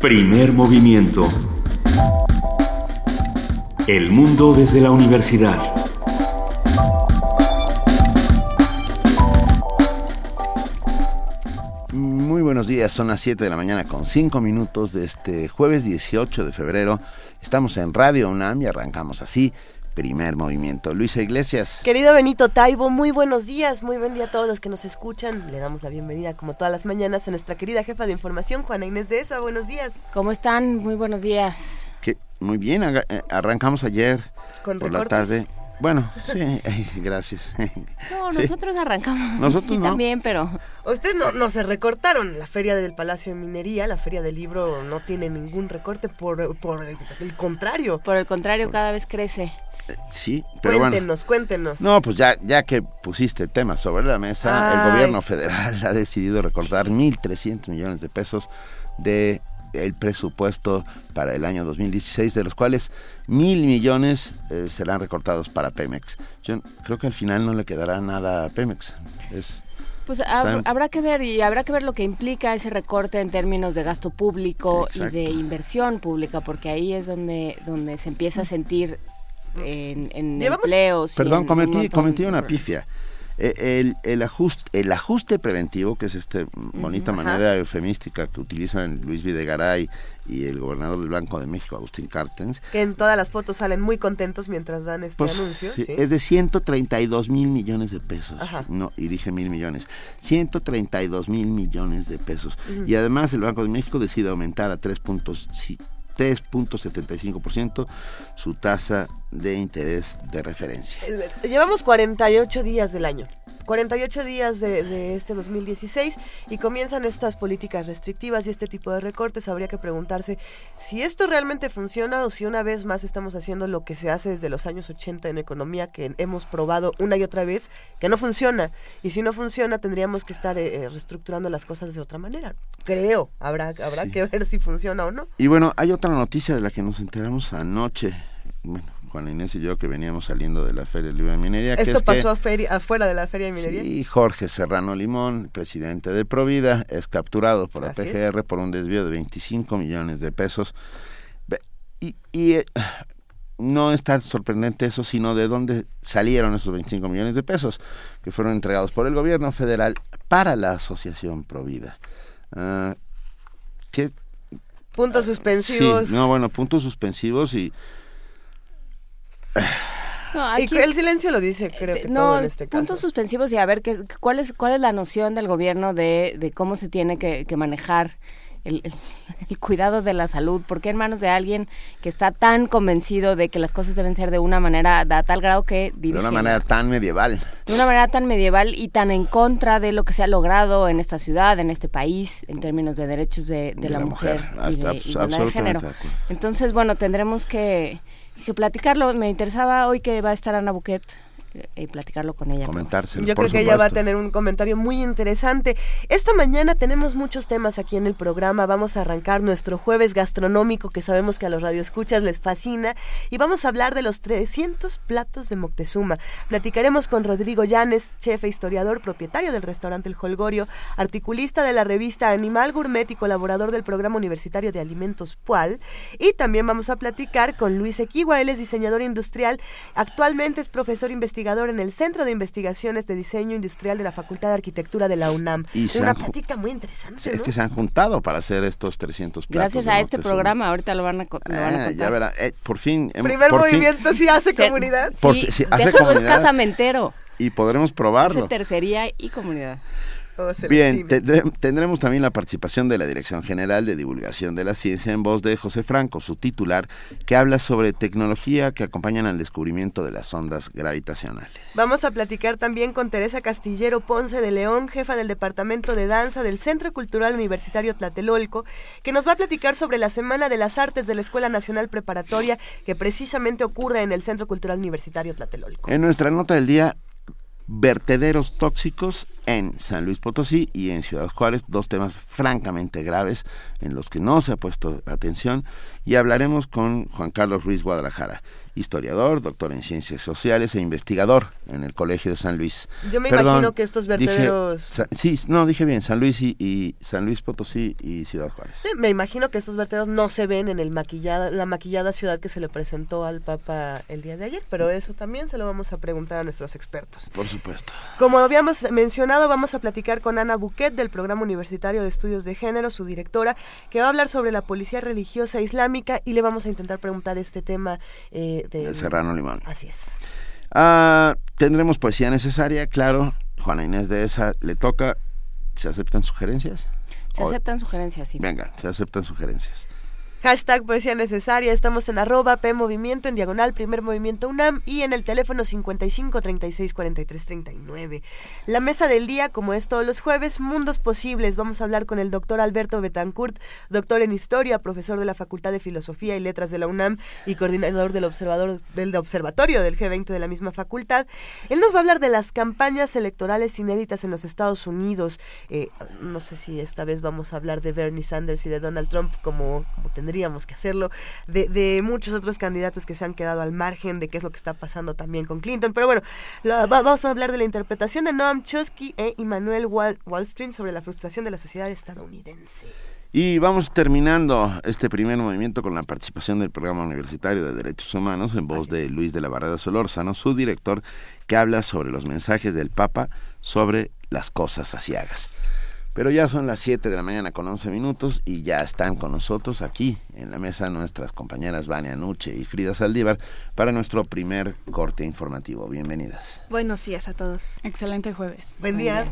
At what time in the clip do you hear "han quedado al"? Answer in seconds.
363.24-363.72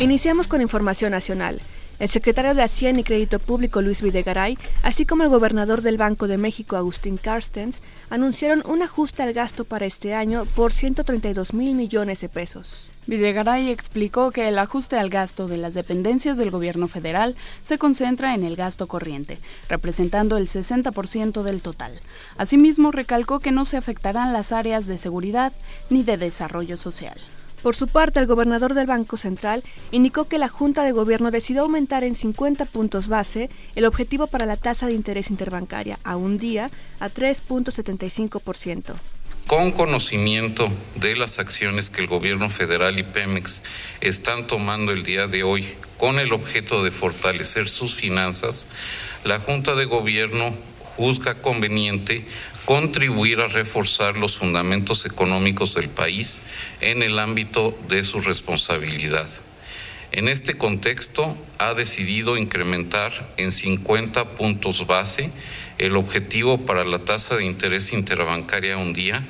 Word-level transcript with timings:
Iniciamos 0.00 0.48
con 0.48 0.60
información 0.60 1.12
nacional. 1.12 1.60
El 2.02 2.08
secretario 2.08 2.52
de 2.52 2.64
Hacienda 2.64 3.00
y 3.00 3.04
Crédito 3.04 3.38
Público 3.38 3.80
Luis 3.80 4.02
Videgaray, 4.02 4.58
así 4.82 5.06
como 5.06 5.22
el 5.22 5.28
gobernador 5.28 5.82
del 5.82 5.98
Banco 5.98 6.26
de 6.26 6.36
México 6.36 6.76
Agustín 6.76 7.16
Carstens, 7.16 7.80
anunciaron 8.10 8.64
un 8.66 8.82
ajuste 8.82 9.22
al 9.22 9.32
gasto 9.32 9.64
para 9.64 9.86
este 9.86 10.12
año 10.12 10.44
por 10.56 10.72
132 10.72 11.54
mil 11.54 11.76
millones 11.76 12.20
de 12.20 12.28
pesos. 12.28 12.88
Videgaray 13.06 13.70
explicó 13.70 14.32
que 14.32 14.48
el 14.48 14.58
ajuste 14.58 14.96
al 14.96 15.10
gasto 15.10 15.46
de 15.46 15.58
las 15.58 15.74
dependencias 15.74 16.38
del 16.38 16.50
gobierno 16.50 16.88
federal 16.88 17.36
se 17.62 17.78
concentra 17.78 18.34
en 18.34 18.42
el 18.42 18.56
gasto 18.56 18.88
corriente, 18.88 19.38
representando 19.68 20.36
el 20.38 20.48
60% 20.48 21.44
del 21.44 21.62
total. 21.62 22.00
Asimismo, 22.36 22.90
recalcó 22.90 23.38
que 23.38 23.52
no 23.52 23.64
se 23.64 23.76
afectarán 23.76 24.32
las 24.32 24.50
áreas 24.50 24.88
de 24.88 24.98
seguridad 24.98 25.52
ni 25.88 26.02
de 26.02 26.16
desarrollo 26.16 26.76
social. 26.76 27.16
Por 27.62 27.76
su 27.76 27.86
parte, 27.86 28.18
el 28.18 28.26
gobernador 28.26 28.74
del 28.74 28.88
Banco 28.88 29.16
Central 29.16 29.62
indicó 29.92 30.26
que 30.26 30.38
la 30.38 30.48
Junta 30.48 30.82
de 30.82 30.90
Gobierno 30.90 31.30
decidió 31.30 31.62
aumentar 31.62 32.02
en 32.02 32.16
50 32.16 32.66
puntos 32.66 33.06
base 33.06 33.50
el 33.76 33.84
objetivo 33.84 34.26
para 34.26 34.46
la 34.46 34.56
tasa 34.56 34.88
de 34.88 34.94
interés 34.94 35.30
interbancaria 35.30 36.00
a 36.02 36.16
un 36.16 36.38
día 36.38 36.70
a 36.98 37.08
3.75%. 37.08 38.94
Con 39.46 39.70
conocimiento 39.72 40.68
de 40.96 41.14
las 41.14 41.38
acciones 41.38 41.88
que 41.88 42.00
el 42.00 42.06
gobierno 42.08 42.50
federal 42.50 42.98
y 42.98 43.04
Pemex 43.04 43.62
están 44.00 44.46
tomando 44.46 44.92
el 44.92 45.04
día 45.04 45.28
de 45.28 45.44
hoy 45.44 45.66
con 45.98 46.18
el 46.18 46.32
objeto 46.32 46.82
de 46.82 46.90
fortalecer 46.90 47.68
sus 47.68 47.94
finanzas, 47.94 48.66
la 49.24 49.38
Junta 49.38 49.74
de 49.74 49.84
Gobierno 49.84 50.52
juzga 50.96 51.34
conveniente 51.34 52.24
contribuir 52.64 53.40
a 53.40 53.48
reforzar 53.48 54.16
los 54.16 54.36
fundamentos 54.36 55.04
económicos 55.04 55.74
del 55.74 55.88
país 55.88 56.40
en 56.80 57.02
el 57.02 57.18
ámbito 57.18 57.76
de 57.88 58.04
su 58.04 58.20
responsabilidad. 58.20 59.28
En 60.12 60.28
este 60.28 60.56
contexto, 60.58 61.36
ha 61.58 61.74
decidido 61.74 62.36
incrementar 62.36 63.32
en 63.38 63.50
50 63.50 64.36
puntos 64.36 64.86
base 64.86 65.30
el 65.78 65.96
objetivo 65.96 66.66
para 66.66 66.84
la 66.84 66.98
tasa 66.98 67.36
de 67.36 67.46
interés 67.46 67.94
interbancaria 67.94 68.76
un 68.76 68.92
día 68.92 69.22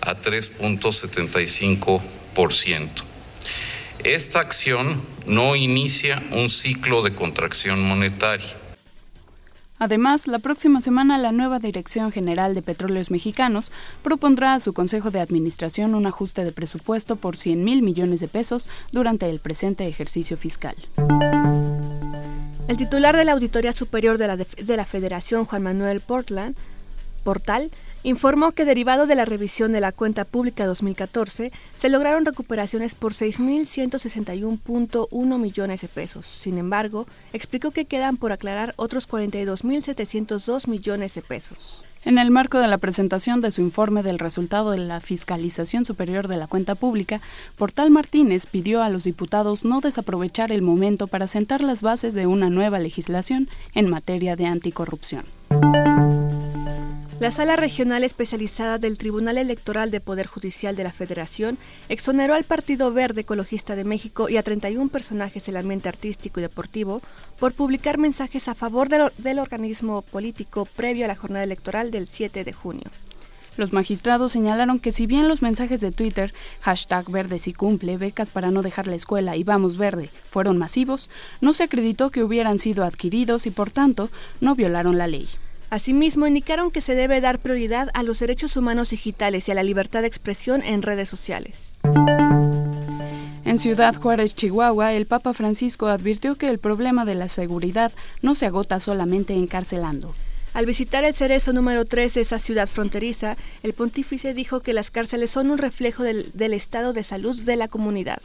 a 0.00 0.16
3.75%. 0.16 2.88
Esta 4.02 4.40
acción 4.40 5.02
no 5.26 5.56
inicia 5.56 6.22
un 6.30 6.48
ciclo 6.48 7.02
de 7.02 7.12
contracción 7.12 7.82
monetaria 7.82 8.56
Además, 9.80 10.26
la 10.26 10.40
próxima 10.40 10.82
semana 10.82 11.16
la 11.16 11.32
nueva 11.32 11.58
Dirección 11.58 12.12
General 12.12 12.54
de 12.54 12.60
Petróleos 12.60 13.10
Mexicanos 13.10 13.72
propondrá 14.02 14.52
a 14.52 14.60
su 14.60 14.74
Consejo 14.74 15.10
de 15.10 15.20
Administración 15.20 15.94
un 15.94 16.06
ajuste 16.06 16.44
de 16.44 16.52
presupuesto 16.52 17.16
por 17.16 17.38
100 17.38 17.64
mil 17.64 17.80
millones 17.80 18.20
de 18.20 18.28
pesos 18.28 18.68
durante 18.92 19.30
el 19.30 19.38
presente 19.38 19.88
ejercicio 19.88 20.36
fiscal. 20.36 20.76
El 22.68 22.76
titular 22.76 23.16
de 23.16 23.24
la 23.24 23.32
Auditoría 23.32 23.72
Superior 23.72 24.18
de 24.18 24.26
la, 24.26 24.36
de 24.36 24.76
la 24.76 24.84
Federación, 24.84 25.46
Juan 25.46 25.62
Manuel 25.62 26.02
Portland, 26.02 26.56
Portal, 27.24 27.70
informó 28.02 28.52
que 28.52 28.64
derivado 28.64 29.06
de 29.06 29.14
la 29.14 29.24
revisión 29.24 29.72
de 29.72 29.80
la 29.80 29.92
cuenta 29.92 30.24
pública 30.24 30.66
2014, 30.66 31.52
se 31.78 31.88
lograron 31.88 32.24
recuperaciones 32.24 32.94
por 32.94 33.12
6.161.1 33.12 35.38
millones 35.38 35.80
de 35.80 35.88
pesos. 35.88 36.26
Sin 36.26 36.58
embargo, 36.58 37.06
explicó 37.32 37.70
que 37.70 37.84
quedan 37.84 38.16
por 38.16 38.32
aclarar 38.32 38.74
otros 38.76 39.08
42.702 39.08 40.68
millones 40.68 41.14
de 41.14 41.22
pesos. 41.22 41.82
En 42.02 42.16
el 42.16 42.30
marco 42.30 42.58
de 42.58 42.66
la 42.66 42.78
presentación 42.78 43.42
de 43.42 43.50
su 43.50 43.60
informe 43.60 44.02
del 44.02 44.18
resultado 44.18 44.70
de 44.70 44.78
la 44.78 45.00
fiscalización 45.00 45.84
superior 45.84 46.28
de 46.28 46.38
la 46.38 46.46
cuenta 46.46 46.74
pública, 46.74 47.20
Portal 47.56 47.90
Martínez 47.90 48.46
pidió 48.46 48.82
a 48.82 48.88
los 48.88 49.04
diputados 49.04 49.66
no 49.66 49.82
desaprovechar 49.82 50.50
el 50.50 50.62
momento 50.62 51.08
para 51.08 51.26
sentar 51.26 51.60
las 51.60 51.82
bases 51.82 52.14
de 52.14 52.26
una 52.26 52.48
nueva 52.48 52.78
legislación 52.78 53.50
en 53.74 53.90
materia 53.90 54.34
de 54.34 54.46
anticorrupción. 54.46 55.26
La 57.20 57.30
Sala 57.30 57.54
Regional 57.54 58.02
Especializada 58.02 58.78
del 58.78 58.96
Tribunal 58.96 59.36
Electoral 59.36 59.90
de 59.90 60.00
Poder 60.00 60.26
Judicial 60.26 60.74
de 60.74 60.84
la 60.84 60.90
Federación 60.90 61.58
exoneró 61.90 62.32
al 62.32 62.44
Partido 62.44 62.94
Verde 62.94 63.20
Ecologista 63.20 63.76
de 63.76 63.84
México 63.84 64.30
y 64.30 64.38
a 64.38 64.42
31 64.42 64.88
personajes 64.88 65.44
del 65.44 65.58
ambiente 65.58 65.90
artístico 65.90 66.40
y 66.40 66.44
deportivo 66.44 67.02
por 67.38 67.52
publicar 67.52 67.98
mensajes 67.98 68.48
a 68.48 68.54
favor 68.54 68.88
del, 68.88 69.38
organismo 69.38 70.00
político 70.00 70.64
previo 70.64 71.04
a 71.04 71.08
la 71.08 71.14
jornada 71.14 71.44
electoral 71.44 71.90
del 71.90 72.06
7 72.06 72.42
de 72.42 72.54
junio. 72.54 72.90
Los 73.58 73.74
magistrados 73.74 74.32
señalaron 74.32 74.78
que 74.78 74.90
si 74.90 75.06
bien 75.06 75.28
los 75.28 75.42
mensajes 75.42 75.82
de 75.82 75.92
Twitter, 75.92 76.32
hashtag 76.62 77.10
verde 77.10 77.38
si 77.38 77.52
cumple, 77.52 77.98
becas 77.98 78.30
para 78.30 78.50
no 78.50 78.62
dejar 78.62 78.86
la 78.86 78.96
escuela 78.96 79.36
y 79.36 79.44
vamos 79.44 79.76
verde, 79.76 80.08
fueron 80.30 80.56
masivos, 80.56 81.10
no 81.42 81.52
se 81.52 81.64
acreditó 81.64 82.08
que 82.08 82.24
hubieran 82.24 82.58
sido 82.58 82.82
adquiridos 82.82 83.44
y 83.44 83.50
por 83.50 83.70
tanto 83.70 84.08
no 84.40 84.54
violaron 84.54 84.96
la 84.96 85.06
ley. 85.06 85.28
Asimismo, 85.70 86.26
indicaron 86.26 86.72
que 86.72 86.80
se 86.80 86.96
debe 86.96 87.20
dar 87.20 87.38
prioridad 87.38 87.90
a 87.94 88.02
los 88.02 88.18
derechos 88.18 88.56
humanos 88.56 88.90
digitales 88.90 89.48
y 89.48 89.52
a 89.52 89.54
la 89.54 89.62
libertad 89.62 90.00
de 90.00 90.08
expresión 90.08 90.62
en 90.64 90.82
redes 90.82 91.08
sociales. 91.08 91.74
En 93.44 93.58
Ciudad 93.58 93.94
Juárez, 93.94 94.34
Chihuahua, 94.34 94.92
el 94.92 95.06
Papa 95.06 95.32
Francisco 95.32 95.86
advirtió 95.86 96.34
que 96.34 96.48
el 96.48 96.58
problema 96.58 97.04
de 97.04 97.14
la 97.14 97.28
seguridad 97.28 97.92
no 98.20 98.34
se 98.34 98.46
agota 98.46 98.80
solamente 98.80 99.34
encarcelando. 99.34 100.12
Al 100.54 100.66
visitar 100.66 101.04
el 101.04 101.14
cerezo 101.14 101.52
número 101.52 101.84
3 101.84 102.14
de 102.14 102.20
esa 102.22 102.40
ciudad 102.40 102.66
fronteriza, 102.66 103.36
el 103.62 103.72
pontífice 103.72 104.34
dijo 104.34 104.60
que 104.60 104.72
las 104.72 104.90
cárceles 104.90 105.30
son 105.30 105.50
un 105.50 105.58
reflejo 105.58 106.02
del, 106.02 106.32
del 106.34 106.52
estado 106.52 106.92
de 106.92 107.04
salud 107.04 107.40
de 107.40 107.54
la 107.54 107.68
comunidad. 107.68 108.20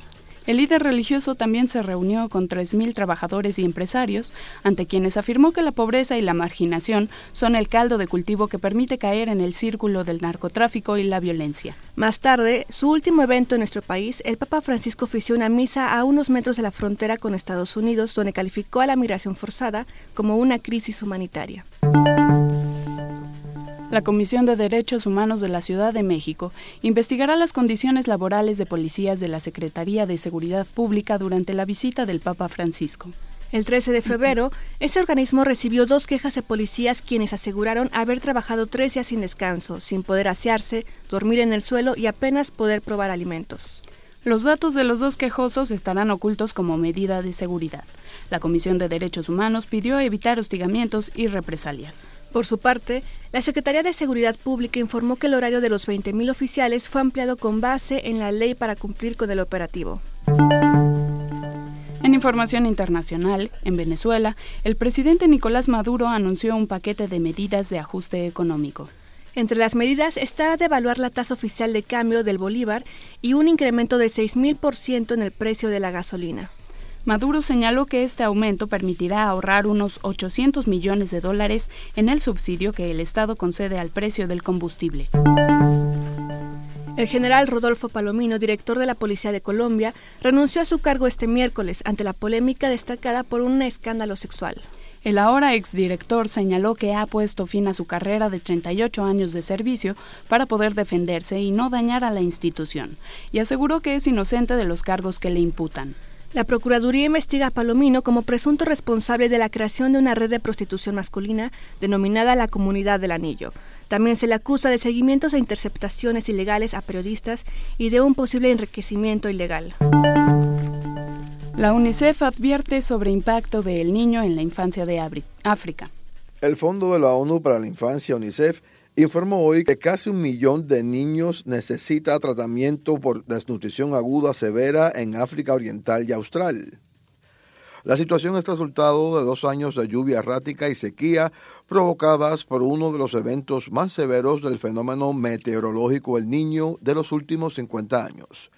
El 0.48 0.58
líder 0.58 0.84
religioso 0.84 1.34
también 1.34 1.68
se 1.68 1.82
reunió 1.82 2.30
con 2.30 2.48
3.000 2.48 2.94
trabajadores 2.94 3.58
y 3.58 3.66
empresarios, 3.66 4.34
ante 4.64 4.86
quienes 4.86 5.18
afirmó 5.18 5.52
que 5.52 5.64
la 5.64 5.72
pobreza 5.72 6.18
y 6.18 6.22
la 6.22 6.36
marginación 6.36 7.10
son 7.34 7.56
el 7.56 7.68
caldo 7.68 7.98
de 7.98 8.08
cultivo 8.08 8.48
que 8.48 8.60
permite 8.60 9.00
caer 9.00 9.30
en 9.30 9.42
el 9.42 9.56
círculo 9.56 10.04
del 10.04 10.22
narcotráfico 10.22 10.98
y 10.98 11.04
la 11.04 11.20
violencia. 11.20 11.76
Más 11.96 12.20
tarde, 12.20 12.68
su 12.70 12.92
último 12.92 13.24
evento 13.24 13.56
en 13.56 13.62
nuestro 13.62 13.82
país, 13.82 14.22
el 14.24 14.38
Papa 14.38 14.62
Francisco 14.62 15.06
ofició 15.06 15.36
una 15.36 15.50
misa 15.50 15.98
a 15.98 16.04
unos 16.04 16.30
metros 16.30 16.58
de 16.58 16.64
la 16.64 16.72
frontera 16.72 17.18
con 17.18 17.34
Estados 17.34 17.76
Unidos, 17.76 18.14
donde 18.14 18.34
calificó 18.34 18.82
a 18.82 18.88
la 18.88 18.96
migración 18.96 19.36
forzada 19.36 19.88
como 20.14 20.38
una 20.38 20.60
crisis 20.60 21.02
humanitaria. 21.02 21.66
La 23.96 24.02
Comisión 24.02 24.46
de 24.46 24.58
Derechos 24.58 25.06
Humanos 25.06 25.40
de 25.40 25.48
la 25.48 25.62
Ciudad 25.62 25.94
de 25.94 26.04
México 26.04 26.52
investigará 26.82 27.38
las 27.38 27.54
condiciones 27.54 28.10
laborales 28.10 28.58
de 28.58 28.66
policías 28.66 29.22
de 29.22 29.30
la 29.30 29.40
Secretaría 29.40 30.06
de 30.06 30.18
Seguridad 30.18 30.68
Pública 30.68 31.18
durante 31.18 31.54
la 31.54 31.64
visita 31.64 32.06
del 32.06 32.20
Papa 32.20 32.50
Francisco. 32.50 33.12
El 33.54 33.64
13 33.64 33.94
de 33.94 34.02
febrero, 34.02 34.52
ese 34.82 35.00
organismo 35.00 35.46
recibió 35.46 35.86
dos 35.86 36.08
quejas 36.08 36.36
de 36.36 36.42
policías 36.42 37.02
quienes 37.02 37.32
aseguraron 37.32 37.90
haber 37.94 38.20
trabajado 38.20 38.68
tres 38.68 38.96
días 38.96 39.08
sin 39.08 39.22
descanso, 39.22 39.80
sin 39.80 40.04
poder 40.04 40.28
asearse, 40.28 40.86
dormir 41.10 41.40
en 41.40 41.54
el 41.54 41.62
suelo 41.62 41.94
y 41.96 42.08
apenas 42.08 42.52
poder 42.52 42.82
probar 42.82 43.12
alimentos. 43.12 43.82
Los 44.26 44.44
datos 44.44 44.74
de 44.74 44.84
los 44.84 45.00
dos 45.00 45.16
quejosos 45.16 45.72
estarán 45.72 46.12
ocultos 46.12 46.54
como 46.54 46.76
medida 46.78 47.22
de 47.22 47.32
seguridad. 47.32 47.86
La 48.30 48.42
Comisión 48.42 48.78
de 48.78 48.90
Derechos 48.90 49.30
Humanos 49.30 49.68
pidió 49.68 50.02
evitar 50.02 50.38
hostigamientos 50.38 51.14
y 51.16 51.28
represalias. 51.28 52.10
Por 52.36 52.46
su 52.46 52.58
parte, 52.58 53.02
la 53.32 53.42
Secretaría 53.42 53.82
de 53.82 53.94
Seguridad 53.94 54.36
Pública 54.36 54.82
informó 54.82 55.16
que 55.16 55.28
el 55.28 55.36
horario 55.36 55.62
de 55.62 55.70
los 55.70 55.88
20.000 55.88 56.30
oficiales 56.30 56.90
fue 56.90 57.00
ampliado 57.00 57.38
con 57.38 57.62
base 57.62 58.10
en 58.10 58.20
la 58.20 58.34
ley 58.34 58.56
para 58.56 58.76
cumplir 58.76 59.16
con 59.16 59.32
el 59.32 59.40
operativo. 59.40 60.02
En 62.04 62.14
información 62.14 62.66
internacional, 62.66 63.52
en 63.64 63.78
Venezuela, 63.78 64.36
el 64.66 64.76
presidente 64.76 65.30
Nicolás 65.30 65.70
Maduro 65.70 66.10
anunció 66.10 66.58
un 66.58 66.68
paquete 66.68 67.08
de 67.08 67.22
medidas 67.22 67.70
de 67.70 67.80
ajuste 67.80 68.28
económico. 68.28 68.90
Entre 69.36 69.58
las 69.58 69.74
medidas 69.74 70.18
está 70.18 70.58
devaluar 70.58 71.00
la 71.00 71.12
tasa 71.12 71.36
oficial 71.36 71.72
de 71.72 71.84
cambio 71.84 72.26
del 72.26 72.38
bolívar 72.38 72.84
y 73.22 73.32
un 73.32 73.48
incremento 73.48 73.98
de 73.98 74.08
6.000% 74.08 75.14
en 75.14 75.22
el 75.22 75.32
precio 75.32 75.70
de 75.70 75.80
la 75.80 75.92
gasolina. 75.92 76.50
Maduro 77.06 77.44
señaló 77.44 77.86
que 77.86 78.04
este 78.04 78.24
aumento 78.24 78.66
permitirá 78.66 79.30
ahorrar 79.30 79.68
unos 79.68 80.00
800 80.02 80.68
millones 80.68 81.12
de 81.12 81.22
dólares 81.22 81.70
en 81.96 82.10
el 82.10 82.20
subsidio 82.20 82.74
que 82.74 82.90
el 82.90 83.00
Estado 83.00 83.36
concede 83.36 83.78
al 83.78 83.90
precio 83.90 84.28
del 84.28 84.42
combustible. 84.42 85.10
El 86.98 87.08
general 87.08 87.46
Rodolfo 87.46 87.90
Palomino, 87.90 88.40
director 88.40 88.80
de 88.80 88.88
la 88.88 88.96
Policía 88.96 89.32
de 89.32 89.42
Colombia, 89.42 89.94
renunció 90.24 90.64
a 90.64 90.66
su 90.66 90.80
cargo 90.80 91.06
este 91.06 91.28
miércoles 91.28 91.84
ante 91.86 92.04
la 92.04 92.14
polémica 92.14 92.70
destacada 92.70 93.22
por 93.22 93.42
un 93.42 93.62
escándalo 93.62 94.16
sexual. 94.16 94.60
El 95.04 95.20
ahora 95.20 95.54
exdirector 95.54 96.28
señaló 96.28 96.74
que 96.74 96.96
ha 96.96 97.06
puesto 97.06 97.46
fin 97.46 97.68
a 97.68 97.76
su 97.76 97.86
carrera 97.86 98.32
de 98.32 98.40
38 98.40 99.04
años 99.04 99.32
de 99.32 99.44
servicio 99.44 99.96
para 100.28 100.48
poder 100.48 100.74
defenderse 100.74 101.40
y 101.40 101.52
no 101.52 101.70
dañar 101.70 102.04
a 102.04 102.10
la 102.10 102.22
institución, 102.22 102.98
y 103.32 103.38
aseguró 103.38 103.82
que 103.82 103.94
es 103.94 104.08
inocente 104.08 104.56
de 104.56 104.66
los 104.66 104.82
cargos 104.82 105.20
que 105.20 105.30
le 105.30 105.42
imputan. 105.42 105.94
La 106.36 106.44
Procuraduría 106.44 107.06
investiga 107.06 107.48
a 107.48 107.50
Palomino 107.50 108.02
como 108.02 108.24
presunto 108.24 108.66
responsable 108.66 109.30
de 109.30 109.38
la 109.38 109.48
creación 109.48 109.94
de 109.94 110.00
una 110.00 110.16
red 110.16 110.30
de 110.30 110.42
prostitución 110.42 110.94
masculina 110.96 111.54
denominada 111.80 112.36
la 112.36 112.50
Comunidad 112.50 113.00
del 113.00 113.14
Anillo. 113.14 113.54
También 113.88 114.18
se 114.18 114.28
le 114.28 114.34
acusa 114.34 114.70
de 114.70 114.78
seguimientos 114.78 115.34
e 115.34 115.38
interceptaciones 115.38 116.28
ilegales 116.28 116.74
a 116.74 116.82
periodistas 116.82 117.46
y 117.78 117.88
de 117.88 118.02
un 118.02 118.16
posible 118.16 118.52
enriquecimiento 118.52 119.30
ilegal. 119.30 119.76
La 121.56 121.72
UNICEF 121.72 122.22
advierte 122.22 122.82
sobre 122.82 123.12
impacto 123.12 123.62
del 123.62 123.94
niño 123.94 124.22
en 124.22 124.36
la 124.36 124.42
infancia 124.42 124.86
de 124.86 125.00
África. 125.46 125.90
El 126.42 126.58
Fondo 126.58 126.92
de 126.92 127.00
la 127.00 127.14
ONU 127.14 127.42
para 127.42 127.60
la 127.60 127.68
Infancia, 127.68 128.14
UNICEF, 128.14 128.62
informó 128.96 129.42
hoy 129.42 129.64
que 129.64 129.78
casi 129.78 130.10
un 130.10 130.22
millón 130.22 130.68
de 130.68 130.84
niños 130.84 131.46
necesita 131.46 132.18
tratamiento 132.20 132.98
por 133.00 133.26
desnutrición 133.26 133.94
aguda 133.94 134.34
severa 134.34 134.92
en 134.96 135.16
África 135.16 135.54
Oriental 135.54 136.10
y 136.10 136.14
Austral. 136.14 136.80
La 137.84 137.98
situación 137.98 138.36
es 138.36 138.46
resultado 138.46 139.20
de 139.20 139.26
dos 139.26 139.44
años 139.44 139.76
de 139.76 139.88
lluvia 139.88 140.20
errática 140.20 140.70
y 140.70 140.76
sequía 140.76 141.32
provocadas 141.68 142.44
por 142.44 142.64
uno 142.64 142.92
de 142.92 142.98
los 142.98 143.14
eventos 143.14 143.72
más 143.72 143.92
severos 143.92 144.42
del 144.42 144.58
fenómeno 144.58 145.14
meteorológico 145.14 146.18
El 146.18 146.28
Niño 146.28 146.78
de 146.82 146.96
los 146.96 147.12
últimos 147.12 147.54
50 147.56 148.04
años. 148.04 148.50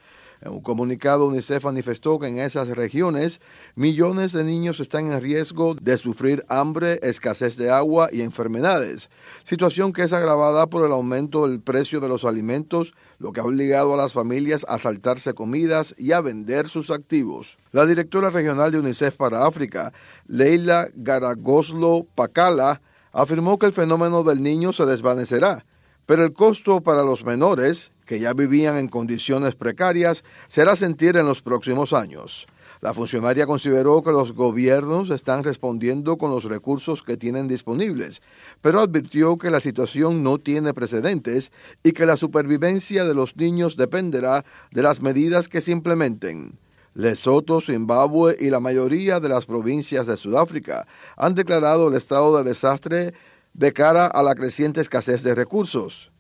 En 0.41 0.51
un 0.51 0.62
comunicado, 0.62 1.27
UNICEF 1.27 1.65
manifestó 1.65 2.20
que 2.20 2.27
en 2.27 2.39
esas 2.39 2.67
regiones 2.70 3.41
millones 3.75 4.34
de 4.34 4.44
niños 4.44 4.79
están 4.79 5.12
en 5.12 5.22
riesgo 5.22 5.74
de 5.74 5.98
sufrir 5.98 6.44
hambre, 6.48 7.00
escasez 7.01 7.58
de 7.58 7.72
agua 7.72 8.10
y 8.12 8.22
enfermedades, 8.22 9.10
situación 9.44 9.94
que 9.94 10.03
es 10.03 10.13
agravada 10.13 10.67
por 10.67 10.86
el 10.86 10.91
aumento 10.91 11.48
del 11.48 11.60
precio 11.62 12.00
de 12.00 12.08
los 12.08 12.24
alimentos, 12.24 12.94
lo 13.17 13.32
que 13.32 13.39
ha 13.39 13.44
obligado 13.44 13.94
a 13.94 13.98
las 13.98 14.13
familias 14.13 14.65
a 14.70 14.77
saltarse 14.77 15.34
comidas 15.34 15.96
y 15.98 16.12
a 16.12 16.22
vender 16.22 16.67
sus 16.67 16.91
activos. 16.91 17.58
La 17.72 17.86
directora 17.86 18.29
regional 18.29 18.72
de 18.72 18.79
UNICEF 18.79 19.17
para 19.17 19.46
África, 19.46 19.91
Leila 20.27 20.88
Garagoslo 20.94 22.06
Pacala, 22.13 22.82
afirmó 23.12 23.58
que 23.58 23.65
el 23.65 23.74
fenómeno 23.74 24.24
del 24.24 24.44
niño 24.44 24.72
se 24.72 24.86
desvanecerá, 24.86 25.65
pero 26.06 26.24
el 26.24 26.34
costo 26.34 26.82
para 26.82 27.01
los 27.01 27.25
menores, 27.25 27.91
que 28.08 28.20
ya 28.20 28.34
vivían 28.34 28.78
en 28.78 28.88
condiciones 28.88 29.56
precarias, 29.56 30.24
será 30.48 30.76
sentir 30.76 31.18
en 31.18 31.28
los 31.28 31.44
próximos 31.44 31.94
años. 31.94 32.48
La 32.80 32.94
funcionaria 32.94 33.48
consideró 33.48 34.04
que 34.04 34.12
los 34.12 34.34
gobiernos 34.34 35.10
están 35.10 35.44
respondiendo 35.44 36.18
con 36.18 36.30
los 36.30 36.44
recursos 36.44 37.02
que 37.02 37.18
tienen 37.18 37.48
disponibles, 37.48 38.22
pero 38.62 38.80
advirtió 38.80 39.38
que 39.38 39.50
la 39.50 39.60
situación 39.60 40.24
no 40.24 40.38
tiene 40.38 40.74
precedentes 40.74 41.52
y 41.84 41.92
que 41.92 42.06
la 42.06 42.18
supervivencia 42.18 43.06
de 43.06 43.16
los 43.16 43.36
niños 43.36 43.78
dependerá 43.78 44.46
de 44.72 44.84
las 44.84 45.02
medidas 45.02 45.50
que 45.50 45.62
se 45.62 45.72
implementen. 45.72 46.60
Lesoto, 46.94 47.62
Zimbabue 47.62 48.38
y 48.40 48.50
la 48.50 48.60
mayoría 48.60 49.20
de 49.20 49.30
las 49.30 49.46
provincias 49.46 50.08
de 50.08 50.18
Sudáfrica 50.18 50.88
han 51.16 51.36
declarado 51.36 51.90
el 51.90 51.96
estado 51.96 52.38
de 52.38 52.44
desastre 52.44 53.14
de 53.54 53.74
cara 53.74 54.06
a 54.06 54.22
la 54.24 54.36
creciente 54.36 54.82
escasez 54.82 55.24
de 55.24 55.36
recursos. 55.36 56.12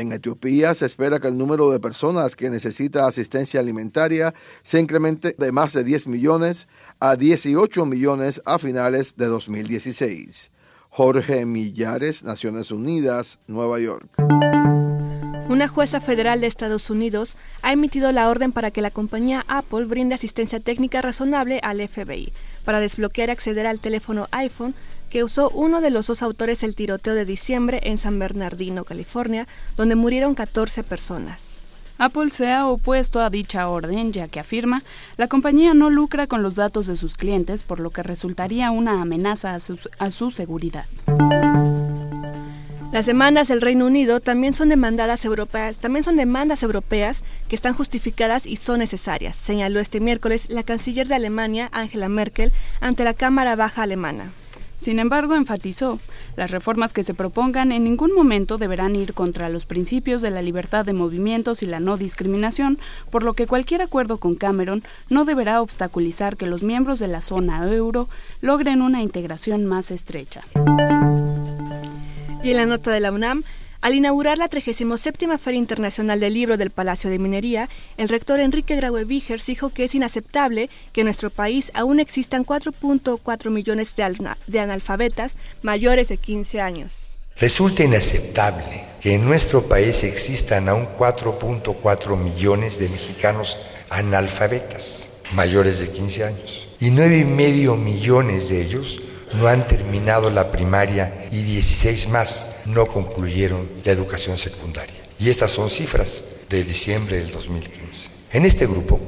En 0.00 0.12
Etiopía 0.12 0.74
se 0.74 0.86
espera 0.86 1.20
que 1.20 1.28
el 1.28 1.36
número 1.36 1.70
de 1.70 1.78
personas 1.78 2.34
que 2.34 2.48
necesita 2.48 3.06
asistencia 3.06 3.60
alimentaria 3.60 4.32
se 4.62 4.80
incremente 4.80 5.34
de 5.36 5.52
más 5.52 5.74
de 5.74 5.84
10 5.84 6.06
millones 6.06 6.68
a 7.00 7.16
18 7.16 7.84
millones 7.84 8.40
a 8.46 8.58
finales 8.58 9.18
de 9.18 9.26
2016. 9.26 10.50
Jorge 10.88 11.44
Millares, 11.44 12.24
Naciones 12.24 12.70
Unidas, 12.70 13.40
Nueva 13.46 13.78
York. 13.78 14.08
Una 15.50 15.68
jueza 15.68 16.00
federal 16.00 16.40
de 16.40 16.46
Estados 16.46 16.88
Unidos 16.88 17.36
ha 17.60 17.72
emitido 17.72 18.10
la 18.10 18.30
orden 18.30 18.52
para 18.52 18.70
que 18.70 18.80
la 18.80 18.90
compañía 18.90 19.44
Apple 19.48 19.84
brinde 19.84 20.14
asistencia 20.14 20.60
técnica 20.60 21.02
razonable 21.02 21.60
al 21.62 21.86
FBI 21.86 22.32
para 22.64 22.80
desbloquear 22.80 23.28
y 23.28 23.32
acceder 23.32 23.66
al 23.66 23.80
teléfono 23.80 24.28
iPhone 24.30 24.74
que 25.10 25.24
usó 25.24 25.50
uno 25.50 25.80
de 25.80 25.90
los 25.90 26.06
dos 26.06 26.22
autores 26.22 26.62
el 26.62 26.74
tiroteo 26.74 27.14
de 27.14 27.24
diciembre 27.24 27.80
en 27.82 27.98
San 27.98 28.18
Bernardino, 28.18 28.84
California, 28.84 29.46
donde 29.76 29.96
murieron 29.96 30.34
14 30.34 30.84
personas. 30.84 31.60
Apple 31.98 32.30
se 32.30 32.50
ha 32.50 32.66
opuesto 32.66 33.20
a 33.20 33.28
dicha 33.28 33.68
orden, 33.68 34.12
ya 34.12 34.26
que 34.26 34.40
afirma 34.40 34.82
la 35.18 35.28
compañía 35.28 35.74
no 35.74 35.90
lucra 35.90 36.26
con 36.26 36.42
los 36.42 36.54
datos 36.54 36.86
de 36.86 36.96
sus 36.96 37.14
clientes, 37.14 37.62
por 37.62 37.78
lo 37.78 37.90
que 37.90 38.02
resultaría 38.02 38.70
una 38.70 39.02
amenaza 39.02 39.54
a 39.54 39.60
su, 39.60 39.78
a 39.98 40.10
su 40.10 40.30
seguridad. 40.30 40.86
Las 42.92 43.06
demandas 43.06 43.48
del 43.48 43.60
Reino 43.60 43.86
Unido 43.86 44.20
también 44.20 44.54
son 44.54 44.68
demandadas 44.68 45.24
europeas, 45.24 45.78
también 45.78 46.02
son 46.02 46.16
demandas 46.16 46.62
europeas 46.62 47.22
que 47.48 47.54
están 47.54 47.74
justificadas 47.74 48.46
y 48.46 48.56
son 48.56 48.78
necesarias, 48.78 49.36
señaló 49.36 49.78
este 49.78 50.00
miércoles 50.00 50.48
la 50.48 50.62
canciller 50.62 51.06
de 51.06 51.16
Alemania, 51.16 51.68
Angela 51.70 52.08
Merkel, 52.08 52.50
ante 52.80 53.04
la 53.04 53.14
Cámara 53.14 53.56
Baja 53.56 53.82
alemana. 53.82 54.32
Sin 54.80 54.98
embargo, 54.98 55.34
enfatizó, 55.34 55.98
las 56.36 56.50
reformas 56.50 56.94
que 56.94 57.04
se 57.04 57.12
propongan 57.12 57.70
en 57.70 57.84
ningún 57.84 58.14
momento 58.14 58.56
deberán 58.56 58.96
ir 58.96 59.12
contra 59.12 59.50
los 59.50 59.66
principios 59.66 60.22
de 60.22 60.30
la 60.30 60.40
libertad 60.40 60.86
de 60.86 60.94
movimientos 60.94 61.62
y 61.62 61.66
la 61.66 61.80
no 61.80 61.98
discriminación, 61.98 62.78
por 63.10 63.22
lo 63.22 63.34
que 63.34 63.46
cualquier 63.46 63.82
acuerdo 63.82 64.16
con 64.16 64.36
Cameron 64.36 64.82
no 65.10 65.26
deberá 65.26 65.60
obstaculizar 65.60 66.38
que 66.38 66.46
los 66.46 66.62
miembros 66.62 66.98
de 66.98 67.08
la 67.08 67.20
zona 67.20 67.70
euro 67.70 68.08
logren 68.40 68.80
una 68.80 69.02
integración 69.02 69.66
más 69.66 69.90
estrecha. 69.90 70.44
Y 72.42 72.52
en 72.52 72.56
la 72.56 72.64
nota 72.64 72.90
de 72.90 73.00
la 73.00 73.12
UNAM, 73.12 73.44
Al 73.82 73.94
inaugurar 73.94 74.36
la 74.36 74.48
37 74.48 75.38
Feria 75.38 75.58
Internacional 75.58 76.20
del 76.20 76.34
Libro 76.34 76.58
del 76.58 76.70
Palacio 76.70 77.08
de 77.08 77.18
Minería, 77.18 77.66
el 77.96 78.10
rector 78.10 78.38
Enrique 78.38 78.76
Graue 78.76 79.04
Vigers 79.04 79.46
dijo 79.46 79.70
que 79.70 79.84
es 79.84 79.94
inaceptable 79.94 80.68
que 80.92 81.00
en 81.00 81.06
nuestro 81.06 81.30
país 81.30 81.70
aún 81.72 81.98
existan 81.98 82.44
4.4 82.44 83.48
millones 83.48 83.96
de, 83.96 84.60
analfabetas 84.60 85.36
mayores 85.62 86.08
de 86.08 86.18
15 86.18 86.60
años. 86.60 87.16
Resulta 87.38 87.82
inaceptable 87.82 88.84
que 89.00 89.14
en 89.14 89.24
nuestro 89.24 89.62
país 89.62 90.04
existan 90.04 90.68
aún 90.68 90.86
4.4 90.98 92.18
millones 92.18 92.78
de 92.78 92.90
mexicanos 92.90 93.56
analfabetas 93.88 95.12
mayores 95.32 95.78
de 95.78 95.90
15 95.90 96.24
años 96.24 96.68
y 96.80 96.90
9,5 96.90 97.78
millones 97.78 98.50
de 98.50 98.60
ellos 98.60 99.00
no 99.34 99.48
han 99.48 99.66
terminado 99.66 100.30
la 100.30 100.50
primaria 100.50 101.28
y 101.30 101.42
16 101.42 102.08
más 102.08 102.56
no 102.66 102.86
concluyeron 102.86 103.68
la 103.84 103.92
educación 103.92 104.38
secundaria. 104.38 104.96
Y 105.18 105.28
estas 105.28 105.50
son 105.50 105.70
cifras 105.70 106.24
de 106.48 106.64
diciembre 106.64 107.18
del 107.18 107.30
2015. 107.30 108.08
En 108.32 108.46
este 108.46 108.66
grupo, 108.66 109.00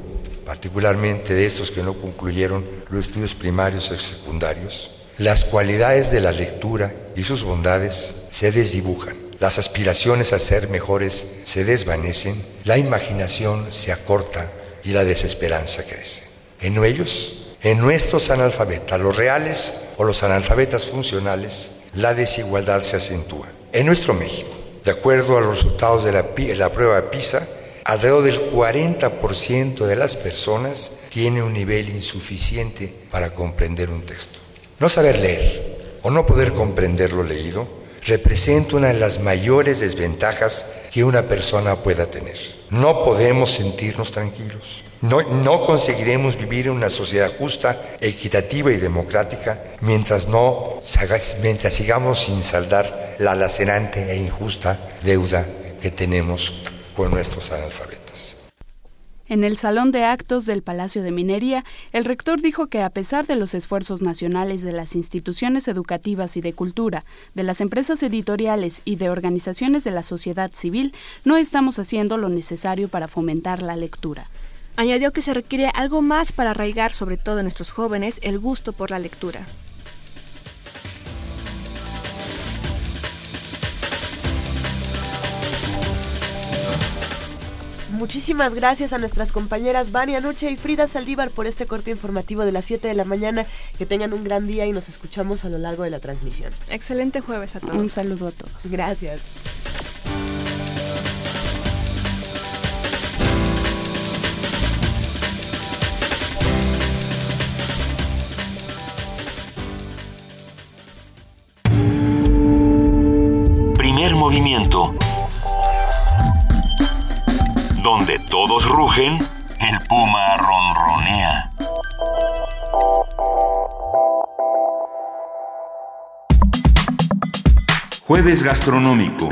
particularmente 0.45 1.33
de 1.33 1.45
estos 1.45 1.71
que 1.71 1.83
no 1.83 1.93
concluyeron 1.93 2.63
los 2.89 3.07
estudios 3.07 3.33
primarios 3.33 3.89
o 3.91 3.97
secundarios, 3.97 4.91
las 5.17 5.45
cualidades 5.45 6.11
de 6.11 6.21
la 6.21 6.31
lectura 6.31 6.93
y 7.15 7.23
sus 7.23 7.43
bondades 7.43 8.15
se 8.31 8.51
desdibujan. 8.51 9.15
Las 9.39 9.59
aspiraciones 9.59 10.33
a 10.33 10.39
ser 10.39 10.69
mejores 10.69 11.27
se 11.43 11.65
desvanecen, 11.65 12.35
la 12.63 12.77
imaginación 12.77 13.67
se 13.71 13.91
acorta 13.91 14.49
y 14.83 14.91
la 14.91 15.03
desesperanza 15.03 15.83
crece. 15.83 16.23
En 16.61 16.83
ellos 16.83 17.42
en 17.63 17.79
nuestros 17.79 18.29
analfabetas, 18.29 18.99
los 18.99 19.15
reales 19.15 19.85
o 19.97 20.03
los 20.03 20.21
analfabetas 20.21 20.85
funcionales, 20.85 21.83
la 21.95 22.13
desigualdad 22.13 22.83
se 22.83 22.97
acentúa. 22.97 23.47
En 23.71 23.85
nuestro 23.85 24.13
México, 24.13 24.49
de 24.83 24.91
acuerdo 24.91 25.37
a 25.37 25.41
los 25.41 25.55
resultados 25.55 26.03
de 26.03 26.11
la, 26.11 26.69
prueba 26.73 27.09
PISA, 27.09 27.47
alrededor 27.85 28.23
del 28.23 28.51
40% 28.51 29.85
de 29.85 29.95
las 29.95 30.17
personas 30.17 30.99
tiene 31.07 31.41
un 31.41 31.53
nivel 31.53 31.87
insuficiente 31.87 32.93
para 33.09 33.33
comprender 33.33 33.89
un 33.89 34.01
texto. 34.01 34.39
No 34.79 34.89
saber 34.89 35.19
leer 35.19 35.77
o 36.01 36.11
no 36.11 36.25
poder 36.25 36.51
comprender 36.51 37.13
lo 37.13 37.23
leído 37.23 37.65
representa 38.05 38.75
una 38.75 38.87
de 38.89 38.99
las 38.99 39.19
mayores 39.19 39.79
desventajas 39.79 40.65
que 40.91 41.03
una 41.03 41.23
persona 41.23 41.77
pueda 41.77 42.05
tener. 42.07 42.37
No 42.69 43.03
podemos 43.03 43.51
sentirnos 43.51 44.11
tranquilos. 44.11 44.83
No, 45.01 45.21
no 45.21 45.61
conseguiremos 45.65 46.37
vivir 46.37 46.67
en 46.67 46.73
una 46.73 46.89
sociedad 46.89 47.31
justa, 47.37 47.77
equitativa 47.99 48.71
y 48.71 48.77
democrática 48.77 49.61
mientras, 49.81 50.27
no, 50.27 50.81
mientras 51.41 51.73
sigamos 51.73 52.19
sin 52.19 52.41
saldar 52.41 53.15
la 53.19 53.35
lacerante 53.35 54.11
e 54.11 54.17
injusta 54.17 54.79
deuda 55.03 55.45
que 55.81 55.91
tenemos 55.91 56.63
con 56.95 57.11
nuestros 57.11 57.51
analfabetas. 57.51 58.02
En 59.33 59.43
el 59.43 59.57
Salón 59.57 59.91
de 59.91 60.03
Actos 60.03 60.45
del 60.45 60.61
Palacio 60.61 61.01
de 61.01 61.09
Minería, 61.09 61.65
el 61.91 62.05
rector 62.05 62.39
dijo 62.39 62.67
que 62.67 62.83
a 62.83 62.91
pesar 62.91 63.25
de 63.25 63.35
los 63.35 63.55
esfuerzos 63.55 63.99
nacionales 63.99 64.61
de 64.61 64.73
las 64.73 64.95
instituciones 64.95 65.67
educativas 65.67 66.37
y 66.37 66.41
de 66.41 66.53
cultura, 66.53 67.03
de 67.33 67.41
las 67.41 67.59
empresas 67.59 68.03
editoriales 68.03 68.83
y 68.85 68.97
de 68.97 69.09
organizaciones 69.09 69.83
de 69.83 69.89
la 69.89 70.03
sociedad 70.03 70.51
civil, 70.53 70.93
no 71.25 71.35
estamos 71.35 71.79
haciendo 71.79 72.17
lo 72.17 72.29
necesario 72.29 72.89
para 72.89 73.07
fomentar 73.07 73.63
la 73.63 73.75
lectura. 73.75 74.27
Añadió 74.75 75.11
que 75.11 75.23
se 75.23 75.33
requiere 75.33 75.71
algo 75.73 76.03
más 76.03 76.31
para 76.31 76.51
arraigar, 76.51 76.91
sobre 76.91 77.17
todo 77.17 77.39
en 77.39 77.45
nuestros 77.45 77.71
jóvenes, 77.71 78.19
el 78.21 78.37
gusto 78.37 78.71
por 78.71 78.91
la 78.91 78.99
lectura. 78.99 79.47
Muchísimas 88.03 88.53
gracias 88.53 88.91
a 88.91 88.97
nuestras 88.97 89.31
compañeras 89.31 89.93
Vania 89.93 90.19
Noche 90.19 90.51
y 90.51 90.57
Frida 90.57 90.89
Saldívar 90.89 91.29
por 91.29 91.47
este 91.47 91.67
corte 91.67 91.89
informativo 91.89 92.43
de 92.43 92.51
las 92.51 92.65
7 92.65 92.85
de 92.89 92.95
la 92.95 93.05
mañana. 93.05 93.45
Que 93.77 93.85
tengan 93.85 94.11
un 94.11 94.25
gran 94.25 94.45
día 94.45 94.65
y 94.65 94.73
nos 94.73 94.89
escuchamos 94.89 95.45
a 95.45 95.49
lo 95.49 95.57
largo 95.57 95.83
de 95.83 95.89
la 95.89 95.99
transmisión. 95.99 96.51
Excelente 96.69 97.21
jueves 97.21 97.55
a 97.55 97.61
todos. 97.61 97.75
Un 97.75 97.89
saludo 97.89 98.27
a 98.27 98.31
todos. 98.31 98.69
Gracias. 98.69 99.21
movimiento. 114.13 114.93
Donde 117.83 118.17
todos 118.29 118.65
rugen, 118.69 119.17
el 119.59 119.87
puma 119.89 120.37
ronronea. 120.37 121.49
Jueves 128.07 128.41
gastronómico. 128.41 129.27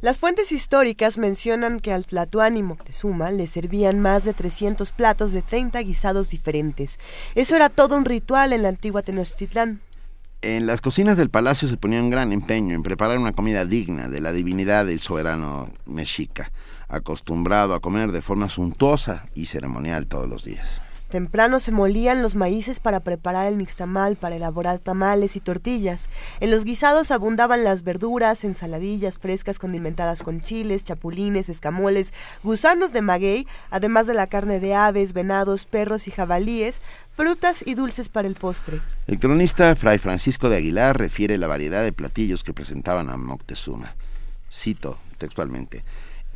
Las 0.00 0.20
fuentes 0.20 0.52
históricas 0.52 1.18
mencionan 1.18 1.80
que 1.80 1.92
al 1.92 2.06
Tlatoani 2.06 2.62
Moctezuma 2.62 3.32
le 3.32 3.48
servían 3.48 3.98
más 3.98 4.22
de 4.22 4.34
300 4.34 4.92
platos 4.92 5.32
de 5.32 5.42
30 5.42 5.80
guisados 5.80 6.30
diferentes. 6.30 7.00
Eso 7.34 7.56
era 7.56 7.68
todo 7.70 7.96
un 7.96 8.04
ritual 8.04 8.52
en 8.52 8.62
la 8.62 8.68
antigua 8.68 9.02
Tenochtitlán. 9.02 9.80
En 10.40 10.66
las 10.66 10.80
cocinas 10.80 11.16
del 11.16 11.30
palacio 11.30 11.66
se 11.66 11.76
ponía 11.76 12.00
un 12.00 12.10
gran 12.10 12.32
empeño 12.32 12.76
en 12.76 12.84
preparar 12.84 13.18
una 13.18 13.32
comida 13.32 13.64
digna 13.64 14.06
de 14.06 14.20
la 14.20 14.30
divinidad 14.30 14.86
del 14.86 15.00
soberano 15.00 15.68
mexica, 15.84 16.52
acostumbrado 16.86 17.74
a 17.74 17.80
comer 17.80 18.12
de 18.12 18.22
forma 18.22 18.48
suntuosa 18.48 19.26
y 19.34 19.46
ceremonial 19.46 20.06
todos 20.06 20.28
los 20.28 20.44
días. 20.44 20.80
Temprano 21.08 21.58
se 21.58 21.72
molían 21.72 22.22
los 22.22 22.34
maíces 22.34 22.80
para 22.80 23.00
preparar 23.00 23.46
el 23.46 23.56
mixtamal, 23.56 24.16
para 24.16 24.36
elaborar 24.36 24.78
tamales 24.78 25.36
y 25.36 25.40
tortillas. 25.40 26.10
En 26.40 26.50
los 26.50 26.64
guisados 26.64 27.10
abundaban 27.10 27.64
las 27.64 27.82
verduras, 27.82 28.44
ensaladillas 28.44 29.16
frescas 29.16 29.58
condimentadas 29.58 30.22
con 30.22 30.42
chiles, 30.42 30.84
chapulines, 30.84 31.48
escamoles, 31.48 32.12
gusanos 32.42 32.92
de 32.92 33.00
maguey, 33.00 33.46
además 33.70 34.06
de 34.06 34.14
la 34.14 34.26
carne 34.26 34.60
de 34.60 34.74
aves, 34.74 35.14
venados, 35.14 35.64
perros 35.64 36.08
y 36.08 36.10
jabalíes, 36.10 36.82
frutas 37.14 37.62
y 37.66 37.74
dulces 37.74 38.08
para 38.10 38.28
el 38.28 38.34
postre. 38.34 38.80
El 39.06 39.18
cronista 39.18 39.74
Fray 39.76 39.98
Francisco 39.98 40.48
de 40.50 40.56
Aguilar 40.56 40.98
refiere 40.98 41.38
la 41.38 41.46
variedad 41.46 41.82
de 41.82 41.92
platillos 41.92 42.44
que 42.44 42.52
presentaban 42.52 43.08
a 43.08 43.16
Moctezuma. 43.16 43.94
Cito 44.52 44.98
textualmente. 45.18 45.84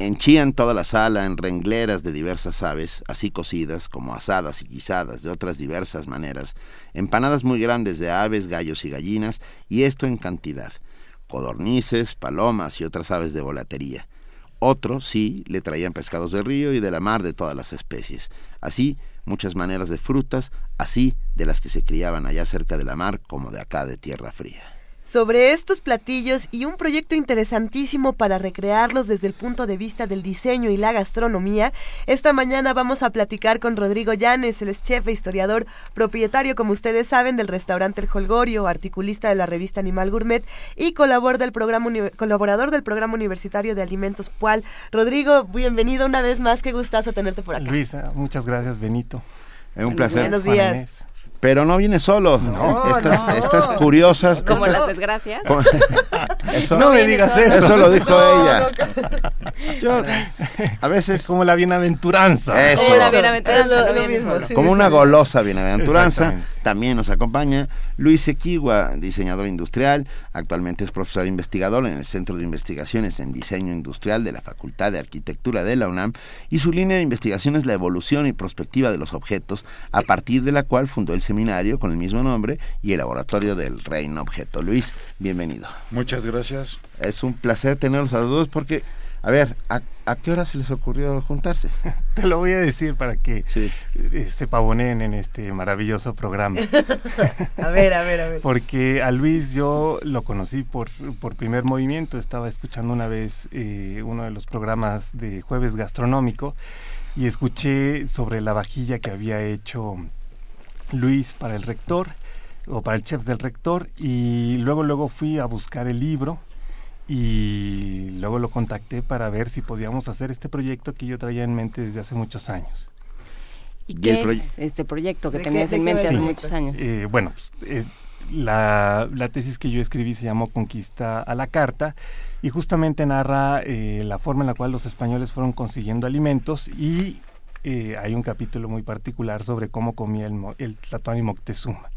Enchían 0.04 0.52
toda 0.52 0.74
la 0.74 0.82
sala 0.82 1.26
en 1.26 1.36
rengleras 1.36 2.02
de 2.02 2.10
diversas 2.10 2.64
aves, 2.64 3.04
así 3.06 3.30
cocidas 3.30 3.88
como 3.88 4.16
asadas 4.16 4.60
y 4.60 4.66
guisadas 4.66 5.22
de 5.22 5.30
otras 5.30 5.58
diversas 5.58 6.08
maneras, 6.08 6.56
empanadas 6.92 7.44
muy 7.44 7.60
grandes 7.60 8.00
de 8.00 8.10
aves, 8.10 8.48
gallos 8.48 8.84
y 8.84 8.90
gallinas, 8.90 9.40
y 9.68 9.84
esto 9.84 10.06
en 10.06 10.16
cantidad, 10.16 10.72
codornices, 11.28 12.16
palomas 12.16 12.80
y 12.80 12.84
otras 12.84 13.12
aves 13.12 13.32
de 13.32 13.42
volatería. 13.42 14.08
Otros, 14.58 15.06
sí, 15.06 15.44
le 15.46 15.60
traían 15.60 15.92
pescados 15.92 16.32
de 16.32 16.42
río 16.42 16.72
y 16.72 16.80
de 16.80 16.90
la 16.90 16.98
mar 16.98 17.22
de 17.22 17.32
todas 17.32 17.54
las 17.54 17.72
especies. 17.72 18.28
Así, 18.60 18.98
muchas 19.24 19.54
maneras 19.54 19.88
de 19.88 19.98
frutas, 19.98 20.50
así 20.78 21.14
de 21.36 21.46
las 21.46 21.60
que 21.60 21.68
se 21.68 21.84
criaban 21.84 22.26
allá 22.26 22.44
cerca 22.44 22.76
de 22.76 22.84
la 22.84 22.96
mar 22.96 23.20
como 23.20 23.52
de 23.52 23.60
acá 23.60 23.86
de 23.86 23.98
tierra 23.98 24.32
fría 24.32 24.64
sobre 25.12 25.52
estos 25.52 25.82
platillos 25.82 26.48
y 26.52 26.64
un 26.64 26.78
proyecto 26.78 27.14
interesantísimo 27.14 28.14
para 28.14 28.38
recrearlos 28.38 29.08
desde 29.08 29.26
el 29.26 29.34
punto 29.34 29.66
de 29.66 29.76
vista 29.76 30.06
del 30.06 30.22
diseño 30.22 30.70
y 30.70 30.78
la 30.78 30.92
gastronomía. 30.92 31.74
Esta 32.06 32.32
mañana 32.32 32.72
vamos 32.72 33.02
a 33.02 33.10
platicar 33.10 33.60
con 33.60 33.76
Rodrigo 33.76 34.14
Llanes, 34.14 34.62
el 34.62 34.70
es 34.70 34.82
chef 34.82 35.06
e 35.06 35.12
historiador, 35.12 35.66
propietario, 35.92 36.54
como 36.54 36.72
ustedes 36.72 37.08
saben, 37.08 37.36
del 37.36 37.48
restaurante 37.48 38.00
El 38.00 38.08
Holgorio, 38.10 38.66
articulista 38.66 39.28
de 39.28 39.34
la 39.34 39.44
revista 39.44 39.80
Animal 39.80 40.10
Gourmet 40.10 40.42
y 40.76 40.94
colaborador 40.94 41.38
del 41.38 41.52
programa, 41.52 41.90
colaborador 42.16 42.70
del 42.70 42.82
programa 42.82 43.12
universitario 43.12 43.74
de 43.74 43.82
alimentos 43.82 44.30
PUAL. 44.30 44.64
Rodrigo, 44.92 45.44
bienvenido 45.44 46.06
una 46.06 46.22
vez 46.22 46.40
más, 46.40 46.62
qué 46.62 46.72
gustazo 46.72 47.12
tenerte 47.12 47.42
por 47.42 47.56
acá. 47.56 47.70
Luisa, 47.70 48.12
muchas 48.14 48.46
gracias, 48.46 48.80
Benito. 48.80 49.20
Es 49.76 49.84
un 49.84 49.94
placer. 49.94 50.20
Buenos 50.20 50.44
días. 50.44 51.04
Pero 51.42 51.64
no 51.64 51.76
viene 51.76 51.98
solo. 51.98 52.40
estas, 52.96 53.34
estas 53.34 53.66
curiosas. 53.70 54.44
Como 54.44 54.64
las 54.68 54.86
desgracias. 54.86 55.42
eso, 56.54 56.78
no 56.78 56.92
me 56.92 57.02
digas 57.02 57.36
eso. 57.36 57.54
Eso 57.56 57.76
lo 57.76 57.90
dijo 57.90 58.16
ella. 58.16 58.70
a 60.80 60.86
veces 60.86 61.26
como 61.26 61.42
la 61.42 61.56
bienaventuranza. 61.56 62.54
Como 62.76 62.94
la 62.94 63.10
bienaventuranza, 63.10 63.86
como 64.54 64.70
una 64.70 64.86
golosa 64.86 65.42
bienaventuranza. 65.42 66.34
También 66.62 66.96
nos 66.96 67.08
acompaña 67.08 67.68
Luis 67.96 68.26
Equigua, 68.28 68.94
diseñador 68.96 69.46
industrial. 69.46 70.06
Actualmente 70.32 70.84
es 70.84 70.90
profesor 70.90 71.26
investigador 71.26 71.86
en 71.86 71.94
el 71.94 72.04
Centro 72.04 72.36
de 72.36 72.44
Investigaciones 72.44 73.20
en 73.20 73.32
Diseño 73.32 73.72
Industrial 73.72 74.24
de 74.24 74.32
la 74.32 74.40
Facultad 74.40 74.92
de 74.92 74.98
Arquitectura 74.98 75.64
de 75.64 75.76
la 75.76 75.88
UNAM 75.88 76.12
y 76.50 76.60
su 76.60 76.72
línea 76.72 76.96
de 76.96 77.02
investigación 77.02 77.56
es 77.56 77.66
la 77.66 77.72
evolución 77.72 78.26
y 78.26 78.32
prospectiva 78.32 78.90
de 78.90 78.98
los 78.98 79.12
objetos, 79.12 79.64
a 79.90 80.02
partir 80.02 80.42
de 80.42 80.52
la 80.52 80.62
cual 80.62 80.88
fundó 80.88 81.14
el 81.14 81.20
seminario 81.20 81.78
con 81.78 81.90
el 81.90 81.96
mismo 81.96 82.22
nombre 82.22 82.58
y 82.82 82.92
el 82.92 82.98
laboratorio 82.98 83.56
del 83.56 83.80
Reino 83.80 84.20
Objeto. 84.20 84.62
Luis, 84.62 84.94
bienvenido. 85.18 85.68
Muchas 85.90 86.24
gracias. 86.24 86.78
Es 87.00 87.22
un 87.22 87.34
placer 87.34 87.76
tenerlos 87.76 88.12
a 88.12 88.20
los 88.20 88.30
dos 88.30 88.48
porque 88.48 88.82
a 89.24 89.30
ver, 89.30 89.56
¿a, 89.68 90.16
qué 90.16 90.32
hora 90.32 90.44
se 90.44 90.58
les 90.58 90.72
ocurrió 90.72 91.20
juntarse? 91.22 91.68
Te 92.14 92.26
lo 92.26 92.38
voy 92.38 92.52
a 92.52 92.58
decir 92.58 92.96
para 92.96 93.16
que 93.16 93.44
eh, 93.54 94.28
se 94.28 94.48
pavoneen 94.48 95.00
en 95.00 95.14
este 95.14 95.52
maravilloso 95.52 96.14
programa. 96.14 96.60
a 97.56 97.68
ver, 97.68 97.94
a 97.94 98.02
ver, 98.02 98.20
a 98.20 98.28
ver. 98.28 98.40
Porque 98.40 99.00
a 99.00 99.12
Luis 99.12 99.52
yo 99.52 100.00
lo 100.02 100.22
conocí 100.22 100.64
por, 100.64 100.90
por 101.20 101.36
primer 101.36 101.62
movimiento. 101.62 102.18
Estaba 102.18 102.48
escuchando 102.48 102.92
una 102.92 103.06
vez 103.06 103.48
eh, 103.52 104.02
uno 104.04 104.24
de 104.24 104.32
los 104.32 104.46
programas 104.46 105.16
de 105.16 105.40
Jueves 105.40 105.76
Gastronómico 105.76 106.56
y 107.14 107.26
escuché 107.26 108.08
sobre 108.08 108.40
la 108.40 108.52
vajilla 108.52 108.98
que 108.98 109.12
había 109.12 109.40
hecho 109.40 109.98
Luis 110.90 111.32
para 111.32 111.54
el 111.54 111.62
rector 111.62 112.08
o 112.66 112.82
para 112.82 112.96
el 112.96 113.04
chef 113.04 113.22
del 113.22 113.38
rector 113.38 113.88
y 113.96 114.56
luego 114.58 114.82
luego 114.82 115.08
fui 115.08 115.38
a 115.38 115.44
buscar 115.44 115.86
el 115.86 116.00
libro 116.00 116.38
y 117.14 118.08
luego 118.20 118.38
lo 118.38 118.48
contacté 118.48 119.02
para 119.02 119.28
ver 119.28 119.50
si 119.50 119.60
podíamos 119.60 120.08
hacer 120.08 120.30
este 120.30 120.48
proyecto 120.48 120.94
que 120.94 121.04
yo 121.04 121.18
traía 121.18 121.44
en 121.44 121.54
mente 121.54 121.82
desde 121.82 122.00
hace 122.00 122.14
muchos 122.14 122.48
años. 122.48 122.88
¿Y 123.86 123.96
qué 123.96 124.22
es 124.22 124.58
este 124.58 124.86
proyecto 124.86 125.30
que 125.30 125.38
tenías 125.38 125.72
en 125.72 125.84
mente 125.84 126.08
hace 126.08 126.16
muchos 126.16 126.50
años? 126.52 126.74
Eh, 126.78 127.06
bueno, 127.10 127.32
pues, 127.34 127.52
eh, 127.66 127.84
la, 128.30 129.10
la, 129.12 129.28
tesis 129.28 129.58
que 129.58 129.70
yo 129.70 129.82
escribí 129.82 130.14
se 130.14 130.24
llamó 130.24 130.46
Conquista 130.46 131.20
a 131.20 131.34
la 131.34 131.48
Carta 131.48 131.94
y 132.40 132.48
justamente 132.48 133.04
narra 133.04 133.60
eh, 133.62 134.04
la 134.06 134.18
forma 134.18 134.44
en 134.44 134.46
la 134.46 134.54
cual 134.54 134.72
los 134.72 134.86
españoles 134.86 135.32
fueron 135.32 135.52
consiguiendo 135.52 136.06
alimentos 136.06 136.66
y 136.66 137.20
hay 137.64 138.14
un 138.14 138.22
capítulo 138.22 138.70
muy 138.70 138.82
particular 138.82 139.44
sobre 139.44 139.68
cómo 139.68 139.92
comía 139.92 140.26
el, 140.26 140.40
el 140.56 140.76
Tlatoani 140.76 141.20
Moctezuma. 141.20 141.91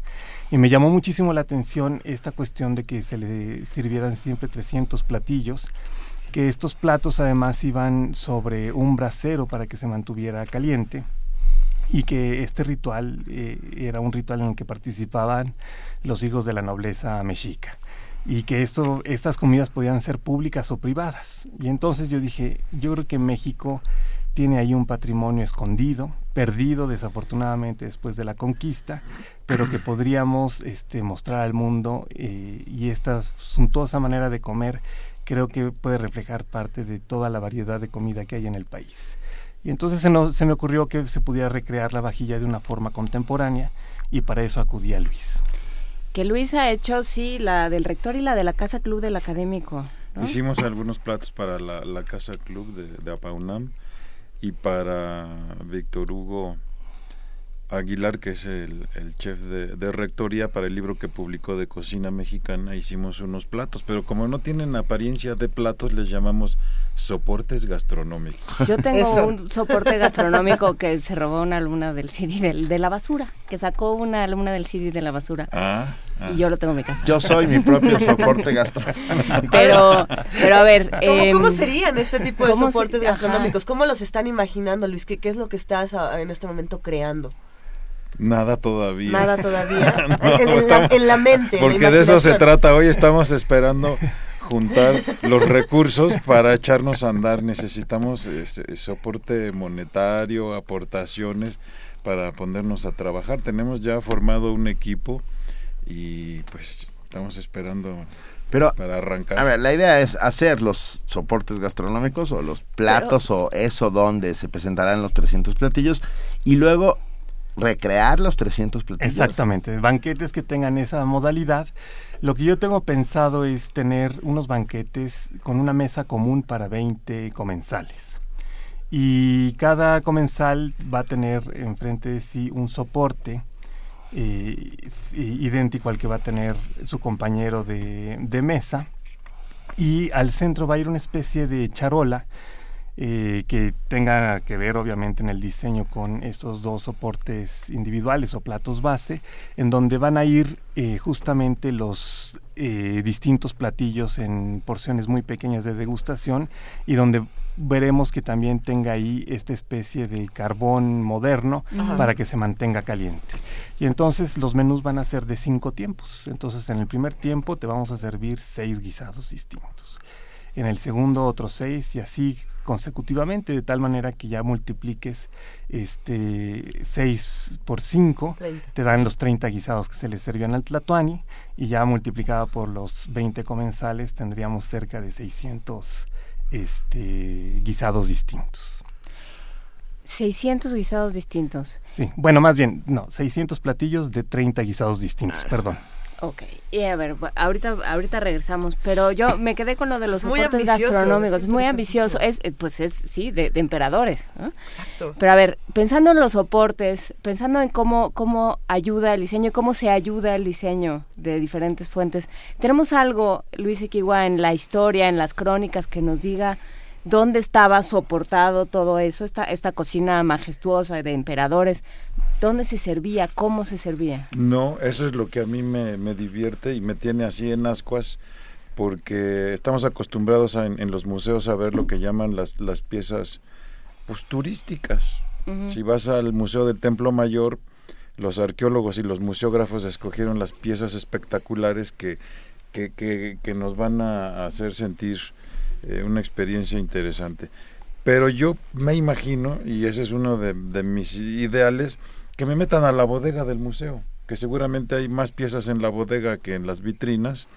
Y 0.50 0.58
me 0.58 0.68
llamó 0.68 0.90
muchísimo 0.90 1.32
la 1.32 1.40
atención 1.40 2.00
esta 2.04 2.30
cuestión 2.30 2.76
de 2.76 2.84
que 2.84 3.02
se 3.02 3.18
le 3.18 3.66
sirvieran 3.66 4.14
siempre 4.16 4.48
300 4.48 5.02
platillos, 5.02 5.68
que 6.30 6.48
estos 6.48 6.76
platos 6.76 7.18
además 7.18 7.64
iban 7.64 8.14
sobre 8.14 8.70
un 8.70 8.94
brasero 8.94 9.46
para 9.46 9.66
que 9.66 9.76
se 9.76 9.88
mantuviera 9.88 10.46
caliente 10.46 11.02
y 11.88 12.04
que 12.04 12.44
este 12.44 12.62
ritual 12.62 13.24
eh, 13.28 13.58
era 13.76 13.98
un 13.98 14.12
ritual 14.12 14.40
en 14.40 14.48
el 14.48 14.54
que 14.54 14.64
participaban 14.64 15.54
los 16.04 16.22
hijos 16.22 16.44
de 16.44 16.52
la 16.52 16.62
nobleza 16.62 17.20
mexica 17.24 17.78
y 18.24 18.44
que 18.44 18.62
esto, 18.62 19.02
estas 19.04 19.38
comidas 19.38 19.70
podían 19.70 20.00
ser 20.00 20.18
públicas 20.18 20.70
o 20.70 20.76
privadas. 20.76 21.48
Y 21.60 21.68
entonces 21.68 22.08
yo 22.08 22.20
dije, 22.20 22.60
yo 22.72 22.92
creo 22.92 23.06
que 23.06 23.18
México 23.18 23.80
tiene 24.34 24.58
ahí 24.58 24.74
un 24.74 24.86
patrimonio 24.86 25.42
escondido, 25.42 26.10
perdido 26.36 26.86
desafortunadamente 26.86 27.86
después 27.86 28.14
de 28.14 28.26
la 28.26 28.34
conquista, 28.34 29.02
pero 29.46 29.70
que 29.70 29.78
podríamos 29.78 30.60
este, 30.60 31.02
mostrar 31.02 31.40
al 31.40 31.54
mundo 31.54 32.06
eh, 32.10 32.62
y 32.66 32.90
esta 32.90 33.22
suntuosa 33.38 34.00
manera 34.00 34.28
de 34.28 34.42
comer 34.42 34.82
creo 35.24 35.48
que 35.48 35.72
puede 35.72 35.96
reflejar 35.96 36.44
parte 36.44 36.84
de 36.84 36.98
toda 36.98 37.30
la 37.30 37.38
variedad 37.38 37.80
de 37.80 37.88
comida 37.88 38.26
que 38.26 38.36
hay 38.36 38.46
en 38.46 38.54
el 38.54 38.66
país. 38.66 39.16
Y 39.64 39.70
entonces 39.70 39.98
se, 39.98 40.10
se 40.34 40.44
me 40.44 40.52
ocurrió 40.52 40.88
que 40.88 41.06
se 41.06 41.22
pudiera 41.22 41.48
recrear 41.48 41.94
la 41.94 42.02
vajilla 42.02 42.38
de 42.38 42.44
una 42.44 42.60
forma 42.60 42.90
contemporánea 42.90 43.70
y 44.10 44.20
para 44.20 44.42
eso 44.42 44.60
acudí 44.60 44.92
a 44.92 45.00
Luis. 45.00 45.42
Que 46.12 46.26
Luis 46.26 46.52
ha 46.52 46.70
hecho, 46.70 47.02
sí, 47.02 47.38
la 47.38 47.70
del 47.70 47.84
rector 47.84 48.14
y 48.14 48.20
la 48.20 48.34
de 48.34 48.44
la 48.44 48.52
Casa 48.52 48.80
Club 48.80 49.00
del 49.00 49.16
Académico. 49.16 49.86
Hicimos 50.22 50.58
algunos 50.58 50.98
platos 50.98 51.32
para 51.32 51.58
la, 51.58 52.02
Casa 52.04 52.34
Club 52.34 52.74
de, 52.74 52.88
de 52.88 53.10
Apaunam 53.10 53.70
y 54.40 54.52
para 54.52 55.56
Víctor 55.64 56.12
Hugo 56.12 56.56
Aguilar, 57.68 58.20
que 58.20 58.30
es 58.30 58.46
el, 58.46 58.86
chef 59.18 59.40
de, 59.40 59.92
rectoría 59.92 60.48
para 60.48 60.68
el 60.68 60.74
libro 60.76 60.96
que 60.96 61.08
publicó 61.08 61.56
de 61.56 61.66
cocina 61.66 62.12
mexicana, 62.12 62.76
hicimos 62.76 63.20
unos 63.20 63.46
platos, 63.46 63.82
pero 63.82 64.04
como 64.04 64.28
no 64.28 64.38
tienen 64.38 64.76
apariencia 64.76 65.34
de 65.34 65.48
platos, 65.48 65.92
les 65.92 66.08
llamamos 66.08 66.58
soportes 66.94 67.66
gastronómicos. 67.66 68.68
Yo 68.68 68.78
tengo 68.78 69.26
un 69.26 69.50
soporte 69.50 69.98
gastronómico 69.98 70.74
que 70.74 71.00
se 71.00 71.16
robó 71.16 71.42
una 71.42 71.56
alumna 71.56 71.92
del 71.92 72.08
CD 72.08 72.52
de 72.54 72.78
la 72.78 72.88
basura, 72.88 73.32
que 73.48 73.58
sacó 73.58 73.94
una 73.94 74.22
alumna 74.22 74.52
del 74.52 74.66
CD 74.66 74.92
de 74.92 75.02
la 75.02 75.10
basura. 75.10 75.48
Ah, 75.50 75.96
ah. 76.20 76.30
Y 76.32 76.36
yo 76.36 76.48
lo 76.48 76.58
tengo 76.58 76.70
en 76.70 76.76
mi 76.76 76.84
casa. 76.84 77.04
Yo 77.04 77.18
soy 77.18 77.48
mi 77.48 77.58
propio 77.58 77.98
soporte 78.00 78.52
gastronómico. 78.52 79.48
Pero, 79.50 80.06
pero 80.40 80.54
a 80.54 80.62
ver... 80.62 80.88
¿Cómo, 81.32 81.48
em, 81.48 81.56
serían 81.56 81.98
este 81.98 82.20
tipo 82.20 82.46
de 82.46 82.54
soportes 82.54 83.02
gastronómicos? 83.02 83.64
¿Cómo 83.64 83.86
los 83.86 84.00
están 84.02 84.28
imaginando, 84.28 84.86
Luis? 84.86 85.04
¿Qué, 85.04 85.18
¿Qué 85.18 85.30
es 85.30 85.36
lo 85.36 85.48
que 85.48 85.56
estás 85.56 85.92
en 85.92 86.30
este 86.30 86.46
momento 86.46 86.80
creando? 86.80 87.32
Nada 88.18 88.56
todavía. 88.56 89.10
Nada 89.10 89.36
todavía. 89.36 89.94
en, 90.90 91.06
la, 91.06 91.16
mente. 91.16 91.58
Porque 91.58 91.90
de 91.90 92.00
eso 92.00 92.18
se 92.20 92.34
trata. 92.34 92.74
Hoy 92.74 92.86
estamos 92.86 93.30
esperando 93.30 93.98
juntar 94.40 94.94
los 95.22 95.46
recursos 95.48 96.12
para 96.24 96.54
echarnos 96.54 97.02
a 97.02 97.10
andar. 97.10 97.42
Necesitamos 97.42 98.28
soporte 98.74 99.52
monetario, 99.52 100.54
aportaciones 100.54 101.58
para 102.02 102.32
ponernos 102.32 102.86
a 102.86 102.92
trabajar. 102.92 103.40
Tenemos 103.42 103.80
ya 103.80 104.00
formado 104.00 104.52
un 104.52 104.68
equipo 104.68 105.22
y 105.84 106.40
pues 106.44 106.88
estamos 107.04 107.36
esperando 107.36 108.06
pero, 108.50 108.72
para 108.74 108.98
arrancar. 108.98 109.38
A 109.38 109.44
ver, 109.44 109.58
la 109.58 109.72
idea 109.72 110.00
es 110.00 110.16
hacer 110.20 110.62
los 110.62 111.02
soportes 111.06 111.58
gastronómicos 111.58 112.30
o 112.32 112.42
los 112.42 112.62
platos 112.62 113.30
o 113.30 113.50
eso 113.52 113.90
donde 113.90 114.34
se 114.34 114.48
presentarán 114.48 115.02
los 115.02 115.12
300 115.12 115.54
platillos 115.56 116.00
y 116.44 116.56
luego 116.56 116.98
recrear 117.56 118.20
los 118.20 118.36
300 118.36 118.84
platillos. 118.84 119.12
Exactamente, 119.12 119.78
banquetes 119.78 120.32
que 120.32 120.42
tengan 120.42 120.78
esa 120.78 121.04
modalidad. 121.04 121.68
Lo 122.20 122.34
que 122.34 122.44
yo 122.44 122.58
tengo 122.58 122.82
pensado 122.82 123.44
es 123.44 123.72
tener 123.72 124.14
unos 124.22 124.46
banquetes 124.46 125.30
con 125.42 125.58
una 125.58 125.72
mesa 125.72 126.04
común 126.04 126.42
para 126.42 126.68
20 126.68 127.32
comensales. 127.32 128.20
Y 128.90 129.54
cada 129.54 130.00
comensal 130.00 130.74
va 130.92 131.00
a 131.00 131.04
tener 131.04 131.42
enfrente 131.56 132.08
de 132.08 132.20
sí 132.20 132.50
un 132.52 132.68
soporte 132.68 133.42
eh, 134.12 134.76
idéntico 135.14 135.88
al 135.88 135.98
que 135.98 136.06
va 136.06 136.16
a 136.16 136.20
tener 136.20 136.54
su 136.84 137.00
compañero 137.00 137.64
de, 137.64 138.16
de 138.20 138.42
mesa. 138.42 138.86
Y 139.76 140.10
al 140.12 140.30
centro 140.30 140.66
va 140.66 140.76
a 140.76 140.78
ir 140.78 140.88
una 140.88 140.96
especie 140.96 141.46
de 141.48 141.68
charola 141.68 142.26
eh, 142.98 143.44
que 143.46 143.74
tenga 143.88 144.40
que 144.40 144.56
ver 144.56 144.78
obviamente 144.78 145.22
en 145.22 145.28
el 145.28 145.38
diseño 145.38 145.84
con 145.84 146.22
estos 146.22 146.62
dos 146.62 146.82
soportes 146.82 147.68
individuales 147.68 148.34
o 148.34 148.40
platos 148.40 148.80
base, 148.80 149.20
en 149.58 149.68
donde 149.68 149.98
van 149.98 150.16
a 150.16 150.24
ir 150.24 150.58
eh, 150.76 150.96
justamente 150.96 151.72
los 151.72 152.40
eh, 152.56 153.02
distintos 153.04 153.52
platillos 153.52 154.18
en 154.18 154.62
porciones 154.64 155.08
muy 155.08 155.20
pequeñas 155.20 155.64
de 155.64 155.74
degustación 155.74 156.48
y 156.86 156.94
donde 156.94 157.22
veremos 157.58 158.12
que 158.12 158.22
también 158.22 158.60
tenga 158.60 158.92
ahí 158.92 159.24
esta 159.28 159.52
especie 159.52 160.08
de 160.08 160.26
carbón 160.28 161.02
moderno 161.02 161.64
para 161.96 162.14
que 162.14 162.24
se 162.24 162.36
mantenga 162.36 162.82
caliente. 162.82 163.34
Y 163.78 163.86
entonces 163.86 164.38
los 164.38 164.54
menús 164.54 164.82
van 164.82 164.98
a 164.98 165.04
ser 165.04 165.26
de 165.26 165.36
cinco 165.36 165.72
tiempos. 165.72 166.22
Entonces 166.26 166.68
en 166.70 166.78
el 166.78 166.86
primer 166.86 167.12
tiempo 167.14 167.56
te 167.56 167.66
vamos 167.66 167.90
a 167.90 167.96
servir 167.96 168.40
seis 168.40 168.80
guisados 168.80 169.30
distintos. 169.30 169.98
En 170.56 170.66
el 170.66 170.78
segundo 170.78 171.24
otros 171.26 171.52
seis 171.52 171.94
y 171.94 172.00
así 172.00 172.38
consecutivamente, 172.66 173.52
de 173.52 173.62
tal 173.62 173.80
manera 173.80 174.12
que 174.12 174.28
ya 174.28 174.42
multipliques 174.42 175.30
este 175.70 176.64
6 176.82 177.60
por 177.64 177.80
5, 177.80 178.36
te 178.74 178.82
dan 178.82 179.04
los 179.04 179.16
30 179.16 179.46
guisados 179.48 179.88
que 179.88 179.94
se 179.94 180.08
le 180.08 180.18
servían 180.18 180.52
al 180.52 180.64
tlatoani, 180.64 181.22
y 181.56 181.68
ya 181.68 181.84
multiplicada 181.84 182.44
por 182.46 182.68
los 182.68 183.06
20 183.10 183.44
comensales 183.44 184.12
tendríamos 184.12 184.64
cerca 184.64 185.00
de 185.00 185.12
600 185.12 186.08
este, 186.50 187.60
guisados 187.62 188.08
distintos. 188.08 188.82
600 190.04 190.74
guisados 190.74 191.14
distintos. 191.14 191.80
Sí, 191.92 192.10
bueno, 192.16 192.40
más 192.40 192.56
bien, 192.56 192.82
no, 192.86 193.06
600 193.10 193.60
platillos 193.60 194.10
de 194.10 194.22
30 194.24 194.62
guisados 194.62 195.00
distintos, 195.00 195.42
ah. 195.44 195.48
perdón. 195.48 195.78
Ok, 196.20 196.44
y 196.70 196.82
a 196.84 196.96
ver, 196.96 197.14
ahorita, 197.34 197.76
ahorita 197.86 198.20
regresamos, 198.20 198.74
pero 198.82 199.12
yo 199.12 199.36
me 199.36 199.54
quedé 199.54 199.76
con 199.76 199.90
lo 199.90 199.98
de 199.98 200.06
los 200.06 200.22
soportes 200.22 200.64
gastronómicos, 200.64 201.42
es 201.42 201.48
muy 201.48 201.64
ambicioso, 201.64 202.18
es, 202.20 202.38
eh, 202.42 202.52
pues 202.52 202.80
es, 202.80 202.94
sí, 202.94 203.30
de, 203.30 203.52
emperadores. 203.54 204.24
Exacto. 204.38 205.14
Pero 205.18 205.32
a 205.32 205.34
ver, 205.34 205.58
pensando 205.74 206.12
en 206.12 206.20
los 206.20 206.32
soportes, 206.32 207.12
pensando 207.20 207.60
en 207.60 207.68
cómo, 207.68 208.10
cómo 208.12 208.60
ayuda 208.66 209.12
el 209.12 209.20
diseño, 209.20 209.52
cómo 209.52 209.74
se 209.74 209.90
ayuda 209.90 210.34
el 210.34 210.44
diseño 210.44 211.04
de 211.16 211.38
diferentes 211.38 211.90
fuentes, 211.90 212.30
tenemos 212.58 212.94
algo, 212.94 213.44
Luis 213.52 213.82
Equigua, 213.82 214.24
en 214.24 214.40
la 214.40 214.54
historia, 214.54 215.08
en 215.08 215.18
las 215.18 215.34
crónicas, 215.34 215.86
que 215.86 216.00
nos 216.00 216.22
diga 216.22 216.56
¿Dónde 217.06 217.38
estaba 217.38 217.84
soportado 217.84 218.66
todo 218.66 218.98
eso? 218.98 219.24
Esta, 219.24 219.44
esta 219.44 219.70
cocina 219.70 220.20
majestuosa 220.24 221.04
de 221.04 221.12
emperadores, 221.12 221.84
¿dónde 222.40 222.64
se 222.64 222.78
servía? 222.78 223.28
¿Cómo 223.32 223.64
se 223.64 223.78
servía? 223.78 224.26
No, 224.36 224.76
eso 224.82 225.06
es 225.06 225.14
lo 225.14 225.28
que 225.28 225.38
a 225.38 225.46
mí 225.46 225.62
me, 225.62 225.96
divierte 226.14 226.74
y 226.74 226.80
me 226.80 226.96
tiene 226.96 227.22
así 227.22 227.52
en 227.52 227.64
ascuas 227.66 228.18
porque 228.74 229.54
estamos 229.54 229.84
acostumbrados 229.84 230.56
en, 230.56 230.90
los 230.90 231.06
museos 231.06 231.46
a 231.46 231.54
ver 231.54 231.74
lo 231.74 231.86
que 231.86 232.00
llaman 232.00 232.34
las, 232.34 232.60
las 232.60 232.80
piezas 232.80 233.40
pues, 234.06 234.24
turísticas. 234.24 235.12
Si 235.68 235.82
vas 235.82 236.08
al 236.08 236.32
Museo 236.32 236.66
del 236.66 236.80
Templo 236.80 237.12
Mayor, 237.12 237.60
los 238.16 238.40
arqueólogos 238.40 238.98
y 238.98 239.04
los 239.04 239.20
museógrafos 239.20 239.84
escogieron 239.84 240.40
las 240.40 240.50
piezas 240.50 240.94
espectaculares 240.94 241.92
que, 241.92 242.18
que, 242.72 243.54
nos 243.54 243.76
van 243.76 244.00
a 244.00 244.44
hacer 244.44 244.74
sentir 244.74 245.20
eh, 245.82 246.02
una 246.02 246.20
experiencia 246.20 246.78
interesante. 246.78 247.48
Pero 248.04 248.28
yo 248.28 248.56
me 248.72 248.94
imagino, 248.94 249.58
y 249.64 249.86
ese 249.86 250.02
es 250.02 250.12
uno 250.12 250.36
de, 250.36 250.54
mis 250.82 251.16
ideales, 251.16 251.98
que 252.36 252.46
me 252.46 252.54
metan 252.54 252.84
a 252.84 252.92
la 252.92 253.04
bodega 253.04 253.44
del 253.44 253.58
museo, 253.58 254.02
que 254.28 254.36
seguramente 254.36 254.94
hay 254.94 255.08
más 255.08 255.32
piezas 255.32 255.66
en 255.68 255.82
la 255.82 255.88
bodega 255.88 256.36
que 256.36 256.54
en 256.54 256.66
las 256.66 256.82
vitrinas, 256.82 257.48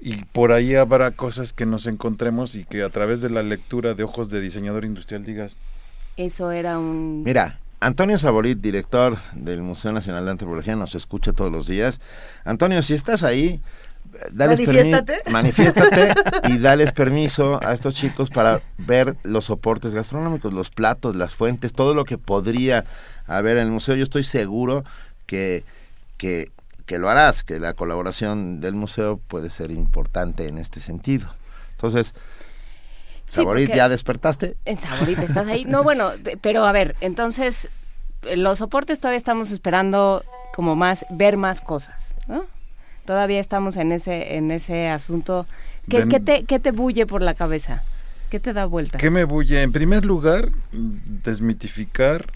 y 0.00 0.24
por 0.26 0.52
ahí 0.52 0.76
habrá 0.76 1.10
cosas 1.10 1.52
que 1.52 1.66
nos 1.66 1.86
encontremos 1.86 2.54
y 2.54 2.64
que 2.64 2.82
a 2.82 2.88
través 2.90 3.20
de 3.20 3.30
la 3.30 3.42
lectura 3.42 3.94
de 3.94 4.04
ojos 4.04 4.30
de 4.30 4.40
diseñador 4.40 4.84
industrial 4.84 5.24
digas... 5.24 5.56
Eso 6.16 6.52
era 6.52 6.78
un... 6.78 7.24
Mira, 7.24 7.58
Antonio 7.80 8.18
Saborit, 8.18 8.60
director 8.60 9.16
del 9.32 9.62
Museo 9.62 9.90
Nacional 9.90 10.26
de 10.26 10.32
Antropología, 10.32 10.76
nos 10.76 10.94
escucha 10.94 11.32
todos 11.32 11.50
los 11.50 11.66
días. 11.66 12.00
Antonio, 12.44 12.82
si 12.82 12.92
estás 12.92 13.22
ahí, 13.22 13.60
manifiéstate. 14.32 15.22
manifiéstate 15.30 16.14
y 16.48 16.58
dales 16.58 16.92
permiso 16.92 17.60
a 17.64 17.72
estos 17.72 17.94
chicos 17.94 18.30
para 18.30 18.60
ver 18.78 19.16
los 19.22 19.46
soportes 19.46 19.94
gastronómicos, 19.94 20.52
los 20.52 20.70
platos, 20.70 21.16
las 21.16 21.34
fuentes, 21.34 21.72
todo 21.72 21.94
lo 21.94 22.04
que 22.04 22.18
podría 22.18 22.84
haber 23.26 23.56
en 23.58 23.64
el 23.64 23.72
museo. 23.72 23.94
Yo 23.94 24.02
estoy 24.02 24.24
seguro 24.24 24.84
que, 25.26 25.64
que, 26.18 26.50
que 26.86 26.98
lo 26.98 27.08
harás, 27.08 27.44
que 27.44 27.58
la 27.58 27.74
colaboración 27.74 28.60
del 28.60 28.74
museo 28.74 29.20
puede 29.28 29.50
ser 29.50 29.70
importante 29.70 30.48
en 30.48 30.58
este 30.58 30.80
sentido. 30.80 31.28
Entonces, 31.72 32.14
Saborit, 33.26 33.72
¿ya 33.72 33.88
despertaste? 33.88 34.56
En 34.64 34.76
Saborit, 34.76 35.18
¿estás 35.20 35.46
ahí? 35.46 35.64
No, 35.64 35.82
bueno, 35.82 36.10
pero 36.40 36.66
a 36.66 36.72
ver, 36.72 36.96
entonces, 37.00 37.68
los 38.22 38.58
soportes 38.58 38.98
todavía 38.98 39.18
estamos 39.18 39.50
esperando 39.52 40.24
como 40.52 40.74
más, 40.74 41.06
ver 41.10 41.36
más 41.36 41.60
cosas, 41.60 42.14
¿no? 42.26 42.44
Todavía 43.10 43.40
estamos 43.40 43.76
en 43.76 43.90
ese, 43.90 44.36
en 44.36 44.52
ese 44.52 44.86
asunto. 44.86 45.44
¿Qué, 45.88 46.06
¿qué 46.06 46.20
te, 46.20 46.44
¿Qué 46.44 46.60
te 46.60 46.70
bulle 46.70 47.06
por 47.06 47.22
la 47.22 47.34
cabeza? 47.34 47.82
¿Qué 48.30 48.38
te 48.38 48.52
da 48.52 48.66
vuelta? 48.66 48.98
¿Qué 48.98 49.10
me 49.10 49.24
bulle? 49.24 49.62
En 49.62 49.72
primer 49.72 50.04
lugar, 50.04 50.52
desmitificar 50.70 52.26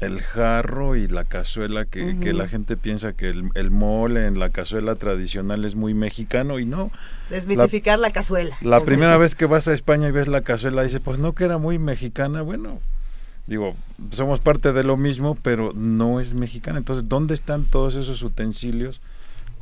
el 0.00 0.20
jarro 0.20 0.94
y 0.94 1.08
la 1.08 1.24
cazuela, 1.24 1.86
que, 1.86 2.18
que 2.20 2.34
la 2.34 2.48
gente 2.48 2.76
piensa 2.76 3.14
que 3.14 3.30
el, 3.30 3.48
el, 3.54 3.70
mole 3.70 4.26
en 4.26 4.38
la 4.38 4.50
cazuela 4.50 4.96
tradicional 4.96 5.64
es 5.64 5.74
muy 5.74 5.94
mexicano 5.94 6.58
y 6.58 6.66
no. 6.66 6.90
Desmitificar 7.30 7.98
la, 7.98 8.10
cazuela. 8.10 8.58
La 8.60 8.80
primera 8.80 9.16
vez 9.16 9.34
que 9.34 9.46
vas 9.46 9.68
a 9.68 9.72
España 9.72 10.08
y 10.08 10.12
ves 10.12 10.28
la 10.28 10.42
cazuela, 10.42 10.82
dices, 10.82 11.00
pues 11.02 11.18
no 11.18 11.32
que 11.32 11.44
era 11.44 11.56
muy 11.56 11.78
mexicana, 11.78 12.42
bueno, 12.42 12.78
digo, 13.46 13.74
somos 14.10 14.38
parte 14.38 14.74
de 14.74 14.84
lo 14.84 14.98
mismo, 14.98 15.34
pero 15.40 15.72
no 15.72 16.20
es 16.20 16.34
mexicana. 16.34 16.76
Entonces, 16.76 17.08
¿dónde 17.08 17.32
están 17.32 17.64
todos 17.64 17.94
esos 17.94 18.22
utensilios 18.22 19.00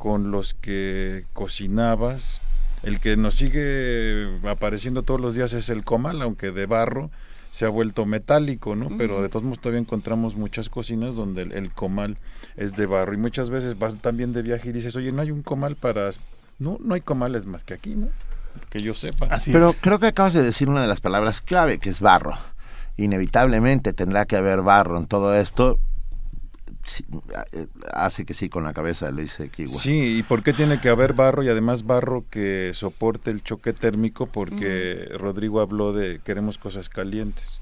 con 0.03 0.31
los 0.31 0.53
que 0.53 1.23
cocinabas? 1.31 2.41
El 2.83 2.99
que 2.99 3.15
nos 3.15 3.35
sigue 3.35 4.37
apareciendo 4.45 5.03
todos 5.03 5.21
los 5.21 5.33
días 5.33 5.53
es 5.53 5.69
el 5.69 5.85
comal, 5.85 6.21
aunque 6.21 6.51
de 6.51 6.65
barro 6.65 7.09
se 7.51 7.63
ha 7.63 7.69
vuelto 7.69 8.05
metálico, 8.05 8.75
¿no? 8.75 8.89
Pero 8.97 9.21
de 9.21 9.29
todos 9.29 9.43
modos 9.43 9.59
todavía 9.59 9.79
encontramos 9.79 10.35
muchas 10.35 10.67
cocinas 10.67 11.15
donde 11.15 11.43
el, 11.43 11.71
comal 11.71 12.17
es 12.57 12.75
de 12.75 12.85
barro 12.85 13.13
y 13.13 13.17
muchas 13.17 13.49
veces 13.49 13.79
vas 13.79 13.95
también 13.99 14.33
de 14.33 14.41
viaje 14.41 14.71
y 14.71 14.71
dices, 14.73 14.93
oye, 14.97 15.13
no 15.13 15.21
hay 15.21 15.31
un 15.31 15.41
comal 15.41 15.77
para... 15.77 16.09
No, 16.59 16.77
no 16.83 16.95
hay 16.95 17.01
comales 17.01 17.45
más 17.45 17.63
que 17.63 17.73
aquí, 17.73 17.95
¿no? 17.95 18.09
Que 18.69 18.81
yo 18.81 18.95
sepa. 18.95 19.29
Pero 19.45 19.73
creo 19.79 19.99
que 19.99 20.07
acabas 20.07 20.33
de 20.33 20.43
decir 20.43 20.67
una 20.67 20.81
de 20.81 20.89
las 20.89 20.99
palabras 20.99 21.39
clave, 21.39 21.79
que 21.79 21.89
es 21.89 22.01
barro. 22.01 22.37
Inevitablemente 22.97 23.93
tendrá 23.93 24.25
que 24.25 24.35
haber 24.35 24.63
barro 24.63 24.97
en 24.97 25.07
todo 25.07 25.33
esto 25.33 25.79
hace 27.93 28.25
que 28.25 28.33
sí 28.33 28.49
con 28.49 28.63
la 28.63 28.73
cabeza 28.73 29.09
lo 29.11 29.21
dice 29.21 29.49
Kiwa. 29.49 29.79
Sí, 29.79 30.17
¿y 30.17 30.23
por 30.23 30.43
qué 30.43 30.53
tiene 30.53 30.81
que 30.81 30.89
haber 30.89 31.13
barro 31.13 31.43
y 31.43 31.49
además 31.49 31.85
barro 31.85 32.25
que 32.29 32.71
soporte 32.73 33.31
el 33.31 33.43
choque 33.43 33.73
térmico? 33.73 34.27
Porque 34.27 35.09
Rodrigo 35.17 35.61
habló 35.61 35.93
de 35.93 36.19
queremos 36.23 36.57
cosas 36.57 36.89
calientes. 36.89 37.61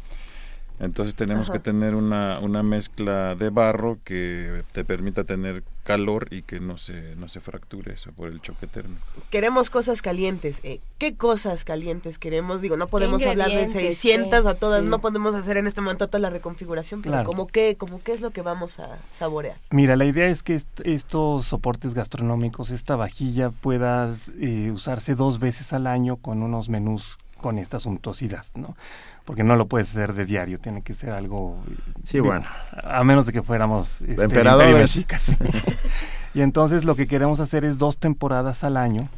Entonces 0.82 1.14
tenemos 1.14 1.50
que 1.50 1.60
tener 1.60 1.94
una, 1.94 2.40
una 2.40 2.64
mezcla 2.64 3.36
de 3.36 3.52
barro 3.52 4.00
que 4.04 4.64
te 4.72 4.84
permita 4.84 5.24
tener 5.24 5.64
calor 5.84 6.28
y 6.32 6.42
que 6.42 6.60
no 6.60 6.78
se, 6.78 7.16
no 7.18 7.28
se 7.28 7.40
fracture 7.40 7.94
eso 7.94 8.12
por 8.14 8.30
el 8.30 8.42
choque 8.42 8.66
térmico. 8.66 9.02
Queremos 9.30 9.70
cosas 9.70 10.02
calientes. 10.02 10.60
Eh, 10.64 10.80
¿Qué 10.98 11.16
cosas 11.16 11.66
calientes 11.66 12.18
queremos? 12.18 12.62
Digo, 12.62 12.78
no 12.78 12.88
podemos 12.88 13.24
hablar 13.24 13.50
de 13.52 13.68
600 13.68 14.46
a 14.46 14.56
todas, 14.56 14.84
no 14.84 15.00
podemos 15.00 15.36
hacer 15.36 15.58
en 15.58 15.68
este 15.68 15.82
momento 15.82 16.08
toda 16.08 16.20
la 16.20 16.32
reconfiguración, 16.32 17.04
pero 17.04 17.24
¿cómo, 17.26 17.46
qué, 17.46 17.76
¿cómo 17.78 18.02
qué 18.04 18.14
es 18.14 18.22
lo 18.22 18.32
que 18.32 18.42
vamos 18.42 18.80
a 18.80 18.98
saborear? 19.14 19.58
Mira, 19.70 19.96
la 19.96 20.06
idea 20.06 20.28
es 20.28 20.42
que 20.42 20.60
estos 20.84 21.46
soportes 21.46 21.94
gastronómicos, 21.94 22.72
esta 22.72 22.96
vajilla 22.96 23.52
pueda 23.52 24.12
eh, 24.40 24.72
usarse 24.72 25.14
dos 25.14 25.40
veces 25.40 25.74
al 25.74 25.86
año 25.86 26.18
con 26.18 26.42
unos 26.42 26.70
menús 26.70 27.20
con 27.38 27.58
esta 27.58 27.80
suntuosidad, 27.80 28.46
¿no? 28.56 28.76
Porque 29.26 29.44
no 29.44 29.56
lo 29.56 29.68
puedes 29.68 29.90
hacer 29.92 30.14
de 30.14 30.26
diario, 30.26 30.60
tiene 30.60 30.82
que 30.82 30.94
ser 30.94 31.12
algo... 31.12 31.58
Sí, 32.06 32.20
bueno. 32.20 32.46
A 32.84 33.04
menos 33.04 33.26
de 33.26 33.34
que 33.34 33.44
fuéramos 33.44 34.02
este, 34.02 34.24
emperadores. 34.24 35.06
y 36.34 36.42
entonces 36.42 36.84
lo 36.86 36.96
que 36.96 37.08
queremos 37.08 37.40
hacer 37.40 37.66
es 37.66 37.78
dos 37.78 37.98
temporadas 37.98 38.64
al 38.64 38.78
año, 38.78 39.10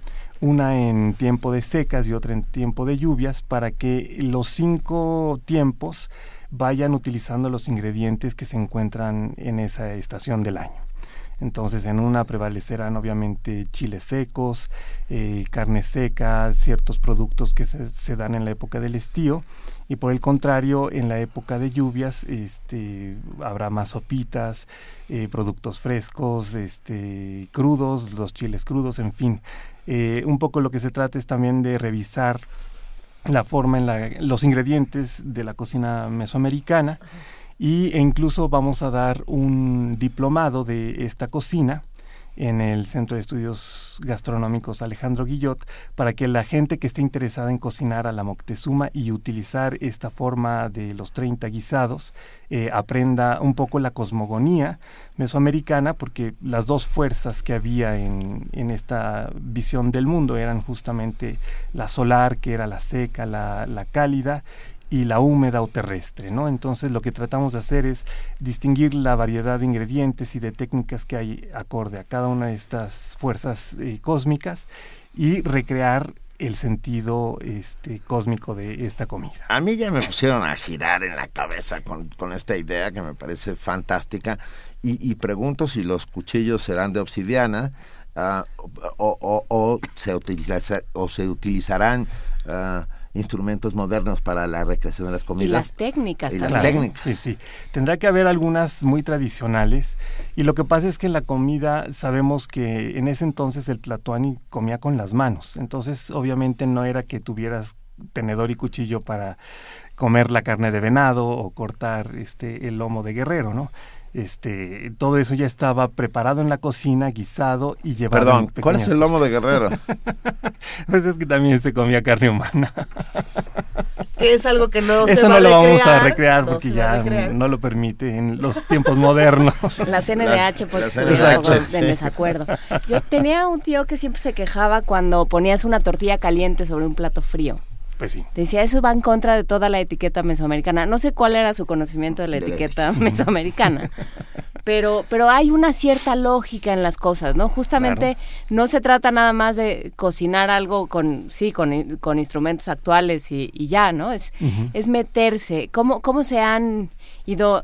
una 0.42 0.78
en 0.78 1.14
tiempo 1.14 1.52
de 1.52 1.62
secas 1.62 2.08
y 2.08 2.14
otra 2.14 2.34
en 2.34 2.44
tiempo 2.44 2.86
de 2.86 2.98
lluvias, 2.98 3.42
para 3.42 3.72
que 3.72 4.18
los 4.20 4.48
cinco 4.48 5.40
tiempos 5.46 6.10
vayan 6.52 6.94
utilizando 6.94 7.50
los 7.50 7.68
ingredientes 7.68 8.36
que 8.36 8.46
se 8.46 8.58
encuentran 8.58 9.34
en 9.38 9.60
esa 9.60 9.94
estación 9.94 10.44
del 10.44 10.58
año. 10.58 10.82
Entonces 11.44 11.86
en 11.86 12.00
una 12.00 12.24
prevalecerán 12.24 12.96
obviamente 12.96 13.66
chiles 13.70 14.04
secos, 14.04 14.72
eh, 15.10 15.44
carne 15.50 15.84
seca, 15.84 16.54
ciertos 16.54 17.00
productos 17.00 17.54
que 17.54 17.66
se, 17.66 18.16
dan 18.16 18.34
en 18.34 18.46
la 18.46 18.52
época 18.52 18.80
del 18.80 18.96
estío. 18.96 19.44
Y 19.90 19.98
por 19.98 20.14
el 20.14 20.22
contrario 20.22 20.90
en 20.90 21.10
la 21.10 21.20
época 21.20 21.60
de 21.60 21.70
lluvias 21.70 22.24
este, 22.24 23.18
habrá 23.44 23.70
más 23.70 23.90
sopitas, 23.90 24.70
eh, 25.10 25.28
productos 25.30 25.82
frescos, 25.82 26.54
este, 26.54 27.50
crudos, 27.52 28.14
los 28.14 28.34
chiles 28.34 28.64
crudos, 28.64 29.00
en 29.00 29.12
fin. 29.12 29.42
Eh, 29.86 30.24
un 30.26 30.40
poco 30.40 30.62
lo 30.62 30.72
que 30.72 30.80
se 30.80 30.92
trata 30.92 31.20
es 31.20 31.26
también 31.26 31.62
de 31.62 31.78
revisar 31.78 32.40
la 33.26 33.44
forma 33.44 33.78
en 33.78 33.86
la, 33.86 34.10
los 34.22 34.46
ingredientes 34.46 35.22
de 35.26 35.44
la 35.44 35.56
cocina 35.56 36.08
mesoamericana 36.08 37.00
y, 37.60 37.96
incluso 37.98 38.50
vamos 38.50 38.82
a 38.82 38.90
dar 38.90 39.24
un 39.28 39.98
diplomado 40.00 40.64
de 40.64 41.06
esta 41.06 41.28
cocina 41.28 41.84
en 42.36 42.62
el 42.62 42.88
Centro 42.88 43.16
de 43.16 43.22
Estudios 43.22 44.00
Gastronómicos 44.02 44.82
Alejandro 44.82 45.26
Guillot 45.26 45.60
para 45.96 46.14
que 46.14 46.28
la 46.28 46.44
gente 46.44 46.80
que 46.80 46.88
esté 46.88 47.02
interesada 47.02 47.52
en 47.52 47.60
cocinar 47.60 48.08
a 48.08 48.12
la 48.12 48.24
Moctezuma 48.24 48.90
y 48.92 49.12
utilizar 49.12 49.78
esta 49.82 50.10
forma 50.10 50.70
de 50.70 50.96
los 50.96 51.12
30 51.12 51.48
guisados 51.48 52.14
eh, 52.50 52.70
aprenda 52.74 53.40
un 53.40 53.54
poco 53.54 53.80
la 53.80 53.92
cosmogonía 53.92 54.80
mesoamericana 55.18 55.94
porque 55.94 56.34
las 56.42 56.66
dos 56.66 56.88
fuerzas 56.88 57.44
que 57.44 57.54
había 57.54 57.98
en, 57.98 58.48
en, 58.52 58.72
esta 58.72 59.30
visión 59.40 59.92
del 59.92 60.08
mundo 60.08 60.38
eran 60.38 60.62
justamente 60.62 61.38
la 61.74 61.88
solar 61.88 62.38
que 62.38 62.54
era 62.54 62.66
la 62.66 62.80
seca, 62.80 63.28
la, 63.28 63.68
la 63.68 63.86
cálida 63.86 64.44
y 64.94 65.06
la 65.06 65.20
húmeda 65.20 65.64
o 65.64 65.68
terrestre, 65.68 66.30
¿no? 66.30 66.48
Entonces 66.48 66.92
lo 66.92 67.02
que 67.02 67.12
tratamos 67.12 67.54
de 67.54 67.60
hacer 67.60 67.88
es 67.88 68.06
distinguir 68.38 68.94
la 68.94 69.16
variedad 69.16 69.58
de 69.58 69.66
ingredientes 69.66 70.36
y 70.36 70.40
de 70.40 70.52
técnicas 70.52 71.04
que 71.04 71.18
hay 71.18 71.50
acorde 71.56 71.98
a 71.98 72.04
cada 72.04 72.28
una 72.28 72.46
de 72.48 72.54
estas 72.54 73.18
fuerzas 73.20 73.76
eh, 73.80 73.98
cósmicas 74.04 74.68
y 75.16 75.42
recrear 75.42 76.14
el 76.38 76.56
sentido 76.56 77.40
este 77.42 78.02
cósmico 78.02 78.54
de 78.54 78.86
esta 78.86 79.08
comida. 79.08 79.34
A 79.48 79.62
mí 79.62 79.78
ya 79.78 79.90
me 79.90 80.04
pusieron 80.04 80.44
a 80.44 80.56
girar 80.56 81.04
en 81.04 81.16
la 81.16 81.28
cabeza 81.28 81.82
con, 81.82 82.08
esta 82.32 82.56
idea 82.56 82.92
que 82.92 83.02
me 83.02 83.16
parece 83.16 83.56
fantástica 83.56 84.38
y, 84.84 85.16
pregunto 85.16 85.66
si 85.66 85.82
los 85.82 86.06
cuchillos 86.06 86.62
serán 86.62 86.94
de 86.94 87.00
obsidiana 87.00 87.72
ah, 88.16 88.46
o, 88.98 89.80
se 89.96 90.14
utilizarán 90.14 92.08
uh, 92.46 92.84
instrumentos 93.14 93.76
modernos 93.76 94.22
para 94.22 94.48
la 94.48 94.64
recreación 94.64 95.08
de 95.08 95.12
las 95.12 95.24
comidas. 95.24 95.50
Y 95.50 95.52
las 95.52 95.74
técnicas. 95.74 96.34
Y 96.34 96.40
las 96.40 96.62
técnicas. 96.62 97.04
Sí, 97.04 97.14
sí. 97.16 97.38
Tendrá 97.72 97.98
que 97.98 98.08
haber 98.08 98.28
algunas 98.28 98.84
muy 98.84 99.04
tradicionales. 99.04 99.98
Y 100.36 100.44
lo 100.44 100.56
que 100.56 100.64
pasa 100.64 100.88
es 100.88 100.98
que 100.98 101.06
en 101.06 101.14
la 101.14 101.22
comida 101.22 101.92
sabemos 101.94 102.48
que 102.48 102.98
en 102.98 103.08
ese 103.08 103.24
entonces 103.24 103.70
el 103.70 103.80
tlatoani 103.80 104.40
comía 104.50 104.80
con 104.80 104.98
las 104.98 105.14
manos. 105.14 105.58
Entonces, 105.58 106.12
obviamente 106.12 106.66
no 106.66 106.86
era 106.86 107.04
que 107.04 107.20
tuvieras 107.20 107.76
tenedor 108.14 108.52
y 108.52 108.56
cuchillo 108.56 109.02
para 109.02 109.38
comer 109.96 110.32
la 110.32 110.42
carne 110.42 110.72
de 110.72 110.80
venado 110.80 111.28
o 111.28 111.52
cortar 111.52 112.16
este 112.16 112.68
el 112.68 112.78
lomo 112.78 113.04
de 113.04 113.14
guerrero, 113.14 113.54
¿no? 113.54 113.72
Este, 114.14 114.92
todo 115.00 115.18
eso 115.18 115.34
ya 115.34 115.48
estaba 115.48 115.88
preparado 115.88 116.42
en 116.42 116.50
la 116.50 116.60
cocina, 116.60 117.10
guisado 117.10 117.78
y 117.84 117.96
llevado. 117.96 118.26
Perdón, 118.26 118.52
¿cuál 118.62 118.76
es 118.76 118.88
el 118.88 119.00
lomo 119.00 119.20
de 119.20 119.30
guerrero? 119.30 119.70
pues 120.88 121.04
es 121.04 121.18
que 121.18 121.26
también 121.26 121.60
se 121.60 121.74
comía 121.74 122.04
carne 122.04 122.30
humana. 122.30 122.72
que 124.20 124.36
es 124.36 124.46
algo 124.46 124.70
que 124.70 124.84
no 124.84 125.08
Eso 125.08 125.22
se 125.22 125.28
va 125.28 125.36
no 125.36 125.40
lo 125.40 125.50
vamos 125.50 125.88
a 125.88 126.00
recrear 126.00 126.46
porque 126.46 126.72
ya 126.72 127.02
no 127.34 127.48
lo 127.48 127.60
permite 127.60 128.16
en 128.16 128.40
los 128.40 128.68
tiempos 128.68 128.96
modernos. 128.96 129.56
La 129.88 130.02
CNDH 130.02 130.68
por 130.68 130.82
de 130.92 131.82
desacuerdo. 131.82 132.46
Yo 132.88 133.02
tenía 133.02 133.48
un 133.48 133.62
tío 133.62 133.86
que 133.86 133.98
siempre 133.98 134.22
se 134.22 134.34
quejaba 134.34 134.84
cuando 134.84 135.26
ponías 135.26 135.66
una 135.66 135.80
tortilla 135.80 136.20
caliente 136.20 136.68
sobre 136.68 136.86
un 136.86 136.94
plato 136.94 137.24
frío. 137.24 137.60
Pues 137.98 138.18
Decía, 138.36 138.64
eso 138.64 138.82
va 138.82 138.92
en 138.92 139.02
contra 139.02 139.36
de 139.36 139.44
toda 139.44 139.70
la 139.70 139.80
etiqueta 139.80 140.24
mesoamericana. 140.24 140.86
No 140.86 140.98
sé 141.00 141.12
cuál 141.12 141.36
era 141.36 141.54
su 141.54 141.66
conocimiento 141.66 142.22
de 142.22 142.28
la 142.28 142.38
etiqueta 142.38 142.92
mesoamericana, 142.92 143.92
pero, 144.64 145.06
pero 145.10 145.30
hay 145.30 145.52
una 145.52 145.74
cierta 145.74 146.16
lógica 146.16 146.74
en 146.74 146.84
las 146.84 146.98
cosas, 146.98 147.36
¿no? 147.36 147.50
Justamente 147.50 148.18
no 148.50 148.68
se 148.68 148.82
trata 148.82 149.12
nada 149.12 149.34
más 149.34 149.56
de 149.56 149.92
cocinar 149.96 150.50
algo 150.50 150.88
con, 150.88 151.30
sí, 151.30 151.52
con, 151.52 151.98
con 151.98 152.20
instrumentos 152.20 152.68
actuales 152.68 153.32
y, 153.32 153.52
ya, 153.68 153.92
¿no? 153.92 154.12
Es, 154.12 154.34
es 154.74 154.88
meterse. 154.88 155.70
¿Cómo, 155.72 156.02
¿Cómo 156.02 156.24
se 156.24 156.40
han 156.40 156.90
ido 157.26 157.64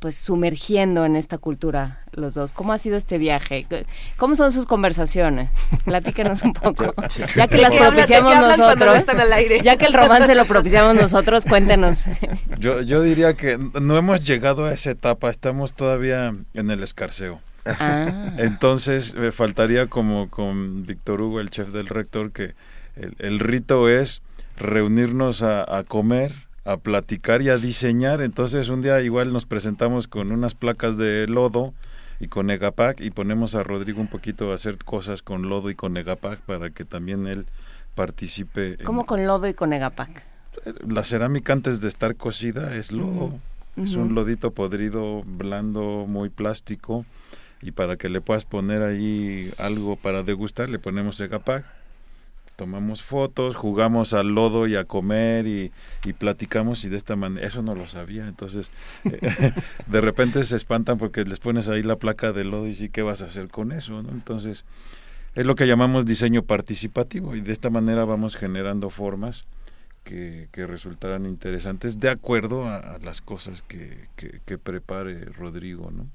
pues 0.00 0.16
sumergiendo 0.16 1.04
en 1.04 1.14
esta 1.14 1.36
cultura 1.36 2.00
los 2.12 2.32
dos. 2.32 2.52
¿Cómo 2.52 2.72
ha 2.72 2.78
sido 2.78 2.96
este 2.96 3.18
viaje? 3.18 3.66
¿Cómo 4.16 4.34
son 4.34 4.50
sus 4.50 4.64
conversaciones? 4.64 5.50
Platíquenos 5.84 6.42
un 6.42 6.54
poco. 6.54 6.94
Ya 7.36 7.46
que 7.46 7.58
las 7.58 7.74
propiciamos 7.74 8.34
nosotros, 8.34 9.04
ya 9.62 9.76
que 9.76 9.84
el 9.84 9.92
romance 9.92 10.34
lo 10.34 10.46
propiciamos 10.46 10.94
nosotros, 10.94 11.44
cuéntenos. 11.44 12.04
Yo, 12.58 12.80
yo 12.82 13.02
diría 13.02 13.34
que 13.34 13.58
no 13.58 13.96
hemos 13.96 14.24
llegado 14.24 14.66
a 14.66 14.72
esa 14.72 14.90
etapa, 14.90 15.30
estamos 15.30 15.74
todavía 15.74 16.34
en 16.54 16.70
el 16.70 16.82
escarceo. 16.82 17.40
Ah. 17.66 18.32
Entonces 18.38 19.14
me 19.14 19.32
faltaría 19.32 19.86
como 19.86 20.30
con 20.30 20.86
Víctor 20.86 21.20
Hugo, 21.20 21.40
el 21.40 21.50
chef 21.50 21.68
del 21.68 21.86
rector, 21.86 22.32
que 22.32 22.54
el, 23.18 23.38
rito 23.38 23.88
es 23.88 24.22
reunirnos 24.56 25.42
a 25.42 25.84
comer, 25.86 26.34
a 26.64 26.76
platicar 26.76 27.42
y 27.42 27.48
a 27.48 27.58
diseñar. 27.58 28.20
Entonces 28.20 28.68
un 28.68 28.82
día 28.82 29.00
igual 29.00 29.32
nos 29.32 29.46
presentamos 29.46 30.08
con 30.08 30.32
unas 30.32 30.54
placas 30.54 30.96
de 30.96 31.26
lodo 31.26 31.72
y 32.18 32.28
con 32.28 32.50
Egapac 32.50 33.00
y 33.00 33.10
ponemos 33.10 33.54
a 33.54 33.62
Rodrigo 33.62 34.00
un 34.00 34.08
poquito 34.08 34.52
a 34.52 34.54
hacer 34.54 34.78
cosas 34.78 35.22
con 35.22 35.48
lodo 35.48 35.70
y 35.70 35.74
con 35.74 35.96
Egapac 35.96 36.40
para 36.40 36.70
que 36.70 36.84
también 36.84 37.26
él 37.26 37.46
participe. 37.94 38.76
¿Cómo 38.84 39.06
con 39.06 39.26
lodo 39.26 39.48
y 39.48 39.54
con 39.54 39.72
Egapac? 39.72 40.22
La 40.86 41.04
cerámica 41.04 41.52
antes 41.52 41.80
de 41.80 41.88
estar 41.88 42.16
cocida 42.16 42.76
es 42.76 42.92
lodo. 42.92 43.38
Es 43.76 43.94
un 43.94 44.14
lodito 44.14 44.50
podrido, 44.50 45.22
blando, 45.24 46.04
muy 46.06 46.28
plástico. 46.28 47.06
Y 47.62 47.70
para 47.70 47.96
que 47.96 48.08
le 48.08 48.20
puedas 48.20 48.44
poner 48.44 48.82
ahí 48.82 49.52
algo 49.58 49.96
para 49.96 50.22
degustar, 50.22 50.68
le 50.68 50.78
ponemos 50.78 51.20
Egapac 51.20 51.64
tomamos 52.60 53.02
fotos, 53.02 53.56
jugamos 53.56 54.12
al 54.12 54.34
lodo 54.34 54.66
y 54.66 54.76
a 54.76 54.84
comer 54.84 55.46
y, 55.46 55.72
platicamos 56.18 56.84
y 56.84 56.90
de 56.90 56.98
esta 56.98 57.16
manera, 57.16 57.46
eso 57.46 57.62
no 57.62 57.74
lo 57.74 57.88
sabía, 57.88 58.28
entonces 58.28 58.70
de 59.86 60.00
repente 60.02 60.44
se 60.44 60.56
espantan 60.56 60.98
porque 60.98 61.24
les 61.24 61.40
pones 61.40 61.68
ahí 61.68 61.82
la 61.82 61.96
placa 61.96 62.32
de 62.32 62.44
lodo 62.44 62.66
y 62.66 62.74
sí, 62.74 62.90
¿qué 62.90 63.00
vas 63.00 63.22
a 63.22 63.24
hacer 63.24 63.48
con 63.48 63.72
eso? 63.72 64.02
¿no? 64.02 64.10
Entonces 64.10 64.66
es 65.34 65.46
lo 65.46 65.54
que 65.54 65.66
llamamos 65.66 66.04
diseño 66.04 66.42
participativo 66.42 67.34
y 67.34 67.40
de 67.40 67.52
esta 67.52 67.70
manera 67.70 68.04
vamos 68.04 68.36
generando 68.36 68.90
formas 68.90 69.40
que, 70.04 70.48
que 70.52 70.66
resultarán 70.66 71.24
interesantes 71.24 71.98
de 71.98 72.10
acuerdo 72.10 72.68
a, 72.68 72.98
las 73.02 73.22
cosas 73.22 73.62
que, 73.62 74.08
que, 74.16 74.42
que 74.44 74.58
prepare 74.58 75.24
Rodrigo, 75.24 75.90
¿no? 75.90 76.08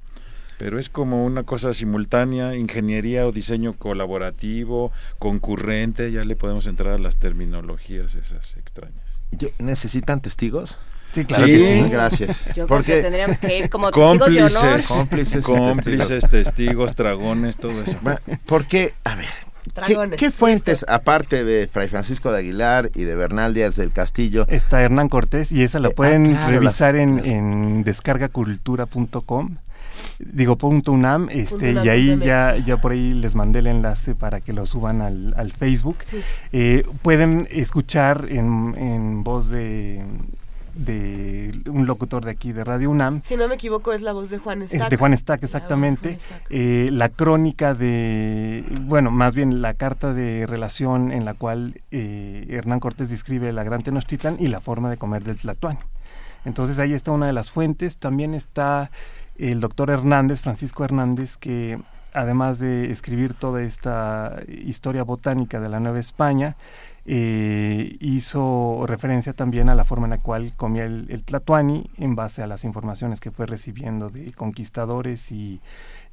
Pero 0.58 0.80
es 0.80 0.89
como 0.89 1.26
una 1.26 1.44
cosa 1.44 1.74
simultánea, 1.74 2.56
ingeniería 2.56 3.28
o 3.28 3.32
diseño 3.32 3.74
colaborativo, 3.74 4.91
concurrente, 5.20 6.12
ya 6.12 6.24
le 6.24 6.36
podemos 6.36 6.68
entrar 6.68 6.94
a 6.94 6.98
las 6.98 7.18
terminologías 7.18 8.15
esas 8.15 8.56
extrañas. 8.58 9.20
¿Necesitan 9.60 10.22
testigos? 10.22 10.78
Sí, 11.13 11.24
claro 11.26 11.46
que 11.46 11.84
sí. 11.84 11.89
Gracias. 11.89 12.46
Yo 12.56 12.68
Porque 12.68 13.02
tendríamos 13.02 13.38
que 13.38 13.60
ir 13.60 13.70
como 13.70 13.89
cómplices, 13.91 14.54
testigos 14.54 14.62
de 14.62 14.68
honor. 14.68 14.84
Cómplices, 14.88 15.44
cómplices 15.44 16.30
testigos. 16.30 16.96
dragones, 16.96 17.56
todo 17.56 17.82
eso. 17.82 17.98
Porque, 18.46 18.94
a 19.06 19.15
ver, 19.15 19.30
¿Qué, 20.18 20.32
fuentes, 20.32 20.86
aparte 20.88 21.44
de 21.44 21.68
Fray 21.68 21.88
Francisco 21.88 22.32
de 22.32 22.39
Aguilar 22.39 22.91
y 22.94 23.04
de 23.04 23.15
Bernal 23.15 23.54
Díaz 23.54 23.76
del 23.76 23.91
Castillo? 23.91 24.46
Está 24.48 24.82
Hernán 24.84 25.10
Cortés 25.10 25.52
y 25.52 25.63
esa 25.63 25.80
la 25.80 25.88
eh, 25.88 25.91
ah, 25.91 25.96
pueden 25.96 26.48
revisar 26.48 26.96
en, 26.96 27.26
en 27.26 27.84
descargacultura.com 27.84 29.56
digo 30.19 30.58
punto 30.58 30.91
UNAM, 30.91 31.30
este, 31.30 31.73
y 31.73 31.89
ahí 31.89 32.19
ya, 32.23 32.58
ya 32.58 32.78
por 32.78 32.93
ahí 32.93 33.12
les 33.12 33.36
mandé 33.36 33.60
el 33.60 33.67
enlace 33.67 34.15
para 34.15 34.41
que 34.41 34.54
lo 34.54 34.65
suban 34.65 35.01
al, 35.01 35.34
al 35.38 35.51
Facebook. 35.51 35.97
Eh, 36.51 36.86
pueden 37.01 37.47
escuchar 37.51 38.28
en, 38.30 38.75
en 38.78 39.23
voz 39.23 39.49
de 39.49 40.04
de 40.75 41.62
un 41.67 41.86
locutor 41.86 42.25
de 42.25 42.32
aquí 42.32 42.51
de 42.51 42.63
Radio 42.63 42.89
UNAM. 42.91 43.21
Si 43.23 43.38
no 43.38 43.47
me 43.47 43.56
equivoco 43.56 43.93
es 43.93 44.01
la 44.01 44.12
voz 44.12 44.30
de 44.30 44.38
Juan 44.38 44.67
Stack. 44.67 44.89
De 44.89 44.97
Juan 44.97 45.17
Stack, 45.17 45.43
exactamente. 45.43 46.17
Eh, 46.49 46.89
la 46.91 47.10
crónica 47.10 47.73
de, 47.73 48.63
bueno, 48.82 49.10
más 49.10 49.34
bien 49.34 49.62
la 49.62 49.73
carta 49.73 50.13
de 50.13 50.45
relación 50.45 51.12
en 51.12 51.25
la 51.25 51.34
cual 51.34 51.82
eh, 51.91 52.45
Hernán 52.49 52.80
Cortés 52.80 53.10
describe 53.10 53.51
la 53.54 53.63
Gran 53.63 53.84
Tenochtitlan 53.84 54.38
y 54.39 54.47
la 54.47 54.60
forma 54.60 54.89
de 54.89 54.97
comer 54.97 55.23
del 55.23 55.38
Tlatuani. 55.38 55.80
Entonces 56.43 56.78
ahí 56.78 56.93
está 56.93 57.12
una 57.12 57.28
de 57.28 57.34
las 57.34 57.51
fuentes. 57.51 57.97
También 57.97 58.34
está 58.34 58.91
el 59.38 59.60
doctor 59.60 59.89
Hernández, 59.89 60.41
Francisco 60.41 60.84
Hernández, 60.84 61.38
que 61.38 61.80
además 62.13 62.60
de 62.60 62.91
escribir 62.91 63.34
toda 63.34 63.62
esta 63.62 64.38
historia 64.48 65.04
botánica 65.04 65.60
de 65.60 65.69
la 65.69 65.80
Nueva 65.80 66.00
España, 66.00 66.56
eh, 67.06 67.98
hizo 68.00 68.86
referencia 68.88 69.34
también 69.34 69.69
a 69.69 69.76
la 69.76 69.86
forma 69.86 70.08
en 70.08 70.12
la 70.12 70.17
cual 70.17 70.54
comía 70.56 70.86
el, 70.86 71.06
el, 71.10 71.24
tlatoani 71.24 71.89
en 71.98 72.15
base 72.15 72.41
a 72.41 72.48
las 72.48 72.63
informaciones 72.63 73.19
que 73.19 73.30
fue 73.30 73.45
recibiendo 73.45 74.10
de 74.10 74.32
conquistadores 74.32 75.32
y 75.32 75.60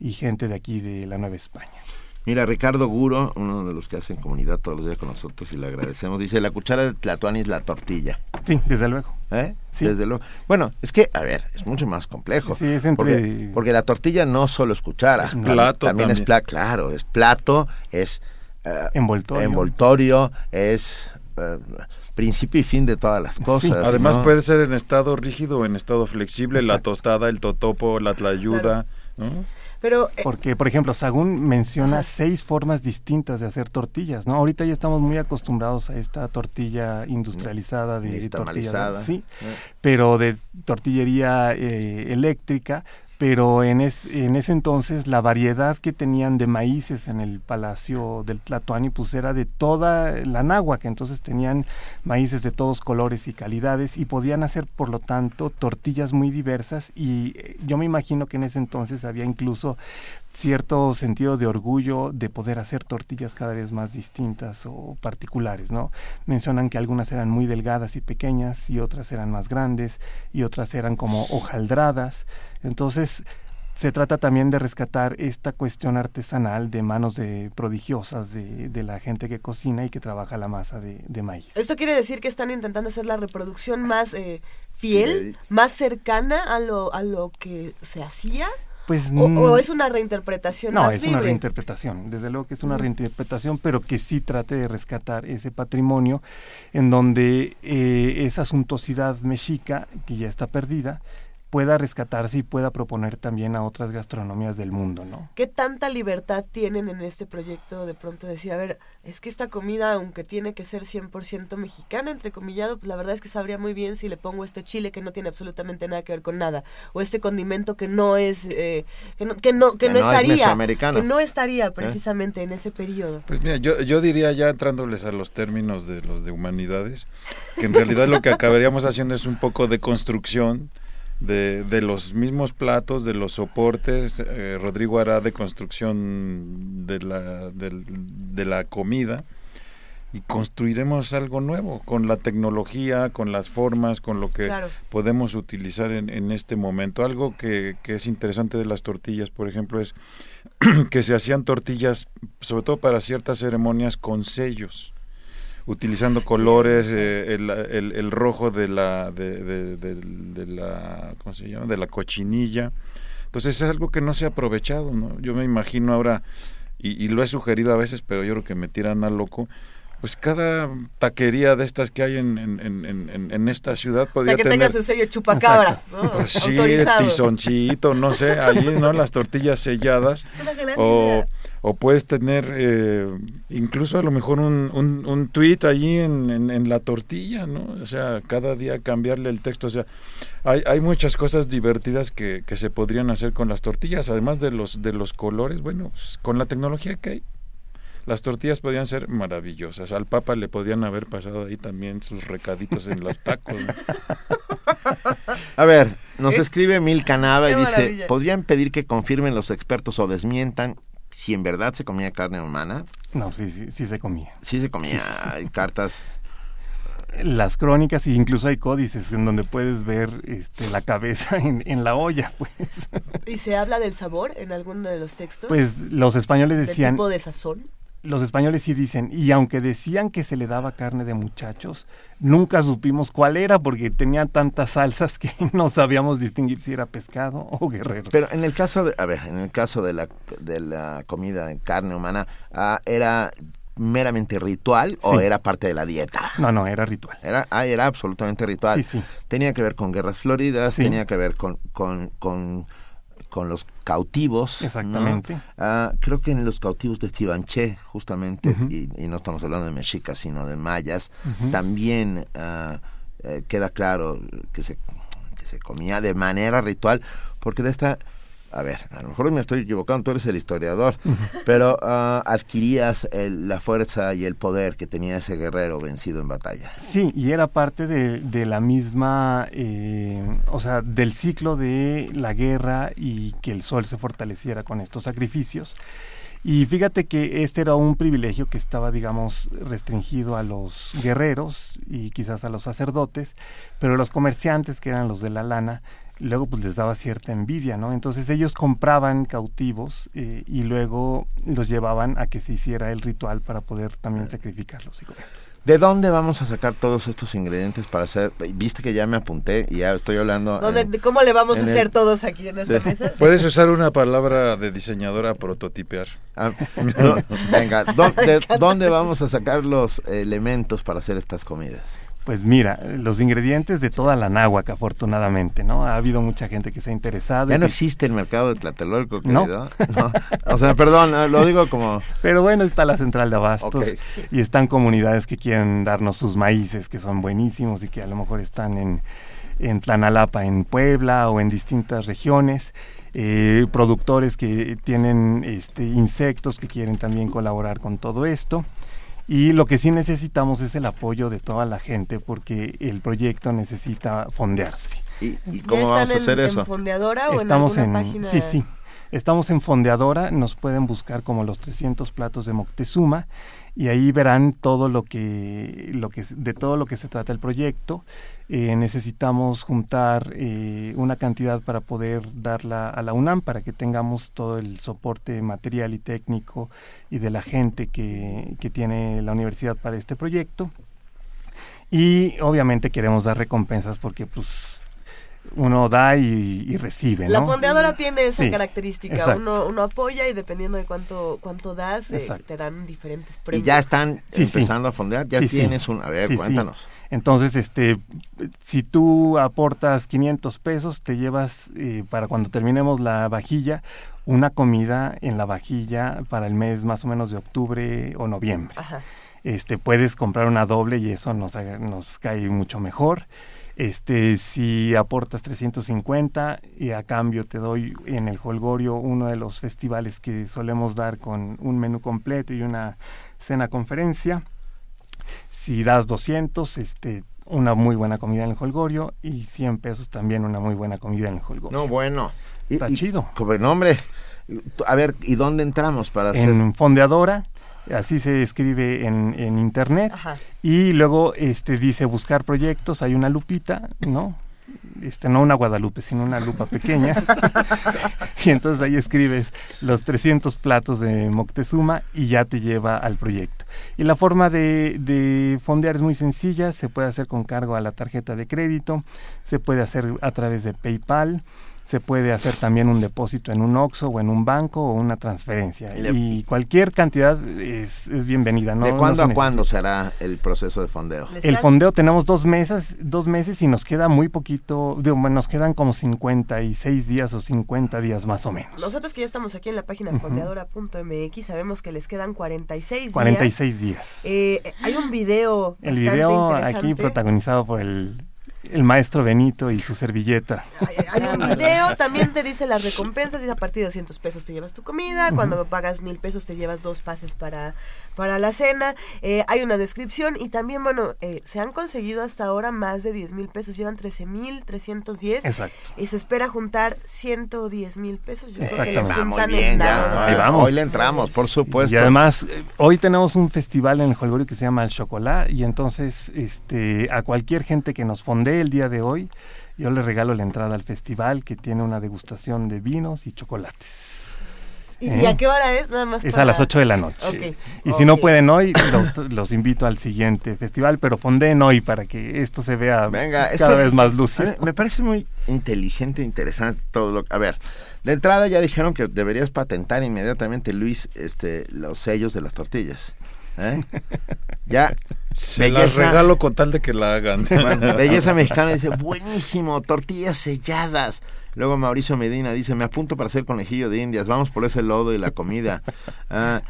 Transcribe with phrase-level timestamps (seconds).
[0.01, 1.81] gente de aquí de la Nueva España.
[2.25, 5.57] Mira, Ricardo Guro, uno de los que hacen comunidad todos los días con nosotros y
[5.57, 8.21] le agradecemos, dice, la cuchara de Tlatuani es la tortilla.
[8.47, 9.15] Sí, desde luego.
[9.31, 9.55] ¿Eh?
[9.71, 9.87] Sí.
[9.87, 10.23] Desde luego.
[10.47, 12.55] Bueno, es que, a ver, es mucho más complejo.
[12.55, 13.51] Sí, es entre...
[13.53, 15.25] porque, la tortilla no solo es cuchara.
[15.25, 18.23] Es plato también, es plato, claro, es plato, es...
[18.65, 19.43] Uh, envoltorio.
[19.45, 21.11] Envoltorio, es...
[21.37, 21.59] Uh,
[22.15, 23.73] principio y fin de todas las cosas.
[23.73, 28.15] Además puede ser en estado rígido o en estado flexible, la tostada, el totopo, la
[28.15, 28.85] tlayuda,
[29.23, 29.45] ¿no?
[29.83, 34.35] Pero, eh, Porque, por ejemplo, Sagún menciona seis formas distintas de hacer tortillas, ¿no?
[34.37, 39.55] Ahorita ya estamos muy acostumbrados a esta tortilla industrializada de tortilla, sí, eh.
[39.81, 42.85] pero de tortillería eh, eléctrica,
[43.23, 48.41] pero en, en ese entonces la variedad que tenían de maíces en el palacio del
[48.41, 50.43] Tlatoani pues era de toda la
[50.81, 51.65] que entonces tenían
[52.03, 56.91] maíces de todos colores y calidades y podían hacer por lo tanto tortillas muy diversas.
[56.97, 59.79] Y eh, yo me imagino que en ese entonces había incluso
[60.35, 65.91] cierto sentido de orgullo de poder hacer tortillas cada vez más distintas o particulares, ¿no?
[66.27, 70.01] Mencionan que algunas eran muy delgadas y pequeñas y otras eran más grandes
[70.33, 72.27] y otras eran como hojaldradas.
[72.63, 73.25] Entonces,
[73.75, 79.01] se trata también de rescatar esta cuestión artesanal de manos de prodigiosas de, de la
[79.01, 81.57] gente que cocina y que trabaja la masa de, de, maíz.
[81.57, 84.43] Esto quiere decir que están intentando hacer la reproducción más eh,
[84.73, 88.49] fiel, más cercana a lo, a lo que se hacía
[88.87, 90.75] Pues, o, es una reinterpretación.
[90.75, 94.69] No, es una reinterpretación, desde luego que es una reinterpretación, pero que sí trate de
[94.69, 96.23] rescatar ese patrimonio
[96.73, 101.01] en donde eh, esa suntuosidad mexica, que ya está perdida,
[101.53, 105.29] pueda rescatarse y pueda proponer también a otras gastronomías del mundo, ¿no?
[105.35, 109.49] ¿Qué tanta libertad tienen en este proyecto de pronto decir, a ver, es que esta
[109.49, 113.75] comida, aunque tiene que ser 100% mexicana, entrecomillado, pues la verdad es que sabría muy
[113.75, 116.65] bien si le pongo este chile que no tiene absolutamente nada que ver con nada,
[116.95, 118.87] o este condimento que no es, eh,
[119.19, 121.71] que no, que no, que no, estaría, que no estaría ¿Eh?
[121.71, 123.23] precisamente en ese periodo.
[123.27, 127.07] Pues mira, yo, yo diría ya entrándoles a los términos de los de humanidades,
[127.57, 130.71] que en realidad lo que acabaríamos haciendo es un poco de construcción,
[131.23, 134.21] de, de los mismos platos, de los soportes.
[134.21, 139.25] Eh, Rodrigo hará de construcción de la, de, la comida
[140.13, 144.51] y construiremos algo nuevo con la tecnología, con las formas, con lo que
[144.91, 147.05] podemos utilizar en, en, este momento.
[147.05, 149.95] Algo que, que, es interesante de las tortillas, por ejemplo, es
[150.91, 152.09] que se hacían tortillas,
[152.41, 154.93] sobre todo para ciertas ceremonias, con sellos
[155.67, 157.51] utilizando colores, eh, el,
[157.93, 161.67] el, rojo de la, de, de, la, ¿cómo se llama?
[161.67, 162.73] De la cochinilla.
[163.27, 165.19] Entonces es algo que no se ha aprovechado, ¿no?
[165.21, 166.23] Yo me imagino ahora,
[166.79, 169.49] y, y lo he sugerido a veces, pero yo creo que me tiran a loco,
[170.03, 174.37] pues cada taquería de estas que hay en, en, en, en esta ciudad podría o
[174.37, 176.11] sea, que tenga su sello chupacabras, ¿no?
[176.11, 176.59] Pues sí,
[176.99, 178.93] tizoncito, no sé, ahí, ¿no?
[178.93, 180.27] Las tortillas selladas.
[180.77, 181.25] O,
[181.65, 183.07] o puedes tener eh,
[183.49, 187.77] incluso a lo mejor un, un, un tweet allí en, en, la tortilla, ¿no?
[187.81, 189.69] O sea, cada día cambiarle el texto.
[189.69, 189.87] O sea,
[190.43, 194.51] hay, hay muchas cosas divertidas que, que se podrían hacer con las tortillas, además de
[194.51, 195.61] los, de los colores.
[195.61, 197.23] Bueno, pues, con la tecnología que hay,
[198.07, 199.93] las tortillas podían ser maravillosas.
[199.93, 203.55] Al Papa le podían haber pasado ahí también sus recaditos en los tacos.
[205.57, 210.09] A ver, nos escribe Mil Canava y dice, ¿podrían pedir que confirmen los expertos o
[210.09, 210.75] desmientan
[211.13, 212.85] si en verdad se comía carne humana?
[213.13, 214.35] No, sí, sí, sí se comía.
[214.43, 215.01] Sí se comía.
[215.33, 216.19] Hay cartas
[217.23, 221.85] las crónicas e incluso hay códices en donde puedes ver este, la cabeza en, en,
[221.85, 222.89] la olla, pues.
[223.27, 225.49] ¿Y se habla del sabor en alguno de los textos?
[225.49, 226.95] Pues los españoles decían...
[226.95, 227.69] tipo de sazón?
[228.03, 231.87] Los españoles sí dicen, y aunque decían que se le daba carne de muchachos,
[232.19, 237.47] nunca supimos cuál era porque tenía tantas salsas que no sabíamos distinguir si era pescado
[237.51, 238.11] o guerrero.
[238.11, 240.09] Pero en el caso de, a ver, en el caso de la,
[240.41, 243.31] de la comida en carne humana, ah, ¿era
[243.77, 246.33] meramente ritual o era parte de la dieta?
[246.39, 247.19] No, no, era ritual.
[247.23, 248.83] Era, ah, era absolutamente ritual.
[248.83, 249.03] Sí, sí.
[249.29, 252.67] Tenía que ver con guerras floridas, tenía que ver con, con, con
[253.33, 254.61] con los cautivos.
[254.61, 255.41] Exactamente.
[255.57, 260.19] Ah, creo que en los cautivos de Chivanché, justamente, y, no estamos hablando de mexicas,
[260.19, 261.11] sino de mayas,
[261.51, 262.81] también ah,
[263.23, 264.21] eh, queda claro
[264.53, 264.77] que se,
[265.39, 267.01] que se comía de manera ritual,
[267.41, 267.99] porque de esta
[268.53, 270.97] a ver, a lo mejor me estoy equivocando, tú eres el historiador,
[271.47, 276.73] pero uh, adquirías la fuerza y el poder que tenía ese guerrero vencido en batalla.
[276.79, 282.35] Sí, y era parte de, de la misma, eh, o sea, del ciclo de la
[282.35, 285.77] guerra y que el sol se fortaleciera con estos sacrificios.
[286.45, 292.11] Y fíjate que este era un privilegio que estaba, digamos, restringido a los guerreros y
[292.11, 293.37] quizás a los sacerdotes,
[293.79, 295.83] pero los comerciantes, que eran los de la lana,
[296.23, 297.93] luego pues les daba cierta envidia, ¿no?
[297.93, 303.41] Entonces ellos compraban cautivos eh, y luego los llevaban a que se hiciera el ritual
[303.41, 305.53] para poder también sacrificarlos y comerlos.
[305.65, 308.33] ¿De dónde vamos a sacar todos estos ingredientes para hacer?
[308.55, 310.61] Viste que ya me apunté y ya estoy hablando.
[311.01, 313.13] ¿Cómo le vamos a hacer todos aquí en esta mesa?
[313.19, 316.09] Puedes usar una palabra de diseñadora prototipear.
[316.35, 316.51] Ah,
[317.53, 321.97] venga, ¿dónde, ¿dónde vamos a sacar los elementos para hacer estas comidas?
[322.25, 325.87] Pues mira, los ingredientes de toda la náhuac, afortunadamente, ¿no?
[325.87, 327.51] Ha habido mucha gente que se ha interesado.
[327.51, 329.47] Ya no existe el mercado de Tlatelolco, ¿No?
[329.47, 329.69] ¿no?
[330.47, 332.01] O sea, perdón, lo digo como...
[332.21, 333.95] Pero bueno, está la central de abastos
[334.31, 338.15] y están comunidades que quieren darnos sus maíces, que son buenísimos y que a lo
[338.15, 339.03] mejor están en,
[339.59, 342.73] en Tlanalapa, en Puebla o en distintas regiones.
[343.15, 348.65] Eh, productores que tienen este, insectos que quieren también colaborar con todo esto.
[349.29, 353.53] Y lo que sí necesitamos es el apoyo de toda la gente porque el proyecto
[353.53, 355.03] necesita fondearse.
[355.21, 356.61] ¿Y, cómo vamos a hacer eso?
[356.61, 358.29] ¿En Fondeadora o Estamos en, página?
[358.29, 358.65] Sí, sí.
[359.13, 363.27] Estamos en Fondeadora, nos pueden buscar como los 300 platos de Moctezuma
[363.77, 365.93] y ahí verán todo lo que,
[366.35, 368.07] de todo lo que se trata el proyecto.
[368.49, 374.31] Eh, necesitamos juntar eh, una cantidad para poder darla a la UNAM para que tengamos
[374.31, 376.71] todo el soporte material y técnico
[377.11, 380.71] y de la gente que, que tiene la universidad para este proyecto.
[381.91, 384.72] Y obviamente queremos dar recompensas porque pues
[385.57, 387.29] uno da y, recibe.
[387.29, 392.27] La fondeadora tiene esa característica, uno, uno, apoya y dependiendo de cuánto cuánto das, eh,
[392.47, 393.63] te dan diferentes premios.
[393.63, 396.03] Y ya están empezando a fondear, ya tienes un...
[396.03, 396.89] A ver, cuéntanos.
[397.11, 397.99] Entonces, este,
[398.61, 403.83] si tú aportas 500 pesos, te llevas, eh, para cuando terminemos la vajilla,
[404.25, 408.75] una comida en la vajilla para el mes más o menos de octubre o noviembre.
[409.45, 413.27] Este, puedes comprar una doble y eso nos, nos cae mucho mejor.
[413.77, 419.61] Este, si aportas 350 y a cambio te doy en el Holgorio uno de los
[419.61, 422.99] festivales que solemos dar con un menú completo y una
[423.39, 424.45] cena conferencia.
[425.51, 430.45] Si das 200, este, una muy buena comida en el Holgorio y 100 pesos también
[430.45, 431.79] una muy buena comida en el Holgorio.
[431.79, 432.31] No, bueno.
[432.69, 433.29] Está chido.
[433.35, 433.99] Como nombre.
[434.87, 436.49] A ver, ¿y dónde entramos para hacer?
[436.49, 437.45] En Fondeadora
[437.93, 440.13] así se escribe en, en internet.
[440.63, 444.37] Y luego este dice buscar proyectos hay una lupita no
[445.03, 447.15] este no una Guadalupe sino una lupa pequeña.
[448.45, 453.65] Y entonces ahí escribes los 300 platos de Moctezuma y ya te lleva al proyecto.
[453.97, 457.81] Y la forma de, de fondear es muy sencilla se puede hacer con cargo a
[457.81, 459.05] la tarjeta de crédito
[459.45, 461.43] se puede hacer a través de PayPal
[461.93, 465.19] se puede hacer también un depósito en un OXO o en un banco o una
[465.19, 465.95] transferencia.
[465.95, 468.75] Y, cualquier cantidad es, bienvenida.
[468.75, 468.87] ¿no?
[468.87, 471.29] ¿De cuándo a cuándo será el proceso de fondeo?
[471.43, 475.75] El fondeo tenemos dos meses, dos meses y nos queda muy poquito, digo, nos quedan
[475.75, 478.81] como 56 días o 50 días más o menos.
[478.81, 483.13] Nosotros que ya estamos aquí en la página fondeadora.mx sabemos que les quedan 46 días.
[483.13, 484.21] 46 días.
[484.25, 485.77] Eh, hay un video.
[485.83, 488.32] El video aquí protagonizado por el
[488.71, 490.65] el maestro Benito y su servilleta.
[491.13, 494.53] Hay, un video, también te dice las recompensas, dice a partir de 200 pesos te
[494.53, 497.75] llevas tu comida, cuando pagas mil pesos te llevas dos pases para,
[498.15, 502.45] para la cena, eh, hay una descripción y también, bueno, eh, se han conseguido hasta
[502.45, 505.77] ahora más de 10 mil pesos, llevan 13 mil 310 Exacto.
[505.97, 508.55] y se espera juntar 110 mil pesos.
[508.55, 510.67] Yo creo que vamos bien, vamos.
[510.67, 511.95] Hoy le entramos, por supuesto.
[511.95, 515.53] Y además, eh, hoy tenemos un festival en el Holgorio que se llama El Chocolate
[515.53, 519.31] y entonces este, a cualquier gente que nos fonde el día de hoy,
[519.77, 524.13] yo le regalo la entrada al festival que tiene una degustación de vinos y chocolates.
[525.03, 525.37] ¿Y, a ¿Eh?
[525.37, 525.91] qué hora es?
[525.91, 527.57] Nada más es a las 8 de la noche.
[527.85, 528.73] Y si no pueden hoy,
[529.31, 533.11] los, invito al siguiente festival, pero fonden hoy para que esto se vea
[533.59, 534.55] cada vez más lúcido.
[534.61, 537.57] Me parece muy inteligente, interesante todo lo A ver,
[538.05, 543.15] de entrada ya dijeron que deberías patentar inmediatamente, Luis, este, los sellos de las tortillas.
[543.63, 543.83] ¿Eh?
[544.67, 544.95] Ya.
[545.33, 547.45] Se las regalo con tal de que la hagan.
[547.97, 551.23] belleza mexicana dice, buenísimo, tortillas selladas.
[551.55, 555.15] Luego Mauricio Medina dice, me apunto para hacer conejillo de indias, vamos por ese lodo
[555.15, 555.83] y la comida.
[556.31, 556.63] Ah,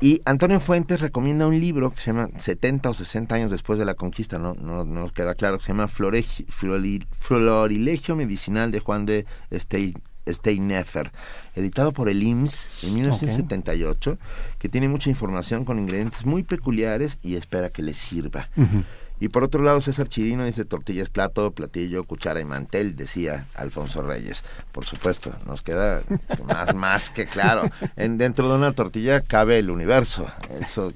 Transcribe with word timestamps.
y 0.00 0.22
Antonio 0.24 0.60
Fuentes 0.60 1.00
recomienda 1.00 1.48
un 1.48 1.58
libro 1.58 1.92
que 1.92 2.00
se 2.00 2.12
llama 2.12 2.28
70 2.36 2.90
o 2.90 2.94
60 2.94 3.34
años 3.34 3.50
después 3.50 3.80
de 3.80 3.84
la 3.84 3.94
conquista, 3.94 4.38
no, 4.38 4.54
no, 4.54 4.84
no 4.84 5.12
queda 5.12 5.34
claro, 5.34 5.58
que 5.58 5.64
se 5.64 5.72
llama 5.72 5.88
Florilegio 5.88 8.14
Medicinal 8.14 8.70
de 8.70 8.78
Juan 8.78 9.06
de 9.06 9.26
Estey, 9.50 9.94
Steineffer, 10.32 11.10
editado 11.54 11.92
por 11.92 12.08
el 12.08 12.22
IMSS 12.22 12.70
en 12.82 12.94
1978, 12.94 14.18
que 14.58 14.68
tiene 14.68 14.88
mucha 14.88 15.10
información 15.10 15.64
con 15.64 15.78
ingredientes 15.78 16.26
muy 16.26 16.42
peculiares 16.42 17.18
y 17.22 17.36
espera 17.36 17.70
que 17.70 17.82
les 17.82 17.96
sirva. 17.96 18.48
Y 19.20 19.28
por 19.28 19.42
otro 19.42 19.62
lado, 19.62 19.80
César 19.80 20.08
Chirino 20.08 20.44
dice 20.44 20.64
tortillas, 20.64 21.08
plato, 21.08 21.50
platillo, 21.50 22.04
cuchara 22.04 22.40
y 22.40 22.44
mantel, 22.44 22.94
decía 22.94 23.46
Alfonso 23.54 24.02
Reyes. 24.02 24.44
Por 24.70 24.84
supuesto, 24.84 25.34
nos 25.44 25.62
queda 25.62 26.02
más, 26.46 26.74
más 26.74 27.10
que 27.10 27.26
claro. 27.26 27.68
En, 27.96 28.16
dentro 28.16 28.48
de 28.48 28.54
una 28.54 28.72
tortilla 28.72 29.20
cabe 29.20 29.58
el 29.58 29.70
universo. 29.70 30.30
Eso 30.60 30.92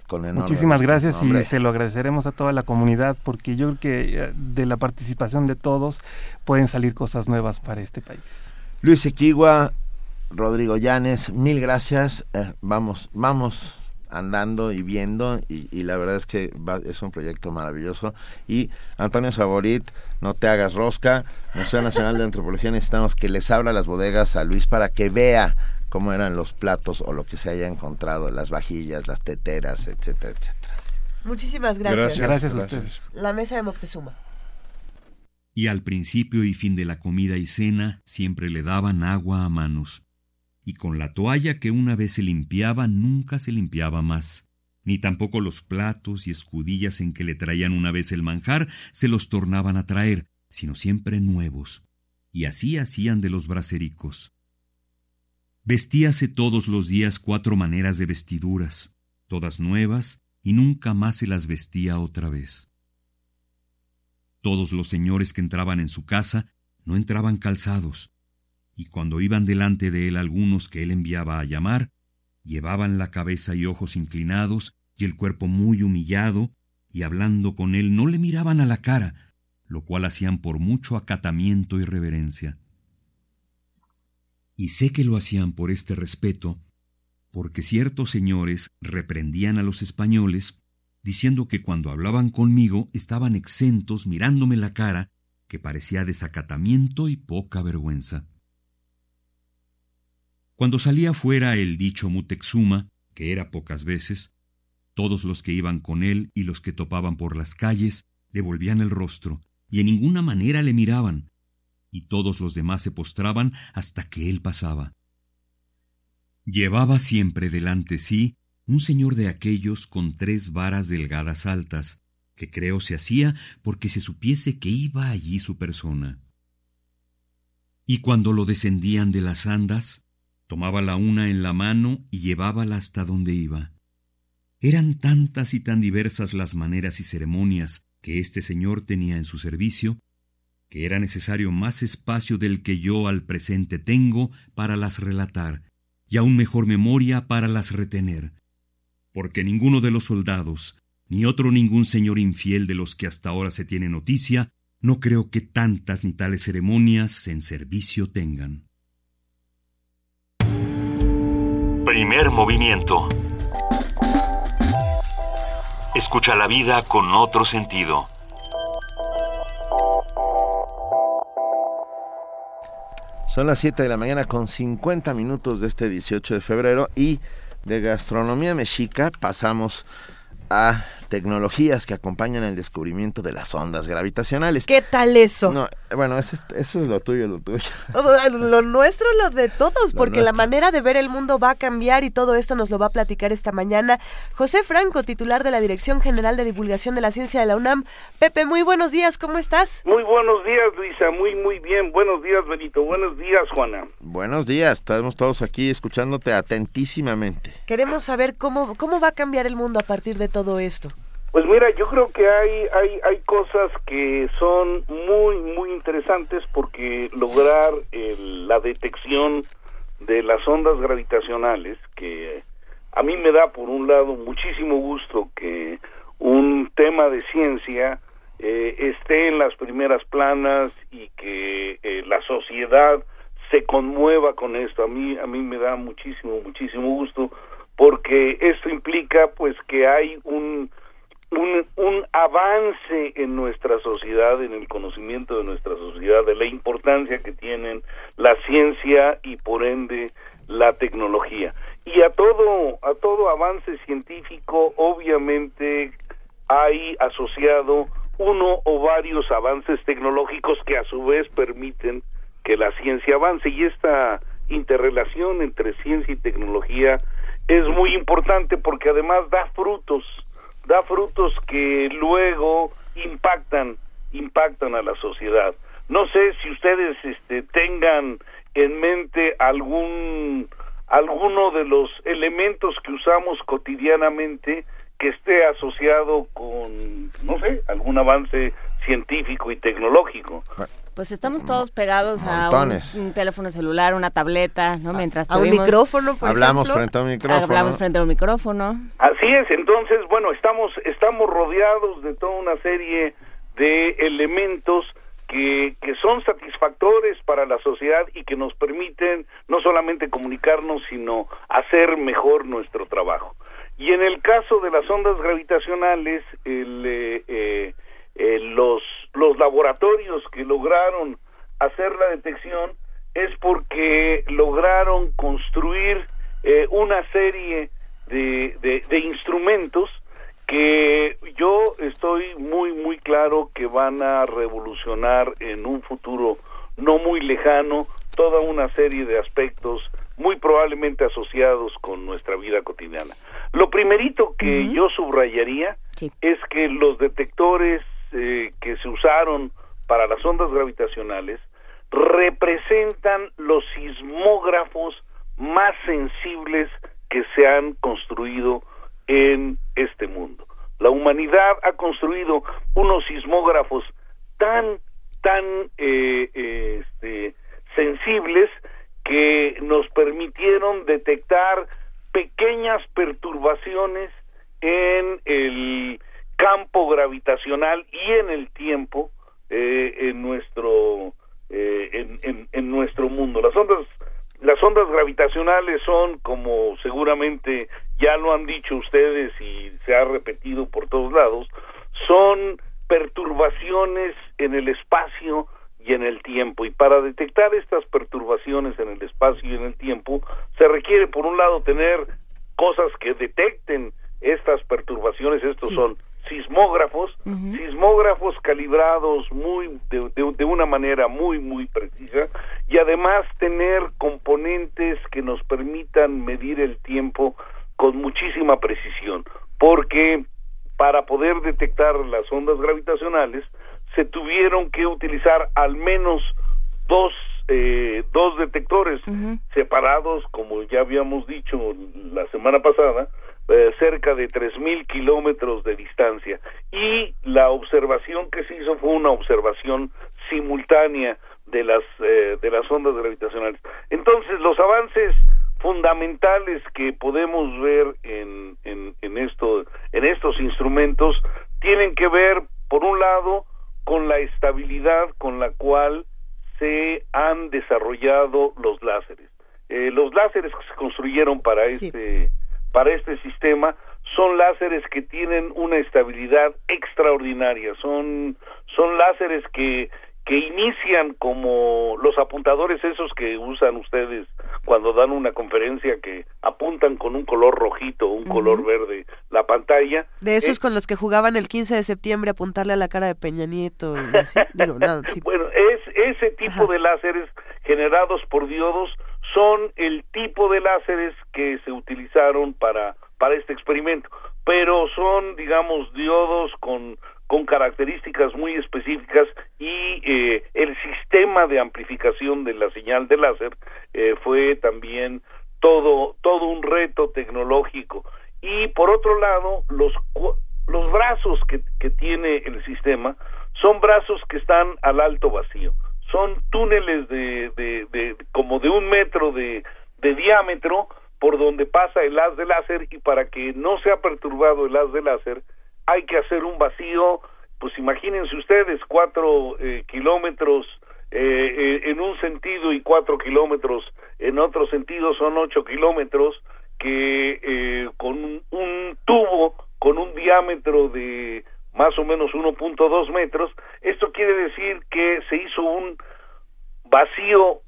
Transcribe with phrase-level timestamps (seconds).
[0.06, 4.24] Con Muchísimas gracias y se lo agradeceremos a toda la comunidad porque yo creo que
[4.24, 5.98] eh, de la participación de todos
[6.44, 8.52] pueden salir cosas nuevas para este país.
[8.82, 9.72] Luis Equigua,
[10.30, 12.24] Rodrigo Llanes, mil gracias.
[12.34, 13.80] Eh, vamos, vamos
[14.10, 16.52] andando y viendo y, la verdad es que
[16.84, 18.14] es un proyecto maravilloso.
[18.48, 19.88] Y Antonio Saborit
[20.20, 21.24] no te hagas rosca.
[21.54, 25.56] Museo Nacional de Antropología necesitamos que les abra las bodegas a Luis para que vea
[25.88, 30.34] cómo eran los platos o lo que se haya encontrado las vajillas las teteras etcétera
[30.36, 30.74] etcétera.
[31.24, 32.18] Muchísimas gracias.
[32.18, 33.00] Gracias, a ustedes.
[33.12, 34.16] La mesa de Moctezuma.
[35.54, 39.48] Y al principio y fin de la comida y cena siempre le daban agua a
[39.48, 40.05] manos
[40.66, 44.50] y con la toalla que una vez se limpiaba nunca se limpiaba más.
[44.82, 49.08] ni tampoco los platos y escudillas en que le traían una vez el manjar se
[49.08, 51.88] los tornaban a traer, sino siempre nuevos,
[52.30, 54.32] y así hacían de los bracericos.
[55.64, 58.94] Vestíase todos los días cuatro maneras de vestiduras,
[59.26, 62.70] todas nuevas, y nunca más se las vestía otra vez.
[64.40, 66.52] Todos los señores que entraban en su casa
[66.84, 68.14] no entraban calzados,
[68.76, 71.90] y cuando iban delante de él algunos que él enviaba a llamar,
[72.44, 76.52] llevaban la cabeza y ojos inclinados y el cuerpo muy humillado,
[76.92, 79.34] y hablando con él no le miraban a la cara,
[79.66, 82.58] lo cual hacían por mucho acatamiento y reverencia.
[84.56, 86.62] Y sé que lo hacían por este respeto,
[87.30, 90.62] porque ciertos señores reprendían a los españoles,
[91.02, 95.10] diciendo que cuando hablaban conmigo estaban exentos mirándome la cara,
[95.46, 98.26] que parecía desacatamiento y poca vergüenza.
[100.56, 104.34] Cuando salía fuera el dicho Mutexuma, que era pocas veces,
[104.94, 108.80] todos los que iban con él y los que topaban por las calles le volvían
[108.80, 111.28] el rostro, y en ninguna manera le miraban,
[111.90, 114.92] y todos los demás se postraban hasta que él pasaba.
[116.46, 118.36] Llevaba siempre delante sí
[118.66, 122.02] un señor de aquellos con tres varas delgadas altas,
[122.34, 126.18] que creo se hacía porque se supiese que iba allí su persona.
[127.84, 130.05] Y cuando lo descendían de las andas,
[130.46, 133.72] tomaba la una en la mano y llevábala hasta donde iba.
[134.60, 139.38] Eran tantas y tan diversas las maneras y ceremonias que este señor tenía en su
[139.38, 139.98] servicio,
[140.68, 145.62] que era necesario más espacio del que yo al presente tengo para las relatar,
[146.08, 148.32] y aún mejor memoria para las retener,
[149.12, 150.78] porque ninguno de los soldados,
[151.08, 155.30] ni otro ningún señor infiel de los que hasta ahora se tiene noticia, no creo
[155.30, 158.65] que tantas ni tales ceremonias en servicio tengan.
[161.96, 163.08] Primer movimiento.
[165.94, 168.06] Escucha la vida con otro sentido.
[173.28, 177.20] Son las 7 de la mañana con 50 minutos de este 18 de febrero y
[177.64, 179.86] de gastronomía mexica pasamos
[180.50, 184.66] a tecnologías que acompañan el descubrimiento de las ondas gravitacionales.
[184.66, 185.52] ¿Qué tal eso?
[185.52, 187.64] No, bueno, eso es, lo tuyo, lo tuyo.
[188.30, 192.04] lo nuestro, lo de todos, porque la manera de ver el mundo va a cambiar
[192.04, 193.98] y todo esto nos lo va a platicar esta mañana
[194.34, 197.84] José Franco, titular de la Dirección General de Divulgación de la Ciencia de la UNAM.
[198.18, 199.82] Pepe, muy buenos días, ¿cómo estás?
[199.84, 201.92] Muy buenos días, Luisa, muy, muy bien.
[201.92, 202.82] Buenos días, Benito.
[202.82, 203.86] Buenos días, Juana.
[204.00, 207.52] Buenos días, estamos todos aquí escuchándote atentísimamente.
[207.66, 210.92] Queremos saber cómo, cómo va a cambiar el mundo a partir de todo esto.
[211.32, 217.10] Pues mira, yo creo que hay, hay, hay cosas que son muy, muy interesantes porque
[217.12, 219.42] lograr la detección
[220.00, 222.42] de las ondas gravitacionales, que
[222.92, 225.78] a mí me da por un lado muchísimo gusto que
[226.18, 227.98] un tema de ciencia
[228.38, 233.02] eh, esté en las primeras planas y que eh, la sociedad
[233.50, 234.84] se conmueva con esto.
[234.84, 237.30] A mí, a mí me da muchísimo, muchísimo gusto
[237.76, 240.70] porque esto implica pues que hay un
[241.30, 247.22] un, un avance en nuestra sociedad, en el conocimiento de nuestra sociedad, de la importancia
[247.22, 247.82] que tienen
[248.16, 250.12] la ciencia y por ende
[250.46, 251.52] la tecnología.
[251.84, 255.92] Y a todo, a todo avance científico, obviamente
[256.48, 257.86] hay asociado
[258.18, 262.02] uno o varios avances tecnológicos que a su vez permiten
[262.44, 267.00] que la ciencia avance y esta interrelación entre ciencia y tecnología
[267.48, 270.04] es muy importante porque además da frutos
[270.66, 273.76] da frutos que luego impactan
[274.12, 275.54] impactan a la sociedad.
[275.88, 278.18] No sé si ustedes este, tengan
[278.54, 280.48] en mente algún
[280.88, 284.64] alguno de los elementos que usamos cotidianamente
[284.98, 288.54] que esté asociado con no sé algún avance
[288.84, 290.44] científico y tecnológico.
[290.96, 294.94] Pues estamos todos pegados a un, teléfono celular, una tableta, ¿no?
[294.94, 297.44] Mientras a un micrófono, por Hablamos frente a un micrófono.
[297.44, 298.80] Hablamos frente a un micrófono.
[298.96, 303.12] Así es, entonces, bueno, estamos estamos rodeados de toda una serie
[303.56, 304.86] de elementos
[305.28, 311.28] que, que son satisfactores para la sociedad y que nos permiten no solamente comunicarnos, sino
[311.50, 313.36] hacer mejor nuestro trabajo.
[313.76, 317.74] Y en el caso de las ondas gravitacionales, el, eh, eh
[318.18, 318.82] eh, los,
[319.14, 321.18] los laboratorios que lograron
[321.58, 322.72] hacer la detección
[323.14, 326.06] es porque lograron construir
[326.42, 327.70] eh, una serie
[328.08, 328.56] de,
[328.88, 329.90] de, instrumentos
[330.46, 336.38] que yo estoy muy muy claro que van a revolucionar en un futuro
[336.76, 339.82] no muy lejano toda una serie de aspectos
[340.16, 343.14] muy probablemente asociados con nuestra vida cotidiana.
[343.52, 345.76] Lo primerito que yo subrayaría
[346.20, 347.82] es que los detectores
[348.12, 349.50] eh, que se usaron
[349.86, 351.40] para las ondas gravitacionales
[351.90, 354.94] representan los sismógrafos
[355.36, 356.70] más sensibles
[357.10, 358.62] que se han construido
[359.06, 360.46] en este mundo.
[360.78, 362.42] La humanidad ha construido
[362.74, 363.84] unos sismógrafos
[364.38, 364.78] tan,
[365.22, 367.34] tan eh, este,
[367.74, 368.50] sensibles
[369.04, 371.66] que nos permitieron detectar
[372.12, 374.10] pequeñas perturbaciones
[374.60, 376.00] en el
[376.46, 379.10] campo gravitacional y en el tiempo
[379.50, 381.12] eh, en nuestro
[381.50, 383.84] eh, en, en, nuestro mundo las ondas
[384.40, 387.68] las ondas gravitacionales son como seguramente
[387.98, 391.48] ya lo han dicho ustedes y se ha repetido por todos lados
[392.06, 395.48] son perturbaciones en el espacio
[395.80, 396.64] y en el tiempo.
[396.64, 400.20] Y para detectar estas perturbaciones en el espacio y en el tiempo,
[400.58, 402.06] se requiere, por un lado, tener
[402.56, 405.42] cosas que detecten estas perturbaciones.
[405.42, 405.96] Estos son
[406.28, 412.24] sismógrafos, sismógrafos calibrados muy de, de, una manera muy muy precisa
[412.68, 417.36] y además tener componentes que nos permitan medir el tiempo
[417.76, 419.24] con muchísima precisión,
[419.58, 420.24] porque
[420.76, 423.44] para poder detectar las ondas gravitacionales
[423.94, 426.22] se tuvieron que utilizar al menos
[426.88, 427.12] dos
[427.48, 429.00] eh, dos detectores
[429.54, 431.76] separados, como ya habíamos dicho
[432.12, 433.08] la semana pasada,
[433.48, 436.40] eh, cerca de tres mil kilómetros de distancia.
[436.72, 439.90] Y la observación que se hizo fue una observación
[440.30, 441.16] simultánea
[441.46, 443.60] de las eh, de las ondas gravitacionales.
[443.90, 445.14] Entonces, los avances
[445.60, 451.22] fundamentales que podemos ver en, en, en esto en estos instrumentos
[451.60, 453.44] tienen que ver por un lado
[453.84, 456.04] con la estabilidad con la cual
[456.58, 459.30] se han desarrollado los láseres.
[459.68, 462.30] Eh, los láseres que se construyeron para este
[462.76, 463.74] para este sistema
[464.14, 469.88] son láseres que tienen una estabilidad extraordinaria, son son láseres que
[470.26, 474.26] que inician como los apuntadores esos que usan ustedes
[474.66, 480.04] cuando dan una conferencia que apuntan con un color rojito, un color verde la pantalla.
[480.20, 483.14] De esos con los que jugaban el 15 de septiembre apuntarle a la cara de
[483.14, 483.94] Peña Nieto.
[484.52, 487.30] Digo, nada, Bueno, es, ese tipo de láseres
[487.64, 488.90] generados por diodos
[489.36, 494.08] son el tipo de láseres que se utilizaron para, para este experimento,
[494.46, 499.26] pero son, digamos, diodos con con características muy específicas
[499.58, 503.50] y eh, el sistema de amplificación de la señal de láser
[503.94, 505.22] eh, fue también
[505.60, 508.04] todo todo un reto tecnológico.
[508.40, 509.92] Y por otro lado los
[510.68, 513.16] los brazos que, que tiene el sistema
[513.60, 515.72] son brazos que están al alto vacío
[516.10, 519.64] son túneles de, de, de como de un metro de,
[519.98, 520.88] de diámetro
[521.18, 524.92] por donde pasa el haz de láser y para que no sea perturbado el haz
[524.92, 525.42] de láser
[525.86, 527.20] hay que hacer un vacío,
[527.58, 530.66] pues imagínense ustedes, cuatro eh, kilómetros
[531.12, 533.84] eh, eh, en un sentido y cuatro kilómetros
[534.18, 536.42] en otro sentido son ocho kilómetros
[536.78, 541.44] que con un, tubo con un diámetro de
[541.76, 543.50] más o menos 1.2 metros,
[543.82, 545.96] esto quiere decir que se hizo un
[546.84, 547.60] vacío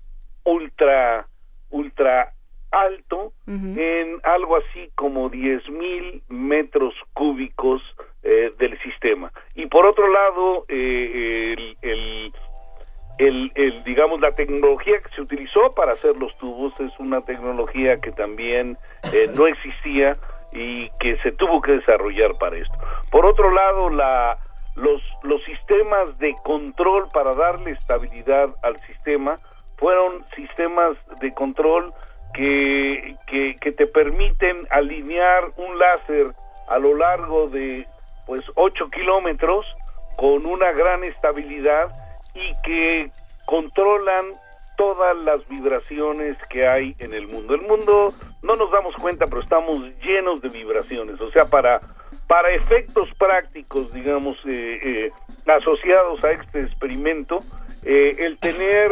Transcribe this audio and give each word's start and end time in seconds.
ultra 0.44 1.26
ultra 1.70 2.32
alto 2.70 3.32
en 3.46 4.20
algo 4.24 4.56
así 4.56 4.90
como 4.94 5.30
mil 5.30 6.22
metros 6.28 6.94
cúbicos 7.14 7.82
eh, 8.22 8.50
del 8.58 8.78
sistema. 8.80 9.32
Y 9.54 9.66
por 9.66 9.86
otro 9.86 10.06
lado, 10.06 10.66
eh, 10.68 11.54
el, 11.82 12.32
el, 13.18 13.52
el, 13.54 13.84
digamos, 13.84 14.20
la 14.20 14.32
tecnología 14.32 14.96
que 14.98 15.14
se 15.14 15.22
utilizó 15.22 15.70
para 15.70 15.92
hacer 15.94 16.16
los 16.18 16.36
tubos 16.38 16.78
es 16.80 16.92
una 16.98 17.22
tecnología 17.22 17.96
que 17.96 18.12
también 18.12 18.76
eh, 19.12 19.26
no 19.34 19.46
existía 19.46 20.16
y 20.52 20.90
que 21.00 21.16
se 21.22 21.32
tuvo 21.32 21.60
que 21.60 21.72
desarrollar 21.72 22.32
para 22.38 22.56
esto. 22.56 22.74
Por 23.10 23.26
otro 23.26 23.50
lado, 23.50 23.90
la, 23.90 24.38
los, 24.76 25.02
los 25.22 25.42
sistemas 25.44 26.18
de 26.18 26.34
control 26.44 27.08
para 27.12 27.34
darle 27.34 27.72
estabilidad 27.72 28.48
al 28.62 28.78
sistema 28.80 29.36
fueron 29.76 30.24
sistemas 30.34 30.92
de 31.20 31.32
control 31.34 31.92
que, 32.34 33.16
que, 33.26 33.72
te 33.72 33.86
permiten 33.86 34.56
alinear 34.70 35.44
un 35.56 35.78
láser 35.78 36.26
a 36.68 36.78
lo 36.78 36.94
largo 36.96 37.48
de 37.48 37.86
pues 38.26 38.42
8 38.54 38.90
kilómetros 38.90 39.66
con 40.16 40.46
una 40.46 40.72
gran 40.72 41.04
estabilidad 41.04 41.90
y 42.34 42.52
que 42.62 43.10
controlan 43.46 44.26
todas 44.78 45.14
las 45.18 45.46
vibraciones 45.48 46.38
que 46.48 46.66
hay 46.66 46.96
en 46.98 47.12
el 47.12 47.28
mundo. 47.28 47.54
El 47.54 47.62
mundo 47.62 48.08
no 48.42 48.56
nos 48.56 48.70
damos 48.70 48.94
cuenta, 48.96 49.26
pero 49.26 49.42
estamos 49.42 49.82
llenos 50.00 50.40
de 50.40 50.48
vibraciones. 50.48 51.20
O 51.20 51.30
sea, 51.30 51.44
para 51.44 51.82
para 52.26 52.50
efectos 52.50 53.12
prácticos, 53.18 53.92
digamos, 53.92 54.36
eh, 54.46 54.78
eh, 54.82 55.10
asociados 55.46 56.22
a 56.24 56.32
este 56.32 56.60
experimento, 56.60 57.40
eh, 57.84 58.16
el 58.18 58.38
tener 58.38 58.90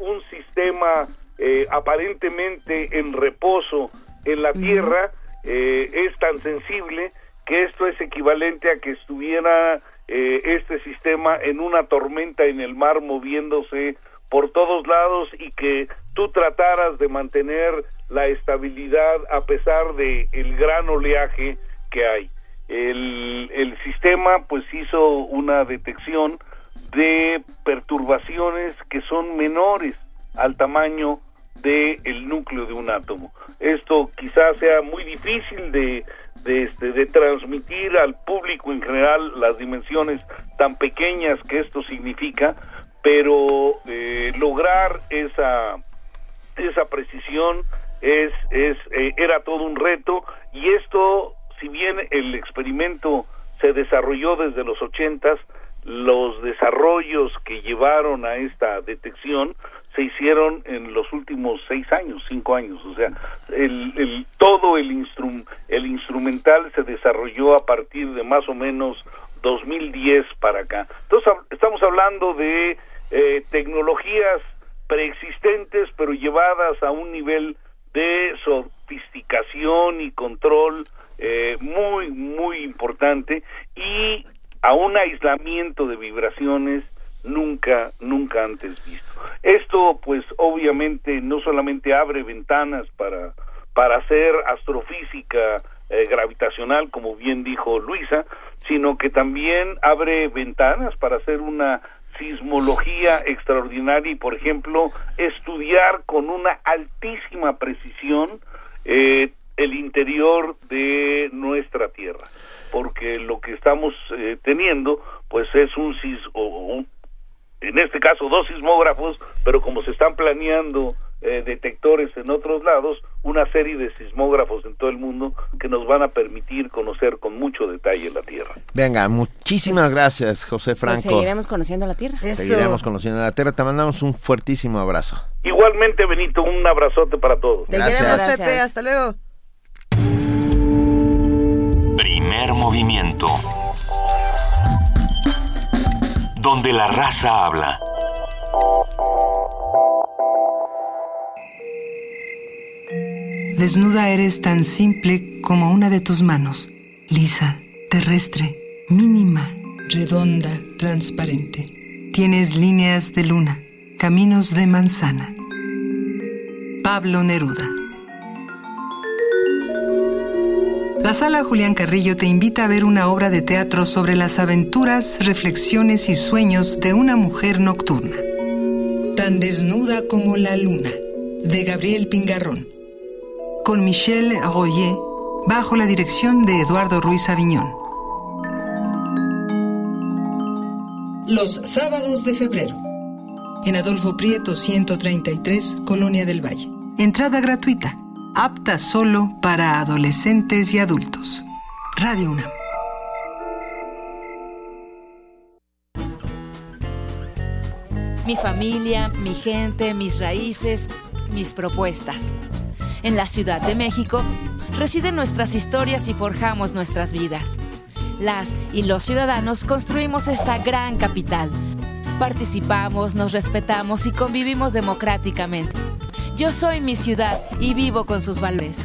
un 0.00 0.20
sistema 0.30 1.06
eh, 1.36 1.66
aparentemente 1.68 2.96
en 2.96 3.12
reposo 3.12 3.90
en 4.24 4.42
la 4.42 4.52
Tierra 4.52 5.10
eh, 5.42 5.90
es 5.92 6.16
tan 6.18 6.38
sensible 6.38 7.10
que 7.44 7.64
esto 7.64 7.88
es 7.88 8.00
equivalente 8.00 8.70
a 8.70 8.76
que 8.76 8.90
estuviera 8.90 9.80
eh, 10.06 10.40
este 10.44 10.78
sistema 10.80 11.36
en 11.36 11.58
una 11.58 11.84
tormenta 11.84 12.44
en 12.44 12.60
el 12.60 12.76
mar 12.76 13.00
moviéndose 13.00 13.96
por 14.34 14.50
todos 14.50 14.84
lados 14.88 15.28
y 15.38 15.52
que 15.52 15.86
tú 16.12 16.28
trataras 16.30 16.98
de 16.98 17.06
mantener 17.06 17.84
la 18.08 18.26
estabilidad 18.26 19.18
a 19.30 19.42
pesar 19.42 19.94
de 19.94 20.26
el 20.32 20.56
gran 20.56 20.88
oleaje 20.88 21.56
que 21.92 22.04
hay. 22.04 22.30
El, 22.66 23.48
el 23.54 23.78
sistema 23.84 24.44
pues 24.48 24.64
hizo 24.74 25.18
una 25.18 25.64
detección 25.64 26.36
de 26.96 27.44
perturbaciones 27.64 28.74
que 28.90 29.02
son 29.02 29.36
menores 29.36 29.94
al 30.34 30.56
tamaño 30.56 31.20
del 31.62 32.26
núcleo 32.26 32.66
de 32.66 32.72
un 32.72 32.90
átomo. 32.90 33.32
Esto 33.60 34.10
quizás 34.16 34.56
sea 34.56 34.82
muy 34.82 35.04
difícil 35.04 35.70
de, 35.70 36.04
de, 36.42 36.62
este, 36.64 36.90
de 36.90 37.06
transmitir 37.06 37.96
al 37.96 38.16
público 38.24 38.72
en 38.72 38.82
general 38.82 39.32
las 39.40 39.58
dimensiones 39.58 40.20
tan 40.58 40.74
pequeñas 40.76 41.38
que 41.48 41.60
esto 41.60 41.84
significa, 41.84 42.56
pero 43.04 43.74
eh, 43.86 44.32
lograr 44.38 45.02
esa, 45.10 45.76
esa 46.56 46.86
precisión 46.86 47.58
es, 48.00 48.32
es, 48.50 48.78
eh, 48.92 49.12
era 49.18 49.40
todo 49.40 49.62
un 49.64 49.76
reto 49.76 50.24
y 50.54 50.70
esto, 50.70 51.34
si 51.60 51.68
bien 51.68 51.96
el 52.10 52.34
experimento 52.34 53.26
se 53.60 53.74
desarrolló 53.74 54.36
desde 54.36 54.64
los 54.64 54.80
ochentas, 54.80 55.38
los 55.84 56.42
desarrollos 56.42 57.30
que 57.44 57.60
llevaron 57.60 58.24
a 58.24 58.36
esta 58.36 58.80
detección 58.80 59.54
se 59.94 60.02
hicieron 60.02 60.62
en 60.64 60.94
los 60.94 61.12
últimos 61.12 61.60
seis 61.68 61.86
años, 61.92 62.22
cinco 62.26 62.54
años, 62.54 62.82
o 62.86 62.94
sea, 62.94 63.12
el, 63.54 63.92
el 63.98 64.26
todo 64.38 64.78
el, 64.78 64.90
instrum, 64.90 65.44
el 65.68 65.84
instrumental 65.84 66.72
se 66.74 66.82
desarrolló 66.84 67.54
a 67.54 67.66
partir 67.66 68.14
de 68.14 68.22
más 68.22 68.48
o 68.48 68.54
menos 68.54 69.04
2010 69.42 70.24
para 70.40 70.60
acá. 70.60 70.88
Entonces 71.02 71.34
estamos 71.50 71.82
hablando 71.82 72.32
de 72.32 72.78
eh, 73.10 73.42
tecnologías 73.50 74.40
preexistentes, 74.86 75.88
pero 75.96 76.12
llevadas 76.12 76.82
a 76.82 76.90
un 76.90 77.12
nivel 77.12 77.56
de 77.92 78.34
sofisticación 78.44 80.00
y 80.00 80.10
control 80.10 80.84
eh, 81.18 81.56
muy, 81.60 82.10
muy 82.10 82.58
importante 82.58 83.42
y 83.76 84.26
a 84.62 84.72
un 84.72 84.96
aislamiento 84.96 85.86
de 85.86 85.96
vibraciones 85.96 86.84
nunca, 87.22 87.90
nunca 88.00 88.44
antes 88.44 88.84
visto. 88.84 89.06
Esto, 89.42 90.00
pues, 90.02 90.24
obviamente, 90.36 91.20
no 91.20 91.40
solamente 91.40 91.94
abre 91.94 92.22
ventanas 92.22 92.86
para, 92.96 93.34
para 93.74 93.98
hacer 93.98 94.34
astrofísica 94.46 95.56
eh, 95.90 96.04
gravitacional, 96.08 96.90
como 96.90 97.14
bien 97.14 97.44
dijo 97.44 97.78
Luisa, 97.78 98.24
sino 98.66 98.96
que 98.96 99.10
también 99.10 99.76
abre 99.82 100.28
ventanas 100.28 100.96
para 100.96 101.16
hacer 101.16 101.40
una 101.40 101.80
sismología 102.18 103.22
extraordinaria 103.26 104.12
y, 104.12 104.16
por 104.16 104.34
ejemplo, 104.34 104.92
estudiar 105.16 106.02
con 106.06 106.28
una 106.28 106.58
altísima 106.64 107.58
precisión 107.58 108.40
eh, 108.84 109.30
el 109.56 109.74
interior 109.74 110.56
de 110.68 111.30
nuestra 111.32 111.88
Tierra, 111.88 112.24
porque 112.72 113.16
lo 113.16 113.40
que 113.40 113.52
estamos 113.52 113.96
eh, 114.16 114.36
teniendo, 114.42 115.00
pues 115.28 115.48
es 115.54 115.76
un, 115.76 115.94
sis 116.00 116.18
un, 116.34 116.86
en 117.60 117.78
este 117.78 118.00
caso 118.00 118.28
dos 118.28 118.46
sismógrafos, 118.48 119.18
pero 119.44 119.60
como 119.60 119.82
se 119.82 119.92
están 119.92 120.16
planeando 120.16 120.94
eh, 121.24 121.42
detectores 121.44 122.14
en 122.16 122.30
otros 122.30 122.62
lados, 122.62 122.98
una 123.22 123.50
serie 123.50 123.78
de 123.78 123.90
sismógrafos 123.94 124.64
en 124.66 124.74
todo 124.76 124.90
el 124.90 124.98
mundo 124.98 125.32
que 125.58 125.68
nos 125.68 125.86
van 125.86 126.02
a 126.02 126.08
permitir 126.08 126.68
conocer 126.68 127.18
con 127.18 127.38
mucho 127.38 127.66
detalle 127.66 128.10
la 128.10 128.20
Tierra. 128.20 128.54
Venga, 128.74 129.08
muchísimas 129.08 129.84
pues, 129.84 129.94
gracias, 129.94 130.44
José 130.44 130.72
pues 130.72 130.80
Franco. 130.80 131.00
seguiremos 131.00 131.46
conociendo 131.46 131.86
la 131.86 131.94
Tierra. 131.94 132.18
Seguiremos 132.18 132.82
conociendo 132.82 133.20
la 133.20 133.32
Tierra. 133.32 133.52
Te 133.52 133.64
mandamos 133.64 134.02
un 134.02 134.12
fuertísimo 134.12 134.78
abrazo. 134.78 135.16
Igualmente, 135.42 136.04
Benito, 136.06 136.42
un 136.42 136.66
abrazote 136.66 137.16
para 137.16 137.40
todos. 137.40 137.66
gracias. 137.68 138.40
Hasta 138.60 138.82
luego. 138.82 139.14
Primer 141.96 142.52
movimiento 142.52 143.26
donde 146.44 146.70
la 146.74 146.86
raza 146.88 147.46
habla. 147.46 147.78
Desnuda 153.64 154.10
eres 154.10 154.42
tan 154.42 154.62
simple 154.62 155.40
como 155.40 155.70
una 155.70 155.88
de 155.88 156.02
tus 156.02 156.20
manos, 156.20 156.68
lisa, 157.08 157.62
terrestre, 157.88 158.84
mínima, 158.90 159.56
redonda, 159.88 160.50
transparente. 160.76 162.10
Tienes 162.12 162.56
líneas 162.56 163.14
de 163.14 163.24
luna, 163.24 163.64
caminos 163.98 164.54
de 164.54 164.66
manzana. 164.66 165.34
Pablo 166.82 167.22
Neruda 167.22 167.66
La 171.00 171.14
sala 171.14 171.42
Julián 171.42 171.72
Carrillo 171.72 172.18
te 172.18 172.26
invita 172.26 172.66
a 172.66 172.68
ver 172.68 172.84
una 172.84 173.08
obra 173.08 173.30
de 173.30 173.40
teatro 173.40 173.86
sobre 173.86 174.14
las 174.14 174.38
aventuras, 174.38 175.24
reflexiones 175.24 176.10
y 176.10 176.16
sueños 176.16 176.80
de 176.80 176.92
una 176.92 177.16
mujer 177.16 177.60
nocturna. 177.60 178.18
Tan 179.16 179.40
desnuda 179.40 180.02
como 180.06 180.36
la 180.36 180.54
luna, 180.58 180.90
de 181.44 181.64
Gabriel 181.64 182.08
Pingarrón. 182.08 182.73
Con 183.64 183.82
Michelle 183.82 184.38
Royer, 184.42 184.94
bajo 185.46 185.74
la 185.74 185.86
dirección 185.86 186.44
de 186.44 186.60
Eduardo 186.60 187.00
Ruiz 187.00 187.30
Aviñón. 187.30 187.74
Los 191.26 191.54
sábados 191.64 192.26
de 192.26 192.34
febrero. 192.34 192.76
En 193.64 193.76
Adolfo 193.76 194.18
Prieto 194.18 194.54
133, 194.54 195.78
Colonia 195.86 196.26
del 196.26 196.44
Valle. 196.44 196.68
Entrada 196.98 197.40
gratuita 197.40 197.98
apta 198.34 198.76
solo 198.76 199.30
para 199.40 199.80
adolescentes 199.80 200.74
y 200.74 200.78
adultos. 200.78 201.42
Radio 201.96 202.32
UNAM. 202.32 202.50
Mi 208.26 208.36
familia, 208.36 209.08
mi 209.08 209.34
gente, 209.34 209.94
mis 209.94 210.20
raíces, 210.20 210.88
mis 211.32 211.54
propuestas. 211.54 212.34
En 213.04 213.16
la 213.16 213.28
Ciudad 213.28 213.60
de 213.60 213.74
México 213.74 214.22
residen 214.78 215.14
nuestras 215.14 215.54
historias 215.54 216.08
y 216.08 216.14
forjamos 216.14 216.72
nuestras 216.72 217.12
vidas. 217.12 217.56
Las 218.18 218.48
y 218.72 218.84
los 218.84 219.02
ciudadanos 219.02 219.64
construimos 219.64 220.26
esta 220.26 220.56
gran 220.56 220.96
capital. 220.96 221.52
Participamos, 222.18 223.14
nos 223.14 223.32
respetamos 223.32 224.06
y 224.06 224.10
convivimos 224.10 224.72
democráticamente. 224.72 225.78
Yo 226.34 226.50
soy 226.54 226.80
mi 226.80 226.96
ciudad 226.96 227.42
y 227.60 227.74
vivo 227.74 228.06
con 228.06 228.22
sus 228.22 228.40
valores. 228.40 228.78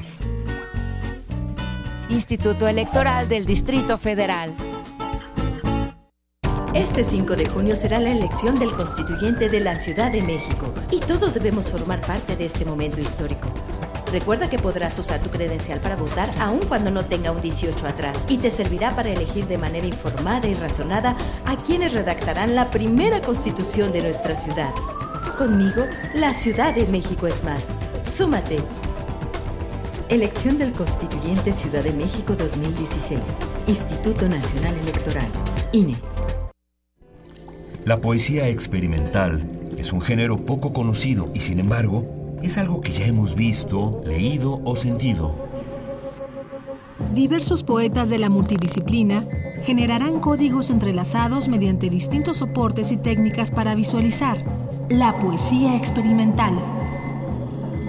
Instituto 2.10 2.68
Electoral 2.68 3.30
del 3.30 3.46
Distrito 3.46 3.98
Federal. 3.98 4.54
Este 6.74 7.06
5 7.06 7.38
de 7.38 7.48
junio 7.48 7.78
será 7.78 8.00
la 8.00 8.12
elección 8.12 8.60
del 8.60 8.72
constituyente 8.74 9.48
de 9.48 9.62
la 9.62 9.78
Ciudad 9.78 10.12
de 10.12 10.22
México 10.24 10.74
y 10.92 11.00
todos 11.00 11.36
debemos 11.36 11.70
formar 11.70 12.02
parte 12.02 12.36
de 12.36 12.46
este 12.46 12.66
momento 12.66 13.00
histórico. 13.00 13.48
Recuerda 14.12 14.50
que 14.50 14.58
podrás 14.58 14.98
usar 14.98 15.22
tu 15.22 15.30
credencial 15.30 15.80
para 15.82 15.96
votar 15.96 16.32
aun 16.40 16.62
cuando 16.68 16.90
no 16.90 17.06
tenga 17.06 17.32
un 17.32 17.42
18 17.42 17.86
atrás 17.86 18.26
y 18.28 18.38
te 18.38 18.50
servirá 18.50 18.96
para 18.96 19.12
elegir 19.12 19.46
de 19.46 19.60
manera 19.60 19.86
informada 19.86 20.48
y 20.48 20.56
razonada 20.56 21.16
a 21.46 21.56
quienes 21.58 21.94
redactarán 21.94 22.56
la 22.56 22.72
primera 22.72 23.22
constitución 23.22 23.92
de 23.92 24.02
nuestra 24.02 24.36
ciudad. 24.36 24.74
Conmigo, 25.38 25.84
la 26.16 26.34
Ciudad 26.34 26.74
de 26.74 26.88
México 26.88 27.28
es 27.28 27.44
más. 27.44 27.70
Súmate. 28.04 28.58
Elección 30.10 30.58
del 30.58 30.74
Constituyente 30.74 31.54
Ciudad 31.54 31.84
de 31.84 31.94
México 31.94 32.36
2016. 32.36 33.20
Instituto 33.68 34.28
Nacional 34.28 34.76
Electoral. 34.80 35.28
INE. 35.72 35.98
La 37.86 37.98
poesía 37.98 38.50
experimental 38.50 39.48
es 39.78 39.94
un 39.94 40.02
género 40.02 40.38
poco 40.38 40.74
conocido 40.74 41.30
y 41.36 41.42
sin 41.42 41.60
embargo 41.60 42.19
es 42.42 42.58
algo 42.58 42.82
que 42.82 42.92
ya 42.92 43.06
hemos 43.06 43.36
visto, 43.36 44.02
leído 44.06 44.60
o 44.64 44.76
sentido. 44.76 45.34
Diversos 47.14 47.64
poetas 47.64 48.10
de 48.10 48.20
la 48.20 48.30
multidisciplina 48.30 49.28
generarán 49.64 50.20
códigos 50.20 50.70
entrelazados 50.70 51.48
mediante 51.48 51.90
distintos 51.90 52.38
soportes 52.38 52.92
y 52.92 52.98
técnicas 52.98 53.52
para 53.52 53.76
visualizar 53.76 54.44
la 54.90 55.16
poesía 55.18 55.76
experimental. 55.76 56.54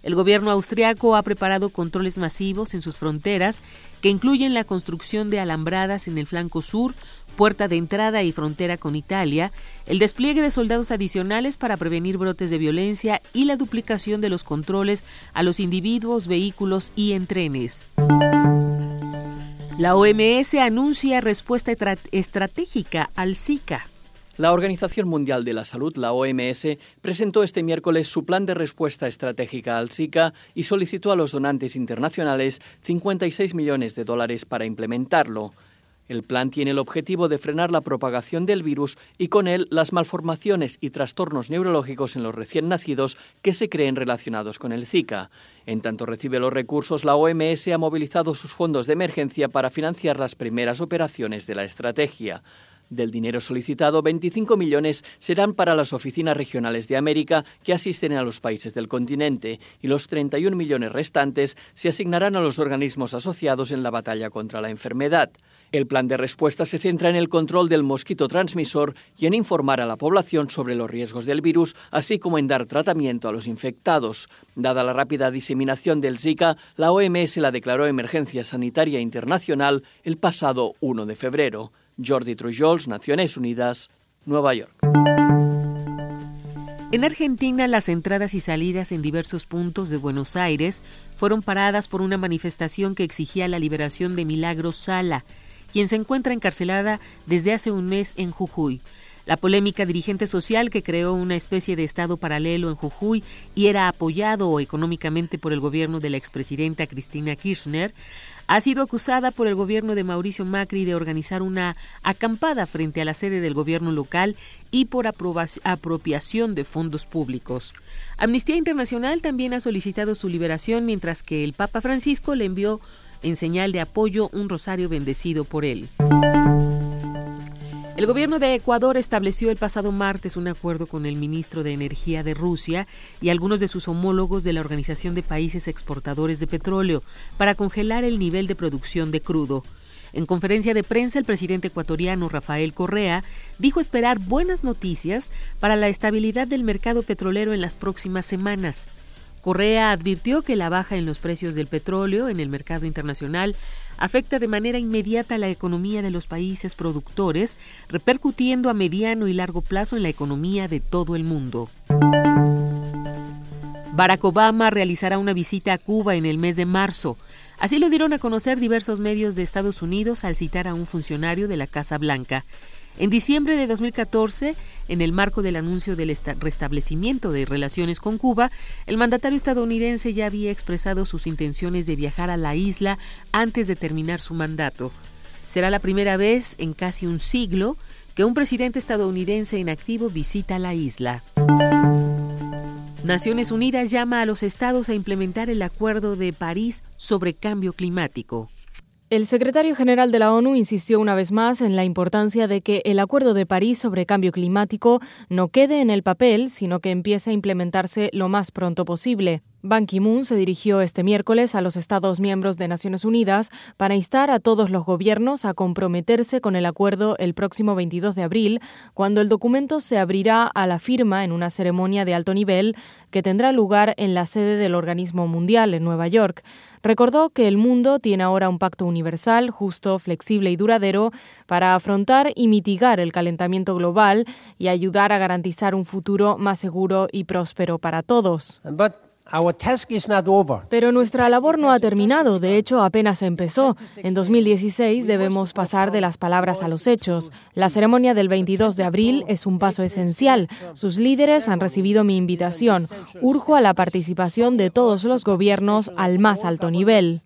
El 0.02 0.14
gobierno 0.14 0.50
austriaco 0.50 1.14
ha 1.14 1.22
preparado 1.22 1.68
controles 1.68 2.16
masivos 2.16 2.74
en 2.74 2.80
sus 2.80 2.96
fronteras 2.96 3.60
que 4.00 4.08
incluyen 4.08 4.54
la 4.54 4.64
construcción 4.64 5.28
de 5.28 5.40
alambradas 5.40 6.08
en 6.08 6.16
el 6.16 6.26
flanco 6.26 6.62
sur, 6.62 6.94
puerta 7.36 7.68
de 7.68 7.76
entrada 7.76 8.22
y 8.22 8.32
frontera 8.32 8.78
con 8.78 8.96
Italia, 8.96 9.52
el 9.86 9.98
despliegue 9.98 10.40
de 10.40 10.50
soldados 10.50 10.90
adicionales 10.90 11.58
para 11.58 11.76
prevenir 11.76 12.16
brotes 12.16 12.50
de 12.50 12.58
violencia 12.58 13.20
y 13.34 13.44
la 13.44 13.56
duplicación 13.56 14.20
de 14.20 14.30
los 14.30 14.42
controles 14.42 15.04
a 15.34 15.42
los 15.42 15.60
individuos, 15.60 16.26
vehículos 16.26 16.92
y 16.96 17.12
en 17.12 17.26
trenes. 17.26 17.86
La 19.78 19.96
OMS 19.96 20.54
anuncia 20.54 21.20
respuesta 21.20 21.72
estratégica 22.12 23.10
al 23.16 23.36
Zika. 23.36 23.89
La 24.40 24.54
Organización 24.54 25.06
Mundial 25.06 25.44
de 25.44 25.52
la 25.52 25.64
Salud, 25.64 25.94
la 25.98 26.12
OMS, 26.12 26.66
presentó 27.02 27.42
este 27.42 27.62
miércoles 27.62 28.08
su 28.08 28.24
plan 28.24 28.46
de 28.46 28.54
respuesta 28.54 29.06
estratégica 29.06 29.76
al 29.76 29.90
Zika 29.90 30.32
y 30.54 30.62
solicitó 30.62 31.12
a 31.12 31.16
los 31.16 31.32
donantes 31.32 31.76
internacionales 31.76 32.62
56 32.80 33.52
millones 33.52 33.96
de 33.96 34.04
dólares 34.04 34.46
para 34.46 34.64
implementarlo. 34.64 35.52
El 36.08 36.22
plan 36.22 36.48
tiene 36.48 36.70
el 36.70 36.78
objetivo 36.78 37.28
de 37.28 37.36
frenar 37.36 37.70
la 37.70 37.82
propagación 37.82 38.46
del 38.46 38.62
virus 38.62 38.96
y 39.18 39.28
con 39.28 39.46
él 39.46 39.68
las 39.70 39.92
malformaciones 39.92 40.78
y 40.80 40.88
trastornos 40.88 41.50
neurológicos 41.50 42.16
en 42.16 42.22
los 42.22 42.34
recién 42.34 42.66
nacidos 42.66 43.18
que 43.42 43.52
se 43.52 43.68
creen 43.68 43.94
relacionados 43.94 44.58
con 44.58 44.72
el 44.72 44.86
Zika. 44.86 45.30
En 45.66 45.82
tanto 45.82 46.06
recibe 46.06 46.40
los 46.40 46.52
recursos, 46.52 47.04
la 47.04 47.14
OMS 47.14 47.68
ha 47.68 47.78
movilizado 47.78 48.34
sus 48.34 48.54
fondos 48.54 48.86
de 48.86 48.94
emergencia 48.94 49.50
para 49.50 49.68
financiar 49.68 50.18
las 50.18 50.34
primeras 50.34 50.80
operaciones 50.80 51.46
de 51.46 51.54
la 51.56 51.64
estrategia. 51.64 52.42
Del 52.90 53.12
dinero 53.12 53.40
solicitado, 53.40 54.02
25 54.02 54.56
millones 54.56 55.04
serán 55.20 55.54
para 55.54 55.76
las 55.76 55.92
oficinas 55.92 56.36
regionales 56.36 56.88
de 56.88 56.96
América 56.96 57.44
que 57.62 57.72
asisten 57.72 58.14
a 58.14 58.24
los 58.24 58.40
países 58.40 58.74
del 58.74 58.88
continente 58.88 59.60
y 59.80 59.86
los 59.86 60.08
31 60.08 60.56
millones 60.56 60.90
restantes 60.90 61.56
se 61.72 61.88
asignarán 61.88 62.34
a 62.34 62.40
los 62.40 62.58
organismos 62.58 63.14
asociados 63.14 63.70
en 63.70 63.84
la 63.84 63.90
batalla 63.90 64.28
contra 64.30 64.60
la 64.60 64.70
enfermedad. 64.70 65.30
El 65.70 65.86
plan 65.86 66.08
de 66.08 66.16
respuesta 66.16 66.66
se 66.66 66.80
centra 66.80 67.10
en 67.10 67.14
el 67.14 67.28
control 67.28 67.68
del 67.68 67.84
mosquito 67.84 68.26
transmisor 68.26 68.96
y 69.16 69.26
en 69.26 69.34
informar 69.34 69.80
a 69.80 69.86
la 69.86 69.96
población 69.96 70.50
sobre 70.50 70.74
los 70.74 70.90
riesgos 70.90 71.26
del 71.26 71.42
virus, 71.42 71.76
así 71.92 72.18
como 72.18 72.38
en 72.38 72.48
dar 72.48 72.66
tratamiento 72.66 73.28
a 73.28 73.32
los 73.32 73.46
infectados. 73.46 74.28
Dada 74.56 74.82
la 74.82 74.94
rápida 74.94 75.30
diseminación 75.30 76.00
del 76.00 76.18
Zika, 76.18 76.56
la 76.74 76.90
OMS 76.90 77.36
la 77.36 77.52
declaró 77.52 77.86
emergencia 77.86 78.42
sanitaria 78.42 78.98
internacional 78.98 79.84
el 80.02 80.18
pasado 80.18 80.74
1 80.80 81.06
de 81.06 81.14
febrero. 81.14 81.70
Jordi 82.04 82.34
Trujols, 82.36 82.88
Naciones 82.88 83.36
Unidas, 83.36 83.90
Nueva 84.26 84.54
York. 84.54 84.74
En 86.92 87.04
Argentina, 87.04 87.68
las 87.68 87.88
entradas 87.88 88.34
y 88.34 88.40
salidas 88.40 88.90
en 88.90 89.00
diversos 89.00 89.46
puntos 89.46 89.90
de 89.90 89.96
Buenos 89.96 90.34
Aires 90.34 90.82
fueron 91.14 91.40
paradas 91.40 91.86
por 91.86 92.02
una 92.02 92.16
manifestación 92.16 92.96
que 92.96 93.04
exigía 93.04 93.46
la 93.46 93.60
liberación 93.60 94.16
de 94.16 94.24
Milagro 94.24 94.72
Sala, 94.72 95.24
quien 95.72 95.86
se 95.86 95.94
encuentra 95.94 96.32
encarcelada 96.32 96.98
desde 97.26 97.52
hace 97.52 97.70
un 97.70 97.86
mes 97.86 98.12
en 98.16 98.32
Jujuy. 98.32 98.80
La 99.26 99.36
polémica 99.36 99.86
dirigente 99.86 100.26
social 100.26 100.70
que 100.70 100.82
creó 100.82 101.12
una 101.12 101.36
especie 101.36 101.76
de 101.76 101.84
Estado 101.84 102.16
paralelo 102.16 102.70
en 102.70 102.74
Jujuy 102.74 103.22
y 103.54 103.68
era 103.68 103.86
apoyado 103.86 104.58
económicamente 104.58 105.38
por 105.38 105.52
el 105.52 105.60
gobierno 105.60 106.00
de 106.00 106.10
la 106.10 106.16
expresidenta 106.16 106.88
Cristina 106.88 107.36
Kirchner, 107.36 107.94
ha 108.50 108.60
sido 108.60 108.82
acusada 108.82 109.30
por 109.30 109.46
el 109.46 109.54
gobierno 109.54 109.94
de 109.94 110.02
Mauricio 110.02 110.44
Macri 110.44 110.84
de 110.84 110.96
organizar 110.96 111.40
una 111.40 111.76
acampada 112.02 112.66
frente 112.66 113.00
a 113.00 113.04
la 113.04 113.14
sede 113.14 113.40
del 113.40 113.54
gobierno 113.54 113.92
local 113.92 114.34
y 114.72 114.86
por 114.86 115.06
apropiación 115.06 116.56
de 116.56 116.64
fondos 116.64 117.06
públicos. 117.06 117.74
Amnistía 118.18 118.56
Internacional 118.56 119.22
también 119.22 119.54
ha 119.54 119.60
solicitado 119.60 120.16
su 120.16 120.28
liberación 120.28 120.84
mientras 120.84 121.22
que 121.22 121.44
el 121.44 121.52
Papa 121.52 121.80
Francisco 121.80 122.34
le 122.34 122.46
envió 122.46 122.80
en 123.22 123.36
señal 123.36 123.70
de 123.70 123.82
apoyo 123.82 124.28
un 124.32 124.48
rosario 124.48 124.88
bendecido 124.88 125.44
por 125.44 125.64
él. 125.64 125.88
El 128.00 128.06
gobierno 128.06 128.38
de 128.38 128.54
Ecuador 128.54 128.96
estableció 128.96 129.50
el 129.50 129.58
pasado 129.58 129.92
martes 129.92 130.38
un 130.38 130.48
acuerdo 130.48 130.86
con 130.86 131.04
el 131.04 131.16
ministro 131.16 131.62
de 131.62 131.74
Energía 131.74 132.22
de 132.22 132.32
Rusia 132.32 132.86
y 133.20 133.28
algunos 133.28 133.60
de 133.60 133.68
sus 133.68 133.88
homólogos 133.88 134.42
de 134.42 134.54
la 134.54 134.62
Organización 134.62 135.14
de 135.14 135.22
Países 135.22 135.68
Exportadores 135.68 136.40
de 136.40 136.46
Petróleo 136.46 137.02
para 137.36 137.54
congelar 137.54 138.04
el 138.04 138.18
nivel 138.18 138.46
de 138.46 138.54
producción 138.54 139.10
de 139.10 139.20
crudo. 139.20 139.64
En 140.14 140.24
conferencia 140.24 140.72
de 140.72 140.82
prensa, 140.82 141.18
el 141.18 141.26
presidente 141.26 141.68
ecuatoriano 141.68 142.30
Rafael 142.30 142.72
Correa 142.72 143.22
dijo 143.58 143.80
esperar 143.80 144.18
buenas 144.18 144.64
noticias 144.64 145.30
para 145.58 145.76
la 145.76 145.88
estabilidad 145.88 146.46
del 146.46 146.64
mercado 146.64 147.02
petrolero 147.02 147.52
en 147.52 147.60
las 147.60 147.76
próximas 147.76 148.24
semanas. 148.24 148.88
Correa 149.40 149.90
advirtió 149.90 150.42
que 150.42 150.56
la 150.56 150.68
baja 150.68 150.96
en 150.96 151.06
los 151.06 151.18
precios 151.18 151.54
del 151.54 151.66
petróleo 151.66 152.28
en 152.28 152.40
el 152.40 152.50
mercado 152.50 152.84
internacional 152.84 153.56
afecta 154.00 154.40
de 154.40 154.48
manera 154.48 154.78
inmediata 154.78 155.38
la 155.38 155.48
economía 155.48 156.02
de 156.02 156.10
los 156.10 156.26
países 156.26 156.74
productores, 156.74 157.56
repercutiendo 157.88 158.70
a 158.70 158.74
mediano 158.74 159.28
y 159.28 159.32
largo 159.32 159.60
plazo 159.60 159.96
en 159.96 160.02
la 160.02 160.08
economía 160.08 160.66
de 160.66 160.80
todo 160.80 161.14
el 161.14 161.22
mundo. 161.22 161.70
Barack 163.92 164.24
Obama 164.24 164.70
realizará 164.70 165.18
una 165.18 165.34
visita 165.34 165.74
a 165.74 165.78
Cuba 165.78 166.16
en 166.16 166.24
el 166.24 166.38
mes 166.38 166.56
de 166.56 166.64
marzo. 166.64 167.18
Así 167.58 167.78
lo 167.78 167.90
dieron 167.90 168.14
a 168.14 168.18
conocer 168.18 168.58
diversos 168.58 168.98
medios 168.98 169.34
de 169.34 169.42
Estados 169.42 169.82
Unidos 169.82 170.24
al 170.24 170.34
citar 170.34 170.66
a 170.66 170.72
un 170.72 170.86
funcionario 170.86 171.46
de 171.46 171.58
la 171.58 171.66
Casa 171.66 171.98
Blanca. 171.98 172.46
En 172.98 173.08
diciembre 173.08 173.56
de 173.56 173.66
2014, 173.66 174.54
en 174.88 175.00
el 175.00 175.12
marco 175.12 175.42
del 175.42 175.56
anuncio 175.56 175.96
del 175.96 176.14
restablecimiento 176.38 177.32
de 177.32 177.46
relaciones 177.46 178.00
con 178.00 178.18
Cuba, 178.18 178.50
el 178.86 178.96
mandatario 178.96 179.36
estadounidense 179.36 180.12
ya 180.12 180.26
había 180.26 180.50
expresado 180.50 181.04
sus 181.04 181.26
intenciones 181.26 181.86
de 181.86 181.96
viajar 181.96 182.30
a 182.30 182.36
la 182.36 182.54
isla 182.54 182.98
antes 183.32 183.66
de 183.68 183.76
terminar 183.76 184.20
su 184.20 184.34
mandato. 184.34 184.92
Será 185.46 185.70
la 185.70 185.78
primera 185.78 186.16
vez 186.16 186.56
en 186.58 186.74
casi 186.74 187.06
un 187.06 187.20
siglo 187.20 187.76
que 188.14 188.24
un 188.24 188.34
presidente 188.34 188.78
estadounidense 188.78 189.58
en 189.58 189.68
activo 189.68 190.10
visita 190.10 190.58
la 190.58 190.74
isla. 190.74 191.22
Naciones 193.02 193.50
Unidas 193.50 193.90
llama 193.90 194.20
a 194.20 194.26
los 194.26 194.42
estados 194.42 194.88
a 194.88 194.94
implementar 194.94 195.48
el 195.48 195.62
Acuerdo 195.62 196.16
de 196.16 196.32
París 196.32 196.84
sobre 196.96 197.34
cambio 197.34 197.72
climático. 197.72 198.50
El 199.10 199.26
secretario 199.26 199.74
general 199.74 200.12
de 200.12 200.20
la 200.20 200.32
ONU 200.32 200.54
insistió 200.54 201.00
una 201.00 201.16
vez 201.16 201.32
más 201.32 201.62
en 201.62 201.74
la 201.74 201.82
importancia 201.82 202.46
de 202.46 202.60
que 202.60 202.80
el 202.84 203.00
Acuerdo 203.00 203.34
de 203.34 203.44
París 203.44 203.80
sobre 203.80 204.06
cambio 204.06 204.30
climático 204.30 205.00
no 205.28 205.48
quede 205.48 205.80
en 205.80 205.90
el 205.90 206.04
papel, 206.04 206.48
sino 206.48 206.78
que 206.78 206.92
empiece 206.92 207.30
a 207.30 207.32
implementarse 207.32 208.10
lo 208.12 208.28
más 208.28 208.52
pronto 208.52 208.84
posible. 208.84 209.42
Ban 209.62 209.84
Ki-moon 209.84 210.24
se 210.24 210.36
dirigió 210.36 210.80
este 210.80 211.02
miércoles 211.02 211.54
a 211.54 211.60
los 211.60 211.76
Estados 211.76 212.18
miembros 212.18 212.56
de 212.56 212.66
Naciones 212.66 213.04
Unidas 213.04 213.50
para 213.76 213.94
instar 213.94 214.30
a 214.30 214.40
todos 214.40 214.70
los 214.70 214.86
gobiernos 214.86 215.44
a 215.44 215.52
comprometerse 215.52 216.40
con 216.40 216.56
el 216.56 216.64
acuerdo 216.64 217.16
el 217.18 217.34
próximo 217.34 217.74
22 217.74 218.14
de 218.14 218.22
abril, 218.22 218.60
cuando 218.94 219.20
el 219.20 219.28
documento 219.28 219.80
se 219.80 219.98
abrirá 219.98 220.46
a 220.46 220.66
la 220.66 220.78
firma 220.78 221.24
en 221.24 221.32
una 221.32 221.50
ceremonia 221.50 222.06
de 222.06 222.14
alto 222.14 222.32
nivel 222.32 222.74
que 223.10 223.22
tendrá 223.22 223.52
lugar 223.52 223.92
en 223.98 224.14
la 224.14 224.24
sede 224.24 224.56
del 224.56 224.74
organismo 224.74 225.26
mundial 225.26 225.74
en 225.74 225.84
Nueva 225.84 226.08
York. 226.08 226.42
Recordó 226.82 227.30
que 227.30 227.46
el 227.46 227.58
mundo 227.58 227.98
tiene 227.98 228.24
ahora 228.24 228.48
un 228.48 228.58
pacto 228.58 228.86
universal, 228.86 229.50
justo, 229.50 229.98
flexible 229.98 230.50
y 230.50 230.56
duradero 230.56 231.10
para 231.46 231.74
afrontar 231.74 232.32
y 232.34 232.48
mitigar 232.48 233.00
el 233.00 233.12
calentamiento 233.12 233.74
global 233.74 234.24
y 234.58 234.68
ayudar 234.68 235.12
a 235.12 235.18
garantizar 235.18 235.74
un 235.74 235.84
futuro 235.84 236.38
más 236.38 236.58
seguro 236.58 237.08
y 237.12 237.24
próspero 237.24 237.78
para 237.78 238.02
todos. 238.02 238.62
Pero 240.68 240.92
nuestra 240.92 241.28
labor 241.28 241.58
no 241.58 241.70
ha 241.70 241.78
terminado, 241.78 242.40
de 242.40 242.56
hecho 242.56 242.82
apenas 242.82 243.22
empezó. 243.22 243.76
En 243.96 244.14
2016 244.14 245.06
debemos 245.06 245.52
pasar 245.52 245.92
de 245.92 246.00
las 246.00 246.18
palabras 246.18 246.62
a 246.62 246.68
los 246.68 246.86
hechos. 246.86 247.32
La 247.54 247.70
ceremonia 247.70 248.14
del 248.14 248.28
22 248.28 248.76
de 248.76 248.84
abril 248.84 249.24
es 249.28 249.46
un 249.46 249.58
paso 249.58 249.82
esencial. 249.82 250.48
Sus 250.72 250.96
líderes 250.96 251.48
han 251.48 251.60
recibido 251.60 252.04
mi 252.04 252.16
invitación. 252.16 252.86
Urjo 253.20 253.56
a 253.56 253.60
la 253.60 253.74
participación 253.74 254.56
de 254.56 254.70
todos 254.70 255.04
los 255.04 255.24
gobiernos 255.24 255.90
al 255.96 256.18
más 256.18 256.44
alto 256.44 256.70
nivel. 256.70 257.20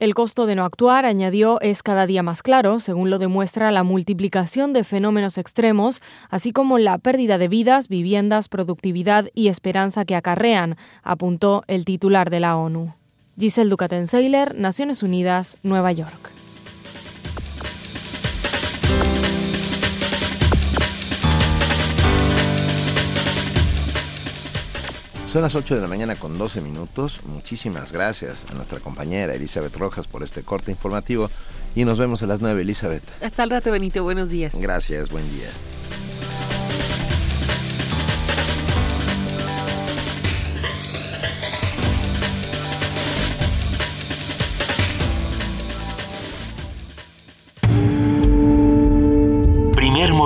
El 0.00 0.14
costo 0.14 0.46
de 0.46 0.54
no 0.54 0.64
actuar, 0.64 1.04
añadió, 1.04 1.60
es 1.60 1.82
cada 1.82 2.06
día 2.06 2.22
más 2.22 2.42
claro, 2.42 2.80
según 2.80 3.10
lo 3.10 3.18
demuestra 3.18 3.70
la 3.70 3.82
multiplicación 3.82 4.72
de 4.72 4.82
fenómenos 4.82 5.36
extremos, 5.36 6.00
así 6.30 6.52
como 6.52 6.78
la 6.78 6.96
pérdida 6.96 7.36
de 7.36 7.48
vidas, 7.48 7.88
viviendas, 7.88 8.48
productividad 8.48 9.26
y 9.34 9.48
esperanza 9.48 10.06
que 10.06 10.14
acarrean, 10.50 10.76
apuntó 11.02 11.64
el 11.66 11.84
titular 11.84 12.30
de 12.30 12.40
la 12.40 12.56
ONU. 12.56 12.94
Giselle 13.38 13.70
Ducaten-Seiler, 13.70 14.54
Naciones 14.54 15.02
Unidas, 15.02 15.56
Nueva 15.62 15.92
York. 15.92 16.30
Son 25.26 25.42
las 25.42 25.54
8 25.54 25.76
de 25.76 25.80
la 25.80 25.86
mañana 25.86 26.16
con 26.16 26.36
12 26.38 26.60
minutos. 26.60 27.20
Muchísimas 27.24 27.92
gracias 27.92 28.46
a 28.50 28.54
nuestra 28.54 28.80
compañera 28.80 29.32
Elizabeth 29.32 29.76
Rojas 29.76 30.08
por 30.08 30.24
este 30.24 30.42
corte 30.42 30.72
informativo 30.72 31.30
y 31.76 31.84
nos 31.84 32.00
vemos 32.00 32.24
a 32.24 32.26
las 32.26 32.40
9, 32.40 32.62
Elizabeth. 32.62 33.04
Hasta 33.22 33.44
el 33.44 33.50
rato, 33.50 33.70
Benito. 33.70 34.02
Buenos 34.02 34.30
días. 34.30 34.56
Gracias, 34.60 35.08
buen 35.08 35.30
día. 35.30 35.48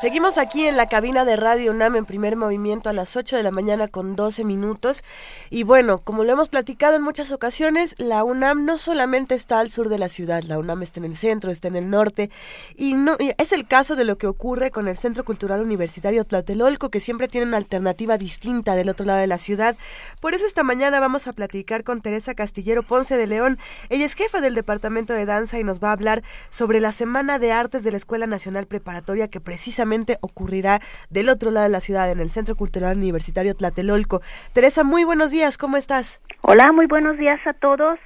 Seguimos 0.00 0.38
aquí 0.38 0.66
en 0.66 0.78
la 0.78 0.88
cabina 0.88 1.26
de 1.26 1.36
Radio 1.36 1.72
UNAM 1.72 1.94
en 1.94 2.06
primer 2.06 2.34
movimiento 2.34 2.88
a 2.88 2.94
las 2.94 3.16
8 3.16 3.36
de 3.36 3.42
la 3.42 3.50
mañana 3.50 3.86
con 3.86 4.16
12 4.16 4.44
minutos. 4.44 5.04
Y 5.50 5.62
bueno, 5.62 5.98
como 5.98 6.24
lo 6.24 6.32
hemos 6.32 6.48
platicado 6.48 6.96
en 6.96 7.02
muchas 7.02 7.32
ocasiones, 7.32 7.94
la 7.98 8.24
UNAM 8.24 8.64
no 8.64 8.78
solamente 8.78 9.34
está 9.34 9.58
al 9.58 9.70
sur 9.70 9.90
de 9.90 9.98
la 9.98 10.08
ciudad, 10.08 10.42
la 10.44 10.58
UNAM 10.58 10.84
está 10.84 11.00
en 11.00 11.04
el 11.04 11.16
centro, 11.16 11.50
está 11.50 11.68
en 11.68 11.76
el 11.76 11.90
norte. 11.90 12.30
Y 12.76 12.94
no 12.94 13.18
es 13.36 13.52
el 13.52 13.66
caso 13.66 13.94
de 13.94 14.04
lo 14.04 14.16
que 14.16 14.26
ocurre 14.26 14.70
con 14.70 14.88
el 14.88 14.96
Centro 14.96 15.22
Cultural 15.22 15.60
Universitario 15.60 16.24
Tlatelolco, 16.24 16.88
que 16.88 17.00
siempre 17.00 17.28
tiene 17.28 17.46
una 17.48 17.58
alternativa 17.58 18.16
distinta 18.16 18.76
del 18.76 18.88
otro 18.88 19.04
lado 19.04 19.18
de 19.18 19.26
la 19.26 19.38
ciudad. 19.38 19.76
Por 20.18 20.32
eso 20.32 20.46
esta 20.46 20.62
mañana 20.62 20.98
vamos 21.00 21.26
a 21.26 21.34
platicar 21.34 21.84
con 21.84 22.00
Teresa 22.00 22.32
Castillero 22.32 22.84
Ponce 22.84 23.18
de 23.18 23.26
León. 23.26 23.58
Ella 23.90 24.06
es 24.06 24.14
jefa 24.14 24.40
del 24.40 24.54
Departamento 24.54 25.12
de 25.12 25.26
Danza 25.26 25.58
y 25.58 25.64
nos 25.64 25.78
va 25.78 25.90
a 25.90 25.92
hablar 25.92 26.22
sobre 26.48 26.80
la 26.80 26.92
Semana 26.92 27.38
de 27.38 27.52
Artes 27.52 27.84
de 27.84 27.90
la 27.90 27.98
Escuela 27.98 28.26
Nacional 28.26 28.66
Preparatoria 28.66 29.28
que 29.28 29.40
precisamente 29.40 29.89
ocurrirá 30.20 30.80
del 31.08 31.28
otro 31.28 31.50
lado 31.50 31.64
de 31.64 31.72
la 31.72 31.80
ciudad, 31.80 32.10
en 32.10 32.20
el 32.20 32.30
Centro 32.30 32.56
Cultural 32.56 32.96
Universitario 32.96 33.54
Tlatelolco. 33.54 34.22
Teresa, 34.52 34.84
muy 34.84 35.04
buenos 35.04 35.30
días, 35.30 35.58
¿cómo 35.58 35.76
estás? 35.76 36.20
Hola, 36.42 36.72
muy 36.72 36.86
buenos 36.86 37.18
días 37.18 37.40
a 37.46 37.52
todos. 37.52 37.98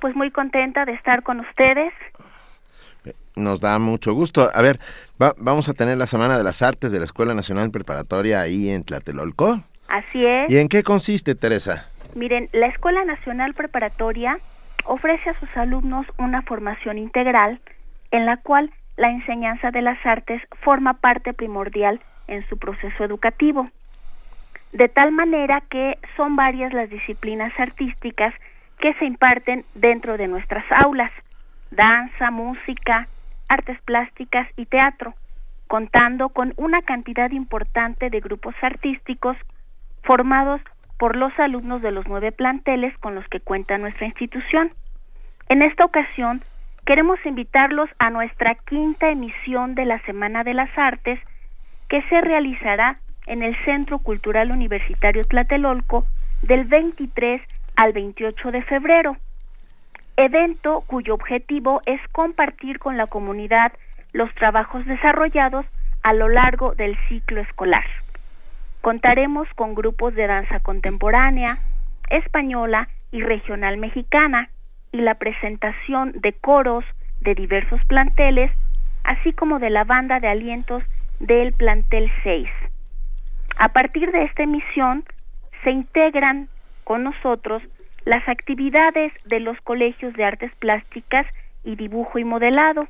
Pues 0.00 0.16
muy 0.16 0.30
contenta 0.30 0.84
de 0.84 0.92
estar 0.92 1.22
con 1.22 1.40
ustedes. 1.40 1.92
Nos 3.36 3.60
da 3.60 3.78
mucho 3.78 4.12
gusto. 4.14 4.50
A 4.52 4.60
ver, 4.60 4.78
vamos 5.38 5.68
a 5.68 5.74
tener 5.74 5.96
la 5.96 6.06
Semana 6.06 6.36
de 6.36 6.44
las 6.44 6.60
Artes 6.60 6.92
de 6.92 6.98
la 6.98 7.04
Escuela 7.04 7.34
Nacional 7.34 7.70
Preparatoria 7.70 8.40
ahí 8.40 8.68
en 8.68 8.84
Tlatelolco. 8.84 9.62
Así 9.88 10.26
es. 10.26 10.50
¿Y 10.50 10.58
en 10.58 10.68
qué 10.68 10.82
consiste, 10.82 11.34
Teresa? 11.34 11.88
Miren, 12.14 12.48
la 12.52 12.66
Escuela 12.66 13.04
Nacional 13.04 13.54
Preparatoria 13.54 14.38
ofrece 14.84 15.30
a 15.30 15.34
sus 15.34 15.56
alumnos 15.56 16.06
una 16.18 16.42
formación 16.42 16.98
integral 16.98 17.60
en 18.10 18.26
la 18.26 18.36
cual 18.38 18.70
la 18.96 19.10
enseñanza 19.10 19.70
de 19.70 19.82
las 19.82 20.04
artes 20.04 20.42
forma 20.60 20.94
parte 20.94 21.32
primordial 21.32 22.00
en 22.26 22.46
su 22.48 22.58
proceso 22.58 23.04
educativo. 23.04 23.68
De 24.72 24.88
tal 24.88 25.12
manera 25.12 25.62
que 25.68 25.98
son 26.16 26.36
varias 26.36 26.72
las 26.72 26.88
disciplinas 26.88 27.52
artísticas 27.58 28.34
que 28.78 28.94
se 28.94 29.04
imparten 29.04 29.64
dentro 29.74 30.16
de 30.16 30.28
nuestras 30.28 30.64
aulas, 30.70 31.12
danza, 31.70 32.30
música, 32.30 33.06
artes 33.48 33.80
plásticas 33.82 34.48
y 34.56 34.66
teatro, 34.66 35.14
contando 35.68 36.30
con 36.30 36.54
una 36.56 36.82
cantidad 36.82 37.30
importante 37.30 38.10
de 38.10 38.20
grupos 38.20 38.54
artísticos 38.62 39.36
formados 40.02 40.60
por 40.98 41.16
los 41.16 41.38
alumnos 41.38 41.82
de 41.82 41.92
los 41.92 42.06
nueve 42.08 42.32
planteles 42.32 42.96
con 42.98 43.14
los 43.14 43.26
que 43.28 43.40
cuenta 43.40 43.78
nuestra 43.78 44.06
institución. 44.06 44.70
En 45.48 45.62
esta 45.62 45.84
ocasión, 45.84 46.42
queremos 46.84 47.18
invitarlos 47.24 47.88
a 47.98 48.10
nuestra 48.10 48.54
quinta 48.54 49.10
emisión 49.10 49.74
de 49.74 49.84
la 49.84 50.00
Semana 50.00 50.44
de 50.44 50.54
las 50.54 50.70
Artes, 50.76 51.20
que 51.88 52.02
se 52.02 52.20
realizará 52.20 52.96
en 53.26 53.42
el 53.42 53.56
Centro 53.64 53.98
Cultural 53.98 54.50
Universitario 54.50 55.22
Tlatelolco 55.24 56.06
del 56.42 56.64
23 56.64 57.40
al 57.76 57.92
28 57.92 58.50
de 58.50 58.62
febrero, 58.62 59.16
evento 60.16 60.82
cuyo 60.86 61.14
objetivo 61.14 61.80
es 61.86 62.00
compartir 62.10 62.78
con 62.78 62.96
la 62.96 63.06
comunidad 63.06 63.72
los 64.12 64.34
trabajos 64.34 64.84
desarrollados 64.84 65.66
a 66.02 66.12
lo 66.12 66.28
largo 66.28 66.74
del 66.74 66.98
ciclo 67.08 67.40
escolar. 67.40 67.84
Contaremos 68.80 69.48
con 69.54 69.74
grupos 69.74 70.14
de 70.14 70.26
danza 70.26 70.58
contemporánea, 70.58 71.58
española 72.10 72.88
y 73.12 73.22
regional 73.22 73.76
mexicana 73.76 74.50
y 74.92 74.98
la 74.98 75.14
presentación 75.14 76.12
de 76.20 76.32
coros 76.32 76.84
de 77.20 77.34
diversos 77.34 77.84
planteles, 77.86 78.52
así 79.04 79.32
como 79.32 79.58
de 79.58 79.70
la 79.70 79.84
banda 79.84 80.20
de 80.20 80.28
alientos 80.28 80.82
del 81.18 81.52
plantel 81.52 82.10
6. 82.22 82.48
A 83.58 83.68
partir 83.68 84.12
de 84.12 84.24
esta 84.24 84.42
emisión 84.42 85.04
se 85.64 85.70
integran 85.70 86.48
con 86.84 87.04
nosotros 87.04 87.62
las 88.04 88.28
actividades 88.28 89.12
de 89.24 89.40
los 89.40 89.60
colegios 89.60 90.12
de 90.14 90.24
artes 90.24 90.52
plásticas 90.56 91.26
y 91.64 91.76
dibujo 91.76 92.18
y 92.18 92.24
modelado, 92.24 92.88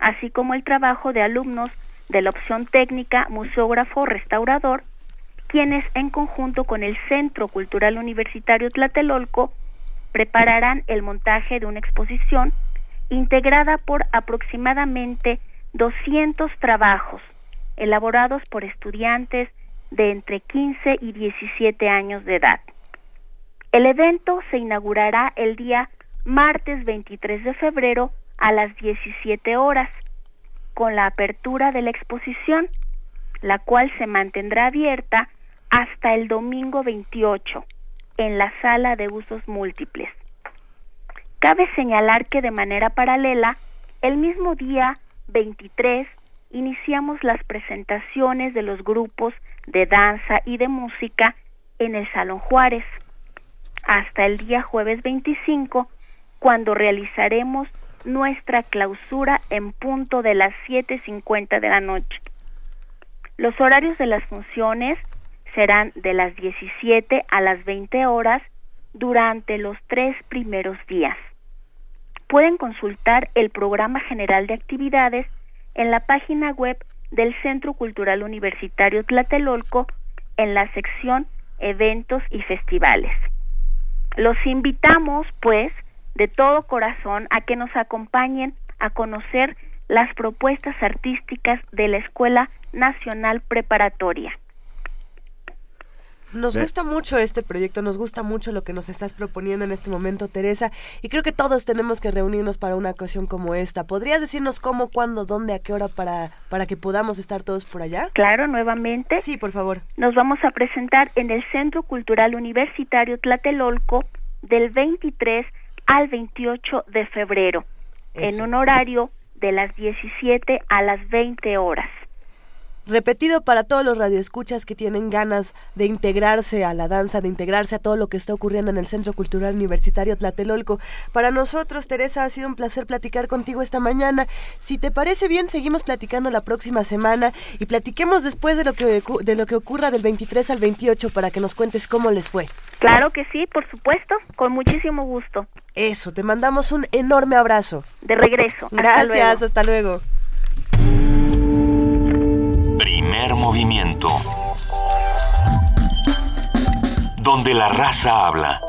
así 0.00 0.30
como 0.30 0.54
el 0.54 0.64
trabajo 0.64 1.12
de 1.12 1.22
alumnos 1.22 1.70
de 2.08 2.22
la 2.22 2.30
opción 2.30 2.66
técnica 2.66 3.26
museógrafo 3.28 4.06
restaurador 4.06 4.82
quienes 5.48 5.84
en 5.94 6.10
conjunto 6.10 6.64
con 6.64 6.82
el 6.82 6.96
Centro 7.08 7.48
Cultural 7.48 7.96
Universitario 7.96 8.70
Tlatelolco 8.70 9.52
prepararán 10.12 10.84
el 10.86 11.02
montaje 11.02 11.60
de 11.60 11.66
una 11.66 11.78
exposición 11.78 12.52
integrada 13.10 13.78
por 13.78 14.04
aproximadamente 14.12 15.40
200 15.72 16.50
trabajos 16.58 17.22
elaborados 17.76 18.42
por 18.50 18.64
estudiantes 18.64 19.48
de 19.90 20.10
entre 20.10 20.40
15 20.40 20.98
y 21.00 21.12
17 21.12 21.88
años 21.88 22.24
de 22.24 22.36
edad. 22.36 22.60
El 23.72 23.86
evento 23.86 24.40
se 24.50 24.58
inaugurará 24.58 25.32
el 25.36 25.56
día 25.56 25.88
martes 26.24 26.84
23 26.84 27.44
de 27.44 27.54
febrero 27.54 28.10
a 28.38 28.52
las 28.52 28.74
17 28.76 29.56
horas 29.56 29.90
con 30.74 30.96
la 30.96 31.06
apertura 31.06 31.72
de 31.72 31.82
la 31.82 31.90
exposición, 31.90 32.66
la 33.40 33.58
cual 33.58 33.90
se 33.98 34.06
mantendrá 34.06 34.66
abierta 34.66 35.28
hasta 35.70 36.14
el 36.14 36.28
domingo 36.28 36.82
28 36.82 37.64
en 38.18 38.36
la 38.36 38.52
sala 38.60 38.96
de 38.96 39.08
usos 39.08 39.46
múltiples. 39.48 40.10
Cabe 41.38 41.68
señalar 41.74 42.26
que 42.26 42.42
de 42.42 42.50
manera 42.50 42.90
paralela, 42.90 43.56
el 44.02 44.16
mismo 44.16 44.54
día 44.56 44.98
23 45.28 46.06
iniciamos 46.50 47.22
las 47.22 47.42
presentaciones 47.44 48.54
de 48.54 48.62
los 48.62 48.82
grupos 48.82 49.32
de 49.66 49.86
danza 49.86 50.40
y 50.44 50.56
de 50.56 50.68
música 50.68 51.36
en 51.78 51.94
el 51.94 52.10
Salón 52.12 52.40
Juárez, 52.40 52.84
hasta 53.84 54.26
el 54.26 54.36
día 54.36 54.62
jueves 54.62 55.02
25, 55.02 55.88
cuando 56.40 56.74
realizaremos 56.74 57.68
nuestra 58.04 58.62
clausura 58.62 59.40
en 59.50 59.72
punto 59.72 60.22
de 60.22 60.34
las 60.34 60.52
7.50 60.66 61.60
de 61.60 61.68
la 61.68 61.80
noche. 61.80 62.20
Los 63.36 63.58
horarios 63.60 63.96
de 63.98 64.06
las 64.06 64.24
funciones 64.24 64.98
serán 65.54 65.92
de 65.94 66.14
las 66.14 66.34
17 66.36 67.24
a 67.28 67.40
las 67.40 67.64
20 67.64 68.06
horas 68.06 68.42
durante 68.92 69.58
los 69.58 69.76
tres 69.86 70.16
primeros 70.28 70.78
días. 70.86 71.16
Pueden 72.26 72.56
consultar 72.56 73.28
el 73.34 73.50
programa 73.50 74.00
general 74.00 74.46
de 74.46 74.54
actividades 74.54 75.26
en 75.74 75.90
la 75.90 76.00
página 76.00 76.52
web 76.52 76.76
del 77.10 77.34
Centro 77.42 77.72
Cultural 77.72 78.22
Universitario 78.22 79.02
Tlatelolco 79.04 79.86
en 80.36 80.54
la 80.54 80.68
sección 80.68 81.26
Eventos 81.58 82.22
y 82.30 82.42
Festivales. 82.42 83.12
Los 84.16 84.36
invitamos, 84.46 85.26
pues, 85.40 85.72
de 86.14 86.28
todo 86.28 86.62
corazón 86.64 87.28
a 87.30 87.40
que 87.40 87.56
nos 87.56 87.74
acompañen 87.76 88.54
a 88.78 88.90
conocer 88.90 89.56
las 89.88 90.12
propuestas 90.14 90.80
artísticas 90.82 91.60
de 91.72 91.88
la 91.88 91.98
Escuela 91.98 92.50
Nacional 92.72 93.40
Preparatoria. 93.40 94.32
Nos 96.32 96.58
gusta 96.58 96.84
mucho 96.84 97.16
este 97.16 97.42
proyecto, 97.42 97.80
nos 97.80 97.96
gusta 97.96 98.22
mucho 98.22 98.52
lo 98.52 98.62
que 98.62 98.74
nos 98.74 98.90
estás 98.90 99.14
proponiendo 99.14 99.64
en 99.64 99.72
este 99.72 99.88
momento, 99.88 100.28
Teresa, 100.28 100.70
y 101.00 101.08
creo 101.08 101.22
que 101.22 101.32
todos 101.32 101.64
tenemos 101.64 102.02
que 102.02 102.10
reunirnos 102.10 102.58
para 102.58 102.76
una 102.76 102.90
ocasión 102.90 103.26
como 103.26 103.54
esta. 103.54 103.84
¿Podrías 103.84 104.20
decirnos 104.20 104.60
cómo, 104.60 104.88
cuándo, 104.88 105.24
dónde, 105.24 105.54
a 105.54 105.58
qué 105.58 105.72
hora 105.72 105.88
para, 105.88 106.30
para 106.50 106.66
que 106.66 106.76
podamos 106.76 107.18
estar 107.18 107.42
todos 107.42 107.64
por 107.64 107.80
allá? 107.80 108.10
Claro, 108.12 108.46
nuevamente. 108.46 109.20
Sí, 109.20 109.38
por 109.38 109.52
favor. 109.52 109.80
Nos 109.96 110.14
vamos 110.14 110.38
a 110.44 110.50
presentar 110.50 111.08
en 111.16 111.30
el 111.30 111.42
Centro 111.50 111.82
Cultural 111.82 112.34
Universitario 112.34 113.18
Tlatelolco 113.18 114.04
del 114.42 114.68
23 114.68 115.46
al 115.86 116.08
28 116.08 116.84
de 116.88 117.06
febrero, 117.06 117.64
en 118.14 118.42
un 118.42 118.52
horario 118.52 119.10
de 119.36 119.52
las 119.52 119.74
17 119.76 120.60
a 120.68 120.82
las 120.82 121.08
20 121.08 121.56
horas 121.56 121.88
repetido 122.88 123.42
para 123.42 123.64
todos 123.64 123.84
los 123.84 123.98
radioescuchas 123.98 124.64
que 124.64 124.74
tienen 124.74 125.10
ganas 125.10 125.54
de 125.74 125.84
integrarse 125.86 126.64
a 126.64 126.74
la 126.74 126.88
danza, 126.88 127.20
de 127.20 127.28
integrarse 127.28 127.76
a 127.76 127.78
todo 127.78 127.96
lo 127.96 128.08
que 128.08 128.16
está 128.16 128.34
ocurriendo 128.34 128.70
en 128.70 128.78
el 128.78 128.86
Centro 128.86 129.12
Cultural 129.12 129.54
Universitario 129.54 130.16
Tlatelolco. 130.16 130.80
Para 131.12 131.30
nosotros, 131.30 131.86
Teresa, 131.86 132.24
ha 132.24 132.30
sido 132.30 132.48
un 132.48 132.54
placer 132.54 132.86
platicar 132.86 133.28
contigo 133.28 133.62
esta 133.62 133.80
mañana. 133.80 134.26
Si 134.58 134.78
te 134.78 134.90
parece 134.90 135.28
bien, 135.28 135.48
seguimos 135.48 135.82
platicando 135.82 136.30
la 136.30 136.40
próxima 136.40 136.84
semana 136.84 137.32
y 137.58 137.66
platiquemos 137.66 138.22
después 138.22 138.56
de 138.56 138.64
lo 138.64 138.72
que 138.72 139.02
de 139.22 139.36
lo 139.36 139.46
que 139.46 139.54
ocurra 139.54 139.90
del 139.90 140.02
23 140.02 140.50
al 140.50 140.58
28 140.58 141.10
para 141.10 141.30
que 141.30 141.40
nos 141.40 141.54
cuentes 141.54 141.88
cómo 141.88 142.10
les 142.10 142.28
fue. 142.28 142.46
Claro 142.78 143.10
que 143.10 143.24
sí, 143.32 143.46
por 143.46 143.68
supuesto, 143.70 144.14
con 144.36 144.52
muchísimo 144.52 145.04
gusto. 145.04 145.46
Eso, 145.74 146.12
te 146.12 146.22
mandamos 146.22 146.72
un 146.72 146.86
enorme 146.92 147.36
abrazo. 147.36 147.84
De 148.00 148.14
regreso. 148.14 148.68
Gracias, 148.70 149.42
hasta 149.42 149.62
luego 149.62 150.00
movimiento. 153.38 154.08
Donde 157.22 157.54
la 157.54 157.68
raza 157.68 158.26
habla. 158.26 158.60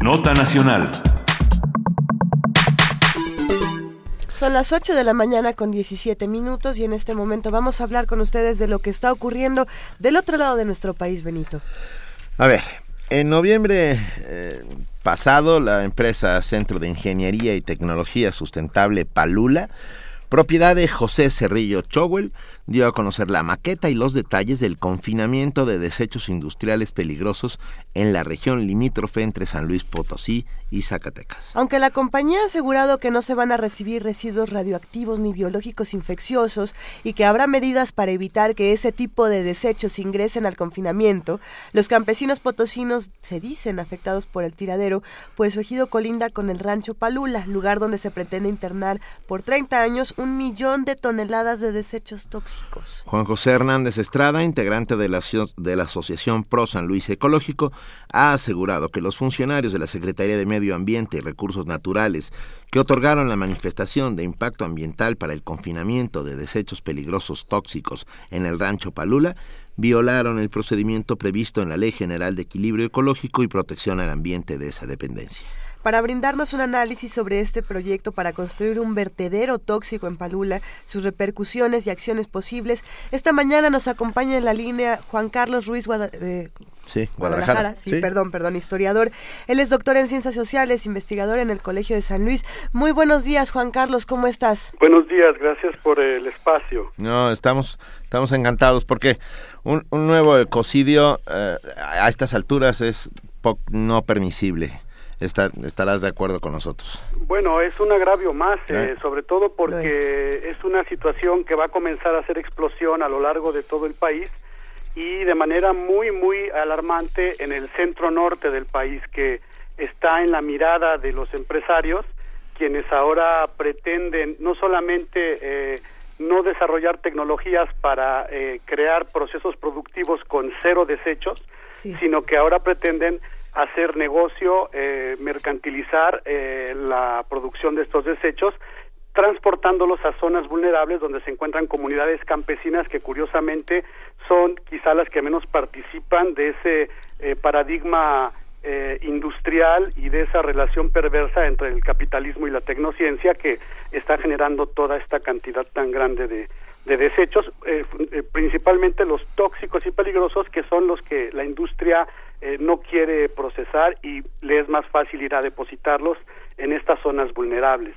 Nota 0.00 0.34
Nacional. 0.34 0.90
Son 4.34 4.52
las 4.52 4.72
8 4.72 4.94
de 4.94 5.04
la 5.04 5.14
mañana 5.14 5.54
con 5.54 5.70
17 5.70 6.28
minutos 6.28 6.78
y 6.78 6.84
en 6.84 6.92
este 6.92 7.14
momento 7.14 7.50
vamos 7.50 7.80
a 7.80 7.84
hablar 7.84 8.06
con 8.06 8.20
ustedes 8.20 8.58
de 8.58 8.68
lo 8.68 8.78
que 8.78 8.90
está 8.90 9.10
ocurriendo 9.10 9.66
del 9.98 10.16
otro 10.16 10.36
lado 10.36 10.56
de 10.56 10.66
nuestro 10.66 10.92
país, 10.92 11.24
Benito. 11.24 11.60
A 12.36 12.46
ver, 12.46 12.62
en 13.10 13.30
noviembre 13.30 13.98
eh, 14.18 14.64
pasado, 15.04 15.60
la 15.60 15.84
empresa 15.84 16.40
Centro 16.42 16.80
de 16.80 16.88
Ingeniería 16.88 17.54
y 17.54 17.60
Tecnología 17.60 18.32
Sustentable 18.32 19.04
Palula 19.04 19.68
propiedad 20.28 20.74
de 20.74 20.88
José 20.88 21.30
Cerrillo 21.30 21.82
Chowell, 21.82 22.32
dio 22.66 22.86
a 22.86 22.92
conocer 22.92 23.30
la 23.30 23.42
maqueta 23.42 23.90
y 23.90 23.94
los 23.94 24.14
detalles 24.14 24.58
del 24.58 24.78
confinamiento 24.78 25.66
de 25.66 25.78
desechos 25.78 26.28
industriales 26.28 26.92
peligrosos 26.92 27.60
en 27.92 28.12
la 28.12 28.24
región 28.24 28.66
limítrofe 28.66 29.22
entre 29.22 29.46
San 29.46 29.66
Luis 29.66 29.84
Potosí 29.84 30.46
y 30.70 30.82
Zacatecas. 30.82 31.50
Aunque 31.54 31.78
la 31.78 31.90
compañía 31.90 32.40
ha 32.42 32.46
asegurado 32.46 32.98
que 32.98 33.10
no 33.10 33.22
se 33.22 33.34
van 33.34 33.52
a 33.52 33.56
recibir 33.56 34.02
residuos 34.02 34.50
radioactivos 34.50 35.20
ni 35.20 35.32
biológicos 35.32 35.94
infecciosos 35.94 36.74
y 37.04 37.12
que 37.12 37.24
habrá 37.24 37.46
medidas 37.46 37.92
para 37.92 38.12
evitar 38.12 38.54
que 38.54 38.72
ese 38.72 38.92
tipo 38.92 39.28
de 39.28 39.42
desechos 39.42 39.98
ingresen 39.98 40.46
al 40.46 40.56
confinamiento, 40.56 41.40
los 41.72 41.88
campesinos 41.88 42.40
potosinos 42.40 43.10
se 43.22 43.40
dicen 43.40 43.78
afectados 43.78 44.26
por 44.26 44.42
el 44.44 44.54
tiradero, 44.54 45.02
pues 45.36 45.54
su 45.54 45.60
ejido 45.60 45.88
colinda 45.88 46.30
con 46.30 46.50
el 46.50 46.58
rancho 46.58 46.94
Palula, 46.94 47.46
lugar 47.46 47.78
donde 47.78 47.98
se 47.98 48.10
pretende 48.10 48.48
internar 48.48 49.00
por 49.26 49.42
30 49.42 49.82
años 49.82 50.14
un 50.16 50.36
millón 50.36 50.84
de 50.84 50.96
toneladas 50.96 51.60
de 51.60 51.72
desechos 51.72 52.26
tóxicos. 52.26 52.53
Juan 53.06 53.24
José 53.24 53.50
Hernández 53.50 53.98
Estrada, 53.98 54.42
integrante 54.42 54.96
de 54.96 55.08
la, 55.08 55.20
de 55.56 55.76
la 55.76 55.84
Asociación 55.84 56.44
Pro 56.44 56.66
San 56.66 56.86
Luis 56.86 57.08
Ecológico, 57.08 57.72
ha 58.12 58.32
asegurado 58.32 58.90
que 58.90 59.00
los 59.00 59.16
funcionarios 59.16 59.72
de 59.72 59.78
la 59.78 59.86
Secretaría 59.86 60.36
de 60.36 60.46
Medio 60.46 60.74
Ambiente 60.74 61.18
y 61.18 61.20
Recursos 61.20 61.66
Naturales 61.66 62.32
que 62.70 62.80
otorgaron 62.80 63.28
la 63.28 63.36
manifestación 63.36 64.16
de 64.16 64.24
impacto 64.24 64.64
ambiental 64.64 65.16
para 65.16 65.32
el 65.32 65.42
confinamiento 65.42 66.24
de 66.24 66.36
desechos 66.36 66.82
peligrosos 66.82 67.46
tóxicos 67.46 68.06
en 68.30 68.46
el 68.46 68.58
rancho 68.58 68.90
Palula 68.90 69.36
violaron 69.76 70.38
el 70.38 70.50
procedimiento 70.50 71.16
previsto 71.16 71.62
en 71.62 71.68
la 71.68 71.76
Ley 71.76 71.92
General 71.92 72.36
de 72.36 72.42
Equilibrio 72.42 72.86
Ecológico 72.86 73.42
y 73.42 73.48
Protección 73.48 74.00
al 74.00 74.10
Ambiente 74.10 74.58
de 74.58 74.68
esa 74.68 74.86
dependencia 74.86 75.46
para 75.84 76.00
brindarnos 76.00 76.54
un 76.54 76.62
análisis 76.62 77.12
sobre 77.12 77.40
este 77.40 77.62
proyecto 77.62 78.10
para 78.10 78.32
construir 78.32 78.80
un 78.80 78.94
vertedero 78.94 79.58
tóxico 79.58 80.06
en 80.06 80.16
Palula, 80.16 80.62
sus 80.86 81.04
repercusiones 81.04 81.86
y 81.86 81.90
acciones 81.90 82.26
posibles. 82.26 82.82
Esta 83.12 83.32
mañana 83.32 83.68
nos 83.68 83.86
acompaña 83.86 84.38
en 84.38 84.46
la 84.46 84.54
línea 84.54 84.98
Juan 85.10 85.28
Carlos 85.28 85.66
Ruiz 85.66 85.86
eh, 86.14 86.48
sí, 86.86 87.10
Guadalajara. 87.18 87.76
Sí, 87.76 88.00
perdón, 88.00 88.30
perdón, 88.30 88.56
historiador. 88.56 89.10
Él 89.46 89.60
es 89.60 89.68
doctor 89.68 89.98
en 89.98 90.08
ciencias 90.08 90.34
sociales, 90.34 90.86
investigador 90.86 91.38
en 91.38 91.50
el 91.50 91.60
Colegio 91.60 91.94
de 91.94 92.02
San 92.02 92.24
Luis. 92.24 92.46
Muy 92.72 92.92
buenos 92.92 93.22
días, 93.24 93.50
Juan 93.50 93.70
Carlos, 93.70 94.06
¿cómo 94.06 94.26
estás? 94.26 94.72
Buenos 94.80 95.06
días, 95.06 95.36
gracias 95.38 95.76
por 95.82 96.00
el 96.00 96.26
espacio. 96.26 96.92
No, 96.96 97.30
estamos, 97.30 97.78
estamos 98.02 98.32
encantados 98.32 98.86
porque 98.86 99.18
un, 99.64 99.84
nuevo 99.90 100.38
ecocidio 100.38 101.20
eh, 101.30 101.58
a 101.76 102.08
estas 102.08 102.32
alturas 102.32 102.80
es 102.80 103.10
no 103.70 104.00
permisible 104.00 104.72
estarás 105.24 106.02
de 106.02 106.08
acuerdo 106.08 106.40
con 106.40 106.52
nosotros. 106.52 107.02
Bueno, 107.26 107.60
es 107.60 107.78
un 107.80 107.92
agravio 107.92 108.32
más, 108.32 108.58
¿Eh? 108.68 108.92
Eh, 108.92 108.96
sobre 109.00 109.22
todo 109.22 109.54
porque 109.54 110.48
es. 110.48 110.62
una 110.64 110.84
situación 110.84 111.44
que 111.44 111.54
va 111.54 111.66
a 111.66 111.68
comenzar 111.68 112.14
a 112.14 112.20
hacer 112.20 112.38
explosión 112.38 113.02
a 113.02 113.08
lo 113.08 113.20
largo 113.20 113.52
de 113.52 113.62
todo 113.62 113.86
el 113.86 113.94
país 113.94 114.30
y 114.94 115.24
de 115.24 115.34
manera 115.34 115.72
muy, 115.72 116.10
muy 116.10 116.48
alarmante 116.50 117.42
en 117.42 117.52
el 117.52 117.68
centro 117.70 118.10
norte 118.10 118.50
del 118.50 118.66
país, 118.66 119.02
que 119.12 119.40
está 119.76 120.22
en 120.22 120.30
la 120.30 120.40
mirada 120.40 120.96
de 120.96 121.12
los 121.12 121.34
empresarios, 121.34 122.06
quienes 122.56 122.90
ahora 122.92 123.46
pretenden 123.56 124.36
no 124.38 124.54
solamente 124.54 125.38
eh, 125.42 125.82
no 126.18 126.42
desarrollar 126.42 126.98
tecnologías 126.98 127.68
para 127.80 128.28
crear 128.64 129.06
procesos 129.06 129.56
productivos 129.56 130.22
con 130.24 130.52
cero 130.62 130.84
desechos, 130.86 131.42
sino 131.98 132.22
que 132.22 132.36
ahora 132.36 132.60
pretenden 132.60 133.18
hacer 133.54 133.96
negocio, 133.96 134.68
eh, 134.72 135.16
mercantilizar 135.20 136.22
eh, 136.24 136.74
la 136.76 137.24
producción 137.28 137.76
de 137.76 137.82
estos 137.82 138.04
desechos, 138.04 138.52
transportándolos 139.12 140.04
a 140.04 140.12
zonas 140.18 140.48
vulnerables 140.48 141.00
donde 141.00 141.20
se 141.20 141.30
encuentran 141.30 141.68
comunidades 141.68 142.24
campesinas 142.24 142.88
que 142.88 143.00
curiosamente 143.00 143.84
son 144.26 144.56
quizá 144.68 144.92
las 144.92 145.08
que 145.08 145.22
menos 145.22 145.46
participan 145.46 146.34
de 146.34 146.48
ese 146.48 146.90
eh, 147.20 147.36
paradigma 147.36 148.32
industrial 149.02 149.92
y 149.94 150.08
de 150.08 150.22
esa 150.22 150.40
relación 150.40 150.88
perversa 150.88 151.46
entre 151.46 151.68
el 151.68 151.84
capitalismo 151.84 152.46
y 152.46 152.50
la 152.50 152.62
tecnociencia 152.62 153.34
que 153.34 153.58
está 153.92 154.16
generando 154.16 154.66
toda 154.66 154.96
esta 154.96 155.20
cantidad 155.20 155.66
tan 155.74 155.90
grande 155.90 156.26
de, 156.26 156.48
de 156.86 156.96
desechos, 156.96 157.52
principalmente 158.32 159.04
los 159.04 159.22
tóxicos 159.36 159.84
y 159.84 159.90
peligrosos 159.90 160.48
que 160.48 160.62
son 160.62 160.86
los 160.86 161.02
que 161.02 161.28
la 161.34 161.44
industria 161.44 162.08
eh, 162.44 162.58
no 162.60 162.76
quiere 162.76 163.30
procesar 163.30 163.96
y 164.02 164.22
le 164.42 164.60
es 164.60 164.68
más 164.68 164.86
fácil 164.88 165.22
ir 165.22 165.34
a 165.34 165.40
depositarlos 165.40 166.18
en 166.58 166.74
estas 166.74 167.00
zonas 167.00 167.32
vulnerables. 167.32 167.96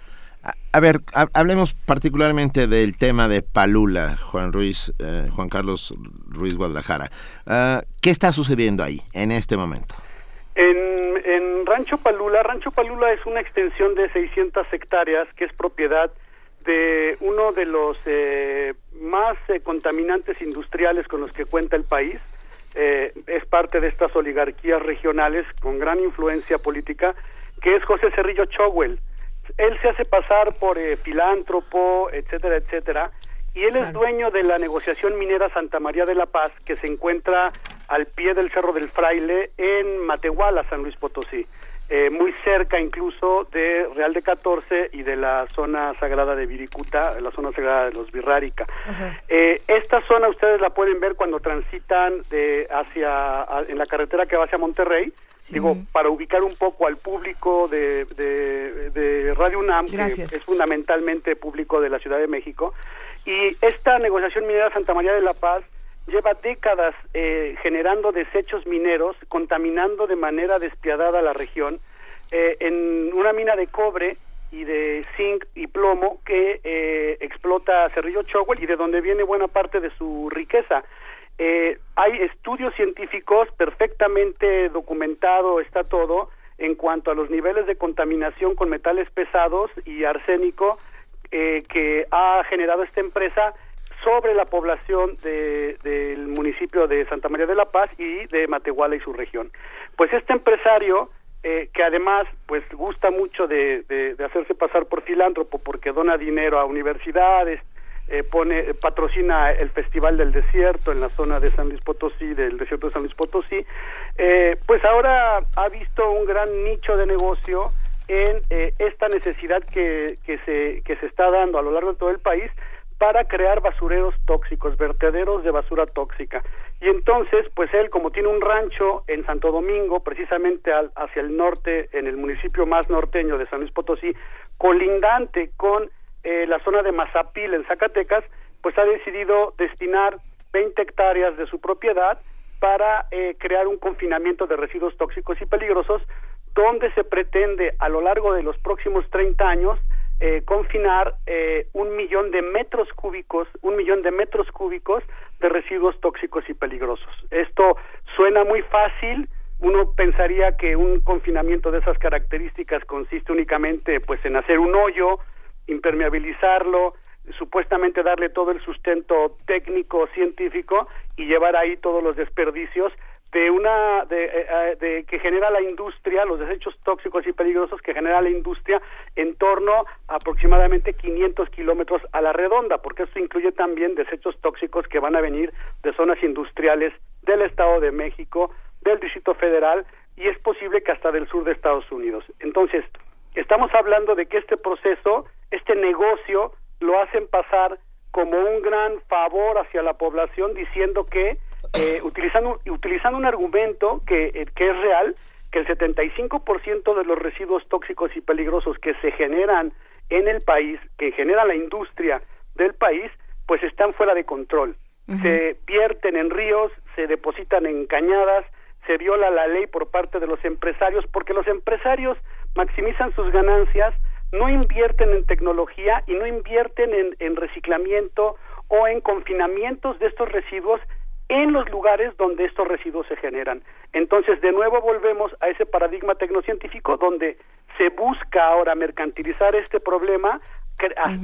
A, 0.71 0.79
ver, 0.79 1.01
hablemos 1.33 1.73
particularmente 1.73 2.67
del 2.67 2.97
tema 2.97 3.27
de 3.27 3.41
Palula, 3.41 4.15
Juan 4.15 4.53
Ruiz, 4.53 4.93
eh, 4.99 5.27
Juan 5.35 5.49
Carlos 5.49 5.93
Ruiz 6.29 6.55
Guadalajara. 6.55 7.09
Ah, 7.45 7.81
¿Qué 8.01 8.09
está 8.09 8.31
sucediendo 8.31 8.83
ahí 8.83 9.01
en 9.13 9.33
este 9.33 9.57
momento? 9.57 9.95
En, 10.55 11.17
en, 11.25 11.65
Rancho 11.65 11.97
Palula, 11.97 12.41
Rancho 12.41 12.71
Palula 12.71 13.11
es 13.11 13.25
una 13.25 13.41
extensión 13.41 13.95
de 13.95 14.09
600 14.13 14.65
hectáreas 14.71 15.27
que 15.35 15.43
es 15.43 15.51
propiedad 15.51 16.09
de 16.65 17.17
uno 17.19 17.51
de 17.51 17.65
los 17.65 17.97
eh, 18.05 18.73
más 19.01 19.35
contaminantes 19.63 20.41
industriales 20.41 21.05
con 21.09 21.19
los 21.19 21.33
que 21.33 21.43
cuenta 21.43 21.75
el 21.75 21.83
país, 21.83 22.21
eh, 22.77 23.11
es 23.25 23.45
parte 23.47 23.79
de 23.79 23.87
estas 23.87 24.15
oligarquías 24.15 24.81
regionales 24.81 25.45
con 25.59 25.79
gran 25.79 25.99
influencia 25.99 26.59
política, 26.59 27.15
que 27.61 27.75
es 27.75 27.83
José 27.83 28.11
Cerrillo 28.11 28.45
Chowell. 28.45 28.99
Él 29.57 29.77
se 29.81 29.89
hace 29.89 30.05
pasar 30.05 30.53
por 30.59 30.77
eh, 30.77 30.95
filántropo, 30.97 32.09
etcétera, 32.11 32.57
etcétera, 32.57 33.11
y 33.55 33.63
él 33.63 33.75
es 33.75 33.91
dueño 33.91 34.29
de 34.29 34.43
la 34.43 34.59
negociación 34.59 35.17
minera 35.17 35.49
Santa 35.49 35.79
María 35.79 36.05
de 36.05 36.13
la 36.13 36.27
Paz, 36.27 36.51
que 36.63 36.75
se 36.75 36.85
encuentra 36.85 37.51
al 37.87 38.05
pie 38.05 38.35
del 38.35 38.51
Cerro 38.51 38.71
del 38.71 38.89
Fraile 38.89 39.49
en 39.57 40.05
Matehuala, 40.05 40.63
San 40.69 40.83
Luis 40.83 40.95
Potosí. 40.97 41.43
Eh, 41.89 42.09
muy 42.09 42.33
cerca 42.33 42.81
incluso 42.81 43.47
de 43.49 43.87
Real 43.95 44.13
de 44.13 44.21
14 44.21 44.89
y 44.91 45.03
de 45.03 45.15
la 45.15 45.47
zona 45.55 45.97
sagrada 45.99 46.35
de 46.35 46.45
Viricuta, 46.45 47.19
la 47.21 47.31
zona 47.31 47.53
sagrada 47.53 47.85
de 47.85 47.93
los 47.93 48.11
Virrárica. 48.11 48.65
Eh, 49.29 49.61
esta 49.67 50.01
zona 50.01 50.27
ustedes 50.27 50.59
la 50.59 50.71
pueden 50.71 50.99
ver 50.99 51.15
cuando 51.15 51.39
transitan 51.39 52.21
de 52.29 52.67
hacia 52.69 53.45
en 53.69 53.77
la 53.77 53.85
carretera 53.85 54.25
que 54.25 54.35
va 54.35 54.43
hacia 54.43 54.57
Monterrey. 54.57 55.13
Digo, 55.49 55.77
para 55.93 56.09
ubicar 56.09 56.43
un 56.43 56.55
poco 56.55 56.87
al 56.87 56.97
público 56.97 57.69
de, 57.69 58.03
de, 58.05 59.33
Radio 59.35 59.59
UNAM, 59.59 59.87
que 59.87 60.23
es 60.23 60.43
fundamentalmente 60.43 61.37
público 61.37 61.79
de 61.79 61.89
la 61.89 61.99
Ciudad 61.99 62.17
de 62.17 62.27
México. 62.27 62.73
Y 63.25 63.55
esta 63.61 63.97
negociación 63.99 64.45
minera 64.45 64.73
Santa 64.73 64.93
María 64.93 65.13
de 65.13 65.21
la 65.21 65.33
Paz 65.33 65.63
lleva 66.07 66.33
décadas 66.33 66.95
eh, 67.13 67.55
generando 67.61 68.11
desechos 68.11 68.65
mineros, 68.65 69.15
contaminando 69.27 70.07
de 70.07 70.15
manera 70.15 70.57
despiadada 70.57 71.21
la 71.21 71.33
región, 71.33 71.79
eh, 72.31 72.57
en 72.59 73.11
una 73.13 73.33
mina 73.33 73.55
de 73.55 73.67
cobre 73.67 74.17
y 74.51 74.63
de 74.63 75.05
zinc 75.17 75.45
y 75.55 75.67
plomo 75.67 76.21
que 76.25 76.61
eh, 76.63 77.17
explota 77.19 77.89
Cerrillo 77.89 78.23
Chowell 78.23 78.63
y 78.63 78.65
de 78.65 78.77
donde 78.77 79.01
viene 79.01 79.23
buena 79.23 79.47
parte 79.47 79.79
de 79.79 79.89
su 79.91 80.29
riqueza. 80.29 80.83
hay 81.95 82.13
estudios 82.21 82.73
científicos 82.75 83.49
perfectamente 83.57 84.69
documentado 84.69 85.59
está 85.59 85.83
todo 85.83 86.29
en 86.57 86.73
cuanto 86.75 87.11
a 87.11 87.15
los 87.15 87.29
niveles 87.29 87.67
de 87.67 87.75
contaminación 87.75 88.55
con 88.55 88.69
metales 88.69 89.07
pesados 89.11 89.69
y 89.85 90.03
arsénico 90.03 90.79
que 91.29 92.07
ha 92.09 92.43
generado 92.49 92.81
esta 92.83 93.01
empresa 93.01 93.53
sobre 94.07 94.33
la 94.33 94.45
población 94.45 95.17
del 95.21 96.27
municipio 96.27 96.87
de 96.87 97.05
Santa 97.07 97.27
María 97.27 97.45
de 97.45 97.55
la 97.55 97.65
Paz 97.65 97.89
y 97.99 98.25
de 98.27 98.47
Matehuala 98.47 98.95
y 98.95 99.01
su 99.01 99.11
región. 99.11 99.51
Pues 99.97 100.13
este 100.13 100.31
empresario, 100.31 101.09
eh, 101.43 101.69
que 101.73 101.83
además 101.83 102.25
pues 102.45 102.63
gusta 102.71 103.11
mucho 103.11 103.47
de, 103.47 104.15
hacerse 104.25 104.55
pasar 104.55 104.85
por 104.85 105.01
filántropo 105.01 105.59
porque 105.61 105.91
dona 105.91 106.15
dinero 106.15 106.57
a 106.57 106.63
universidades, 106.63 107.59
eh, 108.07 108.23
pone, 108.23 108.73
patrocina 108.75 109.51
el 109.51 109.71
Festival 109.71 110.15
del 110.15 110.31
Desierto 110.31 110.93
en 110.93 111.01
la 111.01 111.09
zona 111.09 111.41
de 111.41 111.51
San 111.51 111.67
Luis 111.67 111.81
Potosí, 111.81 112.33
del 112.33 112.57
desierto 112.57 112.87
de 112.87 112.93
San 112.93 113.01
Luis 113.01 113.13
Potosí, 113.13 113.65
eh, 114.17 114.55
pues 114.65 114.85
ahora 114.85 115.39
ha 115.57 115.67
visto 115.67 116.09
un 116.11 116.25
gran 116.25 116.49
nicho 116.61 116.95
de 116.95 117.07
negocio 117.07 117.71
en 118.07 118.37
esta 118.79 119.09
necesidad 119.09 119.61
que, 119.65 120.17
que, 120.25 120.37
se, 120.45 120.81
que 120.85 120.95
se 120.95 121.07
está 121.07 121.29
dando 121.29 121.59
a 121.59 121.61
lo 121.61 121.71
largo 121.71 121.91
de 121.91 121.99
todo 121.99 122.09
el 122.09 122.19
país 122.19 122.49
para 122.97 123.25
crear 123.25 123.61
basureros 123.61 124.15
tóxicos, 124.25 124.77
vertederos 124.77 125.43
de 125.43 125.51
basura 125.51 125.85
tóxica. 125.85 126.43
Y 126.81 126.89
entonces, 126.89 127.45
pues 127.53 127.71
él, 127.73 127.89
como 127.89 128.11
tiene 128.11 128.29
un 128.29 128.41
rancho 128.41 129.03
en 129.07 129.25
Santo 129.25 129.51
Domingo, 129.51 129.99
precisamente 130.03 130.71
hacia 130.95 131.21
el 131.21 131.35
norte, 131.35 131.89
en 131.91 132.07
el 132.07 132.17
municipio 132.17 132.65
más 132.65 132.89
norteño 132.89 133.37
de 133.37 133.47
San 133.47 133.59
Luis 133.59 133.71
Potosí, 133.71 134.13
colindante 134.57 135.51
con 135.57 135.89
eh, 136.23 136.45
la 136.47 136.59
zona 136.59 136.81
de 136.81 136.91
Mazapil, 136.91 137.53
en 137.53 137.65
Zacatecas, 137.65 138.23
pues 138.61 138.77
ha 138.77 138.85
decidido 138.85 139.53
destinar 139.57 140.17
20 140.51 140.81
hectáreas 140.81 141.37
de 141.37 141.45
su 141.45 141.59
propiedad 141.61 142.19
para 142.59 143.05
eh, 143.11 143.35
crear 143.37 143.67
un 143.67 143.77
confinamiento 143.77 144.47
de 144.47 144.55
residuos 144.55 144.97
tóxicos 144.97 145.39
y 145.39 145.45
peligrosos, 145.45 146.01
donde 146.55 146.91
se 146.93 147.03
pretende 147.03 147.75
a 147.77 147.89
lo 147.89 148.01
largo 148.01 148.33
de 148.33 148.41
los 148.41 148.57
próximos 148.57 149.07
30 149.11 149.47
años 149.47 149.79
eh, 150.19 150.41
confinar 150.45 151.15
eh, 151.27 151.67
un 151.73 151.95
millón 151.95 152.31
de 152.31 152.41
metros 152.41 152.91
cúbicos, 152.93 153.47
un 153.61 153.75
millón 153.75 154.01
de 154.01 154.11
metros 154.11 154.51
cúbicos 154.51 155.03
de 155.39 155.49
residuos 155.49 155.99
tóxicos 156.01 156.43
y 156.49 156.53
peligrosos. 156.53 157.13
Esto 157.29 157.77
suena 158.15 158.43
muy 158.43 158.63
fácil, 158.63 159.29
uno 159.59 159.91
pensaría 159.93 160.57
que 160.57 160.75
un 160.75 161.01
confinamiento 161.01 161.71
de 161.71 161.79
esas 161.79 161.97
características 161.99 162.83
consiste 162.85 163.31
únicamente 163.31 163.99
pues 163.99 164.23
en 164.25 164.35
hacer 164.35 164.59
un 164.59 164.75
hoyo, 164.75 165.19
impermeabilizarlo, 165.67 166.95
supuestamente 167.37 168.03
darle 168.03 168.29
todo 168.29 168.51
el 168.51 168.61
sustento 168.61 169.37
técnico 169.45 170.07
científico 170.13 170.87
y 171.15 171.25
llevar 171.25 171.55
ahí 171.55 171.77
todos 171.77 172.03
los 172.03 172.15
desperdicios 172.15 172.93
de 173.31 173.51
una 173.51 174.05
de, 174.05 174.25
eh, 174.25 174.47
eh, 174.49 174.77
de, 174.79 175.03
que 175.05 175.19
genera 175.19 175.49
la 175.49 175.61
industria, 175.61 176.25
los 176.25 176.39
desechos 176.39 176.77
tóxicos 176.83 177.27
y 177.27 177.33
peligrosos 177.33 177.81
que 177.81 177.93
genera 177.93 178.21
la 178.21 178.29
industria 178.29 178.81
en 179.15 179.35
torno 179.35 179.85
a 180.07 180.15
aproximadamente 180.15 180.93
500 180.93 181.49
kilómetros 181.49 182.01
a 182.13 182.21
la 182.21 182.33
redonda, 182.33 182.77
porque 182.77 183.03
esto 183.03 183.19
incluye 183.19 183.51
también 183.51 183.95
desechos 183.95 184.39
tóxicos 184.41 184.87
que 184.87 184.99
van 184.99 185.15
a 185.15 185.21
venir 185.21 185.53
de 185.83 185.93
zonas 185.93 186.21
industriales 186.23 186.93
del 187.23 187.41
Estado 187.41 187.79
de 187.79 187.91
México, 187.91 188.51
del 188.81 188.99
Distrito 188.99 189.33
Federal 189.35 189.85
y 190.15 190.27
es 190.27 190.39
posible 190.39 190.81
que 190.81 190.91
hasta 190.91 191.11
del 191.11 191.27
sur 191.27 191.43
de 191.43 191.51
Estados 191.51 191.89
Unidos. 191.91 192.23
Entonces, 192.39 192.83
estamos 193.35 193.71
hablando 193.73 194.15
de 194.15 194.25
que 194.25 194.37
este 194.37 194.57
proceso, 194.57 195.25
este 195.51 195.75
negocio, 195.75 196.53
lo 196.79 196.99
hacen 196.99 197.27
pasar 197.27 197.77
como 198.11 198.37
un 198.37 198.61
gran 198.61 198.99
favor 199.07 199.59
hacia 199.59 199.83
la 199.83 199.93
población 199.93 200.53
diciendo 200.53 201.05
que 201.05 201.37
eh, 201.73 201.99
utilizando, 202.03 202.59
utilizando 202.69 203.17
un 203.17 203.25
argumento 203.25 204.01
que, 204.05 204.27
eh, 204.27 204.45
que 204.55 204.69
es 204.69 204.77
real, 204.77 205.15
que 205.51 205.59
el 205.59 205.67
75% 205.67 206.95
de 206.95 207.03
los 207.05 207.17
residuos 207.17 207.67
tóxicos 207.69 208.15
y 208.15 208.21
peligrosos 208.21 208.77
que 208.79 208.93
se 208.95 209.11
generan 209.11 209.73
en 210.09 210.27
el 210.27 210.41
país, 210.41 210.79
que 210.97 211.11
genera 211.11 211.45
la 211.45 211.55
industria 211.55 212.21
del 212.55 212.73
país, 212.73 213.11
pues 213.45 213.63
están 213.63 213.93
fuera 213.93 214.13
de 214.13 214.25
control. 214.25 214.75
Se 215.21 215.55
vierten 215.65 216.17
en 216.17 216.29
ríos, 216.29 216.69
se 216.95 217.07
depositan 217.07 217.65
en 217.65 217.85
cañadas, 217.85 218.45
se 218.85 218.97
viola 218.97 219.29
la 219.29 219.47
ley 219.47 219.65
por 219.65 219.89
parte 219.89 220.19
de 220.19 220.27
los 220.27 220.43
empresarios, 220.43 221.05
porque 221.13 221.33
los 221.33 221.47
empresarios 221.47 222.17
maximizan 222.55 223.13
sus 223.15 223.31
ganancias, 223.31 223.93
no 224.33 224.49
invierten 224.49 225.11
en 225.11 225.25
tecnología 225.25 226.03
y 226.07 226.13
no 226.13 226.27
invierten 226.27 226.93
en, 226.93 227.15
en 227.19 227.37
reciclamiento 227.37 228.35
o 228.67 228.85
en 228.87 228.99
confinamientos 228.99 229.97
de 229.99 230.07
estos 230.07 230.29
residuos 230.29 230.81
en 231.29 231.51
los 231.51 231.69
lugares 231.69 232.15
donde 232.17 232.45
estos 232.45 232.67
residuos 232.67 233.05
se 233.07 233.15
generan. 233.17 233.61
Entonces, 233.93 234.39
de 234.41 234.51
nuevo 234.51 234.81
volvemos 234.81 235.35
a 235.41 235.49
ese 235.49 235.65
paradigma 235.65 236.15
tecnocientífico 236.15 236.97
donde 236.97 237.37
se 237.77 237.89
busca 237.89 238.47
ahora 238.47 238.75
mercantilizar 238.75 239.55
este 239.55 239.79
problema, 239.79 240.39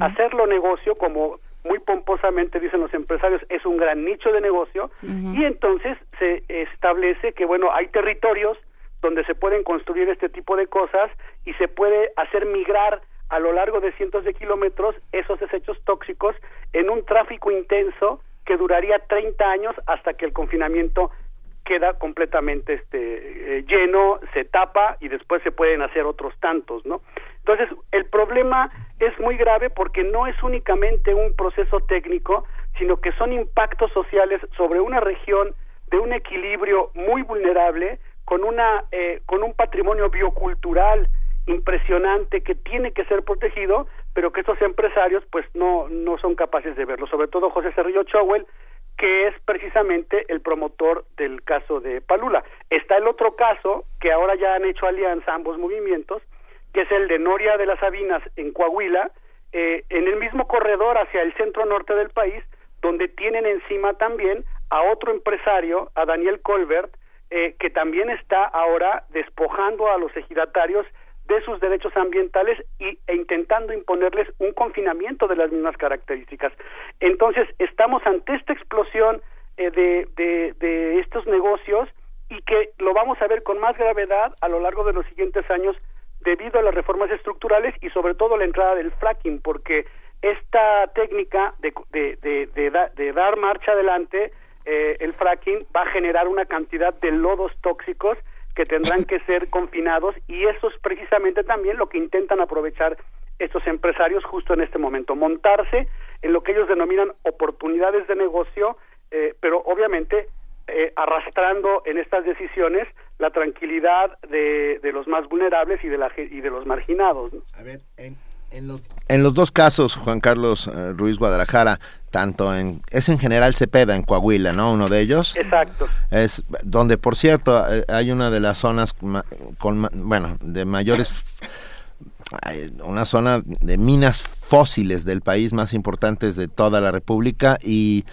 hacerlo 0.00 0.46
negocio, 0.46 0.94
como 0.96 1.38
muy 1.64 1.78
pomposamente 1.78 2.60
dicen 2.60 2.80
los 2.80 2.92
empresarios, 2.92 3.42
es 3.48 3.64
un 3.64 3.78
gran 3.78 4.04
nicho 4.04 4.30
de 4.30 4.40
negocio, 4.40 4.90
y 5.02 5.44
entonces 5.44 5.96
se 6.18 6.42
establece 6.48 7.32
que, 7.32 7.46
bueno, 7.46 7.72
hay 7.72 7.88
territorios 7.88 8.58
donde 9.00 9.24
se 9.24 9.34
pueden 9.34 9.62
construir 9.62 10.08
este 10.08 10.28
tipo 10.28 10.56
de 10.56 10.66
cosas 10.66 11.10
y 11.44 11.54
se 11.54 11.68
puede 11.68 12.10
hacer 12.16 12.46
migrar 12.46 13.00
a 13.30 13.38
lo 13.38 13.52
largo 13.52 13.80
de 13.80 13.92
cientos 13.92 14.24
de 14.24 14.34
kilómetros 14.34 14.94
esos 15.12 15.40
desechos 15.40 15.78
tóxicos 15.84 16.36
en 16.72 16.90
un 16.90 17.04
tráfico 17.04 17.50
intenso 17.50 18.20
que 18.44 18.56
duraría 18.56 18.98
30 18.98 19.44
años 19.50 19.74
hasta 19.86 20.14
que 20.14 20.24
el 20.24 20.32
confinamiento 20.32 21.10
queda 21.64 21.94
completamente 21.94 22.74
este 22.74 23.58
eh, 23.58 23.64
lleno, 23.66 24.20
se 24.34 24.44
tapa 24.44 24.96
y 25.00 25.08
después 25.08 25.42
se 25.42 25.50
pueden 25.50 25.82
hacer 25.82 26.04
otros 26.04 26.34
tantos, 26.40 26.84
¿no? 26.84 27.00
Entonces, 27.38 27.68
el 27.90 28.04
problema 28.06 28.70
es 29.00 29.18
muy 29.18 29.36
grave 29.36 29.70
porque 29.70 30.04
no 30.04 30.26
es 30.26 30.40
únicamente 30.42 31.14
un 31.14 31.34
proceso 31.34 31.80
técnico, 31.80 32.44
sino 32.78 33.00
que 33.00 33.12
son 33.12 33.32
impactos 33.32 33.92
sociales 33.92 34.40
sobre 34.56 34.80
una 34.80 35.00
región 35.00 35.54
de 35.90 35.98
un 35.98 36.12
equilibrio 36.12 36.90
muy 36.94 37.22
vulnerable 37.22 37.98
con 38.24 38.44
una 38.44 38.84
eh, 38.90 39.20
con 39.26 39.42
un 39.42 39.54
patrimonio 39.54 40.10
biocultural 40.10 41.08
impresionante 41.46 42.42
que 42.42 42.54
tiene 42.54 42.92
que 42.92 43.04
ser 43.04 43.22
protegido, 43.22 43.86
pero 44.14 44.32
que 44.32 44.40
estos 44.40 44.60
empresarios 44.62 45.24
pues 45.30 45.44
no, 45.54 45.88
no 45.88 46.16
son 46.18 46.34
capaces 46.36 46.76
de 46.76 46.84
verlo, 46.84 47.06
sobre 47.06 47.28
todo 47.28 47.50
José 47.50 47.72
Cerrillo 47.72 48.04
Chowell, 48.04 48.46
que 48.96 49.26
es 49.26 49.34
precisamente 49.44 50.24
el 50.28 50.40
promotor 50.40 51.04
del 51.16 51.42
caso 51.42 51.80
de 51.80 52.00
Palula. 52.00 52.44
Está 52.70 52.96
el 52.96 53.08
otro 53.08 53.34
caso, 53.34 53.84
que 54.00 54.12
ahora 54.12 54.36
ya 54.36 54.54
han 54.54 54.64
hecho 54.64 54.86
alianza 54.86 55.34
ambos 55.34 55.58
movimientos, 55.58 56.22
que 56.72 56.82
es 56.82 56.92
el 56.92 57.08
de 57.08 57.18
Noria 57.18 57.56
de 57.56 57.66
las 57.66 57.80
Sabinas 57.80 58.22
en 58.36 58.52
Coahuila, 58.52 59.10
eh, 59.52 59.84
en 59.88 60.06
el 60.06 60.16
mismo 60.16 60.46
corredor 60.46 60.96
hacia 60.98 61.22
el 61.22 61.34
centro 61.34 61.64
norte 61.64 61.94
del 61.94 62.10
país, 62.10 62.42
donde 62.82 63.08
tienen 63.08 63.46
encima 63.46 63.94
también 63.94 64.44
a 64.70 64.82
otro 64.82 65.12
empresario, 65.12 65.90
a 65.94 66.04
Daniel 66.04 66.40
Colbert, 66.40 66.92
eh, 67.30 67.56
que 67.58 67.70
también 67.70 68.10
está 68.10 68.44
ahora 68.44 69.04
despojando 69.10 69.90
a 69.90 69.98
los 69.98 70.16
ejidatarios 70.16 70.86
de 71.26 71.40
sus 71.42 71.58
derechos 71.60 71.96
ambientales 71.96 72.62
y, 72.78 72.98
e 73.06 73.14
intentando 73.14 73.72
imponerles 73.72 74.28
un 74.38 74.52
confinamiento 74.52 75.26
de 75.26 75.36
las 75.36 75.50
mismas 75.50 75.76
características. 75.76 76.52
Entonces, 77.00 77.48
estamos 77.58 78.06
ante 78.06 78.34
esta 78.34 78.52
explosión 78.52 79.22
eh, 79.56 79.70
de, 79.70 80.08
de, 80.16 80.54
de 80.58 81.00
estos 81.00 81.26
negocios 81.26 81.88
y 82.28 82.42
que 82.42 82.70
lo 82.78 82.92
vamos 82.92 83.20
a 83.22 83.26
ver 83.26 83.42
con 83.42 83.58
más 83.58 83.76
gravedad 83.76 84.34
a 84.40 84.48
lo 84.48 84.60
largo 84.60 84.84
de 84.84 84.92
los 84.92 85.06
siguientes 85.06 85.48
años 85.50 85.76
debido 86.20 86.58
a 86.58 86.62
las 86.62 86.74
reformas 86.74 87.10
estructurales 87.10 87.74
y 87.82 87.90
sobre 87.90 88.14
todo 88.14 88.36
la 88.36 88.44
entrada 88.44 88.74
del 88.74 88.90
fracking, 88.92 89.40
porque 89.40 89.86
esta 90.22 90.86
técnica 90.94 91.54
de, 91.60 91.72
de, 91.90 92.90
de, 92.96 93.12
dar 93.12 93.36
marcha 93.36 93.72
adelante, 93.72 94.32
eh, 94.64 94.96
el 95.00 95.12
fracking 95.12 95.66
va 95.76 95.82
a 95.82 95.90
generar 95.90 96.28
una 96.28 96.46
cantidad 96.46 96.94
de 97.00 97.12
lodos 97.12 97.52
tóxicos 97.60 98.16
que 98.54 98.64
tendrán 98.64 99.04
que 99.04 99.20
ser 99.20 99.48
confinados 99.50 100.14
y 100.28 100.44
eso 100.46 100.68
es 100.68 100.78
precisamente 100.80 101.42
también 101.44 101.76
lo 101.76 101.88
que 101.88 101.98
intentan 101.98 102.40
aprovechar 102.40 102.96
estos 103.38 103.66
empresarios 103.66 104.24
justo 104.24 104.54
en 104.54 104.60
este 104.60 104.78
momento, 104.78 105.16
montarse 105.16 105.88
en 106.22 106.32
lo 106.32 106.42
que 106.42 106.52
ellos 106.52 106.68
denominan 106.68 107.12
oportunidades 107.22 108.06
de 108.06 108.14
negocio, 108.14 108.76
eh, 109.10 109.34
pero 109.40 109.58
obviamente 109.58 110.28
eh, 110.68 110.92
arrastrando 110.96 111.82
en 111.84 111.98
estas 111.98 112.24
decisiones 112.24 112.88
la 113.18 113.30
tranquilidad 113.30 114.18
de, 114.20 114.78
de, 114.82 114.92
los 114.92 115.06
más 115.06 115.28
vulnerables 115.28 115.82
y 115.84 115.88
de, 115.88 115.98
la, 115.98 116.10
y 116.16 116.40
de 116.40 116.50
los 116.50 116.64
marginados. 116.64 117.32
A 117.54 117.62
ver, 117.62 117.80
en, 117.98 118.16
en 118.54 119.22
los, 119.22 119.34
dos 119.34 119.50
casos, 119.50 119.96
Juan 119.96 120.20
Carlos 120.20 120.68
eh, 120.68 120.92
Ruiz 120.92 121.18
Guadalajara, 121.18 121.80
tanto 122.10 122.54
en 122.54 122.80
es 122.90 123.08
en 123.08 123.18
general 123.18 123.54
Cepeda 123.54 123.96
en 123.96 124.02
Coahuila, 124.02 124.52
¿no? 124.52 124.72
Uno 124.72 124.88
de 124.88 125.00
ellos. 125.00 125.34
Exacto. 125.36 125.88
Es 126.10 126.44
donde, 126.62 126.96
por 126.96 127.16
cierto, 127.16 127.66
eh, 127.68 127.84
hay 127.88 128.12
una 128.12 128.30
de 128.30 128.40
las 128.40 128.58
zonas 128.58 128.94
con, 129.58 129.88
bueno, 129.92 130.38
de 130.40 130.64
mayores 130.64 131.12
una 132.82 133.04
zona 133.04 133.40
de 133.44 133.76
minas 133.76 134.22
fósiles 134.22 135.04
del 135.04 135.20
país 135.20 135.52
más 135.52 135.72
importantes 135.72 136.36
de 136.36 136.48
toda 136.48 136.80
la 136.80 136.90
República 136.90 137.58
y 137.62 138.04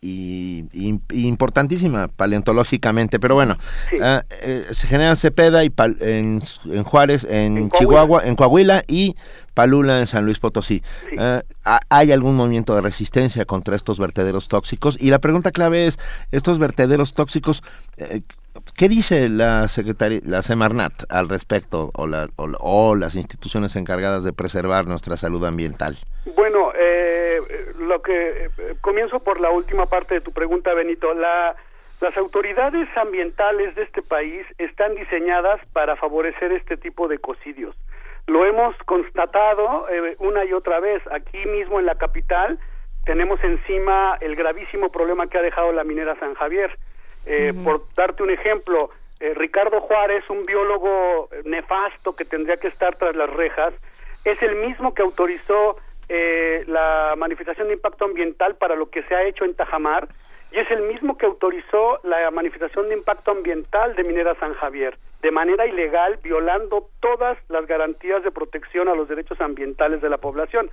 y, 0.00 0.64
importantísima 1.10 2.08
paleontológicamente, 2.08 3.18
pero 3.18 3.34
bueno, 3.34 3.56
ah, 4.00 4.22
eh, 4.42 4.66
se 4.70 4.86
generan 4.86 5.16
Cepeda 5.16 5.64
y 5.64 5.72
en, 6.00 6.40
Juárez, 6.84 7.26
en, 7.28 7.70
Chihuahua, 7.70 8.22
en 8.24 8.36
Coahuila 8.36 8.84
y 8.86 9.16
Palula 9.54 9.98
en 9.98 10.06
San 10.06 10.24
Luis 10.24 10.38
Potosí. 10.38 10.82
Ah, 11.18 11.42
¿Hay 11.88 12.12
algún 12.12 12.36
movimiento 12.36 12.74
de 12.74 12.80
resistencia 12.80 13.44
contra 13.44 13.74
estos 13.76 13.98
vertederos 13.98 14.48
tóxicos? 14.48 14.96
Y 15.00 15.10
la 15.10 15.18
pregunta 15.18 15.50
clave 15.50 15.86
es, 15.86 15.98
¿estos 16.30 16.58
vertederos 16.58 17.12
tóxicos, 17.12 17.62
eh, 17.96 18.22
qué 18.76 18.88
dice 18.88 19.28
la 19.28 19.68
Secretaría, 19.68 20.20
la 20.24 20.42
Semarnat 20.42 20.92
al 21.08 21.28
respecto 21.28 21.90
o, 21.94 22.08
o 22.36 22.94
las 22.94 23.14
instituciones 23.14 23.76
encargadas 23.76 24.24
de 24.24 24.32
preservar 24.32 24.86
nuestra 24.86 25.16
salud 25.16 25.44
ambiental? 25.44 25.96
Bueno, 26.36 26.72
eh, 26.78 27.40
lo 27.78 28.02
que 28.02 28.44
eh, 28.46 28.50
comienzo 28.80 29.20
por 29.20 29.40
la 29.40 29.50
última 29.50 29.86
parte 29.86 30.14
de 30.14 30.20
tu 30.20 30.32
pregunta, 30.32 30.74
Benito. 30.74 31.14
La, 31.14 31.56
las 32.00 32.16
autoridades 32.16 32.88
ambientales 32.96 33.74
de 33.74 33.82
este 33.82 34.02
país 34.02 34.46
están 34.58 34.94
diseñadas 34.94 35.60
para 35.72 35.96
favorecer 35.96 36.52
este 36.52 36.76
tipo 36.76 37.08
de 37.08 37.16
ecocidios. 37.16 37.74
Lo 38.26 38.44
hemos 38.44 38.76
constatado 38.84 39.88
eh, 39.88 40.16
una 40.18 40.44
y 40.44 40.52
otra 40.52 40.80
vez 40.80 41.02
aquí 41.10 41.44
mismo 41.46 41.80
en 41.80 41.86
la 41.86 41.96
capital. 41.96 42.58
Tenemos 43.04 43.42
encima 43.42 44.18
el 44.20 44.36
gravísimo 44.36 44.90
problema 44.90 45.28
que 45.28 45.38
ha 45.38 45.42
dejado 45.42 45.72
la 45.72 45.82
minera 45.82 46.18
San 46.20 46.34
Javier. 46.34 46.78
Eh, 47.28 47.52
por 47.62 47.82
darte 47.94 48.22
un 48.22 48.30
ejemplo, 48.30 48.88
Ricardo 49.20 49.80
Juárez, 49.80 50.24
un 50.30 50.46
biólogo 50.46 51.28
nefasto 51.44 52.16
que 52.16 52.24
tendría 52.24 52.56
que 52.56 52.68
estar 52.68 52.96
tras 52.96 53.14
las 53.14 53.28
rejas, 53.28 53.74
es 54.24 54.42
el 54.42 54.56
mismo 54.56 54.94
que 54.94 55.02
autorizó 55.02 55.76
eh, 56.08 56.64
la 56.66 57.14
manifestación 57.18 57.68
de 57.68 57.74
impacto 57.74 58.06
ambiental 58.06 58.56
para 58.56 58.76
lo 58.76 58.88
que 58.90 59.02
se 59.02 59.14
ha 59.14 59.24
hecho 59.24 59.44
en 59.44 59.54
Tajamar 59.54 60.08
y 60.50 60.58
es 60.58 60.70
el 60.70 60.82
mismo 60.82 61.18
que 61.18 61.26
autorizó 61.26 62.00
la 62.02 62.30
manifestación 62.30 62.88
de 62.88 62.96
impacto 62.96 63.32
ambiental 63.32 63.94
de 63.94 64.04
Minera 64.04 64.34
San 64.36 64.54
Javier, 64.54 64.96
de 65.20 65.30
manera 65.30 65.66
ilegal, 65.66 66.18
violando 66.22 66.88
todas 67.00 67.36
las 67.50 67.66
garantías 67.66 68.22
de 68.22 68.30
protección 68.30 68.88
a 68.88 68.94
los 68.94 69.08
derechos 69.08 69.38
ambientales 69.42 70.00
de 70.00 70.08
la 70.08 70.16
población. 70.16 70.70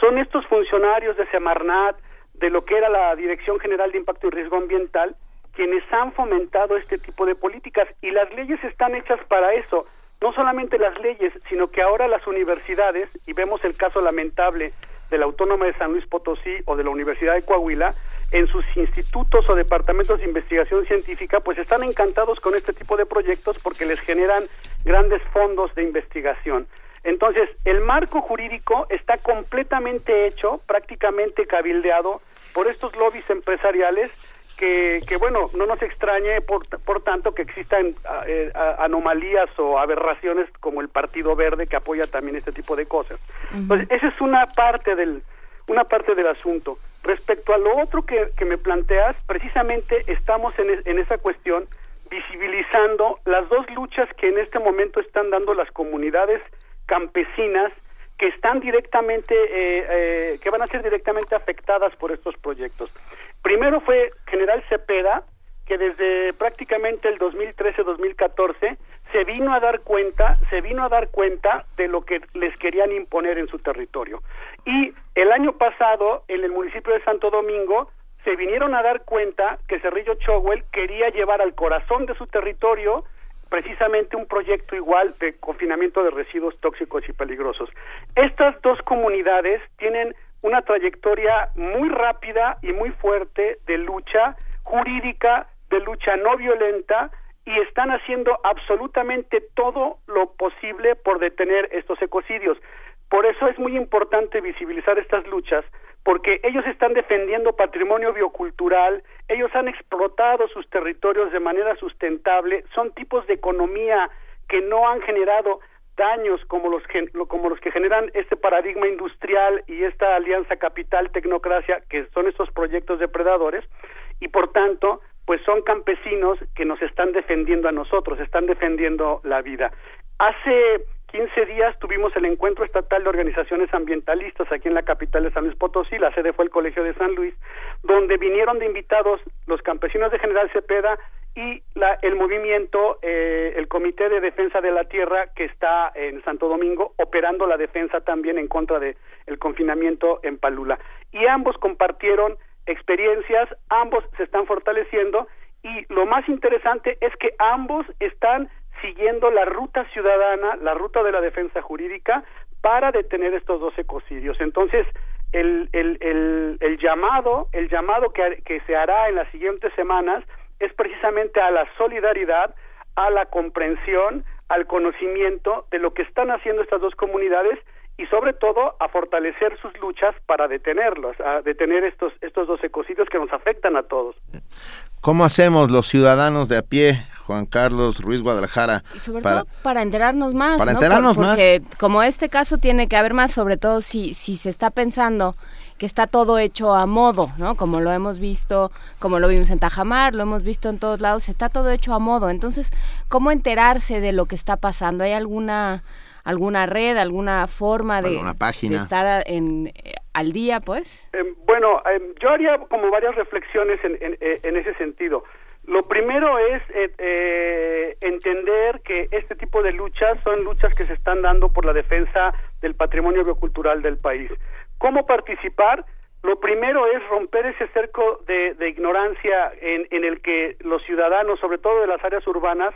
Son 0.00 0.18
estos 0.18 0.44
funcionarios 0.46 1.16
de 1.16 1.26
Semarnat, 1.26 1.96
de 2.34 2.50
lo 2.50 2.64
que 2.64 2.76
era 2.76 2.88
la 2.88 3.14
Dirección 3.14 3.60
General 3.60 3.92
de 3.92 3.98
Impacto 3.98 4.26
y 4.26 4.30
Riesgo 4.30 4.56
Ambiental, 4.56 5.14
quienes 5.54 5.82
han 5.92 6.12
fomentado 6.12 6.76
este 6.76 6.98
tipo 6.98 7.26
de 7.26 7.34
políticas 7.34 7.88
y 8.00 8.10
las 8.10 8.32
leyes 8.34 8.62
están 8.64 8.94
hechas 8.94 9.20
para 9.28 9.54
eso. 9.54 9.86
No 10.20 10.32
solamente 10.32 10.78
las 10.78 10.98
leyes, 11.00 11.32
sino 11.48 11.68
que 11.70 11.82
ahora 11.82 12.08
las 12.08 12.26
universidades, 12.26 13.08
y 13.26 13.32
vemos 13.32 13.64
el 13.64 13.76
caso 13.76 14.00
lamentable 14.00 14.72
de 15.10 15.18
la 15.18 15.26
Autónoma 15.26 15.66
de 15.66 15.74
San 15.74 15.92
Luis 15.92 16.06
Potosí 16.06 16.58
o 16.64 16.76
de 16.76 16.84
la 16.84 16.90
Universidad 16.90 17.34
de 17.34 17.44
Coahuila, 17.44 17.94
en 18.30 18.46
sus 18.46 18.64
institutos 18.76 19.48
o 19.50 19.54
departamentos 19.54 20.20
de 20.20 20.26
investigación 20.26 20.86
científica, 20.86 21.40
pues 21.40 21.58
están 21.58 21.82
encantados 21.82 22.40
con 22.40 22.54
este 22.54 22.72
tipo 22.72 22.96
de 22.96 23.04
proyectos 23.04 23.58
porque 23.58 23.84
les 23.84 24.00
generan 24.00 24.44
grandes 24.84 25.22
fondos 25.32 25.74
de 25.74 25.82
investigación. 25.82 26.66
Entonces, 27.04 27.50
el 27.64 27.80
marco 27.80 28.22
jurídico 28.22 28.86
está 28.88 29.18
completamente 29.18 30.26
hecho, 30.26 30.60
prácticamente 30.66 31.46
cabildeado 31.46 32.20
por 32.54 32.68
estos 32.68 32.96
lobbies 32.96 33.28
empresariales 33.28 34.12
que, 34.58 35.00
que 35.06 35.16
bueno, 35.16 35.50
no 35.54 35.66
nos 35.66 35.80
extrañe 35.82 36.40
por, 36.40 36.66
por 36.80 37.02
tanto 37.02 37.34
que 37.34 37.42
existan 37.42 37.94
eh, 38.26 38.52
anomalías 38.78 39.50
o 39.58 39.78
aberraciones 39.78 40.48
como 40.60 40.80
el 40.80 40.88
Partido 40.88 41.34
Verde 41.36 41.66
que 41.66 41.76
apoya 41.76 42.06
también 42.06 42.36
este 42.36 42.52
tipo 42.52 42.76
de 42.76 42.86
cosas. 42.86 43.18
Entonces, 43.52 43.88
esa 43.90 44.08
es 44.08 44.20
una 44.20 44.46
parte 44.46 44.94
del 44.94 45.22
una 45.68 45.84
parte 45.84 46.14
del 46.14 46.26
asunto. 46.26 46.76
Respecto 47.02 47.54
a 47.54 47.58
lo 47.58 47.78
otro 47.78 48.04
que, 48.04 48.30
que 48.36 48.44
me 48.44 48.58
planteas, 48.58 49.16
precisamente 49.26 50.02
estamos 50.06 50.56
en, 50.58 50.82
en 50.84 50.98
esa 50.98 51.18
cuestión 51.18 51.66
visibilizando 52.10 53.20
las 53.24 53.48
dos 53.48 53.64
luchas 53.70 54.06
que 54.18 54.28
en 54.28 54.38
este 54.38 54.58
momento 54.58 55.00
están 55.00 55.30
dando 55.30 55.54
las 55.54 55.70
comunidades 55.70 56.42
campesinas 56.86 57.72
que 58.18 58.28
están 58.28 58.60
directamente, 58.60 59.34
eh, 59.34 59.86
eh, 59.90 60.38
que 60.40 60.50
van 60.50 60.62
a 60.62 60.66
ser 60.66 60.82
directamente 60.82 61.34
afectadas 61.34 61.96
por 61.96 62.12
estos 62.12 62.36
proyectos. 62.36 62.94
Primero 63.42 63.80
fue 63.80 64.10
General 64.26 64.62
Cepeda, 64.68 65.24
que 65.66 65.78
desde 65.78 66.32
prácticamente 66.34 67.08
el 67.08 67.18
2013-2014 67.18 68.76
se 69.12 69.24
vino 69.24 69.52
a 69.52 69.60
dar 69.60 69.80
cuenta, 69.80 70.34
se 70.50 70.60
vino 70.60 70.84
a 70.84 70.88
dar 70.88 71.08
cuenta 71.08 71.64
de 71.76 71.88
lo 71.88 72.02
que 72.04 72.20
les 72.34 72.56
querían 72.56 72.92
imponer 72.92 73.38
en 73.38 73.48
su 73.48 73.58
territorio. 73.58 74.22
Y 74.64 74.92
el 75.14 75.32
año 75.32 75.52
pasado, 75.52 76.24
en 76.28 76.44
el 76.44 76.50
municipio 76.50 76.94
de 76.94 77.02
Santo 77.04 77.30
Domingo, 77.30 77.90
se 78.24 78.36
vinieron 78.36 78.74
a 78.74 78.82
dar 78.82 79.04
cuenta 79.04 79.58
que 79.68 79.80
Cerrillo 79.80 80.14
Chowell 80.14 80.64
quería 80.72 81.10
llevar 81.10 81.42
al 81.42 81.54
corazón 81.54 82.06
de 82.06 82.14
su 82.14 82.26
territorio 82.26 83.04
precisamente 83.50 84.16
un 84.16 84.26
proyecto 84.26 84.74
igual 84.74 85.14
de 85.20 85.34
confinamiento 85.38 86.02
de 86.02 86.10
residuos 86.10 86.56
tóxicos 86.58 87.06
y 87.06 87.12
peligrosos. 87.12 87.68
Estas 88.16 88.58
dos 88.62 88.80
comunidades 88.82 89.60
tienen 89.76 90.14
una 90.42 90.62
trayectoria 90.62 91.50
muy 91.54 91.88
rápida 91.88 92.58
y 92.62 92.72
muy 92.72 92.90
fuerte 92.90 93.58
de 93.66 93.78
lucha 93.78 94.36
jurídica, 94.62 95.46
de 95.70 95.80
lucha 95.80 96.16
no 96.16 96.36
violenta 96.36 97.10
y 97.44 97.58
están 97.60 97.90
haciendo 97.90 98.38
absolutamente 98.44 99.42
todo 99.54 99.98
lo 100.06 100.32
posible 100.32 100.94
por 100.96 101.18
detener 101.18 101.68
estos 101.72 102.00
ecocidios. 102.02 102.58
Por 103.08 103.26
eso 103.26 103.48
es 103.48 103.58
muy 103.58 103.76
importante 103.76 104.40
visibilizar 104.40 104.98
estas 104.98 105.26
luchas, 105.26 105.64
porque 106.04 106.40
ellos 106.42 106.64
están 106.66 106.94
defendiendo 106.94 107.54
patrimonio 107.54 108.12
biocultural, 108.12 109.02
ellos 109.28 109.50
han 109.54 109.68
explotado 109.68 110.48
sus 110.48 110.68
territorios 110.70 111.32
de 111.32 111.40
manera 111.40 111.76
sustentable, 111.76 112.64
son 112.74 112.92
tipos 112.92 113.26
de 113.26 113.34
economía 113.34 114.08
que 114.48 114.60
no 114.60 114.88
han 114.88 115.00
generado 115.02 115.60
daños 115.96 116.44
como 116.46 116.68
los 116.68 116.82
como 117.28 117.48
los 117.48 117.60
que 117.60 117.70
generan 117.70 118.10
este 118.14 118.36
paradigma 118.36 118.88
industrial 118.88 119.62
y 119.66 119.84
esta 119.84 120.16
alianza 120.16 120.56
capital 120.56 121.10
tecnocracia 121.10 121.82
que 121.88 122.06
son 122.14 122.28
estos 122.28 122.50
proyectos 122.50 122.98
depredadores 122.98 123.64
y 124.20 124.28
por 124.28 124.52
tanto 124.52 125.00
pues 125.26 125.40
son 125.42 125.62
campesinos 125.62 126.38
que 126.54 126.64
nos 126.64 126.82
están 126.82 127.12
defendiendo 127.12 127.68
a 127.68 127.72
nosotros, 127.72 128.18
están 128.18 128.46
defendiendo 128.46 129.20
la 129.22 129.40
vida. 129.40 129.70
Hace 130.18 130.84
15 131.12 131.44
días 131.44 131.78
tuvimos 131.78 132.16
el 132.16 132.24
encuentro 132.24 132.64
estatal 132.64 133.02
de 133.02 133.10
organizaciones 133.10 133.72
ambientalistas 133.74 134.50
aquí 134.50 134.68
en 134.68 134.74
la 134.74 134.82
capital 134.82 135.24
de 135.24 135.30
San 135.30 135.44
Luis 135.44 135.56
Potosí, 135.56 135.98
la 135.98 136.12
sede 136.14 136.32
fue 136.32 136.46
el 136.46 136.50
Colegio 136.50 136.82
de 136.82 136.94
San 136.94 137.14
Luis, 137.14 137.34
donde 137.82 138.16
vinieron 138.16 138.58
de 138.58 138.64
invitados 138.64 139.20
los 139.46 139.60
campesinos 139.60 140.10
de 140.10 140.18
General 140.18 140.50
Cepeda 140.52 140.98
y 141.34 141.62
la, 141.74 141.98
el 142.00 142.16
movimiento, 142.16 142.98
eh, 143.02 143.52
el 143.56 143.68
Comité 143.68 144.08
de 144.08 144.20
Defensa 144.20 144.62
de 144.62 144.70
la 144.70 144.84
Tierra 144.84 145.26
que 145.36 145.44
está 145.44 145.92
en 145.94 146.24
Santo 146.24 146.48
Domingo, 146.48 146.94
operando 146.96 147.46
la 147.46 147.58
defensa 147.58 148.00
también 148.00 148.38
en 148.38 148.48
contra 148.48 148.78
del 148.78 148.96
el 149.26 149.38
confinamiento 149.38 150.20
en 150.22 150.38
Palula. 150.38 150.78
Y 151.12 151.26
ambos 151.26 151.58
compartieron 151.58 152.36
experiencias, 152.64 153.50
ambos 153.68 154.02
se 154.16 154.22
están 154.22 154.46
fortaleciendo 154.46 155.28
y 155.62 155.84
lo 155.92 156.06
más 156.06 156.26
interesante 156.28 156.96
es 157.00 157.14
que 157.16 157.34
ambos 157.38 157.86
están 158.00 158.48
siguiendo 158.82 159.30
la 159.30 159.46
ruta 159.46 159.86
ciudadana, 159.92 160.56
la 160.56 160.74
ruta 160.74 161.02
de 161.02 161.12
la 161.12 161.22
defensa 161.22 161.62
jurídica 161.62 162.24
para 162.60 162.92
detener 162.92 163.32
estos 163.34 163.60
dos 163.60 163.72
ecocidios. 163.78 164.38
Entonces, 164.40 164.86
el, 165.32 165.70
el, 165.72 166.58
el, 166.60 166.78
llamado, 166.78 167.48
el 167.52 167.70
llamado 167.70 168.12
que 168.12 168.60
se 168.66 168.76
hará 168.76 169.08
en 169.08 169.14
las 169.14 169.30
siguientes 169.30 169.72
semanas 169.74 170.22
es 170.60 170.72
precisamente 170.74 171.40
a 171.40 171.50
la 171.50 171.66
solidaridad, 171.78 172.54
a 172.96 173.08
la 173.10 173.26
comprensión, 173.26 174.24
al 174.48 174.66
conocimiento 174.66 175.66
de 175.70 175.78
lo 175.78 175.94
que 175.94 176.02
están 176.02 176.30
haciendo 176.30 176.62
estas 176.62 176.80
dos 176.80 176.94
comunidades 176.94 177.58
y 177.96 178.06
sobre 178.06 178.32
todo 178.32 178.74
a 178.80 178.88
fortalecer 178.88 179.58
sus 179.60 179.76
luchas 179.80 180.14
para 180.26 180.48
detenerlos, 180.48 181.16
a 181.20 181.42
detener 181.42 181.84
estos 181.84 182.12
estos 182.20 182.48
dos 182.48 182.62
ecocidios 182.64 183.08
que 183.08 183.18
nos 183.18 183.32
afectan 183.32 183.76
a 183.76 183.82
todos. 183.82 184.16
¿Cómo 185.00 185.24
hacemos 185.24 185.70
los 185.70 185.88
ciudadanos 185.88 186.48
de 186.48 186.58
a 186.58 186.62
pie, 186.62 187.04
Juan 187.26 187.46
Carlos 187.46 188.00
Ruiz 188.00 188.22
Guadalajara? 188.22 188.82
Y 188.94 188.98
sobre 188.98 189.22
todo 189.22 189.46
para 189.62 189.82
enterarnos 189.82 190.32
más, 190.34 190.58
para 190.58 190.72
enterarnos 190.72 191.18
más. 191.18 191.30
Porque 191.30 191.62
como 191.78 192.02
este 192.02 192.28
caso 192.28 192.58
tiene 192.58 192.88
que 192.88 192.96
haber 192.96 193.14
más, 193.14 193.32
sobre 193.32 193.56
todo 193.56 193.80
si 193.80 194.14
si 194.14 194.36
se 194.36 194.48
está 194.48 194.70
pensando 194.70 195.34
que 195.82 195.86
está 195.86 196.06
todo 196.06 196.38
hecho 196.38 196.74
a 196.74 196.86
modo, 196.86 197.30
¿no? 197.38 197.56
Como 197.56 197.80
lo 197.80 197.90
hemos 197.90 198.20
visto, 198.20 198.70
como 199.00 199.18
lo 199.18 199.26
vimos 199.26 199.50
en 199.50 199.58
Tajamar, 199.58 200.14
lo 200.14 200.22
hemos 200.22 200.44
visto 200.44 200.68
en 200.68 200.78
todos 200.78 201.00
lados, 201.00 201.28
está 201.28 201.48
todo 201.48 201.72
hecho 201.72 201.92
a 201.92 201.98
modo. 201.98 202.30
Entonces, 202.30 202.70
¿cómo 203.08 203.32
enterarse 203.32 204.00
de 204.00 204.12
lo 204.12 204.26
que 204.26 204.36
está 204.36 204.56
pasando? 204.56 205.02
¿Hay 205.02 205.12
alguna 205.12 205.82
alguna 206.24 206.66
red, 206.66 206.96
alguna 206.96 207.46
forma 207.46 208.02
de, 208.02 208.20
estar 208.76 209.24
en, 209.26 209.68
eh, 209.68 209.94
al 210.12 210.32
día, 210.32 210.60
pues? 210.60 211.08
Em, 211.12 211.34
bueno, 211.46 211.82
em, 211.90 212.14
yo 212.20 212.30
haría 212.30 212.58
como 212.58 212.90
varias 212.90 213.14
reflexiones 213.14 213.80
en, 213.84 214.18
en, 214.20 214.56
ese 214.56 214.74
sentido. 214.74 215.24
Lo 215.64 215.86
primero 215.86 216.38
es 216.38 216.62
eh, 216.74 216.90
eh, 216.98 217.96
entender 218.00 218.80
que 218.84 219.08
este 219.10 219.36
tipo 219.36 219.62
de 219.62 219.72
luchas 219.72 220.18
son 220.24 220.42
luchas 220.44 220.74
que 220.74 220.84
se 220.84 220.94
están 220.94 221.22
dando 221.22 221.52
por 221.52 221.64
la 221.64 221.72
defensa 221.72 222.34
del 222.60 222.74
patrimonio 222.74 223.24
biocultural 223.24 223.82
del 223.82 223.98
país. 223.98 224.30
¿Cómo 224.78 225.06
participar? 225.06 225.84
Lo 226.22 226.38
primero 226.40 226.86
es 226.86 227.06
romper 227.08 227.46
ese 227.46 227.66
cerco 227.68 228.20
de, 228.26 228.54
de 228.54 228.68
ignorancia 228.68 229.52
en, 229.60 229.86
en 229.90 230.04
el 230.04 230.20
que 230.20 230.56
los 230.60 230.82
ciudadanos, 230.84 231.40
sobre 231.40 231.58
todo 231.58 231.80
de 231.80 231.88
las 231.88 232.02
áreas 232.04 232.26
urbanas, 232.26 232.74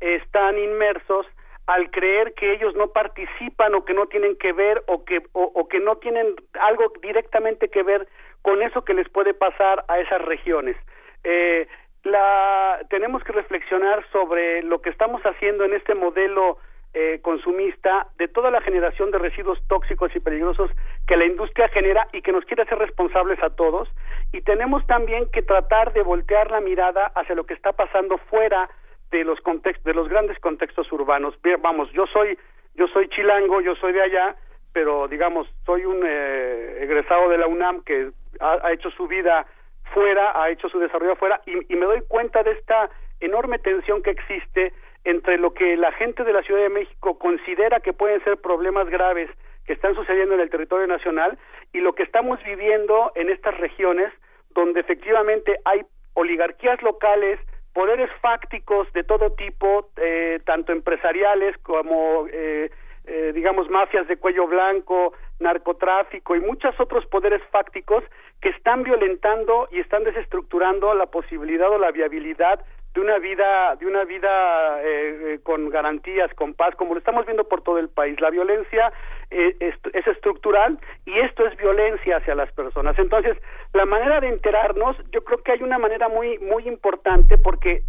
están 0.00 0.58
inmersos 0.58 1.26
al 1.66 1.90
creer 1.90 2.34
que 2.34 2.52
ellos 2.52 2.74
no 2.76 2.88
participan 2.88 3.74
o 3.74 3.84
que 3.84 3.94
no 3.94 4.06
tienen 4.06 4.36
que 4.36 4.52
ver 4.52 4.82
o 4.86 5.04
que 5.04 5.22
o, 5.32 5.68
que 5.68 5.80
no 5.80 5.96
tienen 5.96 6.34
algo 6.60 6.92
directamente 7.02 7.68
que 7.68 7.82
ver 7.82 8.08
con 8.42 8.62
eso 8.62 8.84
que 8.84 8.94
les 8.94 9.08
puede 9.08 9.34
pasar 9.34 9.84
a 9.88 9.98
esas 9.98 10.22
regiones. 10.22 10.76
Eh, 11.24 11.66
la, 12.04 12.80
tenemos 12.88 13.24
que 13.24 13.32
reflexionar 13.32 14.06
sobre 14.12 14.62
lo 14.62 14.80
que 14.80 14.90
estamos 14.90 15.20
haciendo 15.22 15.64
en 15.64 15.74
este 15.74 15.96
modelo 15.96 16.58
eh, 16.94 17.18
consumista 17.20 18.06
de 18.16 18.28
toda 18.28 18.52
la 18.52 18.60
generación 18.60 19.10
de 19.10 19.18
residuos 19.18 19.58
tóxicos 19.66 20.14
y 20.14 20.20
peligrosos 20.20 20.70
que 21.08 21.16
la 21.16 21.26
industria 21.26 21.68
genera 21.68 22.06
y 22.12 22.22
que 22.22 22.32
nos 22.32 22.44
quiere 22.44 22.62
hacer 22.62 22.78
responsables 22.78 23.42
a 23.42 23.50
todos 23.50 23.88
y 24.32 24.40
tenemos 24.42 24.86
también 24.86 25.28
que 25.30 25.42
tratar 25.42 25.92
de 25.92 26.02
voltear 26.02 26.50
la 26.50 26.60
mirada 26.60 27.06
hacia 27.16 27.34
lo 27.34 27.44
que 27.44 27.54
está 27.54 27.72
pasando 27.72 28.18
fuera 28.30 28.70
de 29.18 29.24
los 29.24 29.40
contextos, 29.40 29.84
de 29.84 29.94
los 29.94 30.08
grandes 30.08 30.38
contextos 30.40 30.90
urbanos. 30.92 31.34
Vamos, 31.60 31.90
yo 31.92 32.06
soy, 32.06 32.38
yo 32.74 32.86
soy 32.88 33.08
chilango, 33.08 33.60
yo 33.60 33.74
soy 33.76 33.92
de 33.92 34.02
allá, 34.02 34.36
pero 34.72 35.08
digamos, 35.08 35.48
soy 35.64 35.84
un 35.84 36.02
eh, 36.04 36.78
egresado 36.82 37.28
de 37.28 37.38
la 37.38 37.46
UNAM 37.46 37.82
que 37.82 38.10
ha, 38.40 38.72
hecho 38.72 38.90
su 38.90 39.06
vida 39.06 39.46
fuera, 39.94 40.40
ha 40.40 40.50
hecho 40.50 40.68
su 40.68 40.78
desarrollo 40.78 41.12
afuera, 41.12 41.40
y, 41.46 41.72
y 41.72 41.76
me 41.76 41.86
doy 41.86 42.02
cuenta 42.08 42.42
de 42.42 42.52
esta 42.52 42.90
enorme 43.20 43.58
tensión 43.58 44.02
que 44.02 44.10
existe 44.10 44.72
entre 45.04 45.38
lo 45.38 45.54
que 45.54 45.76
la 45.76 45.92
gente 45.92 46.24
de 46.24 46.32
la 46.32 46.42
Ciudad 46.42 46.62
de 46.62 46.68
México 46.68 47.18
considera 47.18 47.80
que 47.80 47.92
pueden 47.92 48.22
ser 48.24 48.36
problemas 48.38 48.88
graves 48.90 49.30
que 49.64 49.72
están 49.72 49.94
sucediendo 49.94 50.34
en 50.34 50.40
el 50.40 50.50
territorio 50.50 50.86
nacional 50.86 51.38
y 51.72 51.80
lo 51.80 51.94
que 51.94 52.02
estamos 52.02 52.42
viviendo 52.44 53.12
en 53.14 53.30
estas 53.30 53.56
regiones 53.58 54.12
donde 54.50 54.80
efectivamente 54.80 55.58
hay 55.64 55.82
oligarquías 56.14 56.82
locales, 56.82 57.38
poderes 57.76 58.10
fácticos 58.22 58.90
de 58.94 59.04
todo 59.04 59.32
tipo, 59.32 59.90
eh, 59.98 60.40
tanto 60.46 60.72
empresariales 60.72 61.58
como, 61.58 62.26
eh, 62.32 62.70
eh, 63.04 63.32
digamos, 63.34 63.68
mafias 63.68 64.08
de 64.08 64.16
cuello 64.16 64.46
blanco, 64.46 65.12
narcotráfico 65.40 66.34
y 66.34 66.40
muchos 66.40 66.74
otros 66.80 67.04
poderes 67.04 67.42
fácticos 67.50 68.02
que 68.40 68.48
están 68.48 68.82
violentando 68.82 69.68
y 69.70 69.80
están 69.80 70.04
desestructurando 70.04 70.94
la 70.94 71.04
posibilidad 71.04 71.68
o 71.68 71.76
la 71.76 71.90
viabilidad 71.90 72.64
de 72.96 73.02
una 73.02 73.18
vida 73.18 73.76
de 73.76 73.86
una 73.86 74.04
vida 74.04 74.82
eh, 74.82 75.34
eh, 75.34 75.40
con 75.42 75.68
garantías 75.68 76.32
con 76.32 76.54
paz 76.54 76.74
como 76.76 76.94
lo 76.94 76.98
estamos 76.98 77.26
viendo 77.26 77.44
por 77.44 77.60
todo 77.60 77.78
el 77.78 77.90
país. 77.90 78.18
La 78.22 78.30
violencia 78.30 78.90
eh, 79.30 79.54
es, 79.60 79.74
es, 79.92 80.06
estructural 80.06 80.78
y 81.04 81.18
esto 81.20 81.46
es 81.46 81.54
violencia 81.58 82.16
hacia 82.16 82.34
las 82.34 82.50
personas. 82.52 82.98
Entonces 82.98 83.36
la 83.74 83.84
manera 83.84 84.20
de 84.20 84.28
enterarnos 84.28 84.96
yo 85.12 85.22
creo 85.24 85.42
que 85.42 85.52
hay 85.52 85.62
una 85.62 85.78
manera 85.78 86.08
muy 86.08 86.38
muy 86.38 86.66
importante 86.66 87.36
porque 87.36 87.82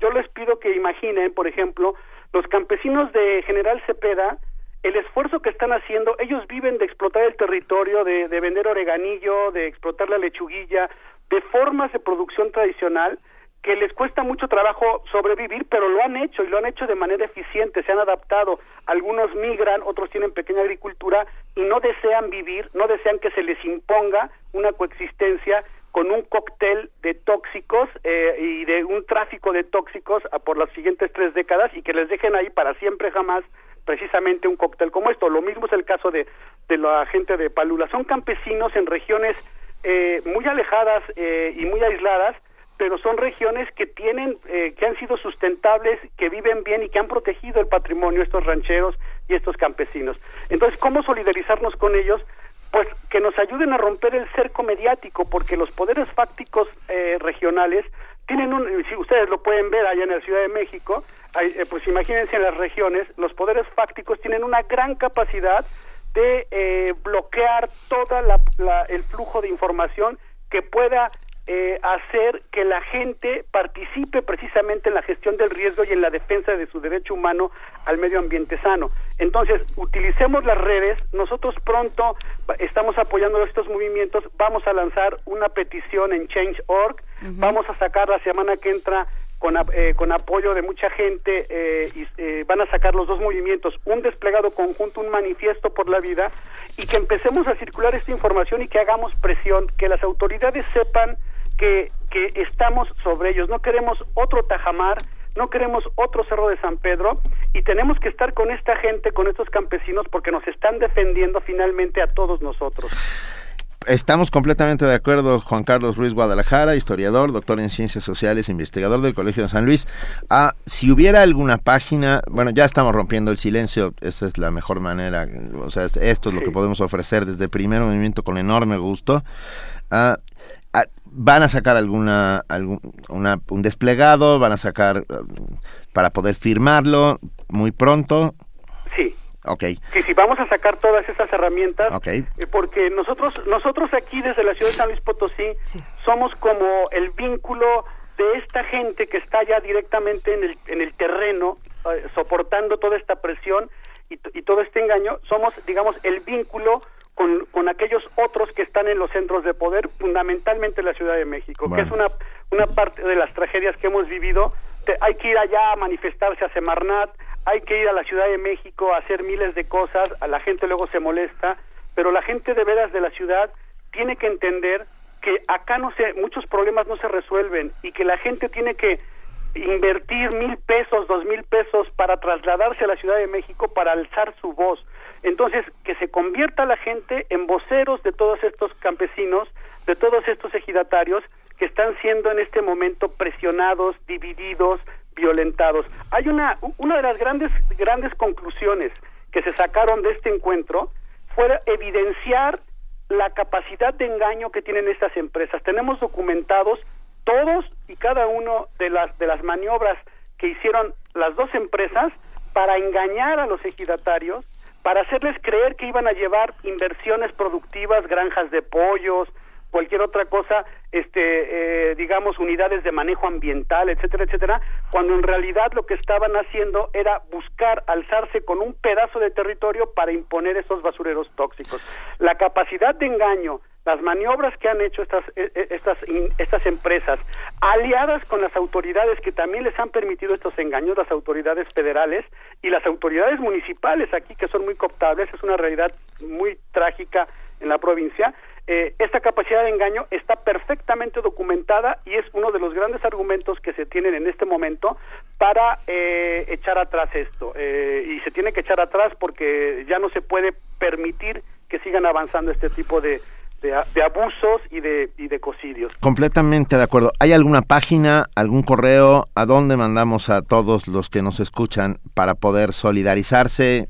yo 0.00 0.10
les 0.10 0.28
pido 0.28 0.58
que 0.58 0.76
imaginen 0.76 1.32
por 1.32 1.46
ejemplo 1.46 1.94
los 2.34 2.46
campesinos 2.48 3.10
de 3.12 3.42
General 3.46 3.82
Cepeda 3.86 4.36
el 4.82 4.96
esfuerzo 4.96 5.40
que 5.40 5.48
están 5.48 5.72
haciendo, 5.72 6.14
ellos 6.18 6.46
viven 6.46 6.76
de 6.76 6.84
explotar 6.84 7.24
el 7.24 7.34
territorio, 7.36 8.04
de, 8.04 8.28
de 8.28 8.40
vender 8.40 8.68
oreganillo, 8.68 9.50
de 9.50 9.66
explotar 9.66 10.10
la 10.10 10.18
lechuguilla, 10.18 10.90
de 11.30 11.40
formas 11.40 11.90
de 11.92 12.00
producción 12.00 12.52
tradicional, 12.52 13.18
que 13.64 13.76
les 13.76 13.94
cuesta 13.94 14.22
mucho 14.22 14.46
trabajo 14.46 15.02
sobrevivir, 15.10 15.64
pero 15.70 15.88
lo 15.88 16.02
han 16.02 16.18
hecho 16.18 16.44
y 16.44 16.48
lo 16.48 16.58
han 16.58 16.66
hecho 16.66 16.86
de 16.86 16.94
manera 16.94 17.24
eficiente, 17.24 17.82
se 17.82 17.92
han 17.92 17.98
adaptado. 17.98 18.60
Algunos 18.84 19.34
migran, 19.34 19.80
otros 19.82 20.10
tienen 20.10 20.32
pequeña 20.32 20.60
agricultura 20.60 21.26
y 21.56 21.62
no 21.62 21.80
desean 21.80 22.28
vivir, 22.28 22.68
no 22.74 22.86
desean 22.86 23.18
que 23.20 23.30
se 23.30 23.42
les 23.42 23.62
imponga 23.64 24.28
una 24.52 24.72
coexistencia 24.72 25.64
con 25.92 26.10
un 26.10 26.22
cóctel 26.22 26.90
de 27.00 27.14
tóxicos 27.14 27.88
eh, 28.04 28.36
y 28.38 28.66
de 28.66 28.84
un 28.84 29.06
tráfico 29.06 29.50
de 29.52 29.64
tóxicos 29.64 30.22
a 30.30 30.40
por 30.40 30.58
las 30.58 30.68
siguientes 30.72 31.10
tres 31.14 31.32
décadas 31.32 31.74
y 31.74 31.80
que 31.80 31.94
les 31.94 32.10
dejen 32.10 32.34
ahí 32.36 32.50
para 32.50 32.74
siempre 32.74 33.10
jamás 33.12 33.44
precisamente 33.86 34.46
un 34.46 34.56
cóctel 34.56 34.90
como 34.90 35.10
esto. 35.10 35.30
Lo 35.30 35.40
mismo 35.40 35.64
es 35.64 35.72
el 35.72 35.86
caso 35.86 36.10
de, 36.10 36.26
de 36.68 36.76
la 36.76 37.06
gente 37.06 37.38
de 37.38 37.48
Palula. 37.48 37.88
Son 37.88 38.04
campesinos 38.04 38.76
en 38.76 38.84
regiones 38.84 39.36
eh, 39.84 40.20
muy 40.26 40.44
alejadas 40.44 41.02
eh, 41.16 41.54
y 41.56 41.64
muy 41.64 41.82
aisladas 41.82 42.36
pero 42.76 42.98
son 42.98 43.16
regiones 43.16 43.70
que 43.72 43.86
tienen, 43.86 44.36
eh, 44.48 44.74
que 44.76 44.86
han 44.86 44.96
sido 44.96 45.16
sustentables, 45.16 46.00
que 46.16 46.28
viven 46.28 46.64
bien 46.64 46.82
y 46.82 46.88
que 46.88 46.98
han 46.98 47.06
protegido 47.06 47.60
el 47.60 47.68
patrimonio, 47.68 48.22
estos 48.22 48.44
rancheros 48.44 48.96
y 49.28 49.34
estos 49.34 49.56
campesinos. 49.56 50.20
Entonces, 50.48 50.78
¿cómo 50.78 51.02
solidarizarnos 51.02 51.76
con 51.76 51.94
ellos? 51.94 52.20
Pues 52.72 52.88
que 53.08 53.20
nos 53.20 53.38
ayuden 53.38 53.72
a 53.72 53.78
romper 53.78 54.16
el 54.16 54.28
cerco 54.30 54.64
mediático, 54.64 55.28
porque 55.28 55.56
los 55.56 55.70
poderes 55.70 56.10
fácticos 56.12 56.68
eh, 56.88 57.16
regionales 57.20 57.84
tienen 58.26 58.52
un, 58.52 58.84
si 58.88 58.96
ustedes 58.96 59.28
lo 59.28 59.42
pueden 59.42 59.70
ver 59.70 59.86
allá 59.86 60.02
en 60.02 60.10
la 60.10 60.20
Ciudad 60.20 60.40
de 60.40 60.48
México, 60.48 61.04
eh, 61.40 61.64
pues 61.68 61.86
imagínense 61.86 62.36
en 62.36 62.42
las 62.42 62.56
regiones, 62.56 63.06
los 63.16 63.32
poderes 63.34 63.66
fácticos 63.74 64.20
tienen 64.20 64.42
una 64.42 64.62
gran 64.62 64.96
capacidad 64.96 65.64
de 66.14 66.94
bloquear 67.02 67.68
todo 67.88 68.16
el 68.88 69.02
flujo 69.02 69.40
de 69.40 69.48
información 69.48 70.16
que 70.48 70.62
pueda 70.62 71.10
eh, 71.46 71.78
hacer 71.82 72.40
que 72.50 72.64
la 72.64 72.80
gente 72.80 73.44
participe 73.50 74.22
precisamente 74.22 74.88
en 74.88 74.94
la 74.94 75.02
gestión 75.02 75.36
del 75.36 75.50
riesgo 75.50 75.84
y 75.84 75.92
en 75.92 76.00
la 76.00 76.10
defensa 76.10 76.52
de 76.52 76.66
su 76.66 76.80
derecho 76.80 77.14
humano 77.14 77.50
al 77.84 77.98
medio 77.98 78.18
ambiente 78.18 78.56
sano. 78.58 78.90
Entonces, 79.18 79.62
utilicemos 79.76 80.44
las 80.44 80.58
redes, 80.58 80.96
nosotros 81.12 81.54
pronto 81.64 82.16
estamos 82.58 82.96
apoyando 82.98 83.38
estos 83.44 83.68
movimientos, 83.68 84.24
vamos 84.38 84.66
a 84.66 84.72
lanzar 84.72 85.18
una 85.26 85.50
petición 85.50 86.12
en 86.12 86.28
Change.org, 86.28 86.96
vamos 87.22 87.68
a 87.68 87.76
sacar 87.78 88.08
la 88.08 88.18
semana 88.20 88.56
que 88.56 88.70
entra 88.70 89.06
con, 89.38 89.56
eh, 89.74 89.92
con 89.94 90.10
apoyo 90.10 90.54
de 90.54 90.62
mucha 90.62 90.88
gente 90.88 91.46
eh, 91.50 91.92
y 91.94 92.06
eh, 92.16 92.44
van 92.46 92.62
a 92.62 92.70
sacar 92.70 92.94
los 92.94 93.06
dos 93.06 93.20
movimientos, 93.20 93.74
un 93.84 94.00
desplegado 94.00 94.50
conjunto, 94.50 95.02
un 95.02 95.10
manifiesto 95.10 95.74
por 95.74 95.90
la 95.90 96.00
vida 96.00 96.32
y 96.78 96.86
que 96.86 96.96
empecemos 96.96 97.46
a 97.46 97.54
circular 97.56 97.94
esta 97.94 98.10
información 98.10 98.62
y 98.62 98.68
que 98.68 98.78
hagamos 98.78 99.14
presión, 99.16 99.66
que 99.76 99.90
las 99.90 100.02
autoridades 100.02 100.64
sepan 100.72 101.18
que, 101.58 101.90
que 102.10 102.32
estamos 102.42 102.88
sobre 103.02 103.30
ellos. 103.30 103.48
No 103.48 103.60
queremos 103.60 103.98
otro 104.14 104.42
Tajamar, 104.44 104.98
no 105.36 105.48
queremos 105.48 105.84
otro 105.96 106.24
Cerro 106.24 106.48
de 106.48 106.58
San 106.60 106.76
Pedro 106.78 107.20
y 107.52 107.62
tenemos 107.62 107.98
que 107.98 108.08
estar 108.08 108.34
con 108.34 108.50
esta 108.50 108.76
gente, 108.76 109.12
con 109.12 109.26
estos 109.28 109.50
campesinos, 109.50 110.06
porque 110.10 110.30
nos 110.30 110.46
están 110.46 110.78
defendiendo 110.78 111.40
finalmente 111.40 112.02
a 112.02 112.06
todos 112.06 112.40
nosotros. 112.40 112.92
Estamos 113.86 114.30
completamente 114.30 114.86
de 114.86 114.94
acuerdo, 114.94 115.40
Juan 115.40 115.62
Carlos 115.62 115.98
Ruiz 115.98 116.14
Guadalajara, 116.14 116.74
historiador, 116.74 117.32
doctor 117.32 117.60
en 117.60 117.68
ciencias 117.68 118.02
sociales, 118.02 118.48
investigador 118.48 119.02
del 119.02 119.14
Colegio 119.14 119.42
de 119.42 119.50
San 119.50 119.66
Luis. 119.66 119.86
Ah, 120.30 120.54
si 120.64 120.90
hubiera 120.90 121.20
alguna 121.20 121.58
página, 121.58 122.22
bueno, 122.30 122.50
ya 122.50 122.64
estamos 122.64 122.94
rompiendo 122.94 123.30
el 123.30 123.36
silencio, 123.36 123.92
esa 124.00 124.26
es 124.26 124.38
la 124.38 124.50
mejor 124.50 124.80
manera, 124.80 125.26
o 125.62 125.68
sea, 125.68 125.84
esto 125.84 126.28
es 126.30 126.34
lo 126.34 126.40
que 126.40 126.50
podemos 126.50 126.80
ofrecer 126.80 127.26
desde 127.26 127.44
el 127.44 127.50
primer 127.50 127.82
movimiento 127.82 128.22
con 128.22 128.38
enorme 128.38 128.78
gusto. 128.78 129.22
Ah, 129.90 130.18
van 131.14 131.42
a 131.42 131.48
sacar 131.48 131.76
alguna 131.76 132.44
algún, 132.48 132.80
un 133.08 133.62
desplegado, 133.62 134.38
van 134.38 134.52
a 134.52 134.56
sacar 134.56 135.04
para 135.92 136.10
poder 136.10 136.34
firmarlo 136.34 137.20
muy 137.48 137.70
pronto. 137.72 138.34
Sí. 138.96 139.14
Okay. 139.46 139.78
Sí, 139.92 140.02
sí, 140.02 140.14
vamos 140.14 140.38
a 140.40 140.46
sacar 140.46 140.78
todas 140.78 141.06
estas 141.06 141.30
herramientas, 141.30 141.92
eh, 142.06 142.24
porque 142.50 142.88
nosotros, 142.88 143.34
nosotros 143.46 143.92
aquí 143.92 144.22
desde 144.22 144.42
la 144.42 144.54
ciudad 144.54 144.70
de 144.70 144.76
San 144.76 144.88
Luis 144.88 145.02
Potosí 145.02 145.44
somos 146.02 146.34
como 146.36 146.88
el 146.90 147.10
vínculo 147.10 147.84
de 148.16 148.38
esta 148.38 148.64
gente 148.64 149.06
que 149.06 149.18
está 149.18 149.44
ya 149.44 149.60
directamente 149.60 150.32
en 150.32 150.44
el, 150.44 150.56
en 150.68 150.80
el 150.80 150.94
terreno, 150.94 151.58
eh, 151.92 152.06
soportando 152.14 152.78
toda 152.78 152.96
esta 152.96 153.16
presión 153.16 153.68
y, 154.08 154.18
y, 154.32 154.42
todo 154.42 154.62
este 154.62 154.80
engaño, 154.80 155.18
somos, 155.28 155.52
digamos, 155.66 156.02
el 156.04 156.20
vínculo 156.20 156.80
con, 157.14 157.46
con 157.46 157.68
aquellos 157.68 158.02
otros 158.16 158.50
que 158.52 158.62
están 158.62 158.88
en 158.88 158.98
los 158.98 159.10
centros 159.10 159.44
de 159.44 159.54
poder, 159.54 159.88
fundamentalmente 159.98 160.80
en 160.80 160.86
la 160.86 160.94
Ciudad 160.94 161.14
de 161.14 161.24
México, 161.24 161.72
que 161.72 161.82
es 161.82 161.90
una, 161.90 162.08
una 162.50 162.66
parte 162.66 163.02
de 163.02 163.14
las 163.14 163.32
tragedias 163.32 163.76
que 163.76 163.86
hemos 163.86 164.08
vivido. 164.08 164.52
hay 165.00 165.14
que 165.14 165.28
ir 165.28 165.38
allá 165.38 165.72
a 165.72 165.76
manifestarse 165.76 166.44
a 166.44 166.52
Semarnat, 166.52 167.10
hay 167.46 167.60
que 167.60 167.80
ir 167.80 167.88
a 167.88 167.92
la 167.92 168.04
Ciudad 168.04 168.26
de 168.26 168.38
México 168.38 168.92
a 168.92 168.98
hacer 168.98 169.22
miles 169.22 169.54
de 169.54 169.64
cosas, 169.68 170.10
a 170.20 170.26
la 170.26 170.40
gente 170.40 170.66
luego 170.66 170.86
se 170.88 170.98
molesta, 170.98 171.56
pero 171.94 172.10
la 172.10 172.22
gente 172.22 172.54
de 172.54 172.64
veras 172.64 172.92
de 172.92 173.00
la 173.00 173.10
ciudad 173.10 173.50
tiene 173.92 174.16
que 174.16 174.26
entender 174.26 174.84
que 175.22 175.42
acá 175.46 175.78
no 175.78 175.92
se, 175.92 176.14
muchos 176.14 176.44
problemas 176.46 176.86
no 176.86 176.96
se 176.96 177.08
resuelven 177.08 177.70
y 177.82 177.92
que 177.92 178.04
la 178.04 178.18
gente 178.18 178.48
tiene 178.48 178.74
que 178.74 178.98
invertir 179.54 180.32
mil 180.32 180.56
pesos, 180.58 181.06
dos 181.06 181.24
mil 181.24 181.44
pesos 181.44 181.88
para 181.96 182.16
trasladarse 182.18 182.84
a 182.84 182.88
la 182.88 182.96
Ciudad 182.96 183.16
de 183.16 183.28
México 183.28 183.72
para 183.72 183.92
alzar 183.92 184.34
su 184.40 184.52
voz. 184.52 184.84
Entonces, 185.24 185.64
que 185.84 185.94
se 185.96 186.10
convierta 186.10 186.66
la 186.66 186.76
gente 186.76 187.26
en 187.30 187.46
voceros 187.46 188.02
de 188.02 188.12
todos 188.12 188.42
estos 188.44 188.72
campesinos, 188.74 189.48
de 189.86 189.96
todos 189.96 190.26
estos 190.28 190.54
ejidatarios 190.54 191.24
que 191.58 191.64
están 191.64 191.96
siendo 192.00 192.30
en 192.30 192.38
este 192.38 192.62
momento 192.62 193.08
presionados, 193.08 193.96
divididos, 194.06 194.80
violentados. 195.16 195.86
Hay 196.10 196.28
una, 196.28 196.58
una 196.78 196.96
de 196.96 197.02
las 197.02 197.18
grandes, 197.18 197.50
grandes 197.78 198.14
conclusiones 198.14 198.92
que 199.32 199.42
se 199.42 199.52
sacaron 199.54 200.02
de 200.02 200.12
este 200.12 200.34
encuentro 200.34 200.90
fue 201.34 201.60
evidenciar 201.66 202.60
la 203.08 203.30
capacidad 203.30 203.94
de 203.94 204.06
engaño 204.06 204.50
que 204.50 204.62
tienen 204.62 204.88
estas 204.88 205.16
empresas. 205.16 205.62
Tenemos 205.62 206.00
documentados 206.00 206.80
todos 207.24 207.64
y 207.88 207.96
cada 207.96 208.26
uno 208.26 208.68
de 208.78 208.90
las, 208.90 209.18
de 209.18 209.26
las 209.26 209.42
maniobras 209.42 209.98
que 210.38 210.48
hicieron 210.48 210.94
las 211.14 211.34
dos 211.36 211.52
empresas 211.54 212.12
para 212.52 212.76
engañar 212.76 213.40
a 213.40 213.46
los 213.46 213.64
ejidatarios, 213.64 214.44
para 214.84 215.00
hacerles 215.00 215.34
creer 215.40 215.76
que 215.76 215.86
iban 215.86 216.06
a 216.06 216.12
llevar 216.12 216.52
inversiones 216.62 217.32
productivas, 217.32 218.06
granjas 218.06 218.50
de 218.50 218.60
pollos, 218.60 219.30
cualquier 219.74 220.02
otra 220.02 220.24
cosa, 220.26 220.64
este, 220.92 221.90
eh, 221.90 221.94
digamos, 221.96 222.38
unidades 222.38 222.84
de 222.84 222.92
manejo 222.92 223.26
ambiental, 223.26 223.88
etcétera, 223.88 224.22
etcétera, 224.22 224.60
cuando 224.92 225.16
en 225.16 225.24
realidad 225.24 225.72
lo 225.72 225.84
que 225.84 225.94
estaban 225.94 226.30
haciendo 226.36 226.90
era 226.92 227.22
buscar 227.32 227.82
alzarse 227.88 228.44
con 228.44 228.60
un 228.60 228.74
pedazo 228.74 229.18
de 229.18 229.32
territorio 229.32 229.92
para 229.92 230.12
imponer 230.12 230.56
esos 230.56 230.80
basureros 230.80 231.28
tóxicos. 231.34 231.82
La 232.20 232.36
capacidad 232.36 232.94
de 232.94 233.06
engaño, 233.06 233.62
las 233.84 234.00
maniobras 234.00 234.56
que 234.58 234.68
han 234.68 234.80
hecho 234.80 235.02
estas, 235.02 235.24
e, 235.34 235.50
e, 235.52 235.66
estas, 235.70 235.98
estas 236.38 236.66
empresas, 236.66 237.18
aliadas 237.60 238.24
con 238.26 238.42
las 238.42 238.54
autoridades 238.54 239.20
que 239.22 239.32
también 239.32 239.64
les 239.64 239.76
han 239.76 239.88
permitido 239.88 240.36
estos 240.36 240.56
engaños, 240.56 240.96
las 240.96 241.10
autoridades 241.10 241.66
federales 241.74 242.24
y 242.62 242.70
las 242.70 242.86
autoridades 242.86 243.40
municipales 243.40 244.14
aquí, 244.14 244.36
que 244.36 244.46
son 244.46 244.64
muy 244.64 244.76
cooptables, 244.76 245.34
es 245.34 245.42
una 245.42 245.56
realidad 245.56 245.90
muy 246.20 246.60
trágica 246.70 247.26
en 247.60 247.70
la 247.70 247.78
provincia, 247.78 248.32
eh, 248.66 248.94
esta 248.98 249.20
capacidad 249.20 249.62
de 249.62 249.70
engaño 249.70 250.06
está 250.10 250.36
perfectamente 250.36 251.20
documentada 251.20 251.98
y 252.06 252.14
es 252.14 252.24
uno 252.32 252.50
de 252.50 252.58
los 252.58 252.72
grandes 252.72 253.04
argumentos 253.04 253.60
que 253.60 253.74
se 253.74 253.84
tienen 253.84 254.14
en 254.14 254.26
este 254.26 254.46
momento 254.46 254.96
para 255.36 255.78
eh, 255.86 256.46
echar 256.48 256.78
atrás 256.78 257.10
esto. 257.14 257.52
Eh, 257.56 258.06
y 258.08 258.20
se 258.20 258.30
tiene 258.30 258.52
que 258.52 258.60
echar 258.60 258.80
atrás 258.80 259.12
porque 259.20 259.84
ya 259.86 259.98
no 259.98 260.08
se 260.10 260.22
puede 260.22 260.54
permitir 260.78 261.42
que 261.68 261.78
sigan 261.80 262.06
avanzando 262.06 262.52
este 262.52 262.70
tipo 262.70 263.02
de, 263.02 263.20
de, 263.60 264.02
abusos 264.02 264.62
y 264.70 264.80
de, 264.80 265.10
y 265.18 265.28
de 265.28 265.40
cocidios. 265.40 265.94
Completamente 265.98 266.76
de 266.76 266.84
acuerdo. 266.84 267.12
¿Hay 267.20 267.32
alguna 267.32 267.60
página, 267.60 268.30
algún 268.34 268.62
correo 268.62 269.26
a 269.34 269.44
dónde 269.44 269.76
mandamos 269.76 270.30
a 270.30 270.40
todos 270.40 270.88
los 270.88 271.10
que 271.10 271.20
nos 271.20 271.38
escuchan 271.38 271.98
para 272.14 272.34
poder 272.34 272.72
solidarizarse 272.72 273.88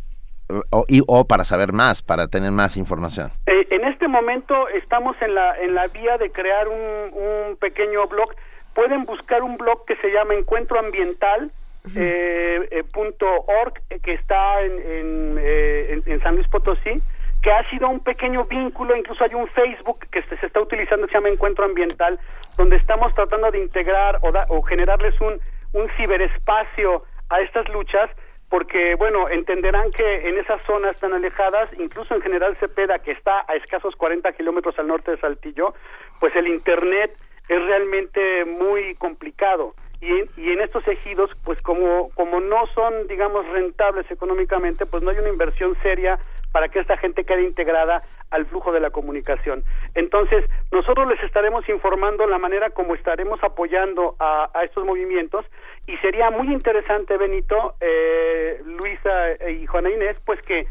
o, 0.71 0.85
y, 0.89 1.03
o 1.07 1.25
para 1.27 1.45
saber 1.45 1.73
más, 1.73 2.03
para 2.03 2.29
tener 2.29 2.51
más 2.51 2.77
información? 2.77 3.31
Eh, 3.47 3.67
en 3.71 3.85
este 3.85 4.09
momento 4.09 4.69
estamos 4.69 5.17
en 5.23 5.35
la, 5.35 5.59
en 5.61 5.75
la 5.75 5.87
vía 5.89 6.19
de 6.19 6.31
crear 6.31 6.67
un, 6.69 7.57
pequeño 7.57 8.07
blog. 8.09 8.35
Pueden 8.75 9.05
buscar 9.05 9.43
un 9.43 9.57
blog 9.57 9.85
que 9.87 9.97
se 9.97 10.09
llama 10.09 10.35
Encuentro 10.35 10.79
Ambiental. 10.79 11.51
Eh, 11.97 12.67
eh, 12.71 12.83
punto 12.85 13.27
org 13.27 13.75
que 14.03 14.15
está 14.15 14.63
en, 14.63 15.39
en 15.39 16.21
San 16.23 16.35
Luis 16.35 16.49
Potosí 16.49 17.03
que 17.45 17.53
ha 17.53 17.69
sido 17.69 17.89
un 17.89 18.01
pequeño 18.01 18.45
vínculo, 18.45 18.97
incluso 18.97 19.23
hay 19.23 19.35
un 19.35 19.47
Facebook 19.49 19.99
que 20.11 20.23
se, 20.23 20.47
está 20.47 20.63
utilizando 20.63 21.07
que 21.07 21.13
se 21.13 21.19
llama 21.19 21.29
Encuentro 21.29 21.67
Ambiental, 21.67 22.19
donde 22.57 22.77
estamos 22.77 23.15
tratando 23.15 23.51
de 23.51 23.59
integrar 23.59 24.17
o, 24.23 24.33
o 24.49 24.63
generarles 24.63 25.15
un, 25.21 25.39
un 25.75 25.87
ciberespacio 25.91 27.05
a 27.29 27.41
estas 27.41 27.69
luchas, 27.69 28.09
porque, 28.55 28.95
bueno, 28.95 29.29
entenderán 29.29 29.91
que 29.91 30.29
en 30.29 30.39
esas 30.39 30.63
zonas 30.63 31.01
tan 31.01 31.13
alejadas, 31.13 31.69
incluso 31.77 32.15
en 32.15 32.23
General 32.23 32.57
Cepeda, 32.61 33.01
que 33.01 33.11
está 33.11 33.45
a 33.49 33.57
escasos 33.57 33.97
40 33.97 34.33
kilómetros 34.35 34.79
al 34.79 34.87
norte 34.87 35.11
de 35.11 35.17
Saltillo, 35.17 35.75
pues 36.21 36.37
el 36.37 36.47
Internet 36.47 37.11
es 37.49 37.61
realmente 37.61 38.45
muy 38.45 38.95
complicado. 38.95 39.75
Y, 40.01 40.13
y, 40.41 40.53
en 40.53 40.61
estos 40.61 40.87
ejidos, 40.87 41.33
pues 41.45 41.61
como, 41.63 42.11
como 42.11 42.39
no 42.39 42.69
son, 42.77 43.09
digamos, 43.09 43.45
rentables 43.49 44.09
económicamente, 44.09 44.87
pues 44.87 45.03
no 45.03 45.11
hay 45.11 45.19
una 45.19 45.31
inversión 45.31 45.75
seria 45.83 46.21
para 46.55 46.69
que 46.69 46.79
esta 46.79 46.97
gente 46.97 47.25
quede 47.25 47.43
integrada 47.43 48.01
al 48.31 48.47
flujo 48.47 48.71
de 48.71 48.79
la 48.79 48.91
comunicación. 48.91 49.65
Entonces, 49.97 50.45
nosotros 50.71 51.09
les 51.09 51.21
estaremos 51.25 51.69
informando 51.69 52.29
la 52.29 52.39
manera 52.39 52.71
como 52.71 52.95
estaremos 52.95 53.43
apoyando 53.43 54.15
a, 54.21 54.49
estos 54.63 54.87
movimientos 54.87 55.45
y 55.89 55.97
sería 55.97 56.31
muy 56.31 56.53
interesante, 56.53 57.17
Benito, 57.17 57.75
eh, 57.81 58.63
Luisa 58.67 59.33
y 59.51 59.67
Juana 59.67 59.91
Inés, 59.91 60.17
pues 60.25 60.41
que 60.43 60.69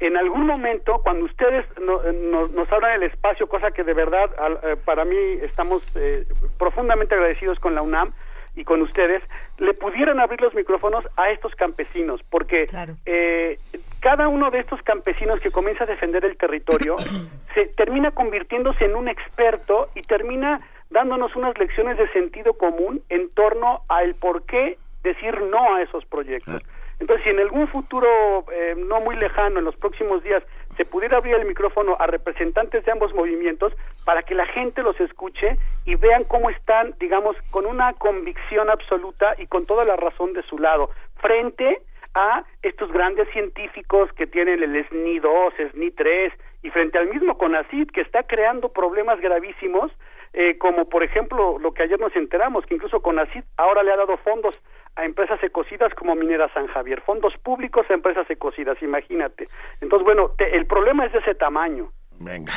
en 0.00 0.16
algún 0.16 0.46
momento, 0.46 1.02
cuando 1.04 1.26
ustedes 1.26 1.66
nos 1.82 2.72
abran 2.72 2.94
el 2.94 3.02
espacio, 3.02 3.46
cosa 3.46 3.72
que 3.72 3.84
de 3.84 3.92
verdad 3.92 4.30
eh, 4.62 4.76
para 4.86 5.04
mí 5.04 5.18
estamos 5.42 5.82
eh, 5.96 6.24
profundamente 6.58 7.14
agradecidos 7.14 7.60
con 7.60 7.74
la 7.74 7.82
UNAM, 7.82 8.10
y 8.56 8.64
con 8.64 8.80
ustedes, 8.80 9.22
le 9.58 9.74
pudieran 9.74 10.18
abrir 10.18 10.40
los 10.40 10.54
micrófonos 10.54 11.04
a 11.16 11.30
estos 11.30 11.54
campesinos, 11.54 12.22
porque 12.22 12.66
eh, 13.04 13.58
cada 14.00 14.28
uno 14.28 14.50
de 14.50 14.60
estos 14.60 14.82
campesinos 14.82 15.40
que 15.40 15.50
comienza 15.50 15.84
a 15.84 15.86
defender 15.86 16.24
el 16.24 16.36
territorio 16.36 16.96
se 17.54 17.66
termina 17.76 18.10
convirtiéndose 18.10 18.84
en 18.84 18.96
un 18.96 19.08
experto 19.08 19.88
y 19.94 20.02
termina 20.02 20.60
dándonos 20.90 21.34
unas 21.36 21.58
lecciones 21.58 21.98
de 21.98 22.08
sentido 22.12 22.54
común 22.54 23.02
en 23.08 23.28
torno 23.30 23.82
al 23.88 24.14
por 24.14 24.42
qué 24.44 24.78
decir 25.02 25.40
no 25.42 25.74
a 25.74 25.82
esos 25.82 26.04
proyectos. 26.04 26.62
Entonces, 26.98 27.24
si 27.24 27.30
en 27.30 27.40
algún 27.40 27.68
futuro 27.68 28.08
eh, 28.52 28.74
no 28.76 29.00
muy 29.00 29.16
lejano, 29.16 29.58
en 29.58 29.64
los 29.64 29.76
próximos 29.76 30.22
días, 30.22 30.42
se 30.76 30.84
pudiera 30.84 31.18
abrir 31.18 31.34
el 31.34 31.46
micrófono 31.46 31.96
a 31.98 32.06
representantes 32.06 32.84
de 32.84 32.92
ambos 32.92 33.14
movimientos 33.14 33.72
para 34.04 34.22
que 34.22 34.34
la 34.34 34.46
gente 34.46 34.82
los 34.82 34.98
escuche 35.00 35.58
y 35.84 35.94
vean 35.94 36.24
cómo 36.24 36.50
están, 36.50 36.94
digamos, 36.98 37.36
con 37.50 37.66
una 37.66 37.92
convicción 37.94 38.70
absoluta 38.70 39.34
y 39.38 39.46
con 39.46 39.66
toda 39.66 39.84
la 39.84 39.96
razón 39.96 40.32
de 40.32 40.42
su 40.42 40.58
lado, 40.58 40.90
frente 41.20 41.68
a 41.68 41.76
estos 42.62 42.90
grandes 42.92 43.28
científicos 43.30 44.10
que 44.14 44.26
tienen 44.26 44.62
el 44.62 44.86
SNI 44.86 45.18
2, 45.18 45.54
SNI 45.72 45.90
3 45.90 46.32
y 46.62 46.70
frente 46.70 46.98
al 46.98 47.08
mismo 47.08 47.36
CONACID 47.36 47.88
que 47.90 48.00
está 48.00 48.22
creando 48.22 48.70
problemas 48.70 49.20
gravísimos 49.20 49.92
eh, 50.32 50.58
como 50.58 50.86
por 50.86 51.02
ejemplo 51.02 51.58
lo 51.58 51.72
que 51.72 51.82
ayer 51.82 51.98
nos 51.98 52.14
enteramos, 52.14 52.66
que 52.66 52.74
incluso 52.74 53.00
CONACID 53.00 53.42
ahora 53.56 53.82
le 53.82 53.92
ha 53.92 53.96
dado 53.96 54.18
fondos 54.18 54.60
a 54.94 55.04
empresas 55.04 55.42
ecocidas 55.42 55.94
como 55.94 56.14
Minera 56.14 56.52
San 56.52 56.66
Javier, 56.66 57.00
fondos 57.00 57.34
públicos 57.38 57.86
a 57.88 57.94
empresas 57.94 58.28
ecocidas, 58.30 58.76
imagínate. 58.82 59.48
Entonces, 59.80 60.04
bueno, 60.04 60.32
el 60.38 60.66
problema 60.66 61.06
es 61.06 61.12
de 61.12 61.20
ese 61.20 61.34
tamaño. 61.34 61.90
Venga. 62.20 62.52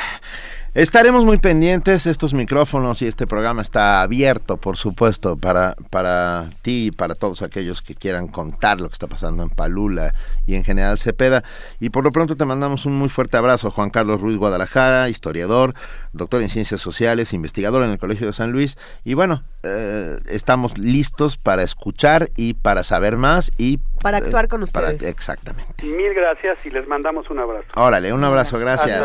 Estaremos 0.72 1.24
muy 1.24 1.38
pendientes, 1.38 2.06
estos 2.06 2.32
micrófonos 2.32 3.02
y 3.02 3.08
este 3.08 3.26
programa 3.26 3.60
está 3.60 4.02
abierto, 4.02 4.56
por 4.56 4.76
supuesto, 4.76 5.36
para, 5.36 5.74
para 5.90 6.44
ti 6.62 6.86
y 6.86 6.90
para 6.92 7.16
todos 7.16 7.42
aquellos 7.42 7.82
que 7.82 7.96
quieran 7.96 8.28
contar 8.28 8.80
lo 8.80 8.88
que 8.88 8.92
está 8.92 9.08
pasando 9.08 9.42
en 9.42 9.50
Palula 9.50 10.14
y 10.46 10.54
en 10.54 10.62
General 10.62 10.96
Cepeda. 10.96 11.42
Y 11.80 11.90
por 11.90 12.04
lo 12.04 12.12
pronto 12.12 12.36
te 12.36 12.44
mandamos 12.44 12.86
un 12.86 12.92
muy 12.92 13.08
fuerte 13.08 13.36
abrazo, 13.36 13.72
Juan 13.72 13.90
Carlos 13.90 14.20
Ruiz 14.20 14.36
Guadalajara, 14.36 15.08
historiador, 15.08 15.74
doctor 16.12 16.40
en 16.40 16.50
ciencias 16.50 16.80
sociales, 16.80 17.32
investigador 17.32 17.82
en 17.82 17.90
el 17.90 17.98
Colegio 17.98 18.28
de 18.28 18.32
San 18.32 18.52
Luis. 18.52 18.78
Y 19.02 19.14
bueno, 19.14 19.42
eh, 19.64 20.20
estamos 20.28 20.78
listos 20.78 21.36
para 21.36 21.64
escuchar 21.64 22.28
y 22.36 22.54
para 22.54 22.84
saber 22.84 23.16
más 23.16 23.50
y... 23.58 23.78
Para 24.00 24.18
eh, 24.18 24.22
actuar 24.22 24.46
con 24.46 24.62
ustedes. 24.62 25.02
exactamente. 25.02 25.84
Mil 25.84 26.14
gracias 26.14 26.64
y 26.64 26.70
les 26.70 26.86
mandamos 26.86 27.28
un 27.28 27.40
abrazo. 27.40 27.66
Órale, 27.74 28.12
un 28.12 28.22
abrazo, 28.22 28.56
gracias. 28.60 29.04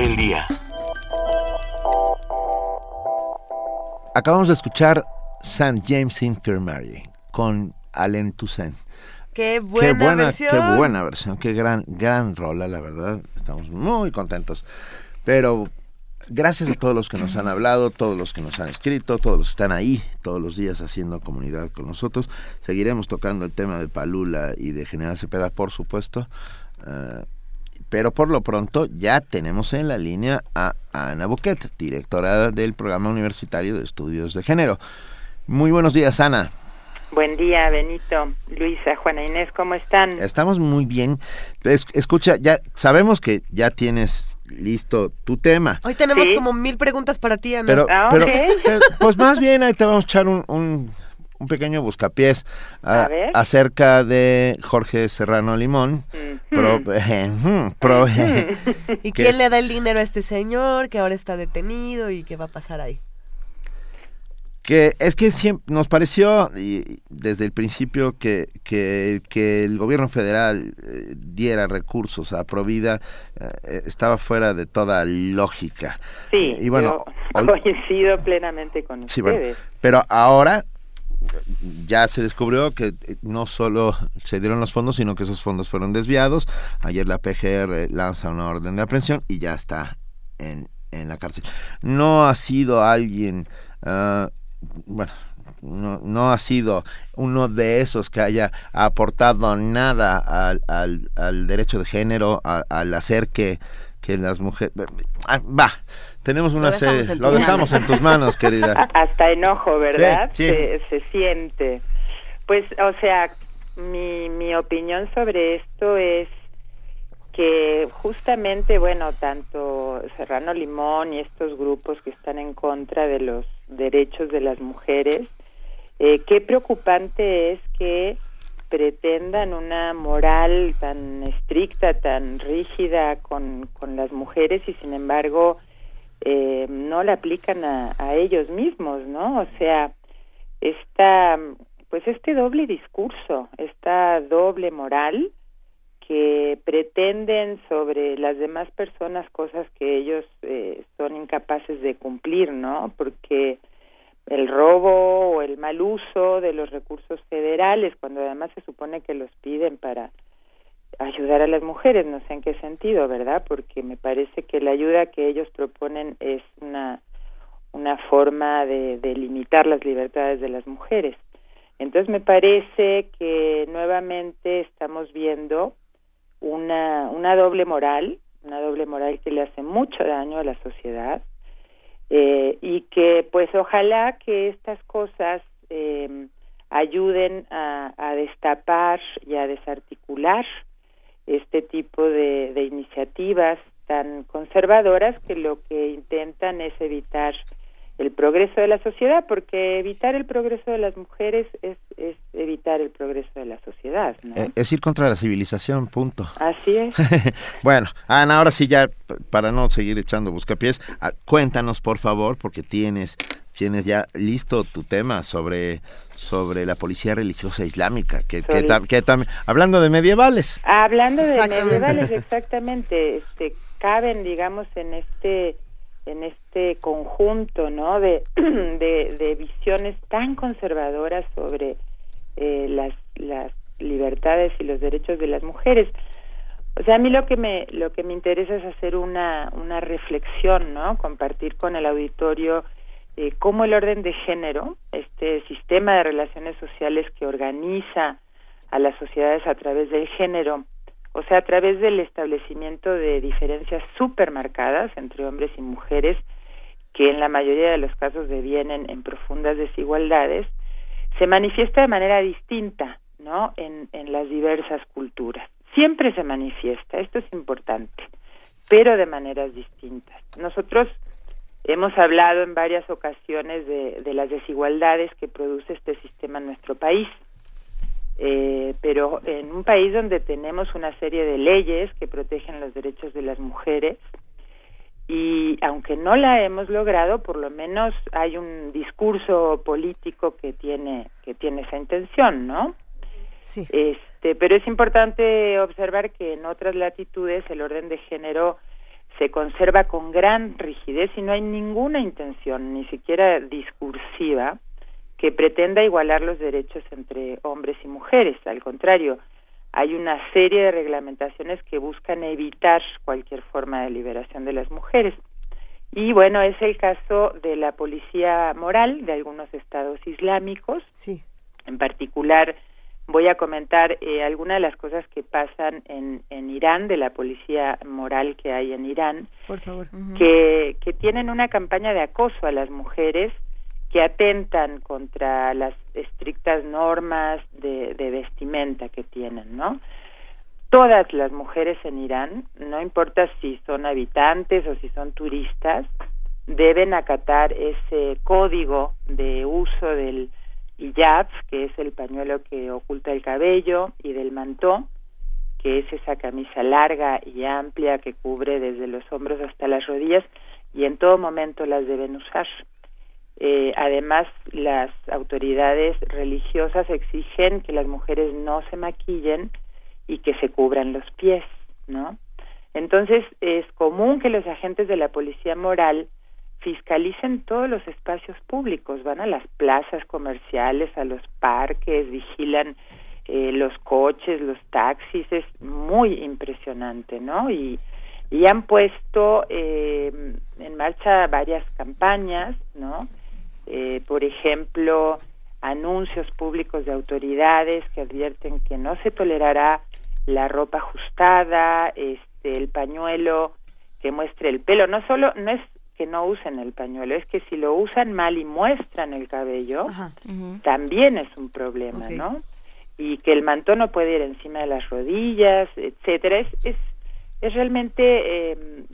El 0.00 0.16
día. 0.16 0.46
Acabamos 4.14 4.48
de 4.48 4.54
escuchar 4.54 5.04
St. 5.42 5.82
James 5.86 6.22
Infirmary 6.22 7.02
con 7.30 7.74
Allen 7.92 8.32
Toussaint. 8.32 8.74
Qué 9.34 9.60
buena, 9.60 9.86
qué 9.88 10.04
buena 10.04 10.24
versión. 10.24 10.50
Qué 10.50 10.76
buena 10.76 11.02
versión, 11.02 11.36
qué 11.36 11.52
gran, 11.52 11.84
gran 11.86 12.36
rola, 12.36 12.68
la 12.68 12.80
verdad. 12.80 13.20
Estamos 13.36 13.68
muy 13.68 14.10
contentos. 14.10 14.64
Pero 15.24 15.68
gracias 16.28 16.70
a 16.70 16.74
todos 16.74 16.94
los 16.94 17.08
que 17.08 17.18
nos 17.18 17.36
han 17.36 17.48
hablado, 17.48 17.90
todos 17.90 18.16
los 18.16 18.32
que 18.32 18.40
nos 18.40 18.58
han 18.60 18.68
escrito, 18.68 19.18
todos 19.18 19.38
los 19.38 19.48
que 19.48 19.52
están 19.52 19.72
ahí 19.72 20.02
todos 20.22 20.40
los 20.40 20.56
días 20.56 20.80
haciendo 20.80 21.20
comunidad 21.20 21.70
con 21.70 21.86
nosotros. 21.86 22.30
Seguiremos 22.60 23.08
tocando 23.08 23.44
el 23.44 23.52
tema 23.52 23.78
de 23.78 23.88
Palula 23.88 24.54
y 24.56 24.70
de 24.70 24.86
General 24.86 25.18
Cepeda, 25.18 25.50
por 25.50 25.70
supuesto. 25.70 26.28
Eh, 26.86 27.24
pero 27.92 28.10
por 28.10 28.30
lo 28.30 28.40
pronto 28.40 28.86
ya 28.86 29.20
tenemos 29.20 29.74
en 29.74 29.86
la 29.86 29.98
línea 29.98 30.42
a 30.54 30.72
Ana 30.94 31.26
Buquet, 31.26 31.76
directora 31.76 32.50
del 32.50 32.72
Programa 32.72 33.10
Universitario 33.10 33.76
de 33.76 33.84
Estudios 33.84 34.32
de 34.32 34.42
Género. 34.42 34.78
Muy 35.46 35.72
buenos 35.72 35.92
días, 35.92 36.18
Ana. 36.18 36.50
Buen 37.10 37.36
día, 37.36 37.68
Benito, 37.68 38.32
Luisa, 38.58 38.96
Juana 38.96 39.22
Inés, 39.26 39.50
¿cómo 39.54 39.74
están? 39.74 40.12
Estamos 40.12 40.58
muy 40.58 40.86
bien. 40.86 41.18
escucha, 41.92 42.36
ya 42.36 42.60
sabemos 42.74 43.20
que 43.20 43.42
ya 43.50 43.68
tienes 43.68 44.38
listo 44.46 45.12
tu 45.24 45.36
tema. 45.36 45.78
Hoy 45.84 45.94
tenemos 45.94 46.32
como 46.32 46.54
mil 46.54 46.78
preguntas 46.78 47.18
para 47.18 47.36
ti, 47.36 47.54
Ana. 47.56 47.66
Pero, 47.66 47.86
ah, 47.90 48.08
pues 49.00 49.18
más 49.18 49.38
bien 49.38 49.62
ahí 49.62 49.74
te 49.74 49.84
vamos 49.84 50.04
a 50.04 50.06
echar 50.06 50.28
un, 50.28 50.44
un, 50.46 50.90
pequeño 51.46 51.82
buscapiés 51.82 52.46
acerca 52.82 54.04
de 54.04 54.58
Jorge 54.62 55.08
Serrano 55.08 55.56
Limón. 55.56 56.04
¿Y 59.02 59.12
quién 59.12 59.38
le 59.38 59.48
da 59.48 59.58
el 59.58 59.68
dinero 59.68 59.98
a 59.98 60.02
este 60.02 60.22
señor 60.22 60.88
que 60.88 60.98
ahora 60.98 61.14
está 61.14 61.36
detenido 61.36 62.10
y 62.10 62.24
qué 62.24 62.36
va 62.36 62.46
a 62.46 62.48
pasar 62.48 62.80
ahí? 62.80 62.98
que 64.62 64.94
es 65.00 65.16
que 65.16 65.32
siempre 65.32 65.74
nos 65.74 65.88
pareció 65.88 66.50
desde 67.10 67.44
el 67.44 67.52
principio 67.52 68.16
que, 68.16 68.48
que, 68.62 69.64
el 69.64 69.76
gobierno 69.76 70.08
federal 70.08 70.74
eh, 70.84 71.14
diera 71.16 71.66
recursos 71.66 72.32
a 72.32 72.44
Provida 72.44 73.00
eh, 73.40 73.82
estaba 73.86 74.18
fuera 74.18 74.54
de 74.54 74.66
toda 74.66 75.04
lógica. 75.04 75.98
Sí, 76.30 76.56
y 76.60 76.68
bueno, 76.68 77.04
coincido 77.32 78.16
plenamente 78.18 78.84
con 78.84 79.02
ustedes. 79.02 79.56
pero 79.80 80.04
ahora 80.08 80.64
ya 81.86 82.08
se 82.08 82.22
descubrió 82.22 82.72
que 82.72 82.94
eh, 83.06 83.16
no 83.22 83.46
solo 83.46 83.96
se 84.24 84.40
dieron 84.40 84.60
los 84.60 84.72
fondos, 84.72 84.96
sino 84.96 85.14
que 85.14 85.24
esos 85.24 85.42
fondos 85.42 85.68
fueron 85.68 85.92
desviados. 85.92 86.48
Ayer 86.80 87.08
la 87.08 87.18
PGR 87.18 87.90
lanza 87.90 88.30
una 88.30 88.48
orden 88.48 88.76
de 88.76 88.82
aprehensión 88.82 89.24
y 89.28 89.38
ya 89.38 89.54
está 89.54 89.98
en, 90.38 90.68
en 90.90 91.08
la 91.08 91.18
cárcel. 91.18 91.44
No 91.82 92.26
ha 92.26 92.34
sido 92.34 92.82
alguien... 92.82 93.48
Ah, 93.82 94.30
bueno, 94.86 95.12
no, 95.60 96.00
no, 96.02 96.32
ha 96.32 96.38
sido 96.38 96.84
uno 97.14 97.48
de 97.48 97.80
esos 97.80 98.10
que 98.10 98.20
haya 98.20 98.52
aportado 98.72 99.56
nada 99.56 100.18
al, 100.18 100.62
al, 100.68 101.10
al 101.16 101.46
derecho 101.46 101.78
de 101.78 101.84
género, 101.84 102.40
al 102.44 102.94
hacer 102.94 103.28
que, 103.28 103.58
las 104.06 104.40
mujeres... 104.40 104.72
Ah, 105.26 105.38
va, 105.38 105.70
tenemos 106.22 106.54
una 106.54 106.72
serie, 106.72 107.16
lo 107.16 107.32
dejamos 107.32 107.72
en 107.72 107.86
tus 107.86 108.00
manos, 108.00 108.36
querida. 108.36 108.88
Hasta 108.94 109.30
enojo, 109.30 109.78
¿verdad? 109.78 110.30
Se, 110.32 110.80
se 110.88 111.00
siente. 111.10 111.82
Pues, 112.46 112.64
o 112.78 112.92
sea, 113.00 113.30
mi, 113.76 114.28
mi 114.28 114.54
opinión 114.54 115.08
sobre 115.14 115.56
esto 115.56 115.96
es 115.96 116.28
que 117.32 117.88
justamente, 117.90 118.78
bueno, 118.78 119.12
tanto 119.12 120.02
Serrano 120.16 120.52
Limón 120.52 121.14
y 121.14 121.20
estos 121.20 121.58
grupos 121.58 122.00
que 122.02 122.10
están 122.10 122.38
en 122.38 122.52
contra 122.52 123.08
de 123.08 123.20
los 123.20 123.46
derechos 123.68 124.28
de 124.30 124.40
las 124.40 124.60
mujeres, 124.60 125.26
eh, 125.98 126.20
qué 126.26 126.40
preocupante 126.40 127.52
es 127.52 127.60
que 127.78 128.18
pretendan 128.68 129.54
una 129.54 129.92
moral 129.94 130.74
tan 130.78 131.22
estricta, 131.22 131.94
tan 131.94 132.38
rígida 132.38 133.16
con, 133.16 133.68
con 133.72 133.96
las 133.96 134.12
mujeres 134.12 134.62
y 134.66 134.74
sin 134.74 134.94
embargo 134.94 135.58
eh, 136.24 136.66
no 136.68 137.02
la 137.02 137.14
aplican 137.14 137.64
a, 137.64 137.94
a 137.98 138.14
ellos 138.14 138.48
mismos, 138.48 139.06
¿no? 139.06 139.40
O 139.40 139.46
sea, 139.58 139.92
esta, 140.60 141.38
pues 141.90 142.06
este 142.06 142.34
doble 142.34 142.66
discurso, 142.66 143.48
esta 143.58 144.20
doble 144.20 144.70
moral, 144.70 145.32
que 146.06 146.58
pretenden 146.64 147.60
sobre 147.68 148.18
las 148.18 148.36
demás 148.38 148.70
personas 148.72 149.28
cosas 149.30 149.66
que 149.78 149.98
ellos 149.98 150.24
eh, 150.42 150.84
son 150.96 151.16
incapaces 151.16 151.80
de 151.80 151.94
cumplir, 151.94 152.52
¿no? 152.52 152.92
Porque 152.96 153.58
el 154.26 154.48
robo 154.48 155.36
o 155.36 155.42
el 155.42 155.58
mal 155.58 155.80
uso 155.80 156.40
de 156.40 156.52
los 156.52 156.70
recursos 156.70 157.20
federales, 157.30 157.94
cuando 157.98 158.20
además 158.20 158.50
se 158.54 158.60
supone 158.62 159.00
que 159.00 159.14
los 159.14 159.30
piden 159.42 159.78
para 159.78 160.10
ayudar 161.04 161.42
a 161.42 161.46
las 161.46 161.62
mujeres, 161.62 162.06
no 162.06 162.20
sé 162.20 162.34
en 162.34 162.42
qué 162.42 162.54
sentido, 162.54 163.08
¿verdad? 163.08 163.44
Porque 163.46 163.82
me 163.82 163.96
parece 163.96 164.42
que 164.42 164.60
la 164.60 164.72
ayuda 164.72 165.06
que 165.06 165.28
ellos 165.28 165.48
proponen 165.50 166.16
es 166.20 166.42
una 166.60 167.00
una 167.72 167.96
forma 167.96 168.66
de, 168.66 168.98
de 168.98 169.14
limitar 169.14 169.66
las 169.66 169.84
libertades 169.84 170.40
de 170.40 170.48
las 170.48 170.66
mujeres. 170.66 171.16
Entonces 171.78 172.08
me 172.08 172.20
parece 172.20 173.08
que 173.18 173.66
nuevamente 173.68 174.60
estamos 174.60 175.12
viendo 175.12 175.74
una, 176.40 177.08
una 177.10 177.34
doble 177.34 177.64
moral, 177.64 178.18
una 178.44 178.60
doble 178.60 178.86
moral 178.86 179.20
que 179.20 179.30
le 179.30 179.42
hace 179.42 179.62
mucho 179.62 180.04
daño 180.04 180.38
a 180.38 180.44
la 180.44 180.54
sociedad 180.62 181.22
eh, 182.10 182.58
y 182.60 182.82
que 182.82 183.26
pues 183.30 183.52
ojalá 183.54 184.18
que 184.18 184.48
estas 184.48 184.82
cosas 184.84 185.42
eh, 185.70 186.26
ayuden 186.70 187.46
a, 187.50 187.94
a, 187.96 188.14
destapar 188.14 189.00
y 189.26 189.36
a 189.36 189.46
desarticular 189.46 190.44
este 191.26 191.62
tipo 191.62 192.02
de, 192.02 192.52
de 192.54 192.64
iniciativas 192.64 193.58
tan 193.86 194.24
conservadoras 194.24 195.18
que 195.26 195.34
lo 195.34 195.60
que 195.68 195.88
intentan 195.88 196.60
es 196.60 196.72
evitar 196.80 197.34
el 197.98 198.10
progreso 198.10 198.60
de 198.60 198.68
la 198.68 198.82
sociedad, 198.82 199.24
porque 199.28 199.78
evitar 199.78 200.14
el 200.14 200.24
progreso 200.24 200.70
de 200.70 200.78
las 200.78 200.96
mujeres 200.96 201.46
es, 201.62 201.76
es 201.96 202.16
evitar 202.32 202.80
el 202.80 202.90
progreso 202.90 203.30
de 203.34 203.46
la 203.46 203.60
sociedad. 203.60 204.16
¿no? 204.22 204.42
Eh, 204.42 204.50
es 204.54 204.72
ir 204.72 204.80
contra 204.80 205.08
la 205.08 205.14
civilización, 205.14 205.86
punto. 205.86 206.26
Así 206.40 206.76
es. 206.76 206.94
bueno, 207.62 207.88
Ana, 208.08 208.38
ahora 208.38 208.50
sí 208.50 208.66
ya, 208.66 208.88
para 209.30 209.52
no 209.52 209.70
seguir 209.70 209.98
echando 209.98 210.32
buscapiés, 210.32 210.80
ah, 211.00 211.12
cuéntanos 211.24 211.80
por 211.80 211.98
favor, 211.98 212.36
porque 212.38 212.62
tienes, 212.62 213.16
tienes 213.56 213.84
ya 213.84 214.06
listo 214.14 214.64
tu 214.64 214.82
tema 214.82 215.22
sobre 215.22 215.80
sobre 216.22 216.64
la 216.66 216.76
policía 216.76 217.14
religiosa 217.14 217.64
islámica, 217.64 218.22
que, 218.22 218.42
que, 218.42 219.02
también, 219.02 219.28
hablando 219.44 219.80
de 219.80 219.90
medievales. 219.90 220.60
Hablando 220.62 221.22
de 221.22 221.36
medievales, 221.48 222.10
exactamente, 222.12 223.16
este, 223.16 223.54
caben, 223.78 224.22
digamos, 224.22 224.68
en 224.76 224.94
este 224.94 225.56
en 226.06 226.24
este 226.24 226.76
conjunto 226.80 227.70
no 227.70 228.00
de, 228.00 228.22
de, 228.38 229.34
visiones 229.38 229.96
tan 230.08 230.34
conservadoras 230.34 231.24
sobre 231.34 231.76
eh, 232.36 232.66
las 232.68 232.94
las 233.16 233.52
libertades 233.78 234.52
y 234.58 234.64
los 234.64 234.80
derechos 234.80 235.18
de 235.18 235.26
las 235.26 235.42
mujeres. 235.42 235.88
O 236.80 236.82
sea 236.84 236.96
a 236.96 236.98
mí 236.98 237.10
lo 237.10 237.26
que 237.26 237.36
me 237.36 237.66
lo 237.70 237.92
que 237.92 238.02
me 238.02 238.12
interesa 238.12 238.56
es 238.56 238.64
hacer 238.64 238.96
una 238.96 239.50
una 239.54 239.80
reflexión 239.80 240.74
no 240.74 240.96
compartir 240.98 241.56
con 241.56 241.76
el 241.76 241.86
auditorio 241.86 242.64
eh, 243.16 243.32
cómo 243.38 243.64
el 243.64 243.74
orden 243.74 244.02
de 244.02 244.12
género 244.12 244.76
este 244.90 245.42
sistema 245.46 245.96
de 245.96 246.04
relaciones 246.04 246.56
sociales 246.56 247.06
que 247.18 247.26
organiza 247.26 248.18
a 248.70 248.78
las 248.78 248.98
sociedades 248.98 249.46
a 249.46 249.54
través 249.54 249.90
del 249.90 250.08
género 250.08 250.64
o 251.12 251.22
sea, 251.24 251.38
a 251.38 251.42
través 251.42 251.80
del 251.80 252.00
establecimiento 252.00 252.90
de 252.92 253.20
diferencias 253.20 253.82
marcadas 254.30 254.90
entre 254.96 255.26
hombres 255.26 255.50
y 255.56 255.62
mujeres, 255.62 256.16
que 256.94 257.10
en 257.10 257.20
la 257.20 257.28
mayoría 257.28 257.70
de 257.70 257.78
los 257.78 257.94
casos 257.96 258.28
devienen 258.28 258.88
en 258.90 259.02
profundas 259.02 259.56
desigualdades, 259.56 260.46
se 261.18 261.26
manifiesta 261.26 261.82
de 261.82 261.88
manera 261.88 262.20
distinta, 262.20 262.98
¿no? 263.18 263.52
En, 263.56 263.88
en 263.92 264.12
las 264.12 264.28
diversas 264.28 264.80
culturas. 264.94 265.48
Siempre 265.74 266.14
se 266.14 266.22
manifiesta, 266.22 266.98
esto 266.98 267.18
es 267.18 267.32
importante, 267.32 268.04
pero 268.68 268.96
de 268.96 269.06
maneras 269.06 269.54
distintas. 269.54 270.20
Nosotros 270.38 270.88
hemos 271.64 271.96
hablado 271.96 272.42
en 272.42 272.54
varias 272.54 272.88
ocasiones 272.90 273.66
de 273.66 274.14
las 274.14 274.28
desigualdades 274.28 275.10
que 275.14 275.28
produce 275.28 275.74
este 275.74 275.94
sistema 276.00 276.38
en 276.38 276.46
nuestro 276.46 276.74
país 276.74 277.08
eh, 278.18 278.74
pero 278.80 279.20
en 279.24 279.52
un 279.52 279.64
país 279.64 279.92
donde 279.92 280.20
tenemos 280.20 280.74
una 280.74 280.96
serie 280.98 281.24
de 281.24 281.38
leyes 281.38 281.90
que 281.98 282.06
protegen 282.06 282.60
los 282.60 282.74
derechos 282.74 283.12
de 283.14 283.22
las 283.22 283.38
mujeres 283.38 283.98
y 285.08 285.58
aunque 285.62 285.96
no 285.96 286.16
la 286.16 286.44
hemos 286.44 286.68
logrado, 286.68 287.22
por 287.22 287.36
lo 287.36 287.50
menos 287.50 287.94
hay 288.12 288.36
un 288.36 288.72
discurso 288.72 289.62
político 289.64 290.36
que 290.36 290.52
tiene 290.52 291.10
que 291.24 291.34
tiene 291.34 291.62
esa 291.62 291.76
intención, 291.76 292.46
¿no? 292.46 292.74
Sí. 293.42 293.66
Este, 293.70 294.34
pero 294.36 294.54
es 294.56 294.66
importante 294.66 295.58
observar 295.58 296.10
que 296.12 296.34
en 296.34 296.46
otras 296.46 296.74
latitudes 296.76 297.44
el 297.50 297.60
orden 297.60 297.88
de 297.88 297.98
género 297.98 298.58
se 298.68 298.72
se 299.18 299.30
conserva 299.30 299.84
con 299.84 300.10
gran 300.10 300.58
rigidez 300.58 301.10
y 301.16 301.22
no 301.22 301.32
hay 301.32 301.40
ninguna 301.40 302.00
intención, 302.00 302.74
ni 302.74 302.84
siquiera 302.86 303.40
discursiva, 303.40 304.58
que 305.22 305.30
pretenda 305.30 305.84
igualar 305.84 306.20
los 306.20 306.40
derechos 306.40 306.82
entre 306.90 307.38
hombres 307.42 307.76
y 307.84 307.86
mujeres. 307.86 308.36
Al 308.44 308.60
contrario, 308.60 309.18
hay 309.70 309.94
una 309.94 310.18
serie 310.32 310.62
de 310.62 310.70
reglamentaciones 310.72 311.62
que 311.62 311.78
buscan 311.78 312.24
evitar 312.24 312.82
cualquier 313.04 313.40
forma 313.42 313.84
de 313.84 313.90
liberación 313.90 314.44
de 314.44 314.52
las 314.52 314.68
mujeres. 314.72 315.14
Y 315.92 316.12
bueno, 316.12 316.40
es 316.40 316.60
el 316.60 316.76
caso 316.76 317.34
de 317.40 317.54
la 317.54 317.70
policía 317.70 318.52
moral 318.56 319.06
de 319.06 319.12
algunos 319.12 319.46
estados 319.54 320.04
islámicos. 320.08 320.82
Sí. 320.96 321.22
En 321.66 321.78
particular, 321.78 322.56
voy 323.06 323.28
a 323.28 323.36
comentar 323.36 323.98
eh, 324.00 324.24
algunas 324.24 324.56
de 324.56 324.60
las 324.62 324.74
cosas 324.74 325.06
que 325.14 325.22
pasan 325.22 325.84
en, 325.84 326.22
en 326.30 326.50
Irán, 326.50 326.88
de 326.88 326.96
la 326.96 327.10
policía 327.10 327.78
moral 327.86 328.34
que 328.34 328.52
hay 328.52 328.72
en 328.72 328.86
Irán, 328.86 329.28
Por 329.46 329.60
favor. 329.60 329.86
que, 330.18 330.74
que 330.80 330.92
tienen 330.92 331.30
una 331.30 331.46
campaña 331.46 331.92
de 331.92 332.00
acoso 332.00 332.44
a 332.44 332.50
las 332.50 332.70
mujeres 332.70 333.32
que 333.92 334.02
atentan 334.02 334.80
contra 334.80 335.54
las 335.54 335.74
estrictas 335.94 336.64
normas 336.64 337.40
de, 337.52 337.94
de 337.94 338.10
vestimenta 338.10 338.88
que 338.88 339.04
tienen, 339.04 339.56
¿no? 339.56 339.78
todas 340.72 341.12
las 341.12 341.30
mujeres 341.30 341.76
en 341.84 341.98
Irán, 341.98 342.44
no 342.58 342.80
importa 342.80 343.28
si 343.42 343.60
son 343.66 343.84
habitantes 343.84 344.66
o 344.66 344.74
si 344.76 344.88
son 344.88 345.12
turistas, 345.12 345.84
deben 346.46 346.94
acatar 346.94 347.52
ese 347.52 348.16
código 348.24 348.94
de 349.06 349.44
uso 349.44 349.86
del 349.86 350.30
hijab, 350.78 351.28
que 351.50 351.64
es 351.64 351.78
el 351.78 351.92
pañuelo 351.92 352.42
que 352.42 352.70
oculta 352.70 353.12
el 353.12 353.20
cabello, 353.20 353.92
y 354.02 354.14
del 354.14 354.32
mantó, 354.32 354.88
que 355.58 355.80
es 355.80 355.92
esa 355.92 356.16
camisa 356.16 356.62
larga 356.62 357.20
y 357.22 357.44
amplia 357.44 357.98
que 357.98 358.14
cubre 358.14 358.58
desde 358.58 358.86
los 358.86 359.04
hombros 359.12 359.42
hasta 359.42 359.68
las 359.68 359.86
rodillas, 359.86 360.24
y 360.72 360.86
en 360.86 360.96
todo 360.96 361.18
momento 361.18 361.66
las 361.66 361.86
deben 361.86 362.16
usar. 362.16 362.46
Eh, 363.44 363.72
además, 363.76 364.28
las 364.52 364.88
autoridades 365.10 365.98
religiosas 366.02 366.88
exigen 366.88 367.60
que 367.62 367.72
las 367.72 367.88
mujeres 367.88 368.32
no 368.32 368.62
se 368.70 368.76
maquillen 368.76 369.50
y 370.06 370.18
que 370.18 370.32
se 370.34 370.48
cubran 370.48 370.92
los 370.92 371.02
pies, 371.16 371.42
¿no? 371.88 372.16
Entonces 372.72 373.24
es 373.40 373.66
común 373.72 374.20
que 374.20 374.28
los 374.28 374.46
agentes 374.46 374.86
de 374.86 374.96
la 374.96 375.08
policía 375.08 375.56
moral 375.56 376.06
fiscalicen 376.60 377.42
todos 377.42 377.68
los 377.68 377.84
espacios 377.88 378.36
públicos, 378.46 379.02
van 379.02 379.20
a 379.20 379.26
las 379.26 379.44
plazas 379.56 380.04
comerciales, 380.04 380.96
a 380.96 381.04
los 381.04 381.20
parques, 381.40 382.08
vigilan 382.12 382.76
eh, 383.26 383.50
los 383.50 383.76
coches, 383.78 384.40
los 384.40 384.58
taxis, 384.70 385.26
es 385.32 385.44
muy 385.60 386.22
impresionante, 386.22 387.18
¿no? 387.18 387.50
Y, 387.50 387.80
han 388.46 388.62
puesto 388.62 389.44
eh, 389.50 390.10
en 390.58 390.76
marcha 390.76 391.26
varias 391.26 391.68
campañas, 391.76 392.56
¿no? 392.74 393.08
Eh, 393.66 394.02
por 394.06 394.24
ejemplo, 394.24 395.18
anuncios 395.60 396.28
públicos 396.32 396.84
de 396.84 396.92
autoridades 396.92 397.84
que 397.94 398.02
advierten 398.02 398.60
que 398.60 398.76
no 398.76 398.96
se 399.02 399.10
tolerará 399.10 399.80
la 400.26 400.48
ropa 400.48 400.78
ajustada, 400.78 401.88
este, 401.90 402.56
el 402.56 402.68
pañuelo 402.68 403.52
que 404.00 404.10
muestre 404.10 404.48
el 404.48 404.60
pelo. 404.60 404.86
No 404.86 405.06
solo, 405.06 405.32
no 405.36 405.50
es 405.52 405.60
que 405.96 406.06
no 406.06 406.26
usen 406.26 406.58
el 406.58 406.72
pañuelo, 406.72 407.14
es 407.14 407.24
que 407.26 407.40
si 407.48 407.56
lo 407.56 407.74
usan 407.74 408.12
mal 408.12 408.36
y 408.38 408.44
muestran 408.44 409.12
el 409.12 409.28
cabello, 409.28 409.86
también 410.62 411.18
es 411.18 411.28
un 411.36 411.50
problema, 411.50 412.08
¿no? 412.10 412.40
Y 412.98 413.18
que 413.18 413.32
el 413.32 413.42
mantón 413.42 413.78
no 413.78 413.88
puede 413.88 414.16
ir 414.16 414.22
encima 414.22 414.60
de 414.60 414.66
las 414.66 414.88
rodillas, 414.90 415.68
etcétera. 415.76 416.40
Es, 416.40 416.48
es, 416.64 416.76
es 417.40 417.54
realmente 417.54 418.52
eh, 418.52 418.84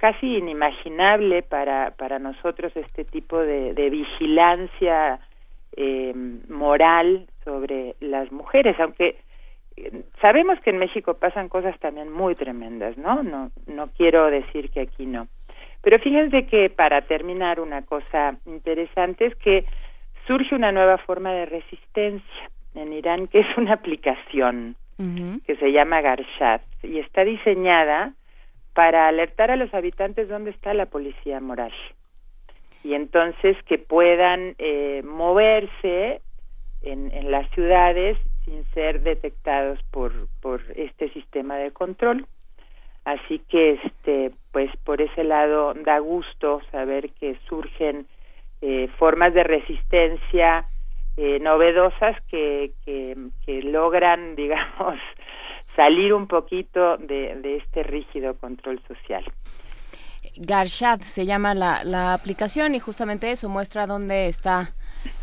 casi 0.00 0.38
inimaginable 0.38 1.42
para, 1.42 1.92
para 1.92 2.18
nosotros 2.18 2.72
este 2.74 3.04
tipo 3.04 3.38
de, 3.38 3.74
de 3.74 3.90
vigilancia 3.90 5.20
eh, 5.76 6.14
moral 6.48 7.26
sobre 7.44 7.94
las 8.00 8.32
mujeres, 8.32 8.80
aunque 8.80 9.16
sabemos 10.22 10.58
que 10.60 10.70
en 10.70 10.78
México 10.78 11.14
pasan 11.14 11.48
cosas 11.48 11.78
también 11.80 12.10
muy 12.10 12.34
tremendas, 12.34 12.96
¿no? 12.96 13.22
No, 13.22 13.50
no 13.66 13.88
quiero 13.96 14.30
decir 14.30 14.70
que 14.70 14.80
aquí 14.80 15.06
no. 15.06 15.28
Pero 15.82 15.98
fíjense 15.98 16.46
que 16.46 16.70
para 16.70 17.02
terminar 17.02 17.60
una 17.60 17.82
cosa 17.82 18.36
interesante 18.46 19.26
es 19.26 19.34
que 19.36 19.64
surge 20.26 20.54
una 20.54 20.72
nueva 20.72 20.98
forma 20.98 21.32
de 21.32 21.46
resistencia 21.46 22.50
en 22.74 22.92
Irán 22.92 23.26
que 23.26 23.40
es 23.40 23.56
una 23.56 23.74
aplicación 23.74 24.76
que 25.46 25.56
se 25.56 25.72
llama 25.72 26.02
Garshat 26.02 26.60
y 26.82 26.98
está 26.98 27.24
diseñada 27.24 28.12
para 28.80 29.08
alertar 29.08 29.50
a 29.50 29.56
los 29.56 29.74
habitantes 29.74 30.30
dónde 30.30 30.52
está 30.52 30.72
la 30.72 30.86
policía 30.86 31.38
moral 31.38 31.70
y 32.82 32.94
entonces 32.94 33.62
que 33.64 33.76
puedan 33.76 34.54
eh, 34.56 35.02
moverse 35.04 36.22
en, 36.80 37.12
en 37.12 37.30
las 37.30 37.46
ciudades 37.50 38.16
sin 38.46 38.64
ser 38.72 39.02
detectados 39.02 39.78
por, 39.90 40.12
por 40.40 40.62
este 40.76 41.10
sistema 41.10 41.56
de 41.56 41.72
control. 41.72 42.24
Así 43.04 43.40
que, 43.50 43.78
este, 43.84 44.30
pues 44.50 44.74
por 44.78 45.02
ese 45.02 45.24
lado 45.24 45.74
da 45.74 45.98
gusto 45.98 46.62
saber 46.70 47.10
que 47.20 47.36
surgen 47.50 48.06
eh, 48.62 48.88
formas 48.98 49.34
de 49.34 49.44
resistencia 49.44 50.64
eh, 51.18 51.38
novedosas 51.38 52.16
que, 52.30 52.70
que, 52.86 53.14
que, 53.44 53.62
logran, 53.62 54.36
digamos, 54.36 54.98
salir 55.76 56.12
un 56.12 56.26
poquito 56.26 56.96
de, 56.98 57.36
de 57.36 57.56
este 57.56 57.82
rígido 57.82 58.34
control 58.34 58.80
social. 58.86 59.24
Garshad 60.36 61.00
se 61.00 61.26
llama 61.26 61.54
la, 61.54 61.82
la 61.84 62.14
aplicación 62.14 62.74
y 62.74 62.78
justamente 62.80 63.30
eso 63.30 63.48
muestra 63.48 63.86
dónde 63.86 64.28
está 64.28 64.74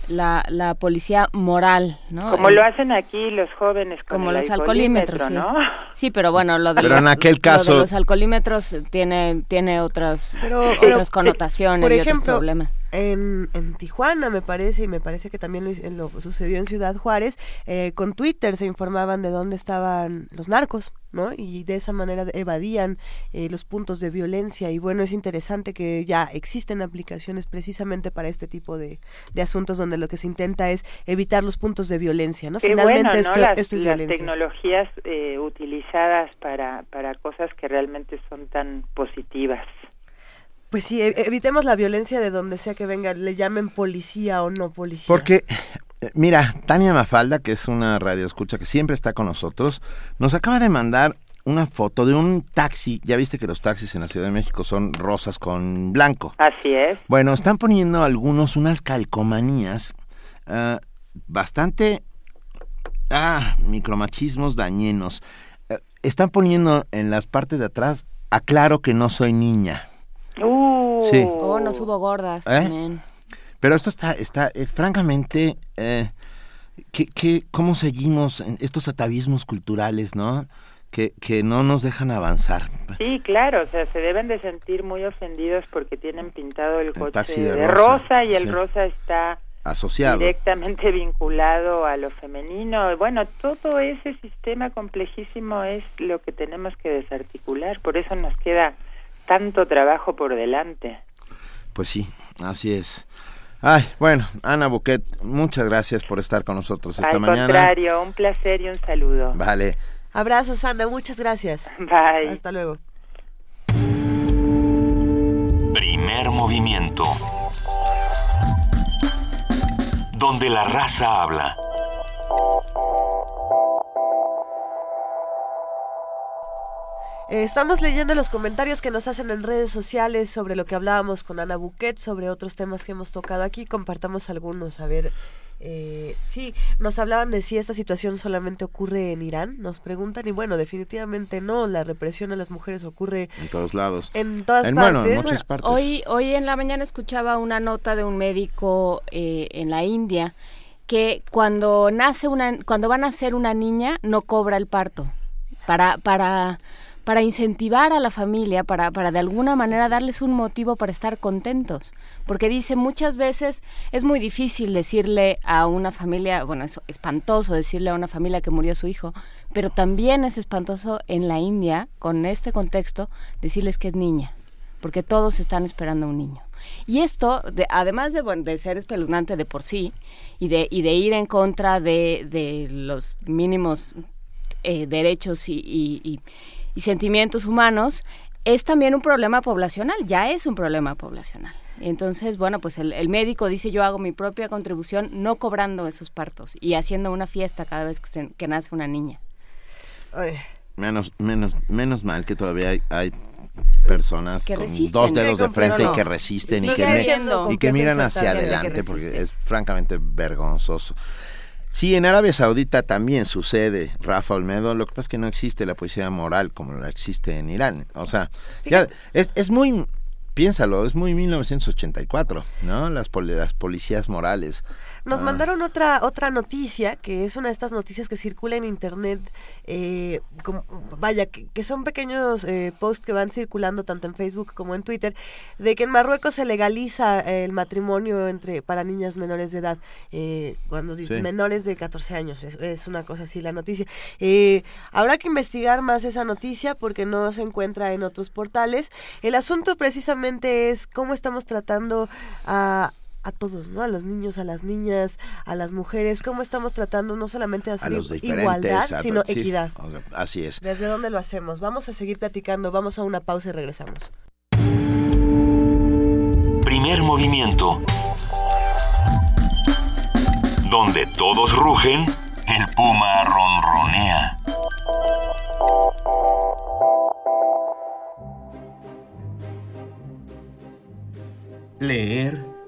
la, 0.07 0.43
la 0.49 0.73
policía 0.73 1.27
moral, 1.33 1.97
¿no? 2.09 2.31
Como 2.31 2.49
lo 2.49 2.63
hacen 2.63 2.91
aquí 2.91 3.29
los 3.29 3.49
jóvenes 3.53 4.03
con 4.03 4.19
como 4.19 4.31
el 4.31 4.37
los 4.37 4.49
alcoholímetros, 4.49 5.29
¿no? 5.29 5.53
Sí, 5.93 6.11
pero 6.11 6.31
bueno, 6.31 6.57
lo 6.57 6.73
de, 6.73 6.81
pero 6.81 6.95
los, 6.95 7.03
en 7.03 7.07
aquel 7.09 7.39
caso... 7.39 7.75
los 7.75 7.93
alcoholímetros 7.93 8.75
tiene 8.89 9.43
tiene 9.47 9.81
otras 9.81 10.37
pero, 10.41 10.61
otras 10.71 10.79
pero, 10.79 10.99
connotaciones 11.11 11.81
por 11.81 11.91
y 11.91 11.99
ejemplo, 11.99 12.21
otros 12.21 12.37
problemas. 12.37 12.73
En, 12.91 13.49
en 13.53 13.75
Tijuana 13.75 14.29
me 14.29 14.41
parece 14.41 14.83
y 14.83 14.87
me 14.87 15.01
parece 15.01 15.29
que 15.29 15.37
también 15.37 15.65
lo, 15.65 16.09
lo 16.09 16.21
sucedió 16.21 16.57
en 16.57 16.65
Ciudad 16.65 16.95
Juárez 16.95 17.37
eh, 17.65 17.91
con 17.95 18.13
Twitter 18.13 18.55
se 18.55 18.65
informaban 18.65 19.21
de 19.21 19.29
dónde 19.29 19.55
estaban 19.55 20.27
los 20.31 20.47
narcos 20.47 20.93
¿no? 21.11 21.31
y 21.35 21.63
de 21.63 21.75
esa 21.75 21.93
manera 21.93 22.25
evadían 22.33 22.97
eh, 23.33 23.49
los 23.49 23.65
puntos 23.65 23.99
de 23.99 24.09
violencia 24.09 24.71
y 24.71 24.79
bueno 24.79 25.03
es 25.03 25.11
interesante 25.11 25.73
que 25.73 26.05
ya 26.05 26.23
existen 26.33 26.81
aplicaciones 26.81 27.45
precisamente 27.45 28.11
para 28.11 28.27
este 28.27 28.47
tipo 28.47 28.77
de, 28.77 28.99
de 29.33 29.41
asuntos 29.41 29.77
donde 29.77 29.97
lo 29.97 30.07
que 30.07 30.17
se 30.17 30.27
intenta 30.27 30.69
es 30.69 30.85
evitar 31.05 31.43
los 31.43 31.57
puntos 31.57 31.89
de 31.89 31.97
violencia 31.97 32.49
no 32.49 32.59
Qué 32.59 32.69
finalmente 32.69 33.09
bueno, 33.09 33.13
¿no? 33.13 33.19
esto, 33.19 33.39
las, 33.39 33.59
esto 33.59 33.75
es 33.75 33.81
las 33.81 33.97
violencia 33.97 34.17
tecnologías 34.17 34.89
eh, 35.03 35.39
utilizadas 35.39 36.35
para 36.37 36.83
para 36.89 37.15
cosas 37.15 37.53
que 37.55 37.67
realmente 37.67 38.19
son 38.29 38.47
tan 38.47 38.83
positivas 38.93 39.65
pues 40.69 40.83
sí, 40.83 41.01
e, 41.01 41.13
evitemos 41.25 41.65
la 41.65 41.75
violencia 41.75 42.19
de 42.19 42.31
donde 42.31 42.57
sea 42.57 42.73
que 42.73 42.85
venga, 42.85 43.13
le 43.13 43.35
llamen 43.35 43.69
policía 43.69 44.43
o 44.43 44.49
no 44.49 44.71
policía. 44.71 45.07
Porque, 45.07 45.45
eh, 46.01 46.11
mira, 46.13 46.53
Tania 46.65 46.93
Mafalda, 46.93 47.39
que 47.39 47.53
es 47.53 47.67
una 47.67 47.99
radioescucha 47.99 48.57
que 48.57 48.65
siempre 48.65 48.93
está 48.93 49.13
con 49.13 49.25
nosotros, 49.25 49.81
nos 50.19 50.33
acaba 50.33 50.59
de 50.59 50.69
mandar 50.69 51.15
una 51.47 51.65
foto 51.65 52.05
de 52.05 52.13
un 52.13 52.41
taxi. 52.41 52.99
Ya 53.05 53.15
viste 53.15 53.39
que 53.39 53.47
los 53.47 53.61
taxis 53.61 53.95
en 53.95 54.01
la 54.01 54.09
Ciudad 54.09 54.25
de 54.25 54.33
México 54.33 54.65
son 54.65 54.91
rosas 54.91 55.39
con 55.39 55.93
blanco. 55.93 56.33
Así 56.37 56.73
es. 56.73 56.99
Bueno, 57.07 57.33
están 57.33 57.57
poniendo 57.57 58.03
algunos 58.03 58.57
unas 58.57 58.81
calcomanías 58.81 59.93
uh, 60.47 60.77
bastante... 61.27 62.03
Ah, 63.09 63.55
micromachismos 63.59 64.57
dañinos. 64.57 65.23
Uh, 65.69 65.75
están 66.01 66.31
poniendo 66.31 66.85
en 66.91 67.09
las 67.09 67.27
partes 67.27 67.59
de 67.59 67.65
atrás, 67.65 68.05
aclaro 68.29 68.81
que 68.81 68.93
no 68.93 69.09
soy 69.09 69.31
niña. 69.31 69.87
Uh. 70.41 71.07
Sí. 71.11 71.23
Oh, 71.27 71.59
no 71.59 71.73
subo 71.73 71.97
gordas 71.99 72.45
¿Eh? 72.47 72.49
también. 72.49 73.01
Pero 73.59 73.75
esto 73.75 73.89
está, 73.89 74.11
está 74.11 74.51
eh, 74.53 74.65
francamente, 74.65 75.57
eh, 75.77 76.11
¿qué, 76.91 77.07
qué, 77.07 77.43
cómo 77.51 77.73
seguimos 77.75 78.39
en 78.41 78.57
estos 78.61 78.87
atavismos 78.87 79.45
culturales, 79.45 80.15
no? 80.15 80.47
Que, 80.91 81.13
que 81.19 81.43
no 81.43 81.63
nos 81.63 81.81
dejan 81.81 82.11
avanzar. 82.11 82.69
Sí, 82.97 83.19
claro, 83.23 83.61
o 83.63 83.65
sea, 83.65 83.85
se 83.87 83.99
deben 83.99 84.27
de 84.27 84.39
sentir 84.39 84.83
muy 84.83 85.03
ofendidos 85.03 85.65
porque 85.71 85.97
tienen 85.97 86.31
pintado 86.31 86.79
el, 86.79 86.87
El 86.87 86.93
coche 86.93 87.41
de, 87.41 87.53
de 87.53 87.67
rosa, 87.67 87.97
rosa, 87.97 88.23
y 88.23 88.35
el 88.35 88.51
rosa 88.51 88.85
está 88.85 89.39
Asociado. 89.63 90.19
directamente 90.19 90.91
vinculado 90.93 91.85
a 91.85 91.97
lo 91.97 92.09
femenino. 92.09 92.95
Bueno, 92.97 93.23
todo 93.41 93.79
ese 93.79 94.13
sistema 94.21 94.69
complejísimo 94.69 95.63
es 95.63 95.83
lo 95.97 96.21
que 96.21 96.31
tenemos 96.31 96.73
que 96.77 96.89
desarticular, 96.89 97.81
por 97.81 97.97
eso 97.97 98.15
nos 98.15 98.35
queda 98.37 98.73
tanto 99.27 99.67
trabajo 99.67 100.15
por 100.15 100.35
delante. 100.35 100.99
Pues 101.73 101.87
sí, 101.89 102.07
así 102.43 102.73
es. 102.73 103.05
Ay, 103.61 103.87
bueno, 103.99 104.25
Ana 104.43 104.67
Buquet, 104.67 105.03
muchas 105.21 105.65
gracias 105.65 106.03
por 106.03 106.17
estar 106.19 106.43
con 106.43 106.55
nosotros 106.55 106.97
esta 106.97 107.11
Al 107.11 107.19
mañana. 107.19 107.45
contrario, 107.45 108.01
un 108.01 108.13
placer 108.13 108.61
y 108.61 108.69
un 108.69 108.79
saludo. 108.79 109.33
Vale. 109.35 109.77
Abrazos, 110.13 110.63
Ana, 110.63 110.87
muchas 110.87 111.19
gracias. 111.19 111.71
Bye. 111.77 112.29
Hasta 112.29 112.51
luego. 112.51 112.77
movimiento. 116.47 117.03
Donde 120.17 120.49
la 120.49 120.63
raza 120.63 121.23
habla. 121.23 121.55
Eh, 127.29 127.43
estamos 127.43 127.81
leyendo 127.81 128.15
los 128.15 128.29
comentarios 128.29 128.81
que 128.81 128.89
nos 128.89 129.07
hacen 129.07 129.29
en 129.31 129.43
redes 129.43 129.69
sociales 129.69 130.29
sobre 130.29 130.55
lo 130.55 130.65
que 130.65 130.75
hablábamos 130.75 131.25
con 131.25 131.39
Ana 131.41 131.57
Buquet, 131.57 131.97
sobre 131.97 132.29
otros 132.29 132.55
temas 132.55 132.85
que 132.85 132.93
hemos 132.93 133.11
tocado 133.11 133.43
aquí. 133.43 133.65
Compartamos 133.65 134.29
algunos. 134.29 134.79
A 134.79 134.87
ver, 134.87 135.11
eh, 135.59 136.15
sí, 136.23 136.55
nos 136.79 136.99
hablaban 136.99 137.29
de 137.29 137.41
si 137.41 137.57
esta 137.57 137.73
situación 137.73 138.17
solamente 138.17 138.63
ocurre 138.63 139.11
en 139.11 139.21
Irán, 139.23 139.57
nos 139.59 139.79
preguntan, 139.79 140.25
y 140.27 140.31
bueno, 140.31 140.55
definitivamente 140.55 141.41
no, 141.41 141.67
la 141.67 141.83
represión 141.83 142.31
a 142.31 142.37
las 142.37 142.49
mujeres 142.49 142.85
ocurre 142.85 143.29
en 143.41 143.49
todos 143.49 143.73
lados. 143.73 144.09
En 144.13 144.45
todas 144.45 144.71
partes. 144.71 145.11
en 145.11 145.17
muchas 145.17 145.43
partes. 145.43 145.69
Hoy, 145.69 146.03
hoy 146.07 146.33
en 146.33 146.45
la 146.45 146.55
mañana 146.55 146.83
escuchaba 146.83 147.37
una 147.37 147.59
nota 147.59 147.97
de 147.97 148.05
un 148.05 148.17
médico 148.17 149.01
eh, 149.11 149.49
en 149.51 149.69
la 149.69 149.83
India 149.83 150.33
que 150.85 151.23
cuando 151.31 151.91
nace 151.91 152.29
una, 152.29 152.63
cuando 152.63 152.87
va 152.87 152.95
a 152.95 152.99
nacer 152.99 153.35
una 153.35 153.53
niña 153.53 153.97
no 154.03 154.21
cobra 154.21 154.55
el 154.55 154.67
parto 154.67 155.11
para, 155.65 155.97
para 155.97 156.59
para 157.07 157.21
incentivar 157.21 157.93
a 157.93 158.01
la 158.01 158.11
familia, 158.11 158.65
para, 158.65 158.91
para 158.91 159.13
de 159.13 159.19
alguna 159.19 159.55
manera 159.55 159.87
darles 159.87 160.21
un 160.21 160.33
motivo 160.33 160.75
para 160.75 160.91
estar 160.91 161.17
contentos. 161.17 161.93
Porque 162.25 162.49
dice, 162.49 162.75
muchas 162.75 163.15
veces 163.15 163.63
es 163.93 164.03
muy 164.03 164.19
difícil 164.19 164.73
decirle 164.73 165.39
a 165.45 165.67
una 165.67 165.93
familia, 165.93 166.43
bueno, 166.43 166.65
es 166.65 166.81
espantoso 166.89 167.53
decirle 167.53 167.91
a 167.91 167.93
una 167.93 168.09
familia 168.09 168.41
que 168.41 168.51
murió 168.51 168.75
su 168.75 168.87
hijo, 168.87 169.13
pero 169.53 169.69
también 169.69 170.25
es 170.25 170.37
espantoso 170.37 170.99
en 171.07 171.29
la 171.29 171.39
India, 171.39 171.87
con 171.97 172.25
este 172.25 172.51
contexto, 172.51 173.09
decirles 173.41 173.77
que 173.77 173.87
es 173.87 173.95
niña, 173.95 174.31
porque 174.81 175.01
todos 175.01 175.39
están 175.39 175.63
esperando 175.63 176.07
a 176.07 176.09
un 176.09 176.17
niño. 176.17 176.41
Y 176.87 176.99
esto, 176.99 177.41
de, 177.53 177.67
además 177.69 178.11
de, 178.11 178.21
de 178.21 178.57
ser 178.57 178.77
espeluznante 178.77 179.37
de 179.37 179.45
por 179.45 179.63
sí 179.63 179.93
y 180.39 180.49
de, 180.49 180.67
y 180.69 180.81
de 180.81 180.93
ir 180.95 181.13
en 181.13 181.25
contra 181.25 181.79
de, 181.79 182.27
de 182.29 182.67
los 182.69 183.15
mínimos 183.21 183.95
eh, 184.63 184.87
derechos 184.87 185.47
y, 185.47 185.61
y 186.03 186.19
sentimientos 186.81 187.45
humanos, 187.45 188.03
es 188.45 188.63
también 188.63 188.95
un 188.95 189.01
problema 189.01 189.41
poblacional, 189.41 189.97
ya 190.05 190.31
es 190.31 190.45
un 190.45 190.55
problema 190.55 190.95
poblacional. 190.95 191.53
Entonces, 191.79 192.37
bueno, 192.37 192.59
pues 192.59 192.77
el, 192.77 193.09
médico 193.09 193.47
dice 193.47 193.71
yo 193.71 193.83
hago 193.83 193.99
mi 193.99 194.11
propia 194.11 194.49
contribución 194.49 195.09
no 195.11 195.35
cobrando 195.35 195.85
esos 195.87 196.09
partos 196.09 196.53
y 196.59 196.73
haciendo 196.73 197.11
una 197.11 197.27
fiesta 197.27 197.65
cada 197.65 197.83
vez 197.83 197.99
que, 197.99 198.47
nace 198.47 198.73
una 198.73 198.87
niña. 198.87 199.19
Menos, 200.75 201.11
menos, 201.19 201.53
menos 201.67 202.03
mal 202.03 202.25
que 202.25 202.35
todavía 202.35 202.81
hay, 202.89 203.11
personas 203.87 204.45
con 204.45 204.91
dos 204.91 205.13
dedos 205.13 205.37
de 205.39 205.49
frente 205.49 205.83
y 205.83 205.91
que 205.93 206.03
resisten 206.03 206.65
y 206.65 206.73
que, 206.75 207.19
y 207.49 207.57
que 207.57 207.73
miran 207.73 207.99
hacia 208.01 208.31
adelante 208.31 208.83
porque 208.83 209.21
es 209.21 209.33
francamente 209.33 209.97
vergonzoso. 209.99 210.95
Sí, 211.77 211.93
en 211.93 212.07
Arabia 212.07 212.33
Saudita 212.33 212.81
también 212.81 213.25
sucede, 213.25 213.91
Rafa 213.99 214.33
Olmedo, 214.33 214.73
lo 214.73 214.87
que 214.87 214.93
pasa 214.93 215.01
es 215.01 215.09
que 215.09 215.19
no 215.19 215.27
existe 215.27 215.63
la 215.67 215.75
poesía 215.75 216.09
moral 216.09 216.51
como 216.51 216.73
la 216.73 216.89
existe 216.89 217.37
en 217.37 217.51
Irán. 217.51 217.85
O 217.93 218.07
sea, 218.07 218.31
ya, 218.65 218.87
es, 219.13 219.29
es 219.35 219.51
muy, 219.51 219.85
piénsalo, 220.33 220.87
es 220.87 220.95
muy 220.95 221.13
1984, 221.13 222.41
¿no? 222.63 222.89
Las, 222.89 223.11
las 223.13 223.53
policías 223.53 224.09
morales. 224.09 224.63
Nos 225.07 225.21
ah. 225.21 225.23
mandaron 225.23 225.61
otra 225.61 226.01
otra 226.03 226.31
noticia, 226.31 226.97
que 226.97 227.23
es 227.23 227.37
una 227.37 227.47
de 227.47 227.53
estas 227.53 227.71
noticias 227.71 228.09
que 228.09 228.17
circula 228.17 228.57
en 228.57 228.65
internet, 228.65 229.21
eh, 229.65 230.19
vaya, 230.99 231.27
que, 231.27 231.63
son 231.63 231.85
pequeños 231.85 232.43
eh, 232.43 232.73
posts 232.77 233.05
que 233.05 233.13
van 233.13 233.29
circulando 233.29 233.85
tanto 233.85 234.07
en 234.07 234.15
Facebook 234.15 234.53
como 234.53 234.75
en 234.75 234.83
Twitter, 234.83 235.15
de 235.59 235.75
que 235.75 235.83
en 235.85 235.91
Marruecos 235.91 236.35
se 236.35 236.43
legaliza 236.43 237.21
el 237.21 237.53
matrimonio 237.53 238.27
entre 238.27 238.61
para 238.61 238.83
niñas 238.83 239.15
menores 239.15 239.53
de 239.53 239.59
edad, 239.59 239.77
eh, 240.11 240.57
cuando 240.67 240.97
menores 241.21 241.63
de 241.63 241.77
14 241.77 242.15
años, 242.15 242.43
es, 242.43 242.87
una 242.87 243.03
cosa 243.03 243.23
así 243.23 243.41
la 243.41 243.53
noticia. 243.53 243.85
habrá 244.91 245.17
que 245.17 245.29
investigar 245.29 245.81
más 245.81 246.03
esa 246.03 246.25
noticia 246.25 246.75
porque 246.75 247.05
no 247.05 247.31
se 247.31 247.43
encuentra 247.43 247.93
en 247.93 248.03
otros 248.03 248.29
portales. 248.29 248.91
El 249.21 249.35
asunto 249.35 249.77
precisamente 249.77 250.69
es 250.69 250.85
cómo 250.85 251.13
estamos 251.13 251.45
tratando 251.45 252.09
a 252.45 252.91
a 253.27 253.31
todos, 253.33 253.67
¿no? 253.67 253.81
A 253.83 253.89
los 253.89 254.05
niños, 254.05 254.37
a 254.37 254.45
las 254.45 254.63
niñas, 254.63 255.19
a 255.45 255.55
las 255.55 255.73
mujeres, 255.73 256.23
cómo 256.23 256.41
estamos 256.41 256.71
tratando 256.71 257.17
no 257.17 257.27
solamente 257.27 257.69
de 257.69 257.75
hacer 257.75 258.23
igualdad, 258.23 259.01
sino 259.01 259.21
equidad. 259.27 259.69
así 260.13 260.45
es. 260.45 260.61
¿Desde 260.61 260.85
dónde 260.85 261.09
lo 261.09 261.17
hacemos? 261.17 261.59
Vamos 261.59 261.89
a 261.89 261.93
seguir 261.93 262.19
platicando, 262.19 262.71
vamos 262.71 262.97
a 262.99 263.03
una 263.03 263.19
pausa 263.19 263.49
y 263.49 263.51
regresamos. 263.51 264.11
Primer 266.63 267.03
movimiento. 267.03 267.81
Donde 270.69 271.05
todos 271.17 271.53
rugen, 271.53 272.05
el 272.05 272.65
puma 272.75 273.23
ronronea. 273.25 274.37
Leer 281.79 282.56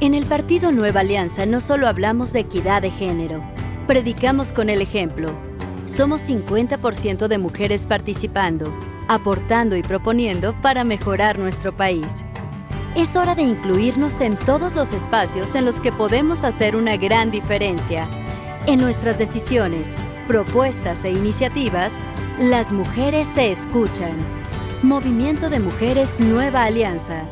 En 0.00 0.14
el 0.14 0.26
Partido 0.26 0.72
Nueva 0.72 1.00
Alianza 1.00 1.46
no 1.46 1.58
solo 1.58 1.88
hablamos 1.88 2.32
de 2.32 2.40
equidad 2.40 2.82
de 2.82 2.90
género, 2.90 3.42
predicamos 3.86 4.52
con 4.52 4.68
el 4.68 4.82
ejemplo. 4.82 5.30
Somos 5.86 6.28
50% 6.28 7.28
de 7.28 7.38
mujeres 7.38 7.86
participando, 7.86 8.72
aportando 9.08 9.74
y 9.76 9.82
proponiendo 9.82 10.54
para 10.60 10.84
mejorar 10.84 11.38
nuestro 11.38 11.74
país. 11.74 12.06
Es 12.94 13.16
hora 13.16 13.34
de 13.34 13.42
incluirnos 13.42 14.20
en 14.20 14.36
todos 14.36 14.74
los 14.74 14.92
espacios 14.92 15.54
en 15.54 15.64
los 15.64 15.80
que 15.80 15.92
podemos 15.92 16.44
hacer 16.44 16.76
una 16.76 16.96
gran 16.96 17.30
diferencia. 17.30 18.08
En 18.66 18.80
nuestras 18.80 19.18
decisiones, 19.18 19.88
propuestas 20.26 21.04
e 21.04 21.10
iniciativas, 21.10 21.92
las 22.38 22.72
mujeres 22.72 23.26
se 23.26 23.50
escuchan. 23.50 24.12
Movimiento 24.82 25.48
de 25.48 25.58
Mujeres 25.58 26.20
Nueva 26.20 26.64
Alianza. 26.64 27.24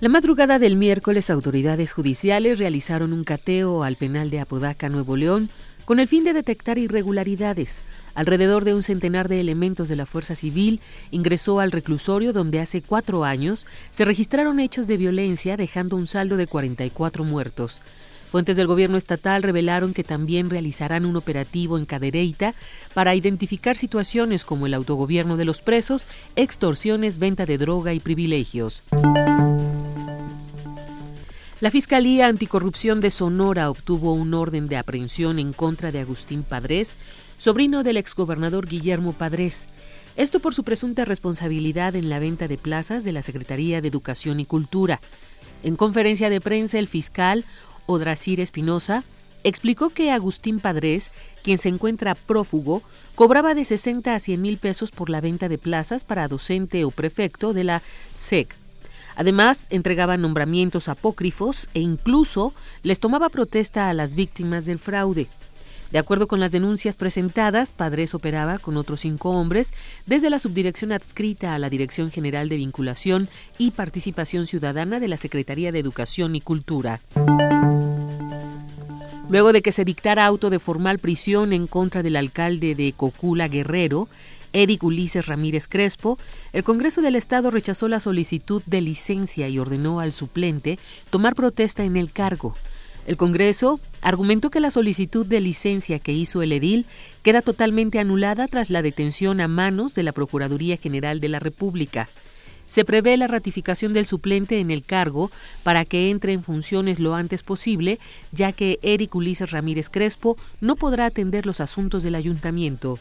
La 0.01 0.07
madrugada 0.07 0.59
del 0.59 0.77
miércoles, 0.77 1.29
autoridades 1.29 1.91
judiciales 1.91 2.57
realizaron 2.57 3.11
un 3.11 3.25
cateo 3.25 3.83
al 3.83 3.97
penal 3.97 4.29
de 4.29 4.39
Apodaca, 4.39 4.87
Nuevo 4.87 5.17
León, 5.17 5.49
con 5.83 5.99
el 5.99 6.07
fin 6.07 6.23
de 6.23 6.31
detectar 6.31 6.77
irregularidades. 6.77 7.81
Alrededor 8.15 8.63
de 8.63 8.73
un 8.73 8.81
centenar 8.83 9.27
de 9.27 9.41
elementos 9.41 9.89
de 9.89 9.97
la 9.97 10.05
Fuerza 10.05 10.35
Civil 10.35 10.79
ingresó 11.11 11.59
al 11.59 11.71
reclusorio 11.71 12.31
donde 12.31 12.61
hace 12.61 12.81
cuatro 12.81 13.25
años 13.25 13.67
se 13.89 14.05
registraron 14.05 14.59
hechos 14.59 14.87
de 14.87 14.97
violencia 14.97 15.57
dejando 15.57 15.97
un 15.97 16.07
saldo 16.07 16.37
de 16.37 16.47
44 16.47 17.25
muertos. 17.25 17.81
Fuentes 18.31 18.57
del 18.57 18.67
gobierno 18.67 18.97
estatal 18.97 19.41
revelaron 19.41 19.93
que 19.93 20.03
también 20.03 20.51
realizarán 20.51 21.05
un 21.05 21.15
operativo 21.15 21.79
en 21.79 21.85
Cadereyta 21.85 22.53
para 22.93 23.15
identificar 23.15 23.75
situaciones 23.75 24.45
como 24.45 24.67
el 24.67 24.75
autogobierno 24.75 25.35
de 25.35 25.45
los 25.45 25.63
presos, 25.63 26.05
extorsiones, 26.35 27.17
venta 27.17 27.47
de 27.47 27.57
droga 27.57 27.93
y 27.93 27.99
privilegios. 27.99 28.83
La 31.59 31.71
Fiscalía 31.71 32.27
Anticorrupción 32.27 33.01
de 33.01 33.09
Sonora 33.09 33.69
obtuvo 33.69 34.13
un 34.13 34.33
orden 34.33 34.67
de 34.67 34.77
aprehensión 34.77 35.39
en 35.39 35.51
contra 35.51 35.91
de 35.91 35.99
Agustín 35.99 36.43
Padres, 36.43 36.97
sobrino 37.37 37.83
del 37.83 37.97
exgobernador 37.97 38.67
Guillermo 38.67 39.13
Padres. 39.13 39.67
Esto 40.15 40.39
por 40.39 40.53
su 40.53 40.63
presunta 40.63 41.03
responsabilidad 41.03 41.95
en 41.95 42.09
la 42.09 42.19
venta 42.19 42.47
de 42.47 42.57
plazas 42.57 43.03
de 43.03 43.11
la 43.11 43.23
Secretaría 43.23 43.81
de 43.81 43.87
Educación 43.87 44.39
y 44.39 44.45
Cultura. 44.45 45.01
En 45.61 45.75
conferencia 45.75 46.29
de 46.29 46.39
prensa, 46.39 46.79
el 46.79 46.87
fiscal 46.87 47.43
Odrasir 47.89 48.39
Espinosa, 48.39 49.03
explicó 49.43 49.89
que 49.89 50.11
Agustín 50.11 50.59
Padres, 50.59 51.11
quien 51.43 51.57
se 51.57 51.69
encuentra 51.69 52.13
prófugo, 52.13 52.83
cobraba 53.15 53.55
de 53.55 53.65
60 53.65 54.13
a 54.13 54.19
100 54.19 54.41
mil 54.41 54.57
pesos 54.59 54.91
por 54.91 55.09
la 55.09 55.21
venta 55.21 55.49
de 55.49 55.57
plazas 55.57 56.03
para 56.03 56.27
docente 56.27 56.85
o 56.85 56.91
prefecto 56.91 57.51
de 57.51 57.63
la 57.63 57.81
SEC. 58.13 58.55
Además, 59.15 59.67
entregaba 59.71 60.17
nombramientos 60.17 60.87
apócrifos 60.87 61.67
e 61.73 61.79
incluso 61.81 62.53
les 62.83 62.99
tomaba 62.99 63.29
protesta 63.29 63.89
a 63.89 63.93
las 63.93 64.13
víctimas 64.13 64.65
del 64.65 64.77
fraude. 64.77 65.27
De 65.91 65.97
acuerdo 65.97 66.27
con 66.27 66.39
las 66.39 66.51
denuncias 66.51 66.95
presentadas, 66.95 67.71
Padres 67.71 68.13
operaba 68.13 68.59
con 68.59 68.77
otros 68.77 68.99
cinco 68.99 69.31
hombres 69.31 69.73
desde 70.05 70.29
la 70.29 70.37
subdirección 70.37 70.91
adscrita 70.91 71.55
a 71.55 71.59
la 71.59 71.69
Dirección 71.69 72.11
General 72.11 72.47
de 72.47 72.57
Vinculación 72.57 73.27
y 73.57 73.71
Participación 73.71 74.45
Ciudadana 74.45 74.99
de 74.99 75.07
la 75.07 75.17
Secretaría 75.17 75.71
de 75.71 75.79
Educación 75.79 76.35
y 76.35 76.41
Cultura. 76.41 77.01
Luego 79.29 79.51
de 79.51 79.63
que 79.63 79.71
se 79.71 79.85
dictara 79.85 80.27
auto 80.27 80.51
de 80.51 80.59
formal 80.59 80.99
prisión 80.99 81.53
en 81.53 81.65
contra 81.65 82.03
del 82.03 82.15
alcalde 82.15 82.75
de 82.75 82.93
Cocula 82.93 83.47
Guerrero, 83.47 84.09
Eric 84.53 84.83
Ulises 84.83 85.25
Ramírez 85.25 85.67
Crespo, 85.67 86.19
el 86.53 86.63
Congreso 86.63 87.01
del 87.01 87.15
Estado 87.15 87.49
rechazó 87.49 87.87
la 87.87 87.99
solicitud 87.99 88.61
de 88.65 88.81
licencia 88.81 89.47
y 89.47 89.57
ordenó 89.57 89.99
al 89.99 90.13
suplente 90.13 90.77
tomar 91.09 91.35
protesta 91.35 91.83
en 91.83 91.97
el 91.97 92.11
cargo. 92.11 92.55
El 93.09 93.17
Congreso 93.17 93.79
argumentó 94.03 94.51
que 94.51 94.59
la 94.59 94.69
solicitud 94.69 95.25
de 95.25 95.41
licencia 95.41 95.97
que 95.97 96.11
hizo 96.13 96.43
el 96.43 96.51
edil 96.51 96.85
queda 97.23 97.41
totalmente 97.41 97.97
anulada 97.97 98.47
tras 98.47 98.69
la 98.69 98.83
detención 98.83 99.41
a 99.41 99.47
manos 99.47 99.95
de 99.95 100.03
la 100.03 100.11
Procuraduría 100.11 100.77
General 100.77 101.19
de 101.19 101.27
la 101.27 101.39
República. 101.39 102.07
Se 102.67 102.85
prevé 102.85 103.17
la 103.17 103.25
ratificación 103.25 103.93
del 103.93 104.05
suplente 104.05 104.59
en 104.59 104.69
el 104.69 104.83
cargo 104.83 105.31
para 105.63 105.85
que 105.85 106.11
entre 106.11 106.33
en 106.33 106.43
funciones 106.43 106.99
lo 106.99 107.15
antes 107.15 107.41
posible, 107.41 107.97
ya 108.31 108.51
que 108.51 108.77
Eric 108.83 109.15
Ulises 109.15 109.49
Ramírez 109.49 109.89
Crespo 109.89 110.37
no 110.61 110.75
podrá 110.75 111.07
atender 111.07 111.47
los 111.47 111.61
asuntos 111.61 112.03
del 112.03 112.13
ayuntamiento. 112.13 112.99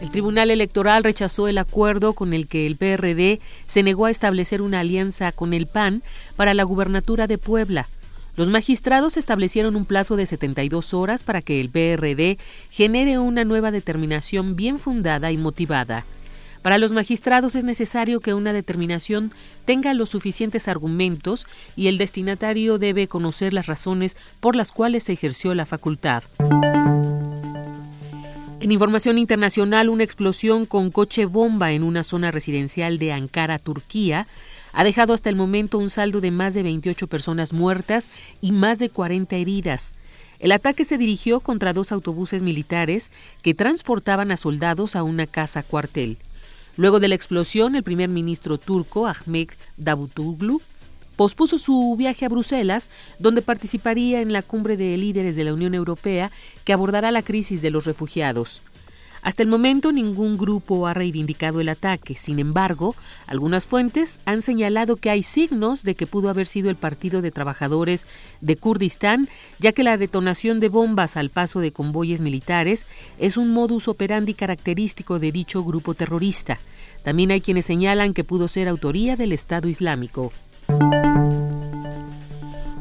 El 0.00 0.12
Tribunal 0.12 0.52
Electoral 0.52 1.02
rechazó 1.02 1.48
el 1.48 1.58
acuerdo 1.58 2.12
con 2.12 2.32
el 2.32 2.46
que 2.46 2.68
el 2.68 2.76
PRD 2.76 3.40
se 3.66 3.82
negó 3.82 4.06
a 4.06 4.12
establecer 4.12 4.62
una 4.62 4.78
alianza 4.78 5.32
con 5.32 5.52
el 5.52 5.66
PAN 5.66 6.04
para 6.36 6.54
la 6.54 6.62
gubernatura 6.62 7.26
de 7.26 7.38
Puebla. 7.38 7.88
Los 8.36 8.48
magistrados 8.48 9.16
establecieron 9.16 9.76
un 9.76 9.86
plazo 9.86 10.16
de 10.16 10.26
72 10.26 10.92
horas 10.92 11.22
para 11.22 11.40
que 11.40 11.58
el 11.60 11.70
PRD 11.70 12.38
genere 12.70 13.18
una 13.18 13.44
nueva 13.44 13.70
determinación 13.70 14.56
bien 14.56 14.78
fundada 14.78 15.32
y 15.32 15.38
motivada. 15.38 16.04
Para 16.60 16.76
los 16.76 16.92
magistrados 16.92 17.54
es 17.54 17.64
necesario 17.64 18.20
que 18.20 18.34
una 18.34 18.52
determinación 18.52 19.32
tenga 19.64 19.94
los 19.94 20.10
suficientes 20.10 20.68
argumentos 20.68 21.46
y 21.76 21.86
el 21.86 21.96
destinatario 21.96 22.76
debe 22.76 23.08
conocer 23.08 23.54
las 23.54 23.66
razones 23.66 24.16
por 24.40 24.54
las 24.54 24.70
cuales 24.70 25.04
se 25.04 25.14
ejerció 25.14 25.54
la 25.54 25.64
facultad. 25.64 26.24
En 28.58 28.72
información 28.72 29.16
internacional, 29.16 29.88
una 29.88 30.02
explosión 30.02 30.66
con 30.66 30.90
coche 30.90 31.24
bomba 31.24 31.72
en 31.72 31.84
una 31.84 32.02
zona 32.02 32.32
residencial 32.32 32.98
de 32.98 33.12
Ankara, 33.12 33.60
Turquía, 33.60 34.26
ha 34.76 34.84
dejado 34.84 35.14
hasta 35.14 35.30
el 35.30 35.36
momento 35.36 35.78
un 35.78 35.88
saldo 35.88 36.20
de 36.20 36.30
más 36.30 36.52
de 36.52 36.62
28 36.62 37.06
personas 37.06 37.54
muertas 37.54 38.10
y 38.42 38.52
más 38.52 38.78
de 38.78 38.90
40 38.90 39.34
heridas. 39.34 39.94
El 40.38 40.52
ataque 40.52 40.84
se 40.84 40.98
dirigió 40.98 41.40
contra 41.40 41.72
dos 41.72 41.92
autobuses 41.92 42.42
militares 42.42 43.10
que 43.40 43.54
transportaban 43.54 44.30
a 44.32 44.36
soldados 44.36 44.94
a 44.94 45.02
una 45.02 45.26
casa 45.26 45.62
cuartel. 45.62 46.18
Luego 46.76 47.00
de 47.00 47.08
la 47.08 47.14
explosión, 47.14 47.74
el 47.74 47.84
primer 47.84 48.10
ministro 48.10 48.58
turco, 48.58 49.06
Ahmed 49.06 49.48
Davutoglu, 49.78 50.60
pospuso 51.16 51.56
su 51.56 51.96
viaje 51.96 52.26
a 52.26 52.28
Bruselas, 52.28 52.90
donde 53.18 53.40
participaría 53.40 54.20
en 54.20 54.34
la 54.34 54.42
cumbre 54.42 54.76
de 54.76 54.94
líderes 54.98 55.36
de 55.36 55.44
la 55.44 55.54
Unión 55.54 55.74
Europea 55.74 56.30
que 56.66 56.74
abordará 56.74 57.10
la 57.12 57.22
crisis 57.22 57.62
de 57.62 57.70
los 57.70 57.86
refugiados. 57.86 58.60
Hasta 59.26 59.42
el 59.42 59.48
momento 59.48 59.90
ningún 59.90 60.38
grupo 60.38 60.86
ha 60.86 60.94
reivindicado 60.94 61.60
el 61.60 61.68
ataque. 61.68 62.14
Sin 62.14 62.38
embargo, 62.38 62.94
algunas 63.26 63.66
fuentes 63.66 64.20
han 64.24 64.40
señalado 64.40 64.94
que 64.94 65.10
hay 65.10 65.24
signos 65.24 65.82
de 65.82 65.96
que 65.96 66.06
pudo 66.06 66.28
haber 66.28 66.46
sido 66.46 66.70
el 66.70 66.76
Partido 66.76 67.22
de 67.22 67.32
Trabajadores 67.32 68.06
de 68.40 68.54
Kurdistán, 68.54 69.28
ya 69.58 69.72
que 69.72 69.82
la 69.82 69.96
detonación 69.96 70.60
de 70.60 70.68
bombas 70.68 71.16
al 71.16 71.30
paso 71.30 71.58
de 71.58 71.72
convoyes 71.72 72.20
militares 72.20 72.86
es 73.18 73.36
un 73.36 73.50
modus 73.52 73.88
operandi 73.88 74.32
característico 74.32 75.18
de 75.18 75.32
dicho 75.32 75.64
grupo 75.64 75.94
terrorista. 75.94 76.60
También 77.02 77.32
hay 77.32 77.40
quienes 77.40 77.66
señalan 77.66 78.14
que 78.14 78.22
pudo 78.22 78.46
ser 78.46 78.68
autoría 78.68 79.16
del 79.16 79.32
Estado 79.32 79.66
Islámico. 79.68 80.30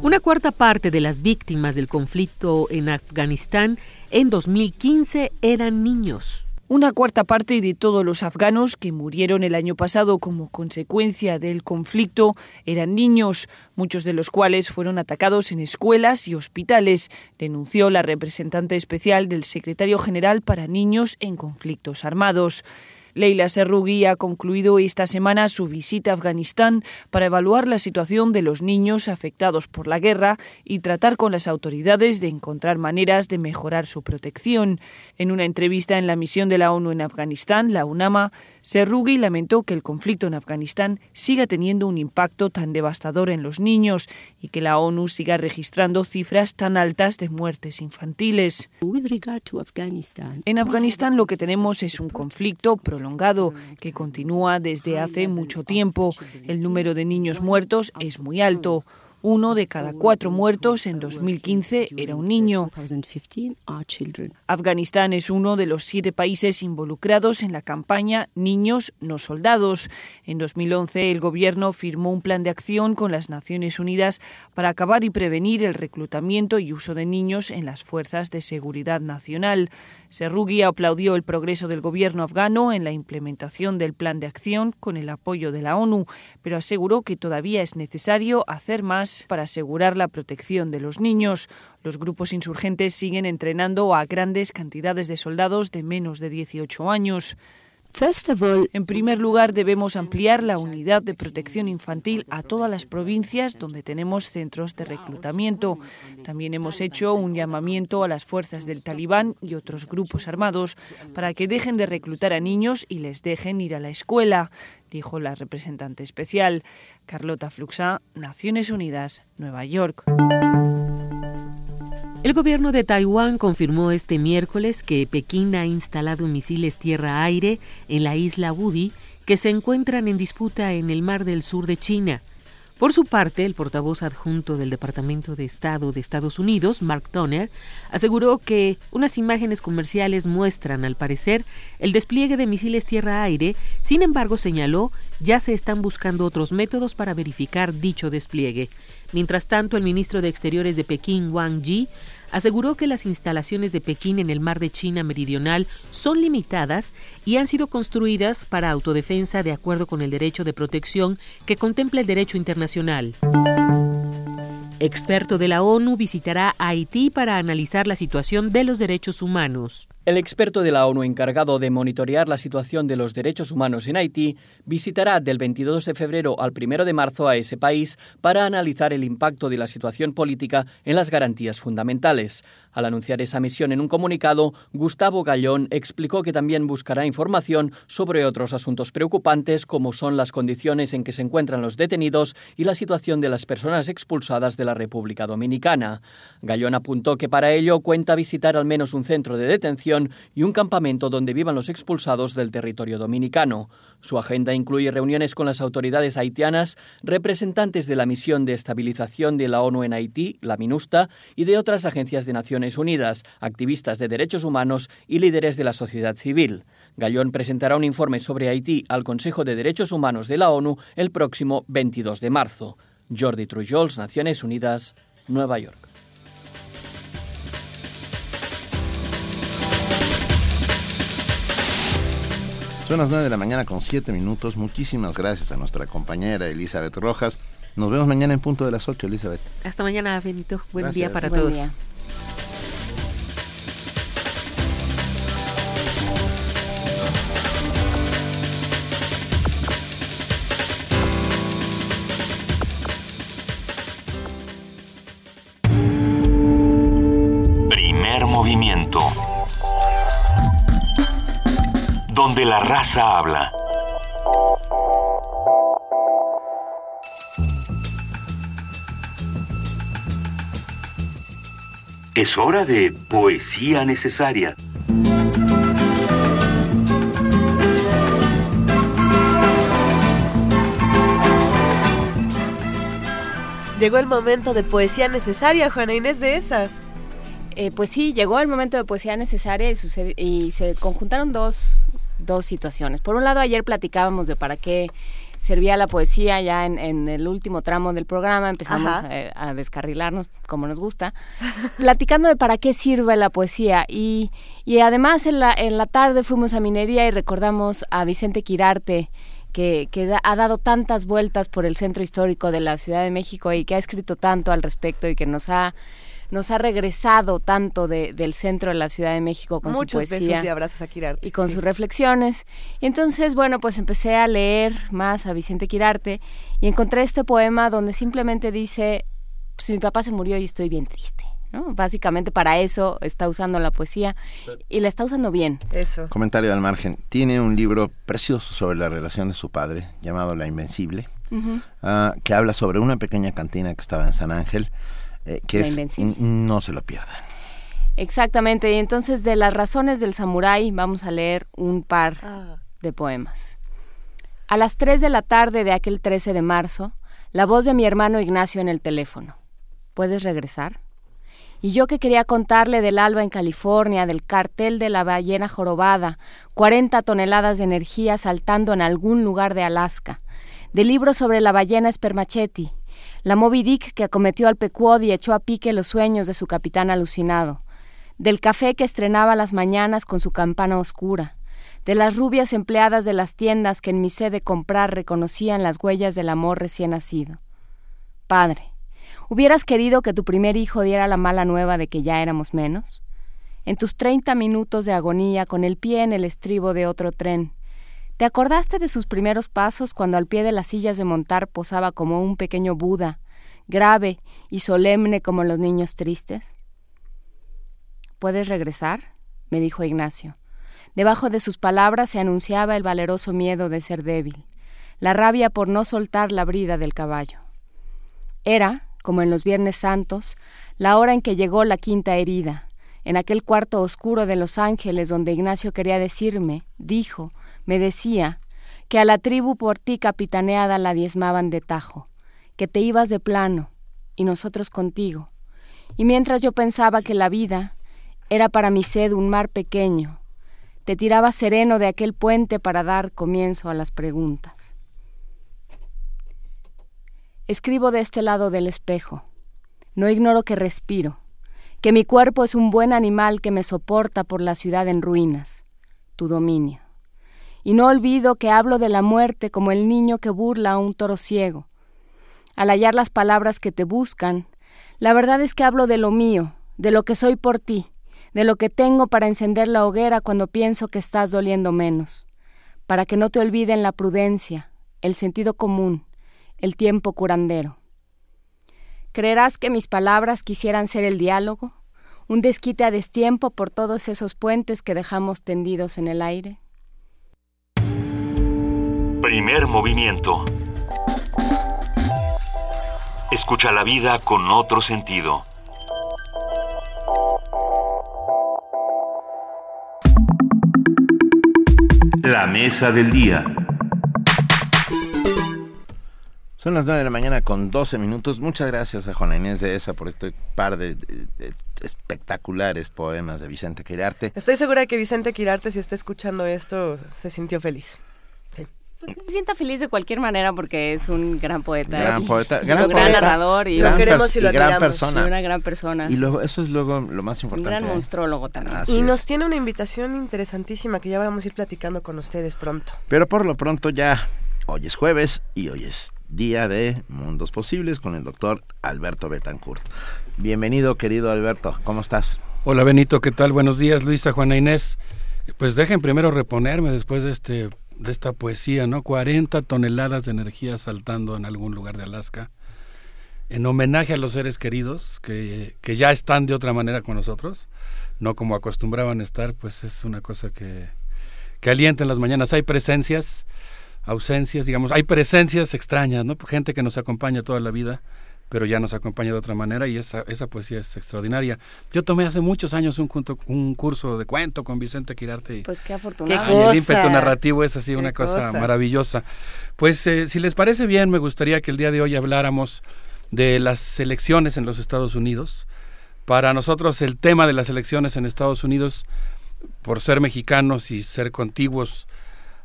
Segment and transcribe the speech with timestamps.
[0.06, 3.80] Una cuarta parte de las víctimas del conflicto en Afganistán
[4.12, 6.46] en 2015 eran niños.
[6.68, 11.64] Una cuarta parte de todos los afganos que murieron el año pasado como consecuencia del
[11.64, 12.36] conflicto
[12.68, 17.10] eran niños, muchos de los cuales fueron atacados en escuelas y hospitales,
[17.40, 22.64] denunció la representante especial del secretario general para niños en conflictos armados.
[23.16, 28.42] Leila Serrugui ha concluido esta semana su visita a Afganistán para evaluar la situación de
[28.42, 33.38] los niños afectados por la guerra y tratar con las autoridades de encontrar maneras de
[33.38, 34.82] mejorar su protección.
[35.18, 38.34] En una entrevista en la misión de la ONU en Afganistán, la UNAMA,
[38.66, 43.60] Serrugui lamentó que el conflicto en Afganistán siga teniendo un impacto tan devastador en los
[43.60, 44.10] niños
[44.42, 48.72] y que la ONU siga registrando cifras tan altas de muertes infantiles.
[50.46, 56.16] En Afganistán lo que tenemos es un conflicto prolongado que continúa desde hace mucho tiempo.
[56.48, 58.84] El número de niños muertos es muy alto.
[59.28, 62.70] Uno de cada cuatro muertos en 2015 era un niño.
[64.46, 69.90] Afganistán es uno de los siete países involucrados en la campaña Niños no soldados.
[70.26, 74.22] En 2011 el gobierno firmó un plan de acción con las Naciones Unidas
[74.54, 79.02] para acabar y prevenir el reclutamiento y uso de niños en las fuerzas de seguridad
[79.02, 79.72] nacional.
[80.16, 84.96] Serrugui aplaudió el progreso del gobierno afgano en la implementación del plan de acción con
[84.96, 86.06] el apoyo de la ONU,
[86.42, 91.50] pero aseguró que todavía es necesario hacer más para asegurar la protección de los niños.
[91.84, 97.36] Los grupos insurgentes siguen entrenando a grandes cantidades de soldados de menos de 18 años.
[98.74, 103.84] En primer lugar, debemos ampliar la unidad de protección infantil a todas las provincias donde
[103.84, 105.80] tenemos centros de reclutamiento.
[106.24, 110.76] También hemos hecho un llamamiento a las fuerzas del Talibán y otros grupos armados
[111.14, 114.52] para que dejen de reclutar a niños y les dejen ir a la escuela,
[114.92, 116.64] dijo la representante especial.
[117.06, 120.04] Carlota Fluxá, Naciones Unidas, Nueva York.
[122.26, 128.16] El gobierno de Taiwán confirmó este miércoles que Pekín ha instalado misiles tierra-aire en la
[128.16, 128.94] isla Wudi
[129.26, 132.24] que se encuentran en disputa en el mar del sur de China.
[132.80, 137.50] Por su parte, el portavoz adjunto del Departamento de Estado de Estados Unidos, Mark Toner,
[137.90, 141.46] aseguró que unas imágenes comerciales muestran, al parecer,
[141.80, 144.92] el despliegue de misiles tierra-aire, sin embargo, señaló,
[145.22, 148.68] ya se están buscando otros métodos para verificar dicho despliegue.
[149.14, 151.88] Mientras tanto, el ministro de Exteriores de Pekín, Wang Yi,
[152.32, 156.94] aseguró que las instalaciones de Pekín en el mar de China meridional son limitadas
[157.26, 162.02] y han sido construidas para autodefensa de acuerdo con el derecho de protección que contempla
[162.02, 163.16] el derecho internacional.
[164.80, 169.88] Experto de la ONU visitará Haití para analizar la situación de los derechos humanos.
[170.06, 173.98] El experto de la ONU encargado de monitorear la situación de los derechos humanos en
[173.98, 178.94] Haití visitará del 22 de febrero al 1 de marzo a ese país para analizar
[178.94, 182.46] el impacto de la situación política en las garantías fundamentales.
[182.72, 188.26] Al anunciar esa misión en un comunicado, Gustavo Gallón explicó que también buscará información sobre
[188.26, 192.76] otros asuntos preocupantes como son las condiciones en que se encuentran los detenidos y la
[192.76, 196.04] situación de las personas expulsadas de la República Dominicana.
[196.44, 199.95] Gallón apuntó que para ello cuenta visitar al menos un centro de detención
[200.34, 203.70] y un campamento donde vivan los expulsados del territorio dominicano.
[204.00, 209.48] Su agenda incluye reuniones con las autoridades haitianas, representantes de la misión de estabilización de
[209.48, 214.08] la ONU en Haití, la MINUSTA, y de otras agencias de Naciones Unidas, activistas de
[214.08, 216.64] derechos humanos y líderes de la sociedad civil.
[216.98, 221.12] Gallón presentará un informe sobre Haití al Consejo de Derechos Humanos de la ONU el
[221.12, 222.78] próximo 22 de marzo.
[223.16, 224.96] Jordi Trujols, Naciones Unidas,
[225.28, 225.85] Nueva York.
[232.88, 234.58] Son las 9 de la mañana con 7 minutos.
[234.58, 237.40] Muchísimas gracias a nuestra compañera Elizabeth Rojas.
[237.76, 239.42] Nos vemos mañana en punto de las 8, Elizabeth.
[239.64, 240.62] Hasta mañana, Benito.
[240.72, 241.72] Buen día para todos.
[257.72, 259.00] Primer movimiento
[262.16, 263.52] donde la raza habla.
[272.16, 274.56] Es hora de poesía necesaria.
[283.78, 286.70] Llegó el momento de poesía necesaria, Juana Inés de esa.
[287.58, 289.76] Eh, pues sí, llegó el momento de poesía necesaria y,
[290.16, 291.82] y se conjuntaron dos,
[292.20, 293.02] dos situaciones.
[293.02, 294.90] Por un lado, ayer platicábamos de para qué
[295.46, 300.80] servía la poesía ya en, el último tramo del programa, empezamos a, descarrilarnos como nos
[300.80, 301.14] gusta,
[301.78, 304.32] platicando de para qué sirve la poesía y,
[304.66, 309.12] y además en la, en la tarde fuimos a minería y recordamos a Vicente Quirarte,
[309.52, 313.54] que, que ha dado tantas vueltas por el centro histórico de la Ciudad de México
[313.54, 315.76] y que ha escrito tanto al respecto y que nos ha
[316.32, 320.44] nos ha regresado tanto del centro de la Ciudad de México con su poesía.
[320.44, 320.88] y abrazos a
[321.22, 322.46] Y con sus reflexiones.
[322.80, 326.22] Y entonces, bueno, pues empecé a leer más a Vicente Quirarte
[326.60, 329.06] y encontré este poema donde simplemente dice,
[329.56, 331.24] pues mi papá se murió y estoy bien triste.
[331.52, 331.74] ¿no?
[331.74, 334.16] Básicamente para eso está usando la poesía
[334.68, 335.60] y la está usando bien.
[335.72, 336.10] Eso.
[336.10, 336.98] Comentario al margen.
[337.10, 341.08] Tiene un libro precioso sobre la relación de su padre llamado La Invencible,
[341.82, 344.70] ah, que habla sobre una pequeña cantina que estaba en San Ángel
[345.26, 347.16] eh, que es, no se lo pierdan.
[347.98, 352.58] Exactamente, y entonces de las razones del samurái vamos a leer un par ah.
[352.82, 353.58] de poemas.
[354.48, 356.92] A las 3 de la tarde de aquel 13 de marzo,
[357.32, 359.38] la voz de mi hermano Ignacio en el teléfono.
[359.94, 360.80] ¿Puedes regresar?
[361.62, 366.20] Y yo que quería contarle del alba en California, del cartel de la ballena jorobada,
[366.54, 370.20] 40 toneladas de energía saltando en algún lugar de Alaska,
[370.74, 372.72] del libro sobre la ballena Spermacheti,
[373.26, 376.46] la Moby Dick que acometió al Pequod y echó a pique los sueños de su
[376.46, 377.58] capitán alucinado,
[378.20, 381.34] del café que estrenaba las mañanas con su campana oscura,
[381.86, 385.78] de las rubias empleadas de las tiendas que en mi sed de comprar reconocían las
[385.82, 387.38] huellas del amor recién nacido.
[388.28, 388.62] Padre,
[389.28, 393.02] ¿hubieras querido que tu primer hijo diera la mala nueva de que ya éramos menos?
[393.66, 397.54] En tus treinta minutos de agonía con el pie en el estribo de otro tren,
[398.18, 401.92] ¿Te acordaste de sus primeros pasos cuando al pie de las sillas de montar posaba
[401.92, 403.20] como un pequeño Buda,
[403.68, 404.20] grave
[404.50, 406.56] y solemne como los niños tristes?
[408.18, 409.12] ¿Puedes regresar?
[409.50, 410.36] me dijo Ignacio.
[410.96, 414.46] Debajo de sus palabras se anunciaba el valeroso miedo de ser débil,
[415.00, 417.40] la rabia por no soltar la brida del caballo.
[418.46, 420.38] Era, como en los Viernes Santos,
[420.78, 422.70] la hora en que llegó la quinta herida,
[423.04, 427.32] en aquel cuarto oscuro de Los Ángeles donde Ignacio quería decirme, dijo,
[427.66, 428.40] me decía
[428.88, 432.08] que a la tribu por ti capitaneada la diezmaban de tajo,
[432.56, 433.72] que te ibas de plano,
[434.16, 435.28] y nosotros contigo.
[435.98, 437.76] Y mientras yo pensaba que la vida
[438.30, 440.20] era para mi sed un mar pequeño,
[440.84, 444.76] te tiraba sereno de aquel puente para dar comienzo a las preguntas.
[447.48, 449.24] Escribo de este lado del espejo.
[449.96, 451.20] No ignoro que respiro,
[451.82, 455.66] que mi cuerpo es un buen animal que me soporta por la ciudad en ruinas,
[456.16, 456.85] tu dominio
[457.66, 460.94] y no olvido que hablo de la muerte como el niño que burla a un
[460.94, 461.68] toro ciego.
[462.56, 464.46] Al hallar las palabras que te buscan,
[465.00, 467.88] la verdad es que hablo de lo mío, de lo que soy por ti,
[468.36, 472.28] de lo que tengo para encender la hoguera cuando pienso que estás doliendo menos,
[472.86, 474.70] para que no te olviden la prudencia,
[475.02, 476.06] el sentido común,
[476.60, 477.80] el tiempo curandero.
[479.12, 481.74] ¿Creerás que mis palabras quisieran ser el diálogo?
[482.28, 486.60] ¿Un desquite a destiempo por todos esos puentes que dejamos tendidos en el aire?
[489.26, 490.46] Primer movimiento.
[493.32, 495.44] Escucha la vida con otro sentido.
[502.22, 503.44] La mesa del día.
[506.58, 508.40] Son las 9 de la mañana con 12 minutos.
[508.40, 510.98] Muchas gracias a Juana Inés de esa por este par de,
[511.82, 514.32] espectaculares poemas de Vicente Quirarte.
[514.36, 517.98] Estoy segura de que Vicente Quirarte, si está escuchando esto, se sintió feliz.
[519.26, 522.00] Se sienta feliz de cualquier manera porque es un gran poeta.
[522.00, 525.26] Gran poeta, gran, narrador y, gran, queremos y lo gran persona.
[525.26, 526.10] una gran persona.
[526.10, 527.70] Y luego, eso es luego lo más importante.
[527.70, 528.78] Un gran monstrólogo también.
[528.88, 532.94] y nos tiene una invitación interesantísima que ya vamos a ir platicando con ustedes pronto.
[533.08, 534.28] Pero por lo pronto ya,
[534.66, 539.84] hoy es jueves y hoy es día de Mundos Posibles con el doctor Alberto Betancourt.
[540.38, 542.40] Bienvenido, querido Alberto, ¿cómo estás?
[542.64, 543.52] Hola Benito, ¿qué tal?
[543.52, 544.98] Buenos días, Luisa, Juana Inés.
[545.58, 549.04] Pues dejen primero reponerme después de este de esta poesía, ¿no?
[549.04, 552.52] 40 toneladas de energía saltando en algún lugar de Alaska,
[553.50, 557.70] en homenaje a los seres queridos que, que ya están de otra manera con nosotros,
[558.20, 560.88] no como acostumbraban estar, pues es una cosa que,
[561.60, 562.54] que alienta en las mañanas.
[562.54, 563.46] Hay presencias,
[564.04, 566.38] ausencias, digamos, hay presencias extrañas, ¿no?
[566.48, 568.02] Gente que nos acompaña toda la vida
[568.50, 571.58] pero ya nos acompaña de otra manera y esa, esa poesía es extraordinaria.
[571.92, 573.10] Yo tomé hace muchos años un,
[573.48, 575.64] un curso de cuento con Vicente Quirarte.
[575.66, 576.72] Pues qué afortunado.
[576.72, 579.24] el ímpetu narrativo es así una cosa, maravillosa.
[579.76, 582.84] Pues eh, si les parece bien, me gustaría que el día de hoy habláramos
[583.32, 585.68] de las elecciones en los Estados Unidos.
[586.26, 589.06] Para nosotros el tema de las elecciones en Estados Unidos,
[589.82, 592.08] por ser mexicanos y ser contiguos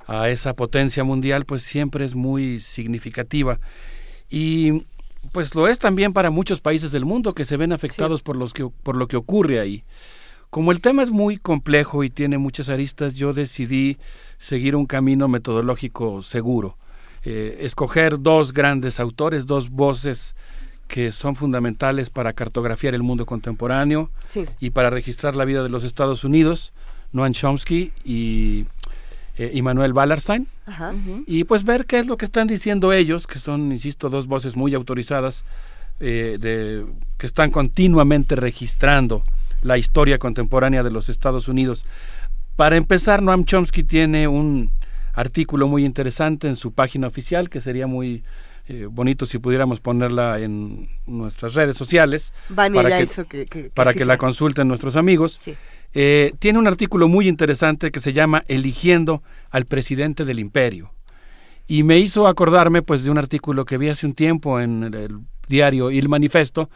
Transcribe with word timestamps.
a 0.07 0.28
esa 0.28 0.55
potencia 0.55 1.05
mundial, 1.05 1.44
pues 1.44 1.62
siempre 1.62 2.05
es 2.05 2.15
muy 2.15 2.61
significativa. 2.61 3.61
Y 4.28 4.85
pues 5.33 5.55
lo 5.55 5.69
es 5.69 5.79
también 5.79 6.13
para 6.13 6.31
muchos 6.31 6.61
países 6.61 6.93
del 6.93 7.05
mundo 7.05 7.35
que 7.35 7.45
se 7.45 7.57
ven 7.57 7.73
afectados 7.73 8.23
por, 8.23 8.37
los 8.37 8.53
que, 8.53 8.69
por 8.69 8.97
lo 8.97 9.09
que 9.09 9.17
ocurre 9.17 9.61
ahí. 9.61 9.85
Como 10.51 10.73
el 10.73 10.81
tema 10.81 11.03
es 11.03 11.11
muy 11.11 11.37
complejo 11.37 12.03
y 12.03 12.11
tiene 12.11 12.37
muchas 12.37 12.69
aristas, 12.69 13.15
yo 13.15 13.33
decidí 13.33 13.99
seguir 14.39 14.75
un 14.75 14.87
camino 14.87 15.29
metodológico 15.29 16.23
seguro. 16.23 16.77
Eh, 17.23 17.59
escoger 17.61 18.21
dos 18.21 18.53
grandes 18.53 18.99
autores, 18.99 19.47
dos 19.47 19.71
voces 19.71 20.35
que 20.89 21.13
son 21.13 21.37
fundamentales 21.37 22.11
para 22.11 22.33
cartografiar 22.33 22.95
el 22.95 23.03
mundo 23.05 23.27
contemporáneo 23.27 24.11
y 24.59 24.71
para 24.71 24.91
registrar 24.91 25.37
la 25.37 25.45
vida 25.45 25.63
de 25.63 25.69
los 25.69 25.85
Estados 25.85 26.25
Unidos, 26.25 26.73
Noam 27.13 27.33
Chomsky 27.33 27.93
y 28.05 28.67
eh, 29.41 29.53
Immanuel 29.55 29.95
Wallerstein, 29.95 30.47
y 31.27 31.45
pues 31.45 31.65
ver 31.65 31.87
qué 31.87 31.99
es 31.99 32.07
lo 32.07 32.19
que 32.19 32.27
están 32.27 32.47
diciendo 32.47 32.93
ellos, 32.93 33.27
que 33.27 33.39
son, 33.39 33.73
insisto, 33.73 34.11
dos 34.11 34.27
voces 34.27 34.55
muy 34.55 34.75
autorizadas, 34.75 35.45
eh, 35.99 36.37
de, 36.39 36.85
que 37.17 37.25
están 37.25 37.51
continuamente 37.51 38.37
registrando 38.37 39.25
la 39.62 39.79
historia 39.79 40.19
contemporánea 40.19 40.83
de 40.83 40.91
los 40.91 41.09
Estados 41.09 41.49
Unidos. 41.49 41.87
Para 42.57 42.77
empezar, 42.77 43.23
Noam 43.23 43.47
Chomsky 43.47 43.83
tiene 43.83 44.29
un 44.29 44.73
artículo 45.15 45.69
muy 45.69 45.87
interesante 45.87 46.47
en 46.47 46.57
su 46.57 46.73
página 46.73 47.07
oficial, 47.07 47.49
que 47.49 47.62
sería 47.62 47.87
muy 47.87 48.23
eh, 48.69 48.89
bonito 48.91 49.25
si 49.25 49.39
pudiéramos 49.39 49.81
ponerla 49.81 50.39
en 50.39 50.91
nuestras 51.07 51.55
redes 51.55 51.79
sociales 51.79 52.35
para, 52.55 53.07
que, 53.27 53.71
para 53.73 53.95
que 53.95 54.05
la 54.05 54.19
consulten 54.19 54.69
nuestros 54.69 54.97
amigos. 54.97 55.41
Eh, 55.93 56.33
tiene 56.39 56.59
un 56.59 56.67
artículo 56.67 57.09
muy 57.09 57.29
interesante 57.29 57.91
que 57.91 58.01
se 58.01 58.12
llama 58.12 58.43
Eligiendo 58.47 59.23
al 59.51 59.65
presidente 59.65 60.25
del 60.25 60.39
imperio. 60.39 60.93
Y 61.67 61.83
me 61.83 61.99
hizo 61.99 62.27
acordarme 62.27 62.83
pues 62.83 63.05
de 63.05 63.11
un 63.11 63.19
artículo 63.19 63.65
que 63.65 63.79
vi 63.79 63.89
hace 63.89 64.07
un 64.07 64.15
tiempo 64.15 64.61
en 64.61 64.83
el 64.83 65.19
diario 65.49 65.91
Il 65.91 66.09
Manifesto 66.09 66.71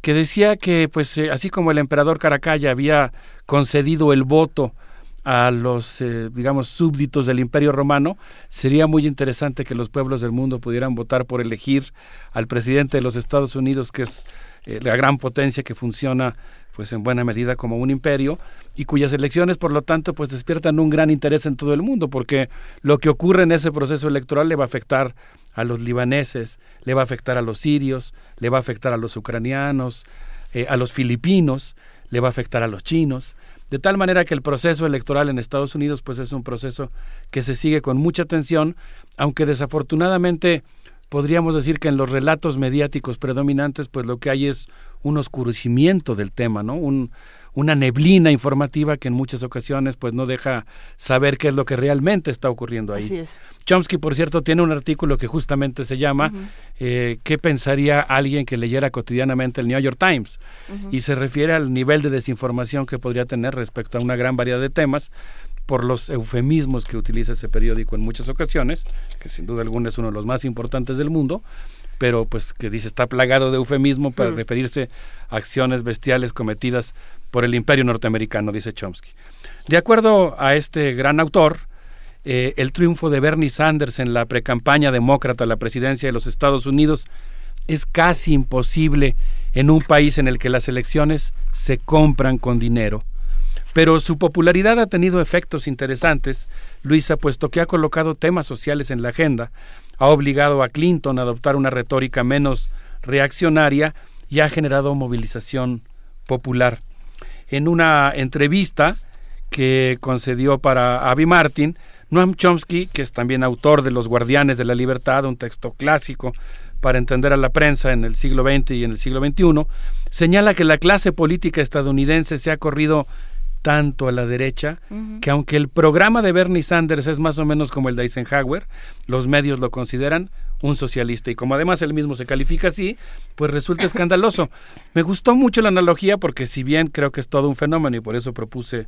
que 0.00 0.14
decía 0.14 0.56
que 0.56 0.88
pues 0.88 1.16
eh, 1.18 1.30
así 1.30 1.48
como 1.48 1.70
el 1.70 1.78
emperador 1.78 2.18
Caracalla 2.18 2.70
había 2.72 3.12
concedido 3.46 4.12
el 4.12 4.24
voto 4.24 4.74
a 5.24 5.52
los, 5.52 6.00
eh, 6.00 6.28
digamos, 6.32 6.66
súbditos 6.66 7.26
del 7.26 7.38
Imperio 7.38 7.70
Romano, 7.70 8.16
sería 8.48 8.88
muy 8.88 9.06
interesante 9.06 9.64
que 9.64 9.76
los 9.76 9.88
pueblos 9.88 10.20
del 10.20 10.32
mundo 10.32 10.58
pudieran 10.58 10.96
votar 10.96 11.26
por 11.26 11.40
elegir 11.40 11.92
al 12.32 12.48
presidente 12.48 12.96
de 12.96 13.02
los 13.02 13.14
Estados 13.14 13.54
Unidos, 13.54 13.92
que 13.92 14.02
es 14.02 14.24
la 14.64 14.96
gran 14.96 15.18
potencia 15.18 15.62
que 15.62 15.76
funciona 15.76 16.36
pues 16.74 16.92
en 16.92 17.02
buena 17.02 17.24
medida 17.24 17.56
como 17.56 17.76
un 17.76 17.90
imperio 17.90 18.38
y 18.76 18.84
cuyas 18.84 19.12
elecciones 19.12 19.58
por 19.58 19.72
lo 19.72 19.82
tanto 19.82 20.14
pues 20.14 20.30
despiertan 20.30 20.78
un 20.78 20.90
gran 20.90 21.10
interés 21.10 21.46
en 21.46 21.56
todo 21.56 21.74
el 21.74 21.82
mundo 21.82 22.08
porque 22.08 22.48
lo 22.80 22.98
que 22.98 23.08
ocurre 23.08 23.42
en 23.42 23.52
ese 23.52 23.72
proceso 23.72 24.08
electoral 24.08 24.48
le 24.48 24.56
va 24.56 24.64
a 24.64 24.66
afectar 24.66 25.14
a 25.54 25.64
los 25.64 25.80
libaneses, 25.80 26.58
le 26.84 26.94
va 26.94 27.02
a 27.02 27.04
afectar 27.04 27.36
a 27.36 27.42
los 27.42 27.58
sirios, 27.58 28.14
le 28.38 28.48
va 28.48 28.58
a 28.58 28.60
afectar 28.60 28.92
a 28.92 28.96
los 28.96 29.16
ucranianos, 29.16 30.04
eh, 30.54 30.66
a 30.68 30.76
los 30.76 30.92
filipinos, 30.92 31.76
le 32.10 32.20
va 32.20 32.28
a 32.28 32.30
afectar 32.30 32.62
a 32.62 32.68
los 32.68 32.82
chinos, 32.82 33.36
de 33.72 33.78
tal 33.78 33.96
manera 33.96 34.26
que 34.26 34.34
el 34.34 34.42
proceso 34.42 34.84
electoral 34.84 35.30
en 35.30 35.38
Estados 35.38 35.74
Unidos 35.74 36.02
pues 36.02 36.18
es 36.18 36.32
un 36.32 36.42
proceso 36.42 36.90
que 37.30 37.40
se 37.40 37.54
sigue 37.54 37.80
con 37.80 37.96
mucha 37.96 38.24
atención, 38.24 38.76
aunque 39.16 39.46
desafortunadamente 39.46 40.62
podríamos 41.08 41.54
decir 41.54 41.78
que 41.78 41.88
en 41.88 41.96
los 41.96 42.10
relatos 42.10 42.58
mediáticos 42.58 43.16
predominantes 43.16 43.88
pues 43.88 44.04
lo 44.04 44.18
que 44.18 44.28
hay 44.28 44.46
es 44.46 44.68
un 45.02 45.18
oscurecimiento 45.18 46.14
del 46.14 46.32
tema, 46.32 46.62
¿no? 46.62 46.74
Un, 46.74 47.10
una 47.54 47.74
neblina 47.74 48.30
informativa 48.30 48.96
que 48.96 49.08
en 49.08 49.14
muchas 49.14 49.42
ocasiones 49.42 49.96
pues 49.96 50.14
no 50.14 50.26
deja 50.26 50.64
saber 50.96 51.36
qué 51.36 51.48
es 51.48 51.54
lo 51.54 51.64
que 51.64 51.76
realmente 51.76 52.30
está 52.30 52.48
ocurriendo 52.48 52.94
ahí. 52.94 53.04
Así 53.04 53.18
es. 53.18 53.40
Chomsky, 53.64 53.98
por 53.98 54.14
cierto, 54.14 54.42
tiene 54.42 54.62
un 54.62 54.72
artículo 54.72 55.18
que 55.18 55.26
justamente 55.26 55.84
se 55.84 55.98
llama 55.98 56.32
eh, 56.80 57.18
¿Qué 57.22 57.38
pensaría 57.38 58.00
alguien 58.00 58.46
que 58.46 58.56
leyera 58.56 58.90
cotidianamente 58.90 59.60
el 59.60 59.68
New 59.68 59.78
York 59.78 59.98
Times? 59.98 60.40
Y 60.90 61.02
se 61.02 61.14
refiere 61.14 61.52
al 61.52 61.72
nivel 61.72 62.02
de 62.02 62.10
desinformación 62.10 62.86
que 62.86 62.98
podría 62.98 63.26
tener 63.26 63.54
respecto 63.54 63.98
a 63.98 64.00
una 64.00 64.16
gran 64.16 64.36
variedad 64.36 64.60
de 64.60 64.70
temas 64.70 65.10
por 65.66 65.84
los 65.84 66.10
eufemismos 66.10 66.84
que 66.84 66.96
utiliza 66.96 67.32
ese 67.32 67.48
periódico 67.48 67.94
en 67.94 68.02
muchas 68.02 68.28
ocasiones, 68.28 68.84
que 69.20 69.28
sin 69.28 69.46
duda 69.46 69.62
alguna 69.62 69.90
es 69.90 69.98
uno 69.98 70.08
de 70.08 70.14
los 70.14 70.26
más 70.26 70.44
importantes 70.44 70.98
del 70.98 71.08
mundo, 71.08 71.42
pero 72.02 72.24
pues 72.24 72.52
que 72.52 72.68
dice 72.68 72.88
está 72.88 73.06
plagado 73.06 73.52
de 73.52 73.58
eufemismo 73.58 74.10
para 74.10 74.32
referirse 74.32 74.90
a 75.28 75.36
acciones 75.36 75.84
bestiales 75.84 76.32
cometidas 76.32 76.96
por 77.30 77.44
el 77.44 77.54
imperio 77.54 77.84
norteamericano, 77.84 78.50
dice 78.50 78.72
Chomsky. 78.72 79.10
De 79.68 79.76
acuerdo 79.76 80.34
a 80.36 80.56
este 80.56 80.94
gran 80.94 81.20
autor, 81.20 81.58
eh, 82.24 82.54
el 82.56 82.72
triunfo 82.72 83.08
de 83.08 83.20
Bernie 83.20 83.50
Sanders 83.50 84.00
en 84.00 84.14
la 84.14 84.24
precampaña 84.26 84.90
demócrata 84.90 85.44
a 85.44 85.46
la 85.46 85.58
presidencia 85.58 86.08
de 86.08 86.12
los 86.12 86.26
Estados 86.26 86.66
Unidos 86.66 87.06
es 87.68 87.86
casi 87.86 88.32
imposible 88.32 89.14
en 89.52 89.70
un 89.70 89.80
país 89.80 90.18
en 90.18 90.26
el 90.26 90.40
que 90.40 90.50
las 90.50 90.66
elecciones 90.66 91.32
se 91.52 91.78
compran 91.78 92.36
con 92.36 92.58
dinero. 92.58 93.04
Pero 93.74 94.00
su 94.00 94.18
popularidad 94.18 94.80
ha 94.80 94.88
tenido 94.88 95.20
efectos 95.20 95.68
interesantes, 95.68 96.48
Luisa, 96.82 97.16
puesto 97.16 97.48
que 97.48 97.60
ha 97.60 97.66
colocado 97.66 98.16
temas 98.16 98.48
sociales 98.48 98.90
en 98.90 99.02
la 99.02 99.10
agenda, 99.10 99.52
ha 100.02 100.08
obligado 100.08 100.64
a 100.64 100.68
Clinton 100.68 101.20
a 101.20 101.22
adoptar 101.22 101.54
una 101.54 101.70
retórica 101.70 102.24
menos 102.24 102.70
reaccionaria 103.02 103.94
y 104.28 104.40
ha 104.40 104.48
generado 104.48 104.96
movilización 104.96 105.82
popular. 106.26 106.80
En 107.48 107.68
una 107.68 108.10
entrevista 108.12 108.96
que 109.48 109.98
concedió 110.00 110.58
para 110.58 111.08
Abby 111.08 111.24
Martin, 111.24 111.78
Noam 112.10 112.34
Chomsky, 112.34 112.88
que 112.88 113.02
es 113.02 113.12
también 113.12 113.44
autor 113.44 113.82
de 113.82 113.92
Los 113.92 114.08
Guardianes 114.08 114.58
de 114.58 114.64
la 114.64 114.74
Libertad, 114.74 115.24
un 115.24 115.36
texto 115.36 115.70
clásico 115.70 116.32
para 116.80 116.98
entender 116.98 117.32
a 117.32 117.36
la 117.36 117.50
prensa 117.50 117.92
en 117.92 118.04
el 118.04 118.16
siglo 118.16 118.42
XX 118.42 118.72
y 118.72 118.82
en 118.82 118.90
el 118.90 118.98
siglo 118.98 119.20
XXI, 119.20 119.68
señala 120.10 120.54
que 120.54 120.64
la 120.64 120.78
clase 120.78 121.12
política 121.12 121.60
estadounidense 121.60 122.38
se 122.38 122.50
ha 122.50 122.56
corrido 122.56 123.06
tanto 123.62 124.08
a 124.08 124.12
la 124.12 124.26
derecha 124.26 124.80
que 125.20 125.30
aunque 125.30 125.56
el 125.56 125.68
programa 125.68 126.20
de 126.20 126.32
Bernie 126.32 126.62
Sanders 126.62 127.06
es 127.06 127.18
más 127.20 127.38
o 127.38 127.44
menos 127.44 127.70
como 127.70 127.88
el 127.88 127.96
de 127.96 128.02
Eisenhower, 128.02 128.66
los 129.06 129.28
medios 129.28 129.60
lo 129.60 129.70
consideran 129.70 130.30
un 130.62 130.76
socialista 130.76 131.30
y 131.30 131.34
como 131.34 131.54
además 131.54 131.82
él 131.82 131.94
mismo 131.94 132.14
se 132.14 132.26
califica 132.26 132.68
así, 132.68 132.96
pues 133.36 133.50
resulta 133.50 133.86
escandaloso. 133.86 134.50
Me 134.94 135.02
gustó 135.02 135.34
mucho 135.34 135.62
la 135.62 135.68
analogía 135.68 136.18
porque 136.18 136.46
si 136.46 136.62
bien 136.62 136.88
creo 136.88 137.10
que 137.12 137.20
es 137.20 137.28
todo 137.28 137.48
un 137.48 137.56
fenómeno 137.56 137.96
y 137.96 138.00
por 138.00 138.16
eso 138.16 138.32
propuse 138.32 138.86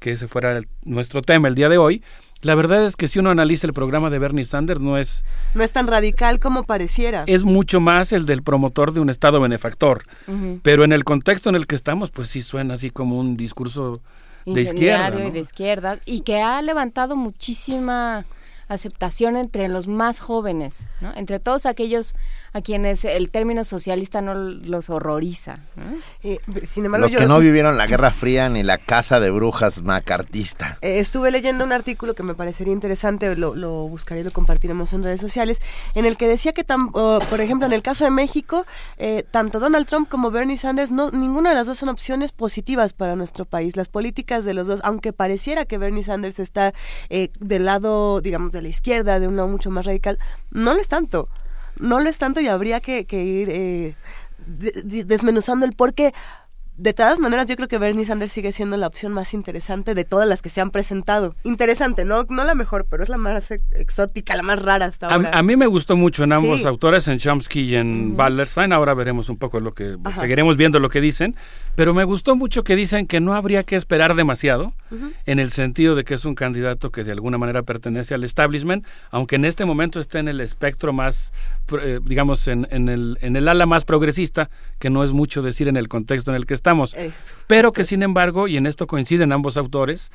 que 0.00 0.12
ese 0.12 0.28
fuera 0.28 0.60
nuestro 0.84 1.22
tema 1.22 1.48
el 1.48 1.54
día 1.54 1.68
de 1.68 1.78
hoy, 1.78 2.02
la 2.44 2.54
verdad 2.54 2.84
es 2.84 2.94
que 2.94 3.08
si 3.08 3.18
uno 3.18 3.30
analiza 3.30 3.66
el 3.66 3.72
programa 3.72 4.10
de 4.10 4.18
Bernie 4.18 4.44
Sanders 4.44 4.78
no 4.78 4.98
es... 4.98 5.24
No 5.54 5.64
es 5.64 5.72
tan 5.72 5.86
radical 5.86 6.38
como 6.40 6.64
pareciera. 6.64 7.24
Es 7.26 7.42
mucho 7.42 7.80
más 7.80 8.12
el 8.12 8.26
del 8.26 8.42
promotor 8.42 8.92
de 8.92 9.00
un 9.00 9.08
Estado 9.08 9.40
benefactor. 9.40 10.04
Pero 10.62 10.84
en 10.84 10.92
el 10.92 11.04
contexto 11.04 11.48
en 11.48 11.56
el 11.56 11.66
que 11.66 11.74
estamos, 11.74 12.10
pues 12.10 12.28
sí 12.28 12.42
suena 12.42 12.74
así 12.74 12.90
como 12.90 13.18
un 13.18 13.38
discurso 13.38 14.02
de 14.44 14.60
izquierda. 14.60 15.26
y 15.26 15.30
de 15.30 15.40
izquierda. 15.40 15.98
Y 16.04 16.20
que 16.20 16.42
ha 16.42 16.60
levantado 16.60 17.16
muchísima 17.16 18.26
aceptación 18.68 19.36
entre 19.36 19.68
los 19.68 19.86
más 19.86 20.20
jóvenes, 20.20 20.86
¿no? 21.00 21.14
entre 21.16 21.40
todos 21.40 21.64
aquellos 21.64 22.14
a 22.54 22.62
quienes 22.62 23.04
el 23.04 23.30
término 23.30 23.64
socialista 23.64 24.22
no 24.22 24.34
los 24.34 24.88
horroriza. 24.88 25.58
Eh, 26.22 26.38
los 26.46 27.10
que 27.10 27.26
no 27.26 27.40
vivieron 27.40 27.76
la 27.76 27.88
Guerra 27.88 28.12
Fría 28.12 28.48
ni 28.48 28.62
la 28.62 28.78
casa 28.78 29.18
de 29.18 29.32
brujas 29.32 29.82
macartista. 29.82 30.78
Eh, 30.80 31.00
estuve 31.00 31.32
leyendo 31.32 31.64
un 31.64 31.72
artículo 31.72 32.14
que 32.14 32.22
me 32.22 32.36
parecería 32.36 32.72
interesante, 32.72 33.34
lo, 33.34 33.56
lo 33.56 33.88
buscaré 33.88 34.20
y 34.20 34.24
lo 34.24 34.30
compartiremos 34.30 34.92
en 34.92 35.02
redes 35.02 35.20
sociales, 35.20 35.60
en 35.96 36.04
el 36.04 36.16
que 36.16 36.28
decía 36.28 36.52
que, 36.52 36.62
por 36.62 37.40
ejemplo, 37.40 37.66
en 37.66 37.72
el 37.72 37.82
caso 37.82 38.04
de 38.04 38.12
México, 38.12 38.66
eh, 38.98 39.24
tanto 39.28 39.58
Donald 39.58 39.86
Trump 39.86 40.08
como 40.08 40.30
Bernie 40.30 40.56
Sanders, 40.56 40.92
no, 40.92 41.10
ninguna 41.10 41.50
de 41.50 41.56
las 41.56 41.66
dos 41.66 41.78
son 41.78 41.88
opciones 41.88 42.30
positivas 42.30 42.92
para 42.92 43.16
nuestro 43.16 43.46
país. 43.46 43.74
Las 43.76 43.88
políticas 43.88 44.44
de 44.44 44.54
los 44.54 44.68
dos, 44.68 44.80
aunque 44.84 45.12
pareciera 45.12 45.64
que 45.64 45.76
Bernie 45.76 46.04
Sanders 46.04 46.38
está 46.38 46.72
del 47.10 47.64
lado, 47.64 48.20
digamos, 48.20 48.52
de 48.52 48.62
la 48.62 48.68
izquierda, 48.68 49.18
de 49.18 49.26
un 49.26 49.34
lado 49.34 49.48
mucho 49.48 49.70
más 49.70 49.86
radical, 49.86 50.20
no 50.52 50.72
lo 50.72 50.80
es 50.80 50.86
tanto 50.86 51.28
no 51.80 52.00
lo 52.00 52.08
es 52.08 52.18
tanto 52.18 52.40
y 52.40 52.48
habría 52.48 52.80
que, 52.80 53.00
ir 53.10 53.48
eh, 53.50 53.94
desmenuzando 54.46 55.66
el 55.66 55.74
por 55.74 55.94
qué 55.94 56.12
de 56.76 56.92
todas 56.92 57.20
maneras, 57.20 57.46
yo 57.46 57.54
creo 57.54 57.68
que 57.68 57.78
Bernie 57.78 58.04
Sanders 58.04 58.32
sigue 58.32 58.50
siendo 58.50 58.76
la 58.76 58.88
opción 58.88 59.12
más 59.12 59.32
interesante 59.32 59.94
de 59.94 60.04
todas 60.04 60.28
las 60.28 60.42
que 60.42 60.48
se 60.48 60.60
han 60.60 60.72
presentado. 60.72 61.36
Interesante, 61.44 62.04
no, 62.04 62.26
no 62.28 62.42
la 62.42 62.56
mejor, 62.56 62.86
pero 62.90 63.04
es 63.04 63.08
la 63.08 63.16
más 63.16 63.50
exótica, 63.50 64.34
la 64.34 64.42
más 64.42 64.60
rara 64.60 64.86
hasta 64.86 65.08
ahora. 65.08 65.30
A, 65.32 65.42
mí 65.44 65.56
me 65.56 65.66
gustó 65.66 65.96
mucho 65.96 66.24
en 66.24 66.32
ambos 66.32 66.66
autores, 66.66 67.06
en 67.06 67.18
Chomsky 67.18 67.60
y 67.60 67.76
en 67.76 68.18
Wallerstein. 68.18 68.72
Ahora 68.72 68.94
veremos 68.94 69.28
un 69.28 69.36
poco 69.36 69.60
lo 69.60 69.72
que, 69.72 69.96
seguiremos 70.18 70.56
viendo 70.56 70.80
lo 70.80 70.88
que 70.88 71.00
dicen. 71.00 71.36
Pero 71.76 71.94
me 71.94 72.02
gustó 72.02 72.34
mucho 72.34 72.64
que 72.64 72.74
dicen 72.74 73.06
que 73.06 73.20
no 73.20 73.34
habría 73.34 73.62
que 73.62 73.76
esperar 73.76 74.16
demasiado, 74.16 74.72
en 75.26 75.38
el 75.38 75.52
sentido 75.52 75.94
de 75.94 76.02
que 76.04 76.14
es 76.14 76.24
un 76.24 76.34
candidato 76.34 76.90
que 76.90 77.04
de 77.04 77.12
alguna 77.12 77.38
manera 77.38 77.62
pertenece 77.62 78.14
al 78.14 78.24
establishment, 78.24 78.84
aunque 79.10 79.36
en 79.36 79.44
este 79.44 79.64
momento 79.64 80.00
esté 80.00 80.18
en 80.18 80.28
el 80.28 80.40
espectro 80.40 80.92
más, 80.92 81.32
eh, 81.80 82.00
digamos, 82.04 82.48
en, 82.48 82.66
en, 82.70 82.88
el, 82.88 83.16
en 83.20 83.36
el 83.36 83.46
ala 83.46 83.66
más 83.66 83.84
progresista, 83.84 84.50
que 84.80 84.90
no 84.90 85.04
es 85.04 85.12
mucho 85.12 85.40
decir 85.40 85.68
en 85.68 85.76
el 85.76 85.88
contexto 85.88 86.32
en 86.32 86.36
el 86.36 86.46
que 86.46 86.54
está 86.54 86.64
estamos. 86.64 86.96
Pero 87.46 87.72
que 87.72 87.84
sin 87.84 88.02
embargo, 88.02 88.48
y 88.48 88.56
en 88.56 88.66
esto 88.66 88.86
coinciden 88.86 89.32
ambos 89.32 89.58
autores, 89.58 90.10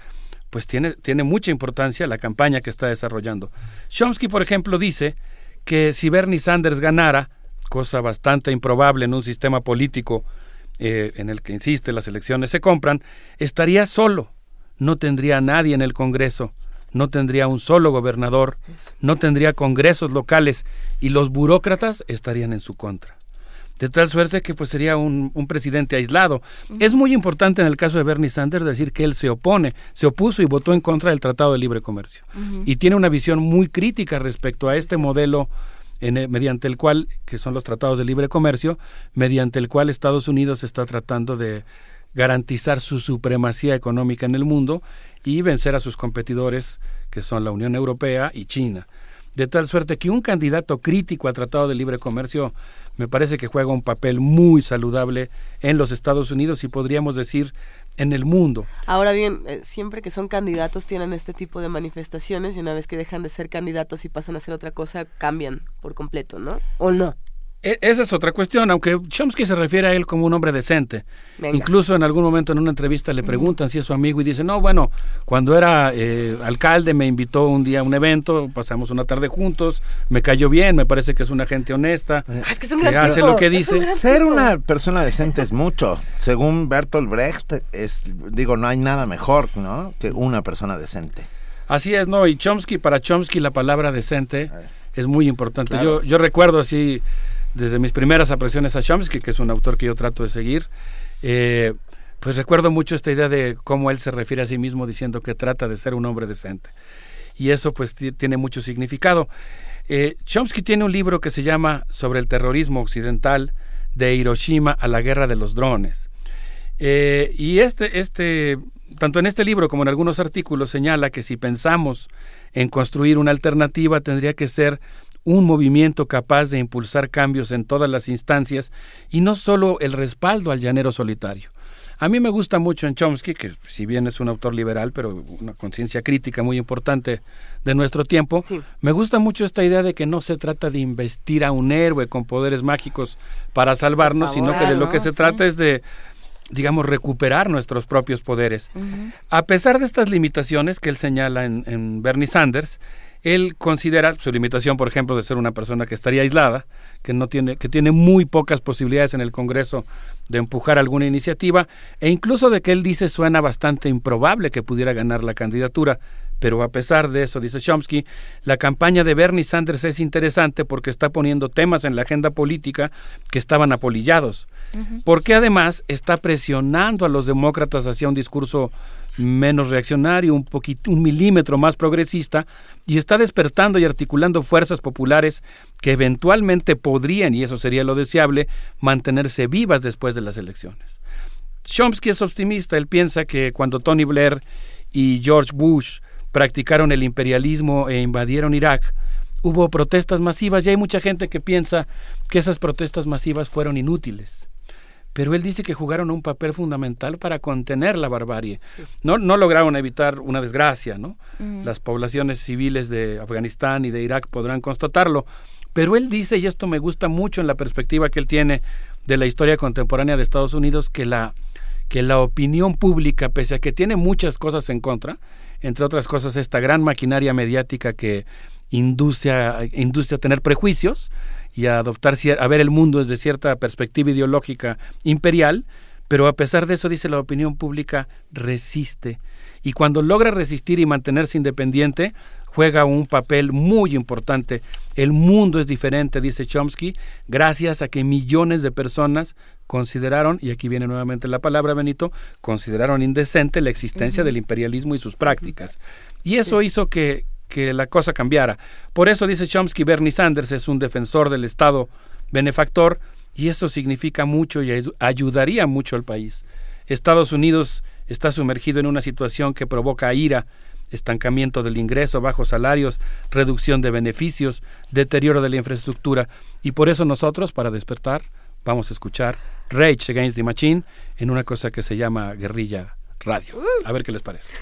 pues 0.49 0.65
tiene, 0.65 0.93
tiene 0.93 1.21
mucha 1.23 1.51
importancia 1.51 2.07
la 2.07 2.17
campaña 2.17 2.61
que 2.61 2.71
está 2.71 2.87
desarrollando. 2.87 3.51
Chomsky, 3.87 4.27
por 4.27 4.41
ejemplo, 4.41 4.79
dice 4.79 5.15
que 5.63 5.93
si 5.93 6.09
Bernie 6.09 6.39
Sanders 6.39 6.79
ganara, 6.79 7.29
cosa 7.69 8.01
bastante 8.01 8.51
improbable 8.51 9.05
en 9.05 9.13
un 9.13 9.21
sistema 9.21 9.61
político 9.61 10.25
eh, 10.79 11.11
en 11.17 11.29
el 11.29 11.43
que, 11.43 11.53
insiste, 11.53 11.93
las 11.93 12.07
elecciones 12.07 12.49
se 12.49 12.61
compran, 12.61 13.03
estaría 13.37 13.85
solo, 13.85 14.31
no 14.79 14.97
tendría 14.97 15.37
a 15.37 15.41
nadie 15.41 15.75
en 15.75 15.81
el 15.81 15.93
Congreso, 15.93 16.53
no 16.91 17.09
tendría 17.09 17.47
un 17.47 17.59
solo 17.59 17.91
gobernador, 17.91 18.57
no 18.99 19.17
tendría 19.17 19.53
congresos 19.53 20.11
locales 20.11 20.65
y 20.99 21.09
los 21.09 21.29
burócratas 21.29 22.03
estarían 22.07 22.53
en 22.53 22.59
su 22.59 22.73
contra. 22.73 23.15
de 23.79 23.87
tal 23.87 24.09
suerte 24.09 24.41
que 24.41 24.53
pues 24.53 24.69
sería 24.69 24.97
un, 24.97 25.31
presidente 25.47 25.95
aislado. 25.95 26.41
Es 26.79 26.93
muy 26.93 27.13
importante 27.13 27.61
en 27.61 27.67
el 27.67 27.77
caso 27.77 27.97
de 27.97 28.03
Bernie 28.03 28.27
Sanders 28.27 28.65
decir 28.65 28.91
que 28.91 29.05
él 29.05 29.15
se 29.15 29.29
opone, 29.29 29.71
se 29.93 30.05
opuso 30.05 30.41
y 30.41 30.45
votó 30.45 30.73
en 30.73 30.81
contra 30.81 31.11
del 31.11 31.21
Tratado 31.21 31.53
de 31.53 31.59
Libre 31.59 31.79
Comercio. 31.79 32.25
Y 32.65 32.75
tiene 32.75 32.97
una 32.97 33.07
visión 33.07 33.39
muy 33.39 33.67
crítica 33.67 34.19
respecto 34.19 34.67
a 34.67 34.75
este 34.75 34.97
modelo 34.97 35.47
en, 36.01 36.29
mediante 36.29 36.67
el 36.67 36.77
cual, 36.77 37.07
que 37.25 37.37
son 37.37 37.53
los 37.53 37.63
tratados 37.63 37.97
de 37.97 38.05
libre 38.05 38.29
comercio, 38.29 38.77
mediante 39.13 39.59
el 39.59 39.67
cual 39.67 39.89
Estados 39.89 40.27
Unidos 40.27 40.63
está 40.63 40.85
tratando 40.85 41.35
de 41.35 41.63
garantizar 42.13 42.79
su 42.81 42.99
supremacía 42.99 43.75
económica 43.75 44.25
en 44.25 44.35
el 44.35 44.45
mundo 44.45 44.81
y 45.23 45.41
vencer 45.41 45.75
a 45.75 45.79
sus 45.79 45.97
competidores, 45.97 46.79
que 47.09 47.21
son 47.21 47.43
la 47.43 47.51
Unión 47.51 47.75
Europea 47.75 48.31
y 48.33 48.45
China. 48.45 48.87
De 49.35 49.47
tal 49.47 49.67
suerte 49.67 49.97
que 49.97 50.09
un 50.09 50.21
candidato 50.21 50.79
crítico 50.79 51.27
al 51.27 51.33
Tratado 51.33 51.67
de 51.67 51.75
Libre 51.75 51.97
Comercio 51.97 52.53
me 52.97 53.07
parece 53.07 53.37
que 53.37 53.47
juega 53.47 53.71
un 53.71 53.81
papel 53.81 54.19
muy 54.19 54.61
saludable 54.61 55.29
en 55.61 55.77
los 55.77 55.91
Estados 55.91 56.31
Unidos 56.31 56.63
y 56.65 56.67
podríamos 56.67 57.15
decir 57.15 57.53
en 57.95 58.11
el 58.11 58.25
mundo. 58.25 58.65
Ahora 58.85 59.11
bien, 59.11 59.43
eh, 59.47 59.61
siempre 59.63 60.01
que 60.01 60.09
son 60.09 60.27
candidatos 60.27 60.85
tienen 60.85 61.13
este 61.13 61.33
tipo 61.33 61.61
de 61.61 61.69
manifestaciones 61.69 62.57
y 62.57 62.59
una 62.59 62.73
vez 62.73 62.87
que 62.87 62.97
dejan 62.97 63.23
de 63.23 63.29
ser 63.29 63.49
candidatos 63.49 64.03
y 64.03 64.09
pasan 64.09 64.35
a 64.35 64.39
ser 64.39 64.53
otra 64.53 64.71
cosa, 64.71 65.05
cambian 65.05 65.61
por 65.81 65.93
completo, 65.93 66.39
¿no? 66.39 66.59
¿O 66.77 66.91
no? 66.91 67.15
E, 67.61 67.77
esa 67.81 68.03
es 68.03 68.13
otra 68.13 68.31
cuestión, 68.31 68.71
aunque 68.71 68.97
Chomsky 69.09 69.45
se 69.45 69.53
refiere 69.53 69.87
a 69.87 69.93
él 69.93 70.05
como 70.05 70.25
un 70.25 70.33
hombre 70.33 70.53
decente. 70.53 71.03
Incluso 71.53 71.93
en 71.93 72.03
algún 72.03 72.23
momento 72.23 72.53
en 72.53 72.59
una 72.59 72.69
entrevista 72.69 73.11
le 73.11 73.21
preguntan 73.21 73.69
si 73.69 73.79
es 73.79 73.85
su 73.85 73.93
amigo 73.93 74.21
y 74.21 74.23
dice, 74.23 74.45
no, 74.45 74.61
bueno, 74.61 74.91
cuando 75.25 75.57
era 75.57 75.91
eh, 75.93 76.37
alcalde 76.43 76.93
me 76.93 77.05
invitó 77.05 77.47
un 77.47 77.65
día 77.65 77.81
a 77.81 77.83
un 77.83 77.93
evento, 77.93 78.49
pasamos 78.53 78.91
una 78.91 79.03
tarde 79.03 79.27
juntos, 79.27 79.81
me 80.07 80.21
cayó 80.21 80.49
bien, 80.49 80.77
me 80.77 80.85
parece 80.85 81.13
que 81.13 81.23
es 81.23 81.29
una 81.29 81.45
gente 81.45 81.73
honesta, 81.73 82.23
ah, 82.27 82.49
es 82.49 82.59
que, 82.59 82.67
es 82.67 82.71
un 82.71 82.81
que 82.81 82.95
hace 82.95 83.19
lo 83.19 83.35
que 83.35 83.49
dice. 83.49 83.85
Ser 83.93 84.23
una 84.23 84.57
persona 84.57 85.03
decente 85.03 85.41
es 85.41 85.51
mucho. 85.51 85.99
Según 86.19 86.69
Bertolt 86.69 87.09
Brecht, 87.09 87.53
es, 87.73 88.03
digo, 88.31 88.55
no 88.55 88.67
hay 88.67 88.77
nada 88.77 89.05
mejor 89.05 89.49
¿no? 89.55 89.93
que 89.99 90.11
una 90.11 90.41
persona 90.43 90.77
decente. 90.77 91.25
Así 91.67 91.93
es, 91.93 92.07
¿no? 92.07 92.25
Y 92.25 92.35
Chomsky, 92.37 92.77
para 92.77 92.99
Chomsky 93.01 93.39
la 93.39 93.51
palabra 93.51 93.91
decente 93.91 94.49
es 94.95 95.07
muy 95.07 95.27
importante. 95.27 95.77
Yo, 95.83 96.01
yo 96.01 96.17
recuerdo 96.17 96.59
así 96.59 97.01
desde 97.53 97.79
mis 97.79 97.91
primeras 97.91 98.31
apreciaciones 98.31 98.75
a 98.75 98.81
Chomsky, 98.81 99.19
que 99.19 99.31
es 99.31 99.39
un 99.39 99.49
autor 99.49 99.77
que 99.77 99.87
yo 99.87 99.95
trato 99.95 100.23
de 100.23 100.29
seguir, 100.29 100.67
eh, 101.21 101.73
pues 102.19 102.35
recuerdo 102.35 102.71
mucho 102.71 102.95
esta 102.95 103.11
idea 103.11 103.29
de 103.29 103.57
cómo 103.63 103.91
él 103.91 103.99
se 103.99 104.11
refiere 104.11 104.43
a 104.43 104.45
sí 104.45 104.57
mismo 104.57 104.85
diciendo 104.85 105.21
que 105.21 105.35
trata 105.35 105.67
de 105.67 105.77
ser 105.77 105.93
un 105.93 106.05
hombre 106.05 106.27
decente. 106.27 106.69
Y 107.37 107.51
eso 107.51 107.73
pues 107.73 107.95
tiene 107.95 108.35
mucho 108.35 108.61
significado. 108.61 109.29
Eh, 109.87 110.17
Chomsky 110.25 110.61
tiene 110.61 110.83
un 110.83 110.91
libro 110.91 111.21
que 111.21 111.29
se 111.29 111.43
llama 111.43 111.85
Sobre 111.89 112.19
el 112.19 112.27
terrorismo 112.27 112.81
occidental 112.81 113.53
de 113.95 114.15
Hiroshima 114.15 114.71
a 114.71 114.87
la 114.87 115.01
guerra 115.01 115.27
de 115.27 115.35
los 115.35 115.55
drones. 115.55 116.09
Eh, 116.77 117.33
y 117.37 117.59
este, 117.59 117.99
este, 117.99 118.57
tanto 118.97 119.19
en 119.19 119.25
este 119.25 119.45
libro 119.45 119.67
como 119.67 119.83
en 119.83 119.89
algunos 119.89 120.19
artículos 120.19 120.69
señala 120.69 121.09
que 121.09 121.23
si 121.23 121.37
pensamos 121.37 122.09
en 122.53 122.69
construir 122.69 123.17
una 123.17 123.31
alternativa 123.31 124.01
tendría 124.01 124.33
que 124.33 124.47
ser 124.47 124.79
un 125.23 125.45
movimiento 125.45 126.07
capaz 126.07 126.45
de 126.45 126.59
impulsar 126.59 127.09
cambios 127.09 127.51
en 127.51 127.65
todas 127.65 127.89
las 127.89 128.07
instancias 128.07 128.71
y 129.09 129.21
no 129.21 129.35
solo 129.35 129.79
el 129.79 129.93
respaldo 129.93 130.51
al 130.51 130.59
llanero 130.59 130.91
solitario. 130.91 131.49
A 132.01 132.07
mí 132.07 132.21
me 132.21 132.29
gusta 132.29 132.59
mucho 132.59 132.87
en 132.87 132.95
Chomsky, 132.95 133.33
que 133.33 133.51
si 133.67 133.85
bien 133.85 134.07
es 134.07 134.21
un 134.21 134.29
autor 134.29 134.53
liberal, 134.53 134.93
pero 134.93 135.21
una 135.41 135.53
conciencia 135.53 136.01
crítica 136.01 136.41
muy 136.43 136.57
importante 136.57 137.21
de 137.65 137.75
nuestro 137.75 138.05
tiempo, 138.05 138.45
me 138.79 138.93
gusta 138.93 139.19
mucho 139.19 139.43
esta 139.43 139.65
idea 139.65 139.83
de 139.83 139.93
que 139.93 140.05
no 140.05 140.21
se 140.21 140.37
trata 140.37 140.69
de 140.69 140.79
investir 140.79 141.43
a 141.43 141.51
un 141.51 141.73
héroe 141.73 142.07
con 142.07 142.23
poderes 142.23 142.63
mágicos 142.63 143.17
para 143.51 143.75
salvarnos, 143.75 144.33
sino 144.33 144.57
que 144.57 144.65
de 144.65 144.77
lo 144.77 144.87
que 144.87 145.01
se 145.01 145.11
trata 145.11 145.45
es 145.45 145.57
de 145.57 145.81
digamos, 146.51 146.85
recuperar 146.85 147.47
nuestros 147.47 147.85
propios 147.85 148.21
poderes. 148.21 148.71
A 149.29 149.43
pesar 149.43 149.77
de 149.77 149.85
estas 149.85 150.09
limitaciones 150.09 150.79
que 150.79 150.89
él 150.89 150.97
señala 150.97 151.45
en, 151.45 151.63
en 151.67 152.01
Bernie 152.01 152.25
Sanders, 152.25 152.79
él 153.23 153.55
considera 153.57 154.13
su 154.13 154.31
limitación, 154.31 154.77
por 154.77 154.87
ejemplo, 154.87 155.15
de 155.15 155.23
ser 155.23 155.37
una 155.37 155.51
persona 155.51 155.85
que 155.85 155.95
estaría 155.95 156.21
aislada, 156.21 156.65
que 157.01 157.13
no 157.13 157.27
tiene, 157.27 157.57
que 157.57 157.69
tiene 157.69 157.91
muy 157.91 158.25
pocas 158.25 158.61
posibilidades 158.61 159.13
en 159.13 159.21
el 159.21 159.31
Congreso 159.31 159.85
de 160.29 160.37
empujar 160.37 160.79
alguna 160.79 161.05
iniciativa, 161.05 161.67
e 161.99 162.09
incluso 162.09 162.49
de 162.49 162.61
que 162.61 162.71
él 162.71 162.83
dice 162.83 163.09
suena 163.09 163.41
bastante 163.41 163.89
improbable 163.89 164.51
que 164.51 164.63
pudiera 164.63 164.93
ganar 164.93 165.23
la 165.23 165.33
candidatura. 165.33 165.99
Pero 166.39 166.63
a 166.63 166.69
pesar 166.69 167.09
de 167.09 167.23
eso, 167.23 167.41
dice 167.41 167.59
Chomsky, 167.59 168.05
la 168.43 168.55
campaña 168.55 169.03
de 169.03 169.13
Bernie 169.13 169.43
Sanders 169.43 169.83
es 169.83 169.99
interesante 169.99 170.63
porque 170.63 170.89
está 170.89 171.09
poniendo 171.09 171.49
temas 171.49 171.83
en 171.83 171.97
la 171.97 172.03
agenda 172.03 172.29
política 172.29 172.91
que 173.29 173.39
estaban 173.39 173.73
apolillados. 173.73 174.47
Porque 175.03 175.33
además 175.33 175.83
está 175.87 176.17
presionando 176.17 177.03
a 177.03 177.09
los 177.09 177.25
demócratas 177.25 177.87
hacia 177.87 178.07
un 178.07 178.13
discurso 178.13 178.71
menos 179.25 179.69
reaccionario, 179.69 180.33
un 180.33 180.43
poquito, 180.43 180.91
un 180.91 181.01
milímetro 181.01 181.57
más 181.57 181.75
progresista, 181.75 182.45
y 182.85 182.97
está 182.97 183.17
despertando 183.17 183.79
y 183.79 183.85
articulando 183.85 184.43
fuerzas 184.43 184.81
populares 184.81 185.43
que 185.81 185.91
eventualmente 185.91 186.75
podrían, 186.75 187.33
y 187.33 187.43
eso 187.43 187.57
sería 187.57 187.83
lo 187.83 187.95
deseable, 187.95 188.47
mantenerse 188.79 189.47
vivas 189.47 189.81
después 189.81 190.15
de 190.15 190.21
las 190.21 190.37
elecciones. 190.37 191.01
Chomsky 191.63 192.09
es 192.09 192.21
optimista, 192.21 192.77
él 192.77 192.87
piensa 192.87 193.25
que 193.25 193.51
cuando 193.51 193.79
Tony 193.79 194.03
Blair 194.03 194.41
y 194.91 195.21
George 195.23 195.51
Bush 195.53 195.99
practicaron 196.31 196.91
el 196.91 197.03
imperialismo 197.03 197.89
e 197.89 198.01
invadieron 198.01 198.53
Irak, 198.53 198.93
hubo 199.41 199.69
protestas 199.69 200.19
masivas 200.19 200.65
y 200.65 200.71
hay 200.71 200.77
mucha 200.77 200.99
gente 200.99 201.29
que 201.29 201.39
piensa 201.39 201.87
que 202.29 202.39
esas 202.39 202.59
protestas 202.59 203.07
masivas 203.07 203.49
fueron 203.49 203.77
inútiles 203.77 204.48
pero 205.13 205.33
él 205.33 205.41
dice 205.41 205.63
que 205.63 205.73
jugaron 205.73 206.11
un 206.11 206.21
papel 206.21 206.53
fundamental 206.53 207.17
para 207.17 207.39
contener 207.39 207.97
la 207.97 208.09
barbarie. 208.09 208.59
No, 209.03 209.17
no 209.17 209.37
lograron 209.37 209.75
evitar 209.75 210.19
una 210.19 210.41
desgracia, 210.41 210.97
¿no? 210.97 211.17
Las 211.39 211.79
poblaciones 211.79 212.39
civiles 212.39 212.89
de 212.89 213.19
Afganistán 213.19 213.85
y 213.85 213.91
de 213.91 214.03
Irak 214.03 214.27
podrán 214.27 214.61
constatarlo, 214.61 215.25
pero 215.73 215.95
él 215.95 216.09
dice, 216.09 216.37
y 216.37 216.45
esto 216.45 216.67
me 216.67 216.79
gusta 216.79 217.07
mucho 217.07 217.41
en 217.41 217.47
la 217.47 217.55
perspectiva 217.55 218.09
que 218.09 218.19
él 218.19 218.27
tiene 218.27 218.61
de 219.05 219.17
la 219.17 219.25
historia 219.25 219.57
contemporánea 219.57 220.17
de 220.17 220.23
Estados 220.23 220.53
Unidos, 220.53 220.89
que 220.89 221.05
la, 221.05 221.33
que 221.87 222.01
la 222.01 222.19
opinión 222.19 222.75
pública, 222.75 223.29
pese 223.29 223.55
a 223.55 223.59
que 223.59 223.71
tiene 223.71 223.95
muchas 223.95 224.37
cosas 224.37 224.69
en 224.69 224.79
contra, 224.79 225.19
entre 225.61 225.85
otras 225.85 226.07
cosas 226.07 226.35
esta 226.37 226.59
gran 226.59 226.83
maquinaria 226.83 227.33
mediática 227.33 227.93
que 227.93 228.25
induce 228.69 229.31
a, 229.31 229.61
induce 229.71 230.15
a 230.15 230.17
tener 230.17 230.41
prejuicios, 230.41 231.11
y 231.53 231.65
a 231.65 231.79
adoptar 231.79 232.15
a 232.39 232.47
ver 232.47 232.61
el 232.61 232.69
mundo 232.69 232.99
desde 232.99 233.17
cierta 233.17 233.55
perspectiva 233.55 234.11
ideológica 234.11 234.77
imperial, 235.03 235.65
pero 236.07 236.27
a 236.27 236.33
pesar 236.33 236.65
de 236.65 236.75
eso 236.75 236.89
dice 236.89 237.09
la 237.09 237.19
opinión 237.19 237.55
pública 237.55 238.07
resiste 238.31 239.19
y 239.63 239.73
cuando 239.73 240.01
logra 240.01 240.31
resistir 240.31 240.79
y 240.79 240.85
mantenerse 240.85 241.37
independiente 241.37 242.13
juega 242.45 242.85
un 242.85 243.05
papel 243.05 243.51
muy 243.51 243.95
importante. 243.95 244.61
El 244.95 245.11
mundo 245.11 245.59
es 245.59 245.67
diferente, 245.67 246.19
dice 246.19 246.45
Chomsky, 246.45 246.95
gracias 247.27 247.81
a 247.81 247.87
que 247.87 248.03
millones 248.03 248.63
de 248.63 248.71
personas 248.71 249.35
consideraron, 249.67 250.39
y 250.41 250.49
aquí 250.49 250.67
viene 250.67 250.87
nuevamente 250.87 251.27
la 251.27 251.39
palabra 251.39 251.75
Benito, 251.75 252.11
consideraron 252.41 253.03
indecente 253.03 253.61
la 253.61 253.69
existencia 253.69 254.23
del 254.23 254.37
imperialismo 254.37 254.95
y 254.95 254.99
sus 254.99 255.15
prácticas. 255.15 255.79
Y 256.23 256.37
eso 256.37 256.63
hizo 256.63 256.87
que, 256.87 257.25
que 257.49 257.73
la 257.73 257.87
cosa 257.87 258.13
cambiara. 258.13 258.57
Por 258.93 259.09
eso 259.09 259.27
dice 259.27 259.47
Chomsky, 259.47 259.83
Bernie 259.83 260.11
Sanders 260.11 260.53
es 260.53 260.69
un 260.69 260.79
defensor 260.79 261.29
del 261.29 261.43
Estado 261.43 261.89
benefactor 262.31 262.99
y 263.35 263.49
eso 263.49 263.67
significa 263.67 264.25
mucho 264.25 264.63
y 264.63 264.83
ayudaría 264.99 265.67
mucho 265.67 265.95
al 265.95 266.03
país. 266.03 266.45
Estados 266.87 267.33
Unidos 267.33 267.83
está 268.07 268.31
sumergido 268.31 268.79
en 268.79 268.85
una 268.85 269.01
situación 269.01 269.53
que 269.53 269.67
provoca 269.67 270.13
ira, 270.13 270.45
estancamiento 270.91 271.61
del 271.61 271.77
ingreso, 271.77 272.21
bajos 272.21 272.49
salarios, 272.49 272.99
reducción 273.31 273.81
de 273.81 273.91
beneficios, 273.91 274.63
deterioro 274.91 275.41
de 275.41 275.49
la 275.49 275.57
infraestructura 275.57 276.29
y 276.63 276.71
por 276.71 276.89
eso 276.89 277.05
nosotros, 277.05 277.51
para 277.51 277.71
despertar, 277.71 278.23
vamos 278.65 278.89
a 278.89 278.93
escuchar 278.93 279.37
Rage 279.69 280.11
Against 280.11 280.35
the 280.35 280.43
Machine 280.43 280.83
en 281.17 281.29
una 281.29 281.43
cosa 281.43 281.71
que 281.71 281.83
se 281.83 281.95
llama 281.95 282.33
guerrilla 282.33 282.95
radio. 283.19 283.61
A 283.85 283.91
ver 283.91 284.03
qué 284.03 284.11
les 284.11 284.21
parece. 284.21 284.53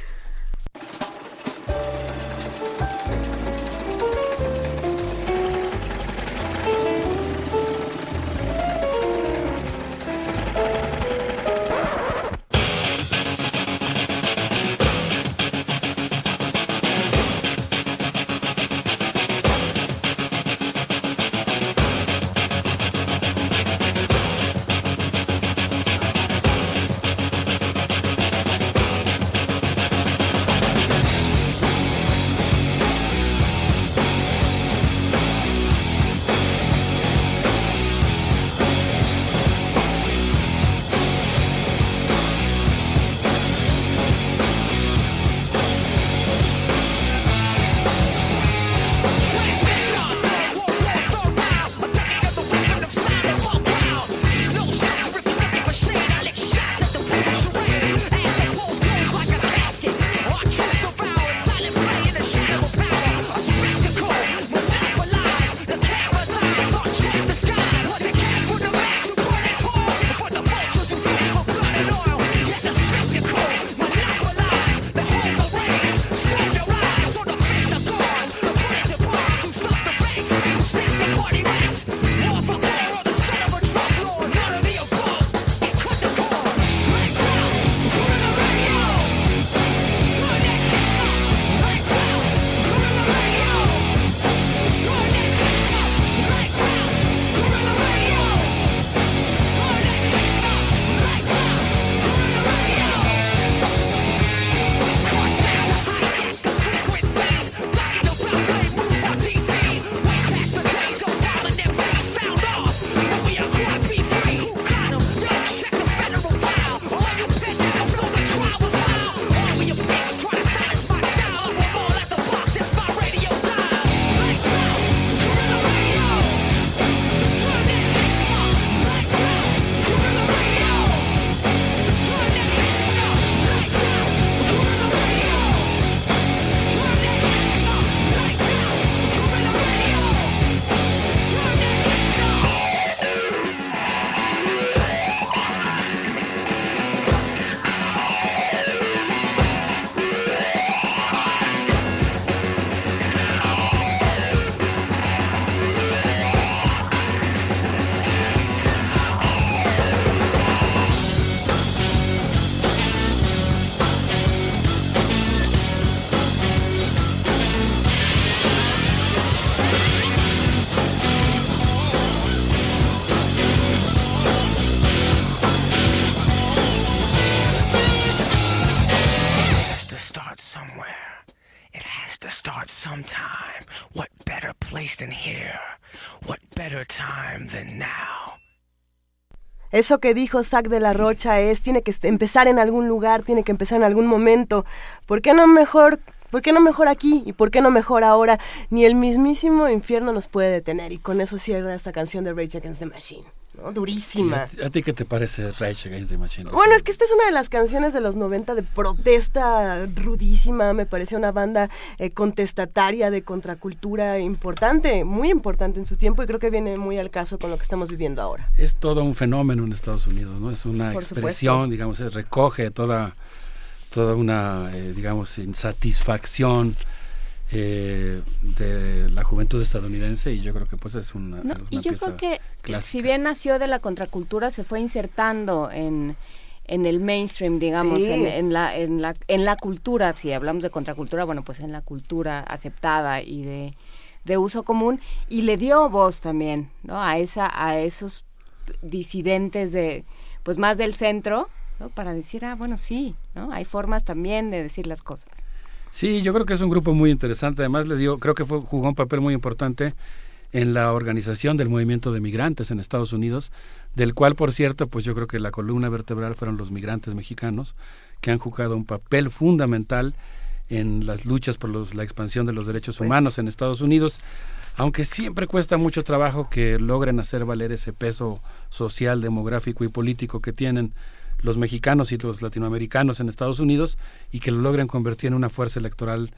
Eso 189.77 189.99
que 189.99 190.15
dijo 190.15 190.43
Zac 190.43 190.69
de 190.69 190.79
la 190.79 190.93
Rocha 190.93 191.39
es, 191.39 191.61
tiene 191.61 191.83
que 191.83 191.93
empezar 192.01 192.47
en 192.47 192.57
algún 192.57 192.87
lugar, 192.87 193.21
tiene 193.21 193.43
que 193.43 193.51
empezar 193.51 193.77
en 193.77 193.83
algún 193.83 194.07
momento. 194.07 194.65
¿Por 195.05 195.21
qué 195.21 195.35
no 195.35 195.45
mejor 195.45 195.99
¿Por 196.31 196.41
qué 196.41 196.51
no 196.51 196.61
mejor 196.61 196.87
aquí? 196.87 197.21
¿Y 197.27 197.33
por 197.33 197.51
qué 197.51 197.61
no 197.61 197.69
mejor 197.69 198.03
ahora? 198.03 198.39
Ni 198.71 198.85
el 198.85 198.95
mismísimo 198.95 199.69
infierno 199.69 200.13
nos 200.13 200.27
puede 200.27 200.49
detener. 200.51 200.91
Y 200.93 200.97
con 200.97 201.21
eso 201.21 201.37
cierra 201.37 201.75
esta 201.75 201.91
canción 201.91 202.23
de 202.23 202.33
Rage 202.33 202.57
Against 202.57 202.79
the 202.79 202.87
Machine. 202.87 203.36
Durísima. 203.73 204.47
¿A, 204.63 204.69
ti 204.69 204.83
qué 204.83 204.93
te 204.93 205.05
parece 205.05 205.51
Rage 205.51 205.89
Against 205.89 206.11
the 206.11 206.17
Machine? 206.17 206.51
Bueno, 206.51 206.75
es 206.75 206.83
que 206.83 206.91
esta 206.91 207.05
es 207.05 207.11
una 207.11 207.25
de 207.25 207.31
las 207.31 207.49
canciones 207.49 207.93
de 207.93 208.01
los 208.01 208.15
90 208.15 208.55
de 208.55 208.63
protesta 208.63 209.85
rudísima. 209.95 210.73
Me 210.73 210.85
parece 210.85 211.15
una 211.15 211.31
banda 211.31 211.69
eh, 211.97 212.11
contestataria 212.11 213.09
de 213.09 213.23
contracultura 213.23 214.19
importante, 214.19 215.03
muy 215.03 215.29
importante 215.29 215.79
en 215.79 215.85
su 215.85 215.95
tiempo 215.95 216.23
y 216.23 216.27
creo 216.27 216.39
que 216.39 216.49
viene 216.49 216.77
muy 216.77 216.97
al 216.97 217.09
caso 217.09 217.39
con 217.39 217.49
lo 217.49 217.57
que 217.57 217.63
estamos 217.63 217.89
viviendo 217.89 218.21
ahora. 218.21 218.49
Es 218.57 218.75
todo 218.75 219.03
un 219.03 219.15
fenómeno 219.15 219.63
en 219.63 219.73
Estados 219.73 220.07
Unidos, 220.07 220.39
¿no? 220.39 220.51
Es 220.51 220.65
una 220.65 220.93
expresión, 220.93 221.69
digamos, 221.69 221.99
recoge 222.13 222.71
toda 222.71 223.15
toda 223.93 224.15
una, 224.15 224.69
eh, 224.73 224.93
digamos, 224.95 225.37
insatisfacción 225.37 226.75
eh, 227.51 228.21
de 228.41 229.09
la 229.09 229.23
juventud 229.23 229.61
estadounidense 229.61 230.33
y 230.33 230.41
yo 230.41 230.53
creo 230.53 230.67
que 230.67 230.77
pues 230.77 230.95
es 230.95 231.15
una, 231.15 231.41
y 231.69 231.79
yo 231.79 231.93
creo 231.95 232.17
que 232.17 232.41
si 232.81 233.01
bien 233.01 233.23
nació 233.23 233.57
de 233.57 233.67
la 233.67 233.79
contracultura 233.79 234.51
se 234.51 234.63
fue 234.63 234.79
insertando 234.79 235.71
en 235.71 236.15
en 236.65 236.85
el 236.85 236.99
mainstream 236.99 237.59
digamos 237.59 237.99
en, 237.99 238.51
la 238.51 238.75
en 238.75 239.01
la 239.01 239.15
en 239.29 239.45
la 239.45 239.55
cultura. 239.55 240.13
Si 240.15 240.33
hablamos 240.33 240.61
de 240.61 240.69
contracultura 240.69 241.23
bueno 241.23 241.43
pues 241.43 241.61
en 241.61 241.71
la 241.71 241.81
cultura 241.81 242.41
aceptada 242.41 243.21
y 243.21 243.43
de, 243.43 243.73
de 244.25 244.37
uso 244.37 244.63
común. 244.63 244.99
Y 245.29 245.43
le 245.43 245.55
dio 245.55 245.89
voz 245.89 246.19
también 246.19 246.69
no 246.83 247.01
a 247.01 247.17
esa 247.17 247.49
a 247.53 247.79
esos 247.79 248.25
disidentes 248.81 249.71
de 249.71 250.03
pues 250.43 250.57
más 250.57 250.77
del 250.77 250.93
centro 250.93 251.49
para 251.93 252.13
decir, 252.13 252.43
ah, 252.43 252.55
bueno, 252.55 252.77
sí, 252.77 253.15
¿no? 253.35 253.51
Hay 253.51 253.63
formas 253.63 254.03
también 254.03 254.49
de 254.49 254.63
decir 254.63 254.87
las 254.87 255.01
cosas. 255.01 255.29
Sí, 255.91 256.21
yo 256.21 256.33
creo 256.33 256.45
que 256.45 256.53
es 256.53 256.61
un 256.61 256.69
grupo 256.69 256.93
muy 256.93 257.11
interesante. 257.11 257.61
Además, 257.61 257.87
le 257.87 257.95
dio, 257.95 258.17
creo 258.17 258.35
que 258.35 258.45
fue, 258.45 258.61
jugó 258.61 258.89
un 258.89 258.95
papel 258.95 259.21
muy 259.21 259.33
importante 259.33 259.93
en 260.51 260.73
la 260.73 260.93
organización 260.93 261.57
del 261.57 261.69
movimiento 261.69 262.11
de 262.11 262.19
migrantes 262.19 262.71
en 262.71 262.79
Estados 262.79 263.13
Unidos, 263.13 263.51
del 263.95 264.13
cual, 264.13 264.35
por 264.35 264.51
cierto, 264.51 264.87
pues 264.87 265.03
yo 265.03 265.13
creo 265.13 265.27
que 265.27 265.39
la 265.39 265.51
columna 265.51 265.89
vertebral 265.89 266.35
fueron 266.35 266.57
los 266.57 266.71
migrantes 266.71 267.15
mexicanos, 267.15 267.75
que 268.21 268.31
han 268.31 268.37
jugado 268.37 268.75
un 268.75 268.85
papel 268.85 269.29
fundamental 269.29 270.13
en 270.69 271.05
las 271.05 271.25
luchas 271.25 271.57
por 271.57 271.69
la 271.95 272.03
expansión 272.03 272.45
de 272.45 272.53
los 272.53 272.65
derechos 272.65 272.97
pues 272.97 273.07
humanos 273.07 273.39
en 273.39 273.47
Estados 273.47 273.81
Unidos, 273.81 274.19
aunque 274.75 275.05
siempre 275.05 275.47
cuesta 275.47 275.77
mucho 275.77 276.03
trabajo 276.03 276.49
que 276.49 276.77
logren 276.79 277.19
hacer 277.19 277.45
valer 277.45 277.71
ese 277.71 277.93
peso 277.93 278.39
social, 278.69 279.21
demográfico 279.21 279.83
y 279.83 279.87
político 279.87 280.41
que 280.41 280.53
tienen 280.53 280.93
los 281.41 281.57
mexicanos 281.57 282.11
y 282.11 282.17
los 282.17 282.41
latinoamericanos 282.41 283.19
en 283.19 283.29
Estados 283.29 283.59
Unidos 283.59 283.97
y 284.31 284.39
que 284.39 284.51
lo 284.51 284.59
logren 284.59 284.87
convertir 284.87 285.29
en 285.29 285.33
una 285.33 285.49
fuerza 285.49 285.79
electoral 285.79 286.31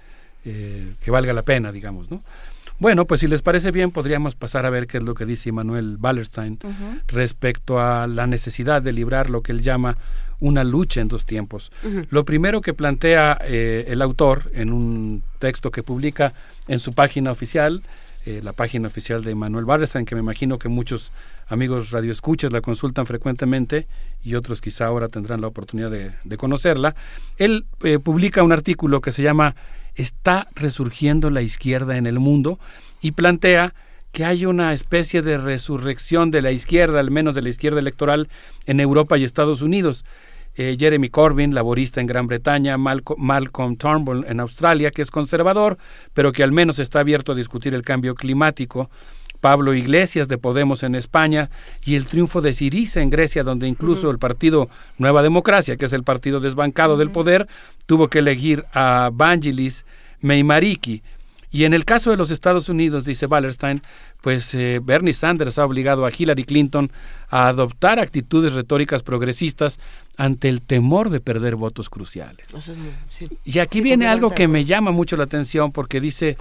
eh, 0.46 0.94
que 1.04 1.12
valga 1.12 1.34
la 1.34 1.44
pena, 1.44 1.72
digamos, 1.72 2.10
¿no? 2.10 2.22
Bueno, 2.80 3.06
pues 3.06 3.20
si 3.20 3.28
les 3.28 3.42
parece 3.42 3.72
bien, 3.72 3.92
podríamos 3.92 4.36
pasar 4.36 4.66
a 4.66 4.70
ver 4.70 4.88
qué 4.88 5.00
es 5.00 5.04
lo 5.04 5.14
que 5.14 5.26
dice 5.26 5.52
Manuel 5.52 5.98
Wallerstein 6.00 6.60
respecto 7.08 7.82
a 7.82 8.08
la 8.08 8.26
necesidad 8.26 8.82
de 8.82 8.94
librar 8.94 9.30
lo 9.30 9.42
que 9.42 9.52
él 9.52 9.62
llama 9.62 9.98
una 10.40 10.64
lucha 10.64 11.02
en 11.02 11.10
dos 11.10 11.26
tiempos. 11.26 11.74
Lo 12.10 12.24
primero 12.24 12.62
que 12.62 12.74
plantea 12.74 13.38
eh, 13.44 13.86
el 13.90 14.02
autor 14.02 14.50
en 14.54 14.72
un 14.72 15.24
texto 15.40 15.72
que 15.72 15.84
publica 15.84 16.32
en 16.70 16.80
su 16.80 16.94
página 16.94 17.32
oficial, 17.32 17.84
eh, 18.26 18.40
la 18.42 18.54
página 18.54 18.88
oficial 18.88 19.26
de 19.26 19.36
Manuel 19.36 19.66
Wallerstein, 19.66 20.06
que 20.06 20.16
me 20.16 20.22
imagino 20.22 20.58
que 20.58 20.70
muchos 20.70 21.12
amigos 21.50 21.92
radioescuchas 21.92 22.54
la 22.54 22.62
consultan 22.62 23.06
frecuentemente 23.06 23.88
y 24.24 24.36
otros 24.36 24.62
quizá 24.62 24.86
ahora 24.86 25.10
tendrán 25.10 25.42
la 25.42 25.48
oportunidad 25.48 25.92
de, 25.92 26.38
conocerla. 26.38 26.96
Él 27.38 27.66
eh, 27.84 28.00
publica 28.00 28.44
un 28.44 28.52
artículo 28.52 29.02
que 29.02 29.12
se 29.12 29.24
llama 29.24 29.56
Está 29.96 30.48
resurgiendo 30.56 31.30
la 31.30 31.42
izquierda 31.42 31.98
en 31.98 32.06
el 32.06 32.20
mundo 32.20 32.60
y 33.02 33.12
plantea 33.12 33.74
que 34.12 34.26
hay 34.26 34.46
una 34.46 34.74
especie 34.74 35.22
de 35.22 35.38
resurrección 35.38 36.32
de 36.32 36.42
la 36.42 36.52
izquierda, 36.52 37.00
al 37.00 37.12
menos 37.12 37.36
de 37.36 37.42
la 37.42 37.50
izquierda 37.50 37.80
electoral, 37.80 38.30
en 38.66 38.80
Europa 38.80 39.18
y 39.18 39.24
Estados 39.24 39.62
Unidos. 39.62 40.06
Eh, 40.56 40.76
Jeremy 40.80 41.10
Corbyn, 41.10 41.54
laborista 41.54 42.02
en 42.02 42.08
Gran 42.08 42.28
Bretaña, 42.28 42.78
Malcolm 42.78 43.78
Turnbull 43.78 44.26
en 44.28 44.40
Australia, 44.40 44.92
que 44.92 45.02
es 45.02 45.12
conservador, 45.12 45.78
pero 46.14 46.32
que 46.32 46.44
al 46.44 46.52
menos 46.52 46.80
está 46.80 47.00
abierto 47.00 47.32
a 47.32 47.36
discutir 47.36 47.74
el 47.74 47.84
cambio 47.84 48.16
climático, 48.16 48.90
Pablo 49.42 49.74
Iglesias 49.74 50.28
de 50.28 50.38
Podemos 50.38 50.84
en 50.84 50.96
España 50.96 51.50
y 51.86 51.96
el 51.96 52.06
triunfo 52.06 52.42
de 52.42 52.54
Siriza 52.54 53.02
en 53.02 53.10
Grecia, 53.10 53.44
donde 53.44 53.68
incluso 53.68 54.12
el 54.12 54.20
partido 54.20 54.70
Nueva 54.98 55.24
Democracia, 55.24 55.78
que 55.78 55.86
es 55.86 55.94
el 55.94 56.04
partido 56.04 56.40
desbancado 56.40 56.98
del 56.98 57.12
poder, 57.12 57.48
tuvo 57.86 58.08
que 58.08 58.20
elegir 58.20 58.66
a 58.74 59.10
Vangelis 59.14 59.86
Meimariki. 60.22 61.02
Y 61.52 61.64
en 61.64 61.74
el 61.74 61.84
caso 61.84 62.12
de 62.12 62.18
los 62.18 62.30
Estados 62.30 62.70
Unidos, 62.70 63.06
dice 63.06 63.26
Wallerstein, 63.26 63.82
pues 64.22 64.54
eh, 64.54 64.80
Bernie 64.84 65.14
Sanders 65.14 65.58
ha 65.58 65.66
obligado 65.66 66.06
a 66.06 66.12
Hillary 66.16 66.44
Clinton 66.44 66.92
a 67.30 67.48
adoptar 67.48 68.00
actitudes 68.00 68.54
retóricas 68.54 69.02
progresistas 69.02 69.80
ante 70.16 70.50
el 70.50 70.62
temor 70.62 71.10
de 71.10 71.22
perder 71.22 71.56
votos 71.56 71.90
cruciales. 71.90 72.46
Y 73.46 73.60
aquí 73.60 73.82
viene 73.82 74.08
algo 74.08 74.30
que 74.30 74.48
me 74.48 74.66
llama 74.66 74.92
mucho 74.92 75.18
la 75.18 75.24
atención 75.24 75.72
porque 75.72 76.00
dice 76.00 76.38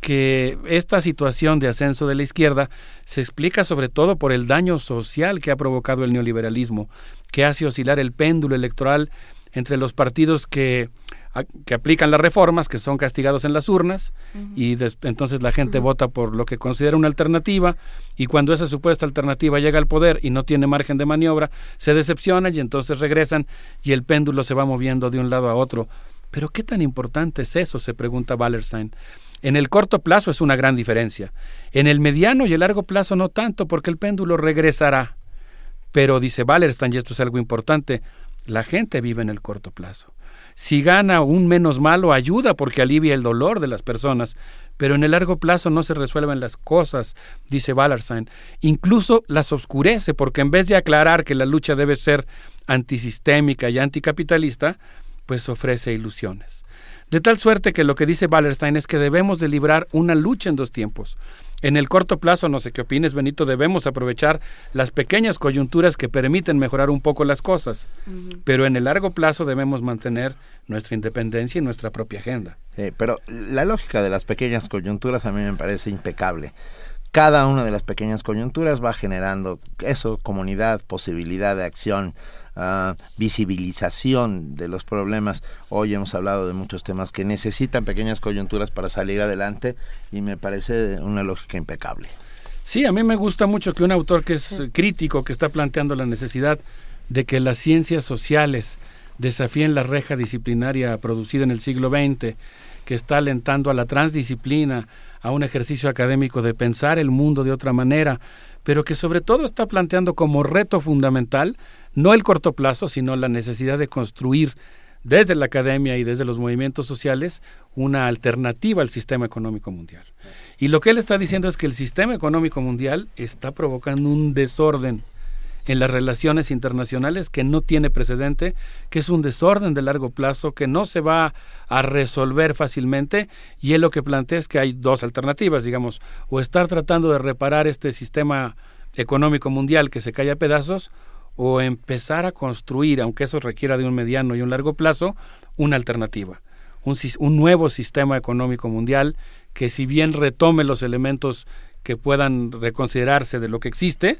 que 0.00 0.58
esta 0.66 1.00
situación 1.00 1.58
de 1.58 1.68
ascenso 1.68 2.06
de 2.06 2.14
la 2.14 2.22
izquierda 2.22 2.70
se 3.04 3.20
explica 3.20 3.64
sobre 3.64 3.88
todo 3.88 4.16
por 4.16 4.32
el 4.32 4.46
daño 4.46 4.78
social 4.78 5.40
que 5.40 5.50
ha 5.50 5.56
provocado 5.56 6.04
el 6.04 6.12
neoliberalismo, 6.12 6.88
que 7.32 7.44
hace 7.44 7.66
oscilar 7.66 7.98
el 7.98 8.12
péndulo 8.12 8.54
electoral 8.54 9.10
entre 9.52 9.76
los 9.76 9.92
partidos 9.92 10.46
que, 10.46 10.90
que 11.64 11.74
aplican 11.74 12.10
las 12.10 12.20
reformas, 12.20 12.68
que 12.68 12.78
son 12.78 12.96
castigados 12.96 13.44
en 13.44 13.52
las 13.52 13.68
urnas, 13.68 14.12
y 14.54 14.76
entonces 15.02 15.42
la 15.42 15.52
gente 15.52 15.78
vota 15.78 16.08
por 16.08 16.34
lo 16.34 16.44
que 16.44 16.58
considera 16.58 16.96
una 16.96 17.08
alternativa, 17.08 17.76
y 18.16 18.26
cuando 18.26 18.52
esa 18.52 18.66
supuesta 18.66 19.06
alternativa 19.06 19.58
llega 19.58 19.78
al 19.78 19.86
poder 19.86 20.20
y 20.22 20.30
no 20.30 20.44
tiene 20.44 20.66
margen 20.66 20.98
de 20.98 21.06
maniobra, 21.06 21.50
se 21.78 21.94
decepcionan 21.94 22.54
y 22.54 22.60
entonces 22.60 23.00
regresan 23.00 23.46
y 23.82 23.92
el 23.92 24.02
péndulo 24.02 24.44
se 24.44 24.54
va 24.54 24.64
moviendo 24.64 25.10
de 25.10 25.18
un 25.18 25.30
lado 25.30 25.48
a 25.48 25.54
otro. 25.54 25.88
Pero 26.30 26.50
¿qué 26.50 26.62
tan 26.62 26.82
importante 26.82 27.42
es 27.42 27.56
eso? 27.56 27.78
se 27.78 27.94
pregunta 27.94 28.34
Wallerstein. 28.34 28.92
En 29.42 29.56
el 29.56 29.68
corto 29.68 30.00
plazo 30.00 30.30
es 30.30 30.40
una 30.40 30.56
gran 30.56 30.76
diferencia. 30.76 31.32
En 31.72 31.86
el 31.86 32.00
mediano 32.00 32.46
y 32.46 32.52
el 32.52 32.60
largo 32.60 32.82
plazo 32.82 33.16
no 33.16 33.28
tanto, 33.28 33.66
porque 33.66 33.90
el 33.90 33.96
péndulo 33.96 34.36
regresará. 34.36 35.16
Pero 35.92 36.20
dice 36.20 36.42
Wallerstein, 36.42 36.92
y 36.92 36.96
esto 36.96 37.12
es 37.12 37.20
algo 37.20 37.38
importante, 37.38 38.02
la 38.46 38.64
gente 38.64 39.00
vive 39.00 39.22
en 39.22 39.30
el 39.30 39.40
corto 39.40 39.70
plazo. 39.70 40.12
Si 40.54 40.82
gana 40.82 41.20
un 41.20 41.46
menos 41.46 41.78
malo, 41.78 42.12
ayuda 42.12 42.54
porque 42.54 42.82
alivia 42.82 43.14
el 43.14 43.22
dolor 43.22 43.60
de 43.60 43.68
las 43.68 43.82
personas, 43.82 44.36
pero 44.76 44.96
en 44.96 45.04
el 45.04 45.12
largo 45.12 45.38
plazo 45.38 45.70
no 45.70 45.82
se 45.84 45.94
resuelven 45.94 46.40
las 46.40 46.56
cosas, 46.56 47.14
dice 47.48 47.72
Wallerstein. 47.72 48.28
Incluso 48.60 49.22
las 49.28 49.52
oscurece 49.52 50.14
porque 50.14 50.40
en 50.40 50.50
vez 50.50 50.66
de 50.66 50.76
aclarar 50.76 51.24
que 51.24 51.36
la 51.36 51.46
lucha 51.46 51.76
debe 51.76 51.94
ser 51.94 52.26
antisistémica 52.66 53.70
y 53.70 53.78
anticapitalista, 53.78 54.78
pues 55.26 55.48
ofrece 55.48 55.92
ilusiones. 55.92 56.64
De 57.10 57.20
tal 57.20 57.38
suerte 57.38 57.72
que 57.72 57.84
lo 57.84 57.94
que 57.94 58.04
dice 58.04 58.26
Wallerstein 58.26 58.76
es 58.76 58.86
que 58.86 58.98
debemos 58.98 59.38
de 59.38 59.48
librar 59.48 59.88
una 59.92 60.14
lucha 60.14 60.50
en 60.50 60.56
dos 60.56 60.70
tiempos. 60.70 61.16
En 61.62 61.76
el 61.76 61.88
corto 61.88 62.18
plazo, 62.18 62.48
no 62.48 62.60
sé 62.60 62.70
qué 62.70 62.82
opines, 62.82 63.14
Benito, 63.14 63.46
debemos 63.46 63.86
aprovechar 63.86 64.40
las 64.74 64.90
pequeñas 64.90 65.38
coyunturas 65.38 65.96
que 65.96 66.08
permiten 66.08 66.58
mejorar 66.58 66.90
un 66.90 67.00
poco 67.00 67.24
las 67.24 67.42
cosas, 67.42 67.88
pero 68.44 68.64
en 68.66 68.76
el 68.76 68.84
largo 68.84 69.10
plazo 69.10 69.44
debemos 69.44 69.82
mantener 69.82 70.34
nuestra 70.68 70.94
independencia 70.94 71.58
y 71.58 71.62
nuestra 71.62 71.90
propia 71.90 72.20
agenda. 72.20 72.58
pero 72.96 73.18
la 73.26 73.64
lógica 73.64 74.02
de 74.02 74.10
las 74.10 74.24
pequeñas 74.24 74.68
coyunturas 74.68 75.26
a 75.26 75.32
mí 75.32 75.40
me 75.40 75.54
parece 75.54 75.90
impecable 75.90 76.52
cada 77.10 77.46
una 77.46 77.64
de 77.64 77.70
las 77.70 77.82
pequeñas 77.82 78.22
coyunturas 78.22 78.84
va 78.84 78.92
generando 78.92 79.58
eso, 79.80 80.18
comunidad, 80.18 80.80
posibilidad 80.86 81.56
de 81.56 81.64
acción, 81.64 82.14
uh, 82.56 82.94
visibilización 83.16 84.54
de 84.56 84.68
los 84.68 84.84
problemas. 84.84 85.42
Hoy 85.70 85.94
hemos 85.94 86.14
hablado 86.14 86.46
de 86.46 86.52
muchos 86.52 86.84
temas 86.84 87.10
que 87.12 87.24
necesitan 87.24 87.84
pequeñas 87.84 88.20
coyunturas 88.20 88.70
para 88.70 88.88
salir 88.88 89.20
adelante 89.20 89.76
y 90.12 90.20
me 90.20 90.36
parece 90.36 91.00
una 91.00 91.22
lógica 91.22 91.56
impecable. 91.56 92.08
Sí, 92.64 92.84
a 92.84 92.92
mí 92.92 93.02
me 93.02 93.16
gusta 93.16 93.46
mucho 93.46 93.72
que 93.72 93.84
un 93.84 93.92
autor 93.92 94.24
que 94.24 94.34
es 94.34 94.62
crítico, 94.72 95.24
que 95.24 95.32
está 95.32 95.48
planteando 95.48 95.96
la 95.96 96.04
necesidad 96.04 96.58
de 97.08 97.24
que 97.24 97.40
las 97.40 97.56
ciencias 97.56 98.04
sociales 98.04 98.76
desafíen 99.16 99.74
la 99.74 99.82
reja 99.82 100.16
disciplinaria 100.16 100.98
producida 100.98 101.44
en 101.44 101.50
el 101.50 101.60
siglo 101.60 101.88
XX, 101.88 102.36
que 102.84 102.94
está 102.94 103.16
alentando 103.18 103.70
a 103.70 103.74
la 103.74 103.86
transdisciplina, 103.86 104.86
a 105.20 105.30
un 105.30 105.42
ejercicio 105.42 105.88
académico 105.88 106.42
de 106.42 106.54
pensar 106.54 106.98
el 106.98 107.10
mundo 107.10 107.44
de 107.44 107.52
otra 107.52 107.72
manera, 107.72 108.20
pero 108.62 108.84
que 108.84 108.94
sobre 108.94 109.20
todo 109.20 109.44
está 109.44 109.66
planteando 109.66 110.14
como 110.14 110.42
reto 110.42 110.80
fundamental 110.80 111.56
no 111.94 112.14
el 112.14 112.22
corto 112.22 112.52
plazo, 112.52 112.88
sino 112.88 113.16
la 113.16 113.28
necesidad 113.28 113.78
de 113.78 113.88
construir 113.88 114.54
desde 115.04 115.34
la 115.34 115.46
academia 115.46 115.96
y 115.96 116.04
desde 116.04 116.24
los 116.24 116.38
movimientos 116.38 116.86
sociales 116.86 117.42
una 117.74 118.06
alternativa 118.06 118.82
al 118.82 118.90
sistema 118.90 119.26
económico 119.26 119.70
mundial. 119.70 120.04
Y 120.58 120.68
lo 120.68 120.80
que 120.80 120.90
él 120.90 120.98
está 120.98 121.18
diciendo 121.18 121.48
es 121.48 121.56
que 121.56 121.66
el 121.66 121.74
sistema 121.74 122.14
económico 122.14 122.60
mundial 122.60 123.08
está 123.16 123.52
provocando 123.52 124.08
un 124.08 124.34
desorden 124.34 125.02
en 125.68 125.78
las 125.78 125.90
relaciones 125.90 126.50
internacionales 126.50 127.28
que 127.28 127.44
no 127.44 127.60
tiene 127.60 127.90
precedente, 127.90 128.54
que 128.88 129.00
es 129.00 129.10
un 129.10 129.20
desorden 129.20 129.74
de 129.74 129.82
largo 129.82 130.08
plazo, 130.08 130.52
que 130.52 130.66
no 130.66 130.86
se 130.86 131.00
va 131.00 131.34
a 131.68 131.82
resolver 131.82 132.54
fácilmente, 132.54 133.28
y 133.60 133.74
él 133.74 133.82
lo 133.82 133.90
que 133.90 134.02
plantea 134.02 134.38
es 134.38 134.48
que 134.48 134.58
hay 134.58 134.72
dos 134.72 135.02
alternativas, 135.02 135.64
digamos, 135.64 136.00
o 136.28 136.40
estar 136.40 136.68
tratando 136.68 137.10
de 137.12 137.18
reparar 137.18 137.66
este 137.66 137.92
sistema 137.92 138.56
económico 138.96 139.50
mundial 139.50 139.90
que 139.90 140.00
se 140.00 140.12
cae 140.12 140.30
a 140.30 140.36
pedazos, 140.36 140.90
o 141.36 141.60
empezar 141.60 142.24
a 142.24 142.32
construir, 142.32 143.02
aunque 143.02 143.24
eso 143.24 143.38
requiera 143.38 143.76
de 143.76 143.84
un 143.84 143.94
mediano 143.94 144.34
y 144.34 144.40
un 144.40 144.50
largo 144.50 144.72
plazo, 144.72 145.16
una 145.58 145.76
alternativa, 145.76 146.40
un, 146.82 146.96
un 147.18 147.36
nuevo 147.36 147.68
sistema 147.68 148.16
económico 148.16 148.70
mundial 148.70 149.16
que 149.52 149.68
si 149.68 149.84
bien 149.84 150.14
retome 150.14 150.64
los 150.64 150.82
elementos 150.82 151.46
que 151.82 151.98
puedan 151.98 152.52
reconsiderarse 152.52 153.38
de 153.38 153.48
lo 153.48 153.60
que 153.60 153.68
existe, 153.68 154.18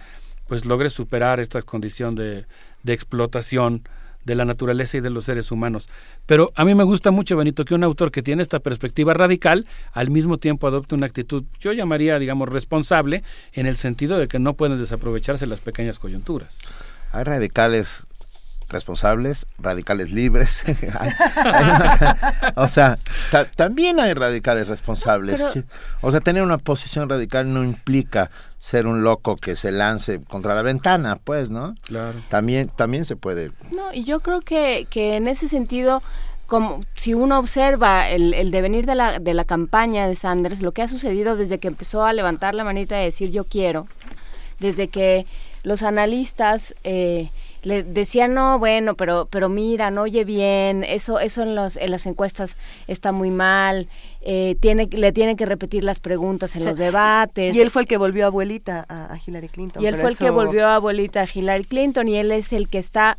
pues 0.48 0.64
logre 0.64 0.90
superar 0.90 1.38
esta 1.38 1.62
condición 1.62 2.14
de, 2.14 2.44
de 2.82 2.92
explotación 2.92 3.82
de 4.24 4.34
la 4.34 4.44
naturaleza 4.44 4.96
y 4.96 5.00
de 5.00 5.10
los 5.10 5.24
seres 5.24 5.50
humanos. 5.50 5.88
Pero 6.26 6.52
a 6.54 6.64
mí 6.64 6.74
me 6.74 6.84
gusta 6.84 7.10
mucho, 7.10 7.36
Benito, 7.36 7.64
que 7.64 7.74
un 7.74 7.84
autor 7.84 8.10
que 8.10 8.22
tiene 8.22 8.42
esta 8.42 8.60
perspectiva 8.60 9.14
radical 9.14 9.66
al 9.92 10.10
mismo 10.10 10.38
tiempo 10.38 10.66
adopte 10.66 10.94
una 10.94 11.06
actitud, 11.06 11.44
yo 11.60 11.72
llamaría, 11.72 12.18
digamos, 12.18 12.48
responsable, 12.48 13.22
en 13.52 13.66
el 13.66 13.76
sentido 13.76 14.18
de 14.18 14.28
que 14.28 14.38
no 14.38 14.54
pueden 14.54 14.78
desaprovecharse 14.78 15.46
las 15.46 15.60
pequeñas 15.60 15.98
coyunturas. 15.98 16.50
Hay 17.12 17.24
radicales 17.24 18.04
responsables, 18.68 19.46
radicales 19.58 20.10
libres. 20.10 20.64
o 22.56 22.68
sea, 22.68 22.98
también 23.56 24.00
hay 24.00 24.14
radicales 24.14 24.68
responsables. 24.68 25.44
o 26.00 26.10
sea, 26.10 26.20
tener 26.20 26.42
una 26.42 26.58
posición 26.58 27.08
radical 27.08 27.52
no 27.52 27.64
implica 27.64 28.30
ser 28.58 28.86
un 28.86 29.02
loco 29.02 29.36
que 29.36 29.56
se 29.56 29.70
lance 29.70 30.20
contra 30.20 30.54
la 30.54 30.62
ventana, 30.62 31.16
pues, 31.22 31.50
¿no? 31.50 31.74
Claro. 31.82 32.14
También, 32.28 32.68
también 32.68 33.04
se 33.04 33.16
puede. 33.16 33.52
No, 33.70 33.92
y 33.92 34.04
yo 34.04 34.20
creo 34.20 34.40
que, 34.40 34.86
que 34.90 35.16
en 35.16 35.28
ese 35.28 35.48
sentido 35.48 36.02
como 36.46 36.82
si 36.94 37.12
uno 37.12 37.38
observa 37.38 38.08
el, 38.08 38.32
el, 38.32 38.50
devenir 38.50 38.86
de 38.86 38.94
la, 38.94 39.18
de 39.18 39.34
la 39.34 39.44
campaña 39.44 40.08
de 40.08 40.14
Sanders, 40.14 40.62
lo 40.62 40.72
que 40.72 40.80
ha 40.80 40.88
sucedido 40.88 41.36
desde 41.36 41.58
que 41.58 41.68
empezó 41.68 42.06
a 42.06 42.14
levantar 42.14 42.54
la 42.54 42.64
manita 42.64 42.98
y 42.98 43.04
decir 43.04 43.30
yo 43.30 43.44
quiero, 43.44 43.86
desde 44.58 44.88
que 44.88 45.26
los 45.62 45.82
analistas 45.82 46.74
eh, 46.84 47.30
le 47.62 47.82
decían 47.82 48.34
no 48.34 48.58
bueno 48.58 48.94
pero 48.94 49.26
pero 49.30 49.48
mira 49.48 49.90
no 49.90 50.02
oye 50.02 50.24
bien 50.24 50.84
eso 50.84 51.20
eso 51.20 51.42
en 51.42 51.54
los 51.54 51.76
en 51.76 51.90
las 51.90 52.06
encuestas 52.06 52.56
está 52.86 53.12
muy 53.12 53.30
mal 53.30 53.88
eh, 54.20 54.56
tiene 54.60 54.88
le 54.90 55.12
tienen 55.12 55.36
que 55.36 55.46
repetir 55.46 55.84
las 55.84 56.00
preguntas 56.00 56.56
en 56.56 56.64
los 56.64 56.76
debates 56.86 57.54
y 57.54 57.60
él 57.60 57.70
fue 57.70 57.82
el 57.82 57.88
que 57.88 57.96
volvió 57.96 58.26
abuelita 58.26 58.86
a, 58.88 59.18
Hillary 59.24 59.48
Clinton 59.48 59.82
y 59.82 59.86
él 59.86 59.96
fue 59.96 60.10
el 60.10 60.16
que 60.16 60.30
volvió 60.30 60.68
abuelita 60.68 61.22
a 61.22 61.28
Hillary 61.32 61.64
Clinton 61.64 62.08
y 62.08 62.16
él 62.16 62.32
es 62.32 62.52
el 62.52 62.68
que 62.68 62.78
está 62.78 63.18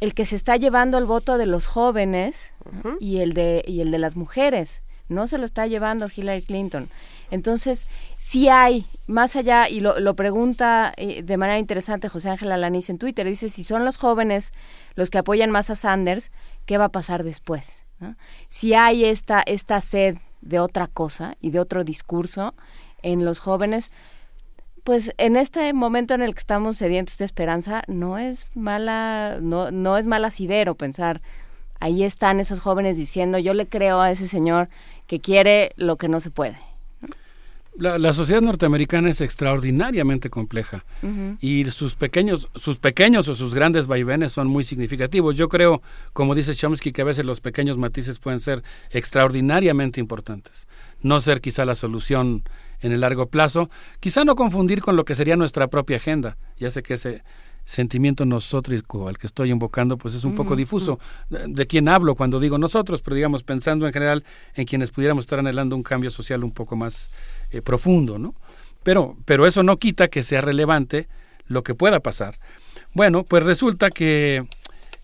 el 0.00 0.14
que 0.14 0.24
se 0.24 0.34
está 0.34 0.56
llevando 0.56 0.98
el 0.98 1.04
voto 1.04 1.38
de 1.38 1.46
los 1.46 1.66
jóvenes 1.66 2.52
y 2.98 3.18
el 3.18 3.34
de 3.34 3.62
y 3.66 3.80
el 3.80 3.92
de 3.92 3.98
las 3.98 4.16
mujeres. 4.16 4.82
No 5.08 5.28
se 5.28 5.38
lo 5.38 5.44
está 5.44 5.66
llevando 5.68 6.08
Hillary 6.12 6.42
Clinton 6.42 6.88
entonces, 7.32 7.88
sí 8.18 8.50
hay, 8.50 8.84
más 9.06 9.36
allá, 9.36 9.66
y 9.66 9.80
lo, 9.80 9.98
lo 9.98 10.14
pregunta 10.14 10.92
eh, 10.98 11.22
de 11.22 11.36
manera 11.38 11.58
interesante 11.58 12.10
José 12.10 12.28
Ángel 12.28 12.52
Alaniz 12.52 12.90
en 12.90 12.98
Twitter, 12.98 13.26
dice, 13.26 13.48
si 13.48 13.64
son 13.64 13.86
los 13.86 13.96
jóvenes 13.96 14.52
los 14.96 15.08
que 15.08 15.16
apoyan 15.16 15.50
más 15.50 15.70
a 15.70 15.74
Sanders, 15.74 16.30
¿qué 16.66 16.76
va 16.76 16.84
a 16.84 16.88
pasar 16.90 17.24
después? 17.24 17.86
Si 18.48 18.74
hay 18.74 19.06
esta, 19.06 19.42
esta 19.46 19.80
sed 19.80 20.18
de 20.42 20.58
otra 20.58 20.88
cosa 20.88 21.36
y 21.40 21.52
de 21.52 21.60
otro 21.60 21.84
discurso 21.84 22.52
en 23.00 23.24
los 23.24 23.38
jóvenes, 23.38 23.92
pues 24.84 25.14
en 25.16 25.36
este 25.36 25.72
momento 25.72 26.12
en 26.12 26.20
el 26.20 26.34
que 26.34 26.40
estamos 26.40 26.76
sedientos 26.76 27.16
de 27.16 27.24
esperanza, 27.24 27.82
no 27.86 28.18
es 28.18 28.46
mala, 28.54 29.38
no, 29.40 29.70
no 29.70 29.96
es 29.96 30.04
mal 30.04 30.26
asidero 30.26 30.74
pensar, 30.74 31.22
ahí 31.80 32.02
están 32.02 32.40
esos 32.40 32.60
jóvenes 32.60 32.98
diciendo, 32.98 33.38
yo 33.38 33.54
le 33.54 33.66
creo 33.66 34.02
a 34.02 34.10
ese 34.10 34.28
señor 34.28 34.68
que 35.06 35.20
quiere 35.20 35.72
lo 35.76 35.96
que 35.96 36.08
no 36.08 36.20
se 36.20 36.30
puede. 36.30 36.58
La, 37.78 38.12
sociedad 38.12 38.42
norteamericana 38.42 39.08
es 39.08 39.22
extraordinariamente 39.22 40.28
compleja 40.28 40.84
y 41.40 41.64
sus 41.70 41.94
pequeños, 41.94 42.48
sus 42.54 42.78
pequeños 42.78 43.28
o 43.28 43.34
sus 43.34 43.54
grandes 43.54 43.86
vaivenes 43.86 44.32
son 44.32 44.46
muy 44.46 44.62
significativos. 44.62 45.36
Yo 45.36 45.48
creo, 45.48 45.80
como 46.12 46.34
dice 46.34 46.54
Chomsky, 46.54 46.92
que 46.92 47.00
a 47.00 47.06
veces 47.06 47.24
los 47.24 47.40
pequeños 47.40 47.78
matices 47.78 48.18
pueden 48.18 48.40
ser 48.40 48.62
extraordinariamente 48.90 50.00
importantes. 50.00 50.68
No 51.00 51.18
ser 51.20 51.40
quizá 51.40 51.64
la 51.64 51.74
solución 51.74 52.42
en 52.80 52.92
el 52.92 53.00
largo 53.00 53.26
plazo, 53.26 53.70
quizá 54.00 54.24
no 54.24 54.36
confundir 54.36 54.82
con 54.82 54.94
lo 54.94 55.06
que 55.06 55.14
sería 55.14 55.36
nuestra 55.36 55.68
propia 55.68 55.96
agenda. 55.96 56.36
Ya 56.58 56.70
sé 56.70 56.82
que 56.82 56.94
ese 56.94 57.24
sentimiento 57.64 58.26
nosótrico 58.26 59.08
al 59.08 59.16
que 59.16 59.26
estoy 59.26 59.50
invocando 59.50 59.96
pues 59.96 60.14
es 60.14 60.24
un 60.24 60.34
poco 60.34 60.56
difuso. 60.56 60.98
De, 61.30 61.46
de 61.46 61.66
quién 61.66 61.88
hablo 61.88 62.16
cuando 62.16 62.38
digo 62.38 62.58
nosotros, 62.58 63.00
pero 63.00 63.16
digamos 63.16 63.44
pensando 63.44 63.86
en 63.86 63.94
general 63.94 64.24
en 64.54 64.66
quienes 64.66 64.90
pudiéramos 64.90 65.22
estar 65.22 65.38
anhelando 65.38 65.74
un 65.74 65.82
cambio 65.82 66.10
social 66.10 66.44
un 66.44 66.50
poco 66.50 66.76
más 66.76 67.08
eh, 67.52 67.62
profundo, 67.62 68.18
¿no? 68.18 68.34
Pero, 68.82 69.16
pero 69.24 69.46
eso 69.46 69.62
no 69.62 69.76
quita 69.76 70.08
que 70.08 70.22
sea 70.22 70.40
relevante 70.40 71.08
lo 71.46 71.62
que 71.62 71.74
pueda 71.74 72.00
pasar. 72.00 72.38
Bueno, 72.94 73.24
pues 73.24 73.42
resulta 73.44 73.90
que 73.90 74.46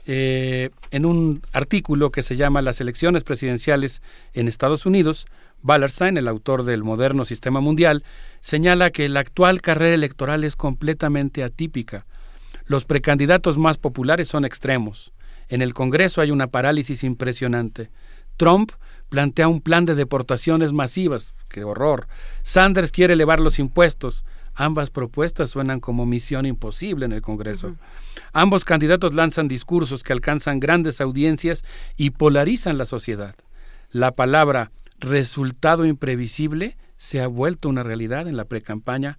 eh, 0.06 0.70
en 0.90 1.04
un 1.04 1.42
artículo 1.52 2.10
que 2.10 2.22
se 2.22 2.36
llama 2.36 2.62
Las 2.62 2.80
elecciones 2.80 3.24
presidenciales 3.24 4.02
en 4.32 4.48
Estados 4.48 4.86
Unidos, 4.86 5.26
Wallerstein, 5.62 6.16
el 6.16 6.28
autor 6.28 6.64
del 6.64 6.82
moderno 6.82 7.24
sistema 7.24 7.60
mundial, 7.60 8.04
señala 8.40 8.90
que 8.90 9.08
la 9.08 9.20
actual 9.20 9.60
carrera 9.60 9.94
electoral 9.94 10.44
es 10.44 10.56
completamente 10.56 11.44
atípica. 11.44 12.06
Los 12.66 12.84
precandidatos 12.84 13.58
más 13.58 13.78
populares 13.78 14.28
son 14.28 14.44
extremos. 14.44 15.12
En 15.48 15.62
el 15.62 15.74
Congreso 15.74 16.20
hay 16.20 16.30
una 16.30 16.46
parálisis 16.46 17.04
impresionante. 17.04 17.90
Trump 18.36 18.72
plantea 19.08 19.48
un 19.48 19.60
plan 19.60 19.84
de 19.84 19.94
deportaciones 19.94 20.72
masivas. 20.72 21.34
¡Qué 21.48 21.64
horror! 21.64 22.08
Sanders 22.42 22.92
quiere 22.92 23.14
elevar 23.14 23.40
los 23.40 23.58
impuestos. 23.58 24.24
Ambas 24.54 24.90
propuestas 24.90 25.50
suenan 25.50 25.80
como 25.80 26.04
misión 26.04 26.44
imposible 26.44 27.06
en 27.06 27.12
el 27.12 27.22
Congreso. 27.22 27.76
Ambos 28.32 28.64
candidatos 28.64 29.14
lanzan 29.14 29.46
discursos 29.46 30.02
que 30.02 30.12
alcanzan 30.12 30.58
grandes 30.58 31.00
audiencias 31.00 31.64
y 31.96 32.10
polarizan 32.10 32.76
la 32.76 32.84
sociedad. 32.84 33.36
La 33.90 34.12
palabra 34.12 34.72
resultado 34.98 35.86
imprevisible 35.86 36.76
se 36.96 37.20
ha 37.20 37.28
vuelto 37.28 37.68
una 37.68 37.84
realidad 37.84 38.26
en 38.26 38.36
la 38.36 38.46
precampaña 38.46 39.18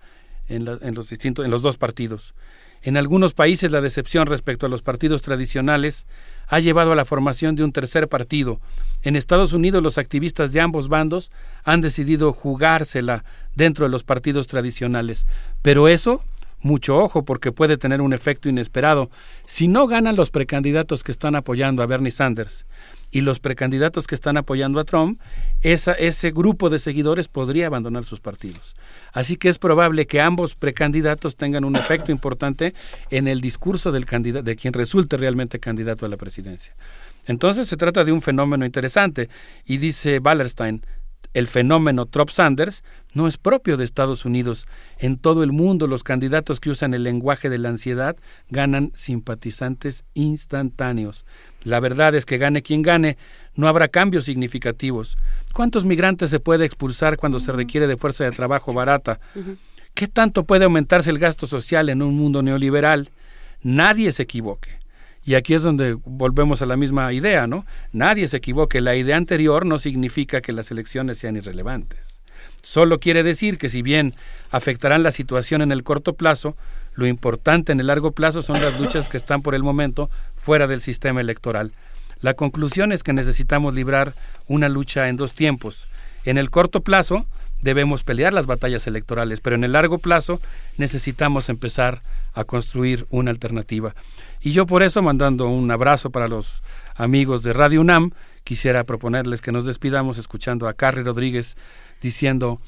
en, 0.49 0.67
en, 0.81 0.93
los 0.95 1.09
distintos, 1.09 1.45
en 1.45 1.51
los 1.51 1.61
dos 1.61 1.77
partidos. 1.77 2.35
En 2.81 2.95
algunos 2.95 3.33
países 3.33 3.71
la 3.71 3.81
decepción 3.81 4.27
respecto 4.27 4.65
a 4.65 4.69
los 4.69 4.81
partidos 4.81 5.21
tradicionales 5.21 6.05
ha 6.47 6.59
llevado 6.59 6.93
a 6.93 6.95
la 6.95 7.05
formación 7.05 7.55
de 7.55 7.63
un 7.63 7.71
tercer 7.71 8.07
partido. 8.07 8.59
En 9.03 9.15
Estados 9.15 9.53
Unidos 9.53 9.83
los 9.83 9.97
activistas 9.97 10.51
de 10.51 10.61
ambos 10.61 10.87
bandos 10.87 11.31
han 11.63 11.81
decidido 11.81 12.31
jugársela 12.31 13.25
dentro 13.55 13.85
de 13.85 13.91
los 13.91 14.03
partidos 14.03 14.47
tradicionales. 14.47 15.27
Pero 15.61 15.87
eso, 15.87 16.23
mucho 16.61 16.97
ojo, 16.97 17.23
porque 17.23 17.51
puede 17.51 17.77
tener 17.77 18.01
un 18.01 18.13
efecto 18.13 18.49
inesperado. 18.49 19.09
Si 19.45 19.67
no 19.67 19.87
ganan 19.87 20.15
los 20.15 20.29
precandidatos 20.31 21.03
que 21.03 21.11
están 21.11 21.35
apoyando 21.35 21.83
a 21.83 21.85
Bernie 21.85 22.11
Sanders 22.11 22.65
y 23.11 23.21
los 23.21 23.39
precandidatos 23.39 24.05
que 24.05 24.15
están 24.15 24.37
apoyando 24.37 24.79
a 24.79 24.83
Trump, 24.83 25.19
ese 25.61 26.31
grupo 26.31 26.69
de 26.69 26.79
seguidores 26.79 27.27
podría 27.27 27.67
abandonar 27.67 28.05
sus 28.05 28.19
partidos. 28.19 28.75
Así 29.11 29.35
que 29.35 29.49
es 29.49 29.57
probable 29.57 30.05
que 30.05 30.21
ambos 30.21 30.55
precandidatos 30.55 31.35
tengan 31.35 31.65
un 31.65 31.75
efecto 31.75 32.11
importante 32.11 32.73
en 33.09 33.27
el 33.27 33.41
discurso 33.41 33.91
de 33.91 34.55
quien 34.55 34.73
resulte 34.73 35.17
realmente 35.17 35.59
candidato 35.59 36.05
a 36.05 36.09
la 36.09 36.17
presidencia. 36.17 36.75
Entonces 37.25 37.67
se 37.67 37.77
trata 37.77 38.03
de 38.03 38.11
un 38.11 38.21
fenómeno 38.21 38.65
interesante 38.65 39.29
y 39.65 39.77
dice 39.77 40.19
Wallerstein, 40.19 40.83
el 41.33 41.47
fenómeno 41.47 42.05
Trump-Sanders 42.05 42.83
no 43.13 43.27
es 43.27 43.37
propio 43.37 43.77
de 43.77 43.85
Estados 43.85 44.25
Unidos. 44.25 44.67
En 44.97 45.17
todo 45.17 45.43
el 45.43 45.51
mundo 45.51 45.87
los 45.87 46.03
candidatos 46.03 46.59
que 46.59 46.69
usan 46.69 46.93
el 46.93 47.03
lenguaje 47.03 47.49
de 47.49 47.57
la 47.57 47.69
ansiedad 47.69 48.17
ganan 48.49 48.91
simpatizantes 48.95 50.05
instantáneos. 50.13 51.25
La 51.63 51.79
verdad 51.79 52.15
es 52.15 52.25
que 52.25 52.37
gane 52.37 52.61
quien 52.61 52.81
gane, 52.81 53.17
no 53.55 53.67
habrá 53.67 53.87
cambios 53.87 54.25
significativos. 54.25 55.17
¿Cuántos 55.53 55.85
migrantes 55.85 56.29
se 56.29 56.39
puede 56.39 56.65
expulsar 56.65 57.17
cuando 57.17 57.39
se 57.39 57.51
requiere 57.51 57.87
de 57.87 57.97
fuerza 57.97 58.23
de 58.23 58.31
trabajo 58.31 58.73
barata? 58.73 59.19
¿Qué 59.93 60.07
tanto 60.07 60.45
puede 60.45 60.65
aumentarse 60.65 61.09
el 61.09 61.19
gasto 61.19 61.45
social 61.47 61.89
en 61.89 62.01
un 62.01 62.15
mundo 62.15 62.41
neoliberal? 62.41 63.09
Nadie 63.61 64.11
se 64.13 64.23
equivoque. 64.23 64.78
Y 65.29 65.35
aquí 65.35 65.53
es 65.53 65.61
donde 65.61 65.93
volvemos 66.05 66.63
a 66.63 66.65
la 66.65 66.75
misma 66.75 67.13
idea, 67.13 67.45
¿no? 67.45 67.63
Nadie 67.91 68.27
se 68.27 68.37
equivoque. 68.37 68.81
La 68.81 68.95
idea 68.95 69.15
anterior 69.15 69.63
no 69.63 69.77
significa 69.77 70.41
que 70.41 70.51
las 70.51 70.71
elecciones 70.71 71.19
sean 71.19 71.35
irrelevantes. 71.35 72.19
Solo 72.63 72.99
quiere 72.99 73.21
decir 73.21 73.59
que 73.59 73.69
si 73.69 73.83
bien 73.83 74.15
afectarán 74.49 75.03
la 75.03 75.11
situación 75.11 75.61
en 75.61 75.71
el 75.71 75.83
corto 75.83 76.13
plazo, 76.13 76.57
lo 76.95 77.05
importante 77.05 77.71
en 77.71 77.79
el 77.79 77.85
largo 77.85 78.13
plazo 78.13 78.41
son 78.41 78.59
las 78.59 78.79
luchas 78.79 79.07
que 79.07 79.17
están 79.17 79.43
por 79.43 79.53
el 79.53 79.61
momento 79.61 80.09
fuera 80.35 80.65
del 80.65 80.81
sistema 80.81 81.21
electoral. 81.21 81.73
La 82.21 82.33
conclusión 82.33 82.91
es 82.91 83.03
que 83.03 83.13
necesitamos 83.13 83.75
librar 83.75 84.15
una 84.47 84.67
lucha 84.67 85.09
en 85.09 85.17
dos 85.17 85.33
tiempos. 85.33 85.85
En 86.25 86.39
el 86.39 86.49
corto 86.49 86.81
plazo, 86.81 87.27
debemos 87.61 88.01
pelear 88.01 88.33
las 88.33 88.47
batallas 88.47 88.87
electorales, 88.87 89.41
pero 89.41 89.55
en 89.55 89.63
el 89.63 89.73
largo 89.73 89.99
plazo 89.99 90.41
necesitamos 90.77 91.49
empezar 91.49 92.01
a 92.33 92.45
construir 92.45 93.05
una 93.11 93.31
alternativa. 93.31 93.93
Y 94.41 94.51
yo 94.51 94.65
por 94.65 94.83
eso, 94.83 95.01
mandando 95.01 95.47
un 95.47 95.69
abrazo 95.69 96.11
para 96.11 96.27
los 96.27 96.61
amigos 96.95 97.43
de 97.43 97.53
Radio 97.53 97.81
UNAM, 97.81 98.11
quisiera 98.43 98.83
proponerles 98.83 99.41
que 99.41 99.51
nos 99.51 99.65
despidamos 99.65 100.17
escuchando 100.17 100.67
a 100.67 100.73
Carrie 100.73 101.03
Rodríguez 101.03 101.57
diciendo, 102.01 102.59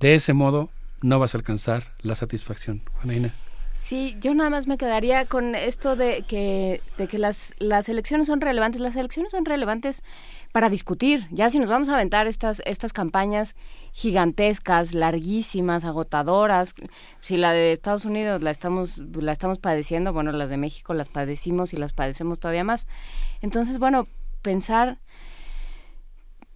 de 0.00 0.14
ese 0.14 0.32
modo 0.32 0.70
no 1.02 1.18
vas 1.18 1.34
a 1.34 1.38
alcanzar 1.38 1.92
la 2.02 2.14
satisfacción. 2.14 2.82
Juana. 3.02 3.32
Sí, 3.76 4.16
yo 4.20 4.34
nada 4.34 4.48
más 4.48 4.66
me 4.66 4.78
quedaría 4.78 5.26
con 5.26 5.54
esto 5.54 5.96
de 5.96 6.22
que, 6.22 6.80
de 6.96 7.08
que 7.08 7.18
las, 7.18 7.52
las 7.58 7.90
elecciones 7.90 8.26
son 8.26 8.40
relevantes. 8.40 8.80
Las 8.80 8.96
elecciones 8.96 9.32
son 9.32 9.44
relevantes 9.44 10.02
para 10.50 10.70
discutir. 10.70 11.28
Ya 11.30 11.50
si 11.50 11.58
nos 11.58 11.68
vamos 11.68 11.90
a 11.90 11.94
aventar 11.94 12.26
estas, 12.26 12.62
estas 12.64 12.94
campañas 12.94 13.54
gigantescas, 13.92 14.94
larguísimas, 14.94 15.84
agotadoras, 15.84 16.74
si 17.20 17.36
la 17.36 17.52
de 17.52 17.72
Estados 17.72 18.06
Unidos 18.06 18.42
la 18.42 18.50
estamos, 18.50 18.96
la 18.98 19.32
estamos 19.32 19.58
padeciendo, 19.58 20.14
bueno, 20.14 20.32
las 20.32 20.48
de 20.48 20.56
México 20.56 20.94
las 20.94 21.10
padecimos 21.10 21.74
y 21.74 21.76
las 21.76 21.92
padecemos 21.92 22.40
todavía 22.40 22.64
más. 22.64 22.86
Entonces, 23.42 23.78
bueno, 23.78 24.06
pensar, 24.40 24.98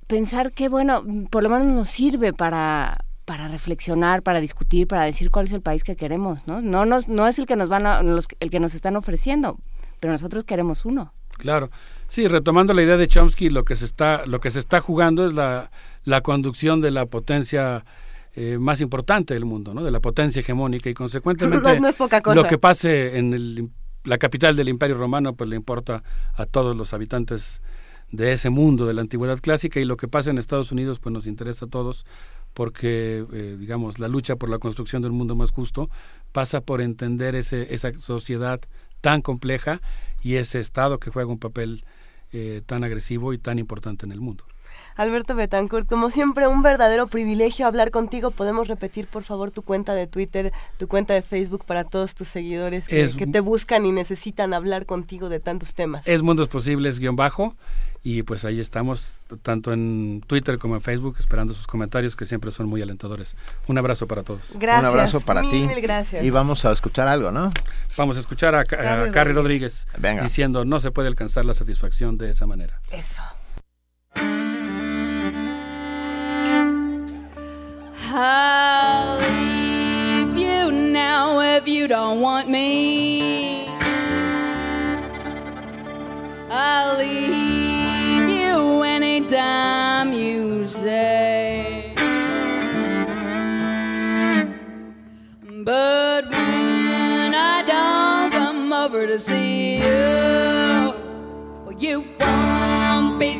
pensar 0.07 0.52
que, 0.52 0.70
bueno, 0.70 1.05
por 1.31 1.42
lo 1.42 1.50
menos 1.50 1.66
nos 1.66 1.90
sirve 1.90 2.32
para 2.32 3.05
para 3.24 3.49
reflexionar, 3.49 4.23
para 4.23 4.40
discutir, 4.40 4.86
para 4.86 5.05
decir 5.05 5.31
cuál 5.31 5.47
es 5.47 5.52
el 5.52 5.60
país 5.60 5.84
que 5.84 5.97
queremos, 5.97 6.47
¿no? 6.47 6.60
No, 6.60 6.84
nos, 6.86 7.08
no 7.08 7.26
es 7.26 7.39
el 7.39 7.47
que 7.47 7.57
nos 7.57 7.68
van 7.68 7.86
a, 7.86 8.00
el 8.00 8.50
que 8.50 8.60
nos 8.60 8.74
están 8.74 8.97
ofreciendo, 8.97 9.58
pero 10.00 10.12
nosotros 10.12 10.44
queremos 10.44 10.84
uno. 10.84 11.12
Claro, 11.39 11.70
sí, 12.07 12.28
retomando 12.28 12.74
la 12.74 12.82
idea 12.82 12.97
de 12.97 13.08
Chomsky, 13.08 13.49
lo 13.49 13.65
que 13.65 13.76
se 13.76 13.84
está, 13.84 14.26
lo 14.26 14.40
que 14.40 14.50
se 14.50 14.58
está 14.58 14.81
jugando 14.81 15.24
es 15.24 15.32
la, 15.32 15.70
la 16.05 16.20
conducción 16.20 16.81
de 16.81 16.90
la 16.90 17.07
potencia 17.07 17.84
eh, 18.34 18.58
más 18.58 18.81
importante 18.81 19.34
del 19.34 19.44
mundo, 19.44 19.74
¿no? 19.74 19.82
De 19.82 19.90
la 19.90 20.00
potencia 20.00 20.40
hegemónica 20.40 20.90
y 20.90 20.94
consecuentemente 20.94 21.81
lo 22.34 22.44
que 22.44 22.58
pase 22.58 23.18
en 23.18 23.32
el, 23.32 23.70
la 24.05 24.18
capital 24.18 24.55
del 24.55 24.68
Imperio 24.68 24.97
Romano, 24.97 25.34
pues 25.34 25.49
le 25.49 25.57
importa 25.57 26.02
a 26.34 26.47
todos 26.47 26.76
los 26.76 26.92
habitantes 26.92 27.62
de 28.12 28.32
ese 28.32 28.50
mundo 28.50 28.86
de 28.86 28.94
la 28.94 29.00
antigüedad 29.00 29.39
clásica 29.40 29.81
y 29.81 29.84
lo 29.84 29.97
que 29.97 30.08
pasa 30.08 30.31
en 30.31 30.39
Estados 30.39 30.73
Unidos, 30.73 30.99
pues 30.99 31.12
nos 31.12 31.26
interesa 31.26 31.66
a 31.66 31.68
todos 31.68 32.07
porque, 32.54 33.24
eh, 33.32 33.56
digamos, 33.58 33.98
la 33.98 34.08
lucha 34.08 34.36
por 34.36 34.48
la 34.48 34.58
construcción 34.58 35.02
del 35.02 35.12
mundo 35.12 35.34
más 35.34 35.50
justo 35.50 35.88
pasa 36.32 36.60
por 36.60 36.80
entender 36.80 37.34
ese, 37.34 37.74
esa 37.74 37.92
sociedad 37.94 38.60
tan 39.00 39.22
compleja 39.22 39.80
y 40.22 40.36
ese 40.36 40.60
Estado 40.60 40.98
que 40.98 41.10
juega 41.10 41.30
un 41.30 41.38
papel 41.38 41.84
eh, 42.32 42.62
tan 42.66 42.84
agresivo 42.84 43.32
y 43.32 43.38
tan 43.38 43.58
importante 43.58 44.06
en 44.06 44.12
el 44.12 44.20
mundo. 44.20 44.44
Alberto 44.96 45.34
Betancourt, 45.34 45.88
como 45.88 46.10
siempre, 46.10 46.46
un 46.46 46.62
verdadero 46.62 47.06
privilegio 47.06 47.66
hablar 47.66 47.90
contigo. 47.90 48.30
¿Podemos 48.30 48.68
repetir, 48.68 49.06
por 49.06 49.22
favor, 49.22 49.50
tu 49.50 49.62
cuenta 49.62 49.94
de 49.94 50.06
Twitter, 50.06 50.52
tu 50.78 50.88
cuenta 50.88 51.14
de 51.14 51.22
Facebook 51.22 51.64
para 51.64 51.84
todos 51.84 52.14
tus 52.14 52.28
seguidores 52.28 52.86
que, 52.86 53.10
que 53.16 53.26
te 53.26 53.40
buscan 53.40 53.86
y 53.86 53.92
necesitan 53.92 54.52
hablar 54.52 54.86
contigo 54.86 55.28
de 55.28 55.40
tantos 55.40 55.74
temas? 55.74 56.06
Es 56.06 56.22
Mundos 56.22 56.48
Posibles, 56.48 56.98
guion 56.98 57.16
bajo. 57.16 57.54
Y 58.02 58.22
pues 58.22 58.46
ahí 58.46 58.60
estamos, 58.60 59.12
tanto 59.42 59.72
en 59.72 60.22
Twitter 60.26 60.58
como 60.58 60.74
en 60.74 60.80
Facebook, 60.80 61.16
esperando 61.18 61.52
sus 61.52 61.66
comentarios 61.66 62.16
que 62.16 62.24
siempre 62.24 62.50
son 62.50 62.66
muy 62.66 62.80
alentadores. 62.80 63.36
Un 63.66 63.76
abrazo 63.76 64.06
para 64.06 64.22
todos. 64.22 64.52
Gracias. 64.54 64.80
Un 64.80 64.86
abrazo 64.86 65.20
para 65.20 65.42
ti. 65.42 65.66
Mil 65.66 65.80
gracias. 65.82 66.24
Y 66.24 66.30
vamos 66.30 66.64
a 66.64 66.72
escuchar 66.72 67.08
algo, 67.08 67.30
¿no? 67.30 67.52
Vamos 67.98 68.16
a 68.16 68.20
escuchar 68.20 68.54
a, 68.54 68.64
Carrie 68.64 69.34
Rodríguez, 69.34 69.86
diciendo 70.22 70.64
no 70.64 70.80
se 70.80 70.90
puede 70.90 71.08
alcanzar 71.08 71.44
la 71.44 71.54
satisfacción 71.54 72.16
de 72.16 72.30
esa 72.30 72.46
manera. 72.46 72.80
Eso. 72.90 73.22
you 80.36 80.72
now 80.72 81.40
if 81.40 81.68
you 81.68 81.86
don't 81.86 82.20
want 82.20 82.48
me. 82.48 83.66
I'll 86.50 86.98
leave 86.98 87.40
to 99.10 99.18
see 99.18 99.78
you, 99.78 100.94
you 101.76 102.05
won't 102.20 103.18
be 103.18 103.34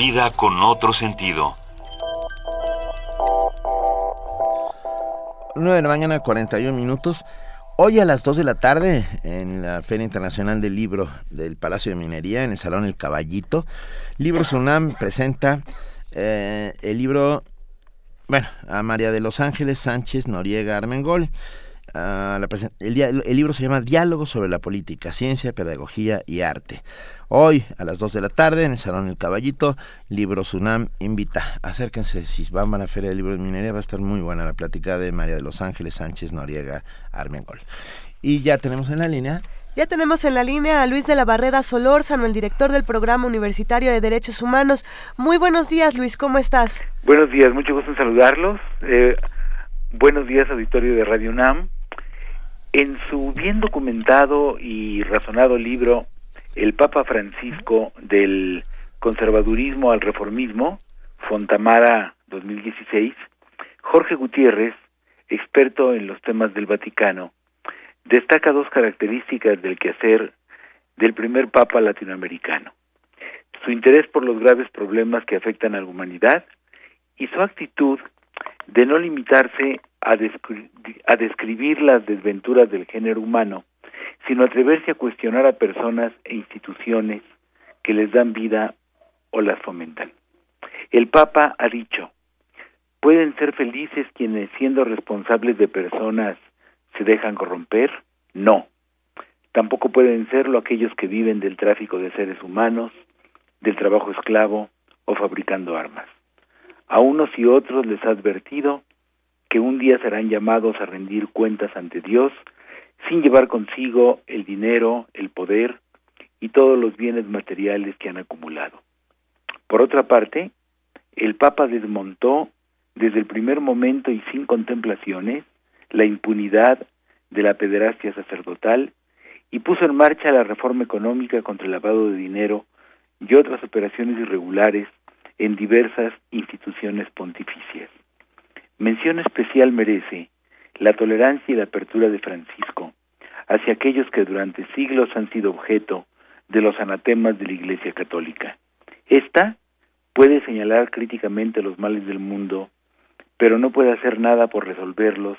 vida 0.00 0.30
con 0.30 0.62
otro 0.62 0.94
sentido. 0.94 1.54
9 5.54 5.76
de 5.76 5.82
la 5.82 5.88
mañana, 5.88 6.20
41 6.20 6.72
minutos. 6.72 7.22
Hoy 7.76 8.00
a 8.00 8.06
las 8.06 8.22
2 8.22 8.38
de 8.38 8.44
la 8.44 8.54
tarde, 8.54 9.04
en 9.24 9.60
la 9.60 9.82
Feria 9.82 10.04
Internacional 10.04 10.62
del 10.62 10.74
Libro 10.74 11.10
del 11.28 11.58
Palacio 11.58 11.90
de 11.90 11.96
Minería, 11.96 12.44
en 12.44 12.52
el 12.52 12.56
Salón 12.56 12.86
El 12.86 12.96
Caballito, 12.96 13.66
Libro 14.16 14.44
Sunam 14.44 14.94
presenta 14.98 15.60
eh, 16.12 16.72
el 16.80 16.96
libro, 16.96 17.42
bueno, 18.26 18.48
a 18.68 18.82
María 18.82 19.12
de 19.12 19.20
los 19.20 19.38
Ángeles 19.38 19.80
Sánchez 19.80 20.28
Noriega 20.28 20.78
Armengol. 20.78 21.28
El, 21.94 23.22
el 23.24 23.36
libro 23.36 23.52
se 23.52 23.62
llama 23.62 23.80
Diálogo 23.80 24.26
sobre 24.26 24.48
la 24.48 24.58
política, 24.58 25.12
ciencia, 25.12 25.52
pedagogía 25.52 26.22
y 26.26 26.40
arte. 26.40 26.82
Hoy 27.28 27.64
a 27.78 27.84
las 27.84 27.98
2 27.98 28.12
de 28.12 28.20
la 28.20 28.28
tarde 28.28 28.64
en 28.64 28.72
el 28.72 28.78
Salón 28.78 29.08
El 29.08 29.16
Caballito, 29.16 29.76
Libro 30.08 30.42
Sunam 30.42 30.88
invita. 30.98 31.44
Acérquense, 31.62 32.26
si 32.26 32.44
van 32.50 32.74
a 32.74 32.78
la 32.78 32.88
Feria 32.88 33.10
del 33.10 33.18
Libro 33.18 33.32
de 33.32 33.38
Minería 33.38 33.72
va 33.72 33.78
a 33.78 33.80
estar 33.80 34.00
muy 34.00 34.20
buena 34.20 34.44
la 34.44 34.52
plática 34.52 34.98
de 34.98 35.12
María 35.12 35.36
de 35.36 35.42
los 35.42 35.62
Ángeles 35.62 35.94
Sánchez 35.94 36.32
Noriega 36.32 36.82
Armengol. 37.12 37.60
Y 38.20 38.40
ya 38.42 38.58
tenemos 38.58 38.90
en 38.90 38.98
la 38.98 39.08
línea 39.08 39.42
ya 39.76 39.86
tenemos 39.86 40.24
en 40.24 40.34
la 40.34 40.42
línea 40.42 40.82
a 40.82 40.86
Luis 40.88 41.06
de 41.06 41.14
la 41.14 41.24
Barreda 41.24 41.62
Solórzano, 41.62 42.26
el 42.26 42.32
director 42.32 42.72
del 42.72 42.82
Programa 42.82 43.26
Universitario 43.26 43.92
de 43.92 44.00
Derechos 44.00 44.42
Humanos. 44.42 44.84
Muy 45.16 45.38
buenos 45.38 45.68
días, 45.68 45.96
Luis, 45.96 46.16
¿cómo 46.16 46.38
estás? 46.38 46.84
Buenos 47.04 47.30
días, 47.30 47.54
mucho 47.54 47.72
gusto 47.74 47.92
en 47.92 47.96
saludarlos. 47.96 48.60
Eh, 48.82 49.14
buenos 49.92 50.26
días, 50.26 50.50
auditorio 50.50 50.96
de 50.96 51.04
Radio 51.04 51.30
UNAM. 51.30 51.68
En 52.72 52.98
su 53.08 53.32
bien 53.32 53.58
documentado 53.58 54.56
y 54.60 55.02
razonado 55.02 55.58
libro 55.58 56.06
el 56.54 56.74
Papa 56.74 57.02
Francisco 57.02 57.92
del 58.00 58.62
conservadurismo 59.00 59.90
al 59.90 60.00
reformismo, 60.00 60.78
Fontamara 61.18 62.14
2016, 62.28 63.12
Jorge 63.82 64.14
Gutiérrez, 64.14 64.74
experto 65.28 65.94
en 65.94 66.06
los 66.06 66.22
temas 66.22 66.54
del 66.54 66.66
Vaticano, 66.66 67.32
destaca 68.04 68.52
dos 68.52 68.68
características 68.70 69.60
del 69.60 69.76
quehacer 69.76 70.32
del 70.96 71.12
primer 71.12 71.48
Papa 71.48 71.80
latinoamericano. 71.80 72.72
Su 73.64 73.72
interés 73.72 74.06
por 74.06 74.24
los 74.24 74.38
graves 74.38 74.70
problemas 74.70 75.24
que 75.24 75.34
afectan 75.34 75.74
a 75.74 75.80
la 75.80 75.86
humanidad 75.86 76.44
y 77.16 77.26
su 77.26 77.42
actitud 77.42 77.98
de 78.68 78.86
no 78.86 78.96
limitarse 78.96 79.80
a, 80.00 80.12
a 80.12 81.16
describir 81.16 81.82
las 81.82 82.04
desventuras 82.06 82.70
del 82.70 82.86
género 82.86 83.20
humano, 83.20 83.64
sino 84.26 84.44
atreverse 84.44 84.92
a 84.92 84.94
cuestionar 84.94 85.46
a 85.46 85.52
personas 85.52 86.12
e 86.24 86.36
instituciones 86.36 87.22
que 87.82 87.94
les 87.94 88.10
dan 88.12 88.32
vida 88.32 88.74
o 89.30 89.40
las 89.40 89.58
fomentan. 89.60 90.12
El 90.90 91.08
Papa 91.08 91.54
ha 91.58 91.68
dicho, 91.68 92.10
¿pueden 93.00 93.34
ser 93.36 93.54
felices 93.54 94.06
quienes 94.14 94.50
siendo 94.58 94.84
responsables 94.84 95.56
de 95.58 95.68
personas 95.68 96.36
se 96.98 97.04
dejan 97.04 97.34
corromper? 97.34 97.90
No. 98.34 98.66
Tampoco 99.52 99.88
pueden 99.88 100.28
serlo 100.30 100.58
aquellos 100.58 100.94
que 100.94 101.06
viven 101.06 101.40
del 101.40 101.56
tráfico 101.56 101.98
de 101.98 102.10
seres 102.12 102.40
humanos, 102.42 102.92
del 103.60 103.76
trabajo 103.76 104.10
esclavo 104.10 104.68
o 105.04 105.14
fabricando 105.14 105.76
armas. 105.76 106.06
A 106.88 107.00
unos 107.00 107.30
y 107.36 107.44
otros 107.44 107.86
les 107.86 108.02
ha 108.04 108.10
advertido 108.10 108.82
que 109.50 109.60
un 109.60 109.78
día 109.78 109.98
serán 109.98 110.30
llamados 110.30 110.76
a 110.80 110.86
rendir 110.86 111.28
cuentas 111.28 111.76
ante 111.76 112.00
Dios 112.00 112.32
sin 113.08 113.20
llevar 113.20 113.48
consigo 113.48 114.20
el 114.26 114.44
dinero, 114.44 115.06
el 115.12 115.28
poder 115.28 115.80
y 116.38 116.50
todos 116.50 116.78
los 116.78 116.96
bienes 116.96 117.26
materiales 117.26 117.96
que 117.96 118.08
han 118.08 118.16
acumulado. 118.16 118.80
Por 119.66 119.82
otra 119.82 120.04
parte, 120.04 120.52
el 121.16 121.34
Papa 121.34 121.66
desmontó 121.66 122.48
desde 122.94 123.18
el 123.18 123.26
primer 123.26 123.60
momento 123.60 124.10
y 124.12 124.22
sin 124.30 124.46
contemplaciones 124.46 125.44
la 125.90 126.04
impunidad 126.04 126.86
de 127.30 127.42
la 127.42 127.54
pederastia 127.54 128.14
sacerdotal 128.14 128.92
y 129.50 129.58
puso 129.58 129.84
en 129.84 129.96
marcha 129.96 130.30
la 130.30 130.44
reforma 130.44 130.84
económica 130.84 131.42
contra 131.42 131.66
el 131.66 131.72
lavado 131.72 132.10
de 132.10 132.16
dinero 132.16 132.66
y 133.18 133.34
otras 133.34 133.62
operaciones 133.64 134.18
irregulares 134.18 134.86
en 135.38 135.56
diversas 135.56 136.12
instituciones 136.30 137.10
pontificias. 137.10 137.90
Mención 138.80 139.18
especial 139.18 139.72
merece 139.72 140.30
la 140.78 140.94
tolerancia 140.94 141.52
y 141.52 141.54
la 141.54 141.64
apertura 141.64 142.08
de 142.08 142.18
Francisco 142.18 142.94
hacia 143.46 143.74
aquellos 143.74 144.10
que 144.10 144.24
durante 144.24 144.66
siglos 144.74 145.10
han 145.14 145.28
sido 145.32 145.50
objeto 145.50 146.06
de 146.48 146.62
los 146.62 146.80
anatemas 146.80 147.38
de 147.38 147.44
la 147.44 147.52
Iglesia 147.52 147.92
Católica. 147.92 148.56
Esta 149.06 149.56
puede 150.14 150.42
señalar 150.46 150.90
críticamente 150.90 151.60
los 151.60 151.78
males 151.78 152.06
del 152.06 152.20
mundo, 152.20 152.70
pero 153.36 153.58
no 153.58 153.70
puede 153.70 153.92
hacer 153.92 154.18
nada 154.18 154.46
por 154.46 154.66
resolverlos, 154.66 155.36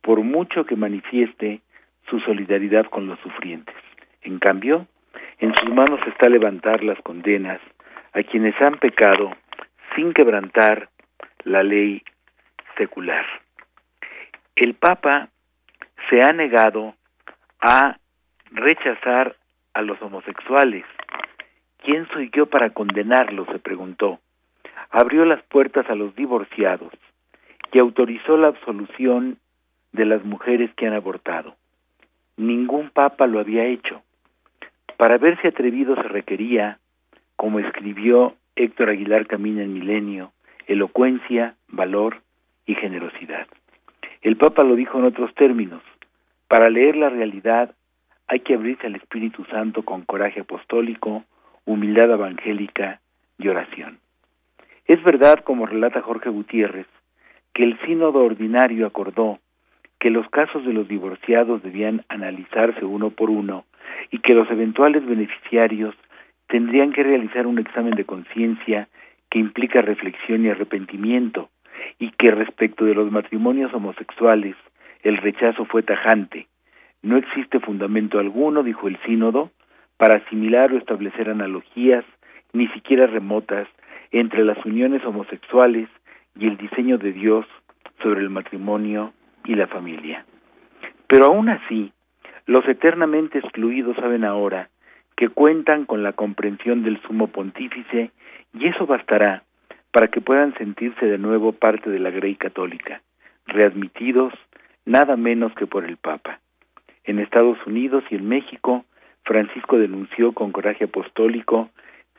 por 0.00 0.20
mucho 0.20 0.64
que 0.64 0.76
manifieste 0.76 1.62
su 2.08 2.20
solidaridad 2.20 2.86
con 2.86 3.08
los 3.08 3.18
sufrientes. 3.18 3.74
En 4.22 4.38
cambio, 4.38 4.86
en 5.40 5.52
sus 5.60 5.74
manos 5.74 5.98
está 6.06 6.28
levantar 6.28 6.84
las 6.84 7.00
condenas 7.02 7.60
a 8.12 8.22
quienes 8.22 8.54
han 8.60 8.78
pecado 8.78 9.32
sin 9.96 10.12
quebrantar 10.12 10.90
la 11.42 11.64
ley 11.64 12.00
secular 12.76 13.24
el 14.56 14.74
Papa 14.74 15.30
se 16.08 16.22
ha 16.22 16.32
negado 16.32 16.94
a 17.60 17.98
rechazar 18.52 19.36
a 19.72 19.82
los 19.82 20.00
homosexuales. 20.00 20.84
¿Quién 21.78 22.06
soy 22.12 22.30
yo 22.32 22.46
para 22.46 22.70
condenarlos? 22.70 23.48
se 23.48 23.58
preguntó. 23.58 24.20
Abrió 24.90 25.24
las 25.24 25.42
puertas 25.44 25.88
a 25.90 25.96
los 25.96 26.14
divorciados 26.14 26.92
y 27.72 27.78
autorizó 27.80 28.36
la 28.36 28.48
absolución 28.48 29.38
de 29.92 30.04
las 30.04 30.24
mujeres 30.24 30.70
que 30.76 30.86
han 30.86 30.94
abortado. 30.94 31.56
Ningún 32.36 32.90
papa 32.90 33.26
lo 33.26 33.40
había 33.40 33.64
hecho. 33.64 34.02
Para 34.96 35.18
verse 35.18 35.48
atrevido 35.48 35.96
se 35.96 36.02
requería, 36.02 36.78
como 37.34 37.58
escribió 37.58 38.36
Héctor 38.54 38.90
Aguilar 38.90 39.26
Camina 39.26 39.62
en 39.62 39.72
Milenio, 39.74 40.32
elocuencia, 40.68 41.56
valor 41.68 42.23
y 42.66 42.74
generosidad. 42.74 43.46
El 44.22 44.36
Papa 44.36 44.64
lo 44.64 44.74
dijo 44.74 44.98
en 44.98 45.04
otros 45.04 45.34
términos. 45.34 45.82
Para 46.48 46.70
leer 46.70 46.96
la 46.96 47.10
realidad 47.10 47.74
hay 48.26 48.40
que 48.40 48.54
abrirse 48.54 48.86
al 48.86 48.96
Espíritu 48.96 49.44
Santo 49.44 49.82
con 49.82 50.02
coraje 50.02 50.40
apostólico, 50.40 51.24
humildad 51.66 52.10
evangélica 52.10 53.00
y 53.38 53.48
oración. 53.48 53.98
Es 54.86 55.02
verdad, 55.02 55.40
como 55.40 55.66
relata 55.66 56.02
Jorge 56.02 56.30
Gutiérrez, 56.30 56.86
que 57.52 57.64
el 57.64 57.78
sínodo 57.86 58.24
ordinario 58.24 58.86
acordó 58.86 59.38
que 59.98 60.10
los 60.10 60.28
casos 60.28 60.64
de 60.64 60.72
los 60.72 60.88
divorciados 60.88 61.62
debían 61.62 62.04
analizarse 62.08 62.84
uno 62.84 63.10
por 63.10 63.30
uno 63.30 63.64
y 64.10 64.18
que 64.18 64.34
los 64.34 64.50
eventuales 64.50 65.04
beneficiarios 65.06 65.94
tendrían 66.48 66.92
que 66.92 67.02
realizar 67.02 67.46
un 67.46 67.58
examen 67.58 67.94
de 67.94 68.04
conciencia 68.04 68.88
que 69.30 69.38
implica 69.38 69.80
reflexión 69.82 70.44
y 70.44 70.50
arrepentimiento 70.50 71.48
y 71.98 72.10
que 72.10 72.30
respecto 72.30 72.84
de 72.84 72.94
los 72.94 73.10
matrimonios 73.10 73.72
homosexuales 73.72 74.56
el 75.02 75.18
rechazo 75.18 75.64
fue 75.66 75.82
tajante. 75.82 76.46
No 77.02 77.16
existe 77.16 77.60
fundamento 77.60 78.18
alguno, 78.18 78.62
dijo 78.62 78.88
el 78.88 78.98
sínodo, 79.04 79.50
para 79.98 80.16
asimilar 80.16 80.72
o 80.72 80.78
establecer 80.78 81.28
analogías, 81.28 82.04
ni 82.52 82.68
siquiera 82.68 83.06
remotas, 83.06 83.68
entre 84.10 84.44
las 84.44 84.64
uniones 84.64 85.04
homosexuales 85.04 85.88
y 86.38 86.46
el 86.46 86.56
diseño 86.56 86.98
de 86.98 87.12
Dios 87.12 87.46
sobre 88.02 88.20
el 88.20 88.30
matrimonio 88.30 89.12
y 89.44 89.54
la 89.54 89.66
familia. 89.66 90.24
Pero 91.06 91.26
aún 91.26 91.48
así, 91.48 91.92
los 92.46 92.66
eternamente 92.68 93.38
excluidos 93.38 93.96
saben 93.96 94.24
ahora 94.24 94.68
que 95.16 95.28
cuentan 95.28 95.84
con 95.84 96.02
la 96.02 96.12
comprensión 96.12 96.82
del 96.82 97.00
sumo 97.02 97.28
pontífice 97.28 98.10
y 98.52 98.66
eso 98.66 98.86
bastará 98.86 99.43
para 99.94 100.08
que 100.08 100.20
puedan 100.20 100.52
sentirse 100.58 101.06
de 101.06 101.18
nuevo 101.18 101.52
parte 101.52 101.88
de 101.88 102.00
la 102.00 102.10
Grey 102.10 102.34
Católica, 102.34 103.00
readmitidos 103.46 104.34
nada 104.84 105.16
menos 105.16 105.54
que 105.54 105.68
por 105.68 105.84
el 105.84 105.98
Papa. 105.98 106.40
En 107.04 107.20
Estados 107.20 107.58
Unidos 107.64 108.02
y 108.10 108.16
en 108.16 108.28
México, 108.28 108.84
Francisco 109.22 109.78
denunció 109.78 110.32
con 110.32 110.50
coraje 110.50 110.86
apostólico 110.86 111.70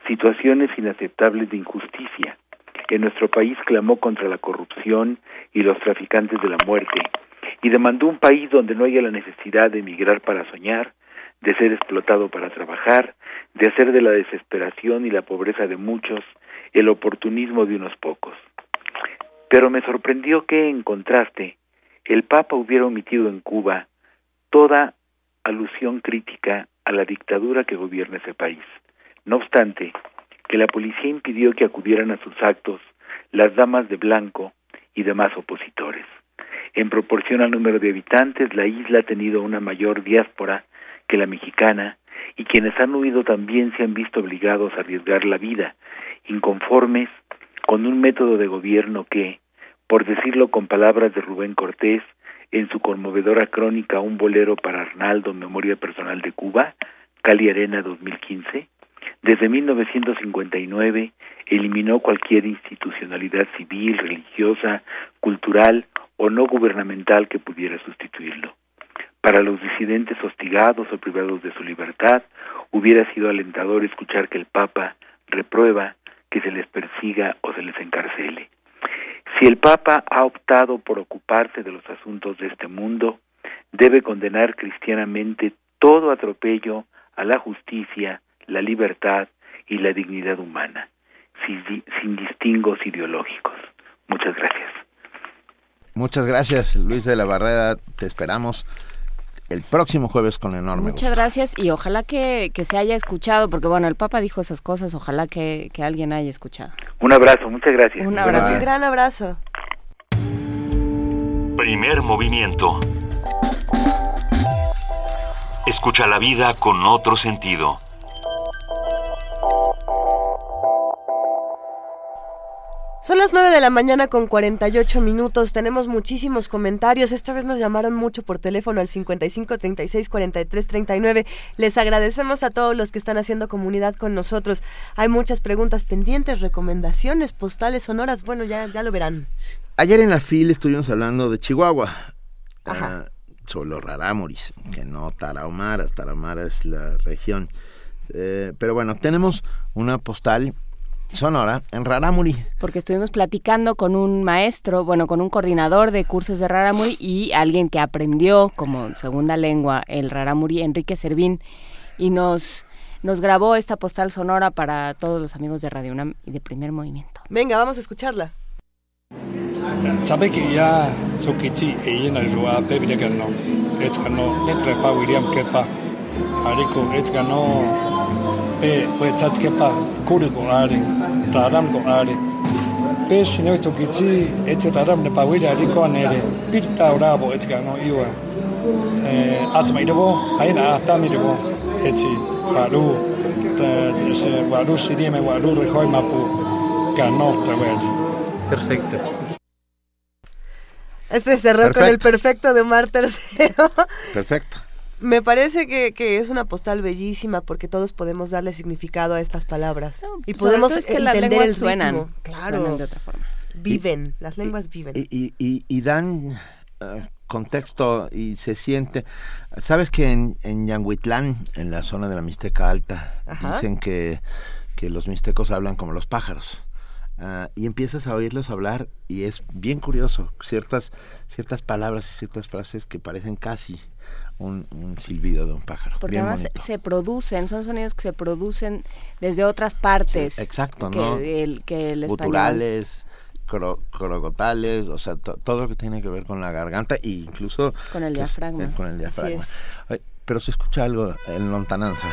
situaciones 0.08 0.70
inaceptables 0.78 1.50
de 1.50 1.58
injusticia. 1.58 2.38
En 2.88 3.02
nuestro 3.02 3.28
país 3.28 3.58
clamó 3.66 3.96
contra 3.96 4.26
la 4.26 4.38
corrupción 4.38 5.18
y 5.52 5.60
los 5.60 5.78
traficantes 5.80 6.40
de 6.40 6.48
la 6.48 6.56
muerte 6.66 7.02
y 7.62 7.68
demandó 7.68 8.06
un 8.06 8.18
país 8.18 8.48
donde 8.48 8.74
no 8.74 8.86
haya 8.86 9.02
la 9.02 9.10
necesidad 9.10 9.70
de 9.70 9.80
emigrar 9.80 10.22
para 10.22 10.50
soñar, 10.50 10.94
de 11.42 11.54
ser 11.56 11.74
explotado 11.74 12.30
para 12.30 12.48
trabajar, 12.48 13.14
de 13.52 13.68
hacer 13.68 13.92
de 13.92 14.00
la 14.00 14.12
desesperación 14.12 15.04
y 15.04 15.10
la 15.10 15.20
pobreza 15.20 15.66
de 15.66 15.76
muchos 15.76 16.24
el 16.80 16.90
oportunismo 16.90 17.64
de 17.64 17.76
unos 17.76 17.96
pocos. 17.96 18.34
Pero 19.48 19.70
me 19.70 19.80
sorprendió 19.80 20.44
que, 20.44 20.68
en 20.68 20.82
contraste, 20.82 21.56
el 22.04 22.24
Papa 22.24 22.54
hubiera 22.54 22.84
omitido 22.84 23.30
en 23.30 23.40
Cuba 23.40 23.86
toda 24.50 24.92
alusión 25.42 26.00
crítica 26.00 26.68
a 26.84 26.92
la 26.92 27.06
dictadura 27.06 27.64
que 27.64 27.76
gobierna 27.76 28.18
ese 28.18 28.34
país. 28.34 28.62
No 29.24 29.36
obstante, 29.36 29.92
que 30.48 30.58
la 30.58 30.66
policía 30.66 31.08
impidió 31.08 31.52
que 31.52 31.64
acudieran 31.64 32.10
a 32.10 32.18
sus 32.18 32.34
actos 32.42 32.82
las 33.32 33.54
damas 33.54 33.88
de 33.88 33.96
blanco 33.96 34.52
y 34.94 35.02
demás 35.02 35.32
opositores. 35.34 36.04
En 36.74 36.90
proporción 36.90 37.40
al 37.40 37.52
número 37.52 37.78
de 37.78 37.88
habitantes, 37.88 38.54
la 38.54 38.66
isla 38.66 38.98
ha 38.98 39.02
tenido 39.02 39.40
una 39.40 39.60
mayor 39.60 40.04
diáspora 40.04 40.64
que 41.08 41.16
la 41.16 41.26
mexicana 41.26 41.96
y 42.36 42.44
quienes 42.44 42.78
han 42.78 42.94
huido 42.94 43.24
también 43.24 43.72
se 43.76 43.82
han 43.82 43.94
visto 43.94 44.20
obligados 44.20 44.72
a 44.74 44.80
arriesgar 44.80 45.24
la 45.24 45.38
vida, 45.38 45.74
inconformes 46.28 47.08
con 47.66 47.86
un 47.86 48.00
método 48.00 48.36
de 48.36 48.46
gobierno 48.46 49.04
que, 49.08 49.40
por 49.86 50.04
decirlo 50.04 50.48
con 50.48 50.66
palabras 50.66 51.14
de 51.14 51.20
Rubén 51.20 51.54
Cortés, 51.54 52.02
en 52.52 52.68
su 52.68 52.80
conmovedora 52.80 53.46
crónica 53.48 54.00
Un 54.00 54.18
bolero 54.18 54.56
para 54.56 54.82
Arnaldo, 54.82 55.34
Memoria 55.34 55.76
Personal 55.76 56.20
de 56.20 56.32
Cuba, 56.32 56.74
Cali 57.22 57.50
Arena 57.50 57.82
2015, 57.82 58.68
desde 59.22 59.48
1959 59.48 61.12
eliminó 61.46 62.00
cualquier 62.00 62.46
institucionalidad 62.46 63.46
civil, 63.56 63.98
religiosa, 63.98 64.82
cultural 65.20 65.86
o 66.16 66.30
no 66.30 66.46
gubernamental 66.46 67.28
que 67.28 67.38
pudiera 67.38 67.78
sustituirlo. 67.84 68.54
Para 69.26 69.42
los 69.42 69.60
disidentes 69.60 70.16
hostigados 70.22 70.86
o 70.92 70.98
privados 70.98 71.42
de 71.42 71.52
su 71.54 71.64
libertad, 71.64 72.22
hubiera 72.70 73.12
sido 73.12 73.28
alentador 73.28 73.84
escuchar 73.84 74.28
que 74.28 74.38
el 74.38 74.46
Papa 74.46 74.94
reprueba 75.26 75.96
que 76.30 76.40
se 76.42 76.52
les 76.52 76.64
persiga 76.68 77.36
o 77.40 77.52
se 77.52 77.60
les 77.60 77.76
encarcele. 77.80 78.48
Si 79.36 79.48
el 79.48 79.56
Papa 79.56 80.04
ha 80.08 80.24
optado 80.24 80.78
por 80.78 81.00
ocuparse 81.00 81.64
de 81.64 81.72
los 81.72 81.84
asuntos 81.90 82.38
de 82.38 82.46
este 82.46 82.68
mundo, 82.68 83.18
debe 83.72 84.00
condenar 84.00 84.54
cristianamente 84.54 85.54
todo 85.80 86.12
atropello 86.12 86.84
a 87.16 87.24
la 87.24 87.40
justicia, 87.40 88.22
la 88.46 88.62
libertad 88.62 89.26
y 89.66 89.78
la 89.78 89.92
dignidad 89.92 90.38
humana, 90.38 90.88
sin, 91.44 92.14
distingos 92.14 92.78
ideológicos. 92.86 93.54
Muchas 94.06 94.36
gracias. 94.36 94.70
Muchas 95.94 96.26
gracias, 96.26 96.76
Luis 96.76 97.04
de 97.04 97.16
la 97.16 97.24
Barrera. 97.24 97.74
Te 97.96 98.06
esperamos 98.06 98.64
el 99.48 99.62
próximo 99.62 100.08
jueves 100.08 100.38
con 100.38 100.54
enorme 100.54 100.90
Muchas 100.90 101.14
gracias 101.14 101.54
y 101.56 101.70
ojalá 101.70 102.02
que, 102.02 102.50
se 102.64 102.78
haya 102.78 102.96
escuchado, 102.96 103.48
porque 103.48 103.68
bueno, 103.68 103.88
el 103.88 103.94
Papa 103.94 104.20
dijo 104.20 104.40
esas 104.40 104.60
cosas, 104.60 104.94
ojalá 104.94 105.26
que, 105.26 105.70
que 105.72 105.82
alguien 105.82 106.12
haya 106.12 106.30
escuchado. 106.30 106.72
Un 107.00 107.12
abrazo, 107.12 107.48
muchas 107.48 107.72
gracias. 107.72 108.06
Un 108.06 108.18
abrazo. 108.18 108.52
Un 108.52 108.60
gran 108.60 108.82
abrazo. 108.82 109.38
Primer 111.56 112.02
movimiento. 112.02 112.80
Escucha 115.66 116.06
la 116.06 116.18
vida 116.18 116.54
con 116.54 116.84
otro 116.86 117.16
sentido. 117.16 117.78
Son 123.06 123.18
las 123.18 123.32
9 123.32 123.50
de 123.50 123.60
la 123.60 123.70
mañana 123.70 124.08
con 124.08 124.26
48 124.26 125.00
minutos. 125.00 125.52
Tenemos 125.52 125.86
muchísimos 125.86 126.48
comentarios. 126.48 127.12
Esta 127.12 127.32
vez 127.32 127.44
nos 127.44 127.60
llamaron 127.60 127.94
mucho 127.94 128.24
por 128.24 128.40
teléfono 128.40 128.80
al 128.80 128.88
55 128.88 129.58
36 129.58 130.08
43 130.08 130.66
39. 130.66 131.24
Les 131.56 131.78
agradecemos 131.78 132.42
a 132.42 132.50
todos 132.50 132.76
los 132.76 132.90
que 132.90 132.98
están 132.98 133.16
haciendo 133.16 133.46
comunidad 133.46 133.94
con 133.94 134.16
nosotros. 134.16 134.64
Hay 134.96 135.08
muchas 135.08 135.40
preguntas 135.40 135.84
pendientes, 135.84 136.40
recomendaciones, 136.40 137.32
postales 137.32 137.84
sonoras. 137.84 138.24
Bueno, 138.24 138.42
ya, 138.42 138.66
ya 138.66 138.82
lo 138.82 138.90
verán. 138.90 139.28
Ayer 139.76 140.00
en 140.00 140.10
la 140.10 140.18
FIL 140.18 140.50
estuvimos 140.50 140.90
hablando 140.90 141.30
de 141.30 141.38
Chihuahua. 141.38 141.94
Ajá. 142.64 143.04
Uh, 143.06 143.34
sobre 143.48 143.70
los 143.70 143.84
rarámuris, 143.84 144.52
que 144.72 144.84
no 144.84 145.12
tarahumaras. 145.12 145.92
Tarahumara 145.92 146.42
es 146.42 146.64
la 146.64 146.96
región. 146.96 147.50
Eh, 148.12 148.52
pero 148.58 148.74
bueno, 148.74 148.96
tenemos 148.96 149.44
una 149.74 149.98
postal 149.98 150.54
Sonora, 151.12 151.62
en 151.72 151.84
Raramuri. 151.84 152.36
Porque 152.58 152.78
estuvimos 152.78 153.10
platicando 153.10 153.74
con 153.74 153.96
un 153.96 154.24
maestro, 154.24 154.84
bueno, 154.84 155.06
con 155.06 155.20
un 155.20 155.30
coordinador 155.30 155.90
de 155.90 156.04
cursos 156.04 156.38
de 156.38 156.48
Raramuri 156.48 156.96
y 157.00 157.32
alguien 157.32 157.68
que 157.68 157.78
aprendió 157.78 158.50
como 158.54 158.94
segunda 158.94 159.36
lengua 159.36 159.82
el 159.86 160.10
Raramuri, 160.10 160.62
Enrique 160.62 160.96
Servín, 160.96 161.40
y 161.98 162.10
nos, 162.10 162.64
nos 163.02 163.20
grabó 163.20 163.56
esta 163.56 163.76
postal 163.76 164.10
sonora 164.10 164.50
para 164.50 164.94
todos 164.94 165.20
los 165.20 165.34
amigos 165.34 165.62
de 165.62 165.70
Radio 165.70 165.92
UNAM 165.92 166.14
y 166.24 166.32
de 166.32 166.40
Primer 166.40 166.72
Movimiento. 166.72 167.20
Venga, 167.28 167.56
vamos 167.56 167.76
a 167.76 167.80
escucharla. 167.80 168.32
Pe 178.60 178.72
we 179.00 179.10
chat 179.20 179.34
ke 179.42 179.50
pa 179.58 179.68
kuri 180.08 180.28
ko 180.36 180.46
ari 180.60 180.80
taram 181.34 181.68
ko 181.74 181.80
ari 181.98 182.16
pe 183.08 183.24
shine 183.32 183.52
to 183.66 183.70
kichi 183.78 184.10
eche 184.54 184.70
taram 184.78 185.02
ne 185.02 185.10
pa 185.18 185.24
we 185.30 185.36
ari 185.52 185.66
ko 185.74 185.86
ne 185.94 186.06
re 186.12 186.20
pirta 186.50 186.90
ora 186.96 187.12
bo 187.20 187.32
eche 187.36 187.48
ga 187.52 187.60
no 187.68 187.76
iwa 187.90 188.08
eh 189.12 189.58
atma 189.60 189.80
ido 189.84 190.08
ai 190.40 190.50
na 190.58 190.66
ta 190.86 190.96
mi 191.04 191.08
do 191.14 191.36
eche 191.90 192.12
paru 192.54 192.84
se 194.22 194.32
guardu 194.50 194.76
si 194.84 194.94
dime 194.94 195.20
guardu 195.28 195.54
rehoi 195.60 195.86
mapu 195.94 196.20
ganó 196.96 197.28
travel 197.44 197.78
perfecto. 198.50 198.96
Este 201.10 201.36
cerró 201.38 201.72
con 201.72 201.84
el 201.84 201.98
perfecto. 201.98 202.52
de 202.54 202.62
Mar 202.64 202.88
Tercero. 202.88 203.70
Perfecto. 204.12 204.65
Me 205.00 205.22
parece 205.22 205.66
que, 205.66 205.92
que, 205.92 206.18
es 206.18 206.30
una 206.30 206.46
postal 206.46 206.80
bellísima 206.80 207.42
porque 207.42 207.68
todos 207.68 207.92
podemos 207.92 208.30
darle 208.30 208.52
significado 208.52 209.14
a 209.14 209.20
estas 209.20 209.44
palabras 209.44 210.04
y 210.26 210.34
podemos 210.34 210.72
es 210.72 210.86
que 210.86 210.96
entender 210.96 211.42
el 211.42 211.54
suenan, 211.54 212.06
claro, 212.22 212.76
de 212.76 212.84
otra 212.84 213.00
forma. 213.00 213.26
Viven, 213.54 214.14
las 214.20 214.38
lenguas 214.38 214.68
viven. 214.68 214.94
Y, 214.96 215.34
y, 215.38 215.64
y 215.68 215.80
dan 215.80 216.38
uh, 216.80 217.00
contexto 217.26 218.08
y 218.10 218.36
se 218.36 218.54
siente. 218.54 219.04
Sabes 219.58 219.90
que 219.90 220.12
en, 220.12 220.38
en 220.42 220.66
Yanguitlán, 220.66 221.36
en 221.54 221.70
la 221.70 221.82
zona 221.82 222.08
de 222.08 222.16
la 222.16 222.22
Mixteca 222.22 222.70
Alta, 222.70 223.22
dicen 223.42 223.78
que, 223.78 224.20
que 224.76 224.90
los 224.90 225.08
mixtecos 225.08 225.50
hablan 225.50 225.76
como 225.76 225.92
los 225.92 226.06
pájaros. 226.06 226.65
Uh, 227.18 227.48
y 227.54 227.64
empiezas 227.64 228.06
a 228.06 228.14
oírlos 228.14 228.50
hablar 228.50 228.88
y 229.08 229.22
es 229.22 229.42
bien 229.54 229.80
curioso 229.80 230.34
ciertas 230.44 230.92
ciertas 231.28 231.62
palabras 231.62 232.04
y 232.12 232.14
ciertas 232.14 232.46
frases 232.46 232.84
que 232.84 232.98
parecen 232.98 233.36
casi 233.36 233.80
un, 234.36 234.96
silbido 234.98 235.46
de 235.46 235.54
un 235.54 235.62
pájaro. 235.62 235.96
Porque 235.98 236.18
además 236.18 236.46
se 236.54 236.78
producen, 236.78 237.48
son 237.48 237.64
sonidos 237.64 237.94
que 237.94 238.02
se 238.02 238.12
producen 238.12 238.84
desde 239.20 239.44
otras 239.44 239.72
partes. 239.72 240.38
exacto, 240.38 240.90
que 240.90 240.98
¿no? 240.98 241.16
El, 241.16 241.64
que 241.64 241.92
el 241.92 242.06
Guturales, 242.06 243.06
crocotales, 243.46 244.88
o 244.88 244.98
sea, 244.98 245.16
todo 245.16 245.62
lo 245.62 245.68
que 245.68 245.76
tiene 245.76 246.02
que 246.02 246.08
ver 246.08 246.24
con 246.24 246.40
la 246.40 246.50
garganta 246.50 246.96
e 246.96 247.08
incluso... 247.08 247.72
Con 247.92 248.02
el 248.02 248.14
diafragma. 248.14 248.64
Eh, 248.64 248.72
con 248.76 248.88
el 248.88 248.98
diafragma. 248.98 249.44
pero 250.24 250.40
se 250.40 250.50
escucha 250.50 250.84
algo 250.84 251.14
en 251.28 251.50
lontananza. 251.50 252.08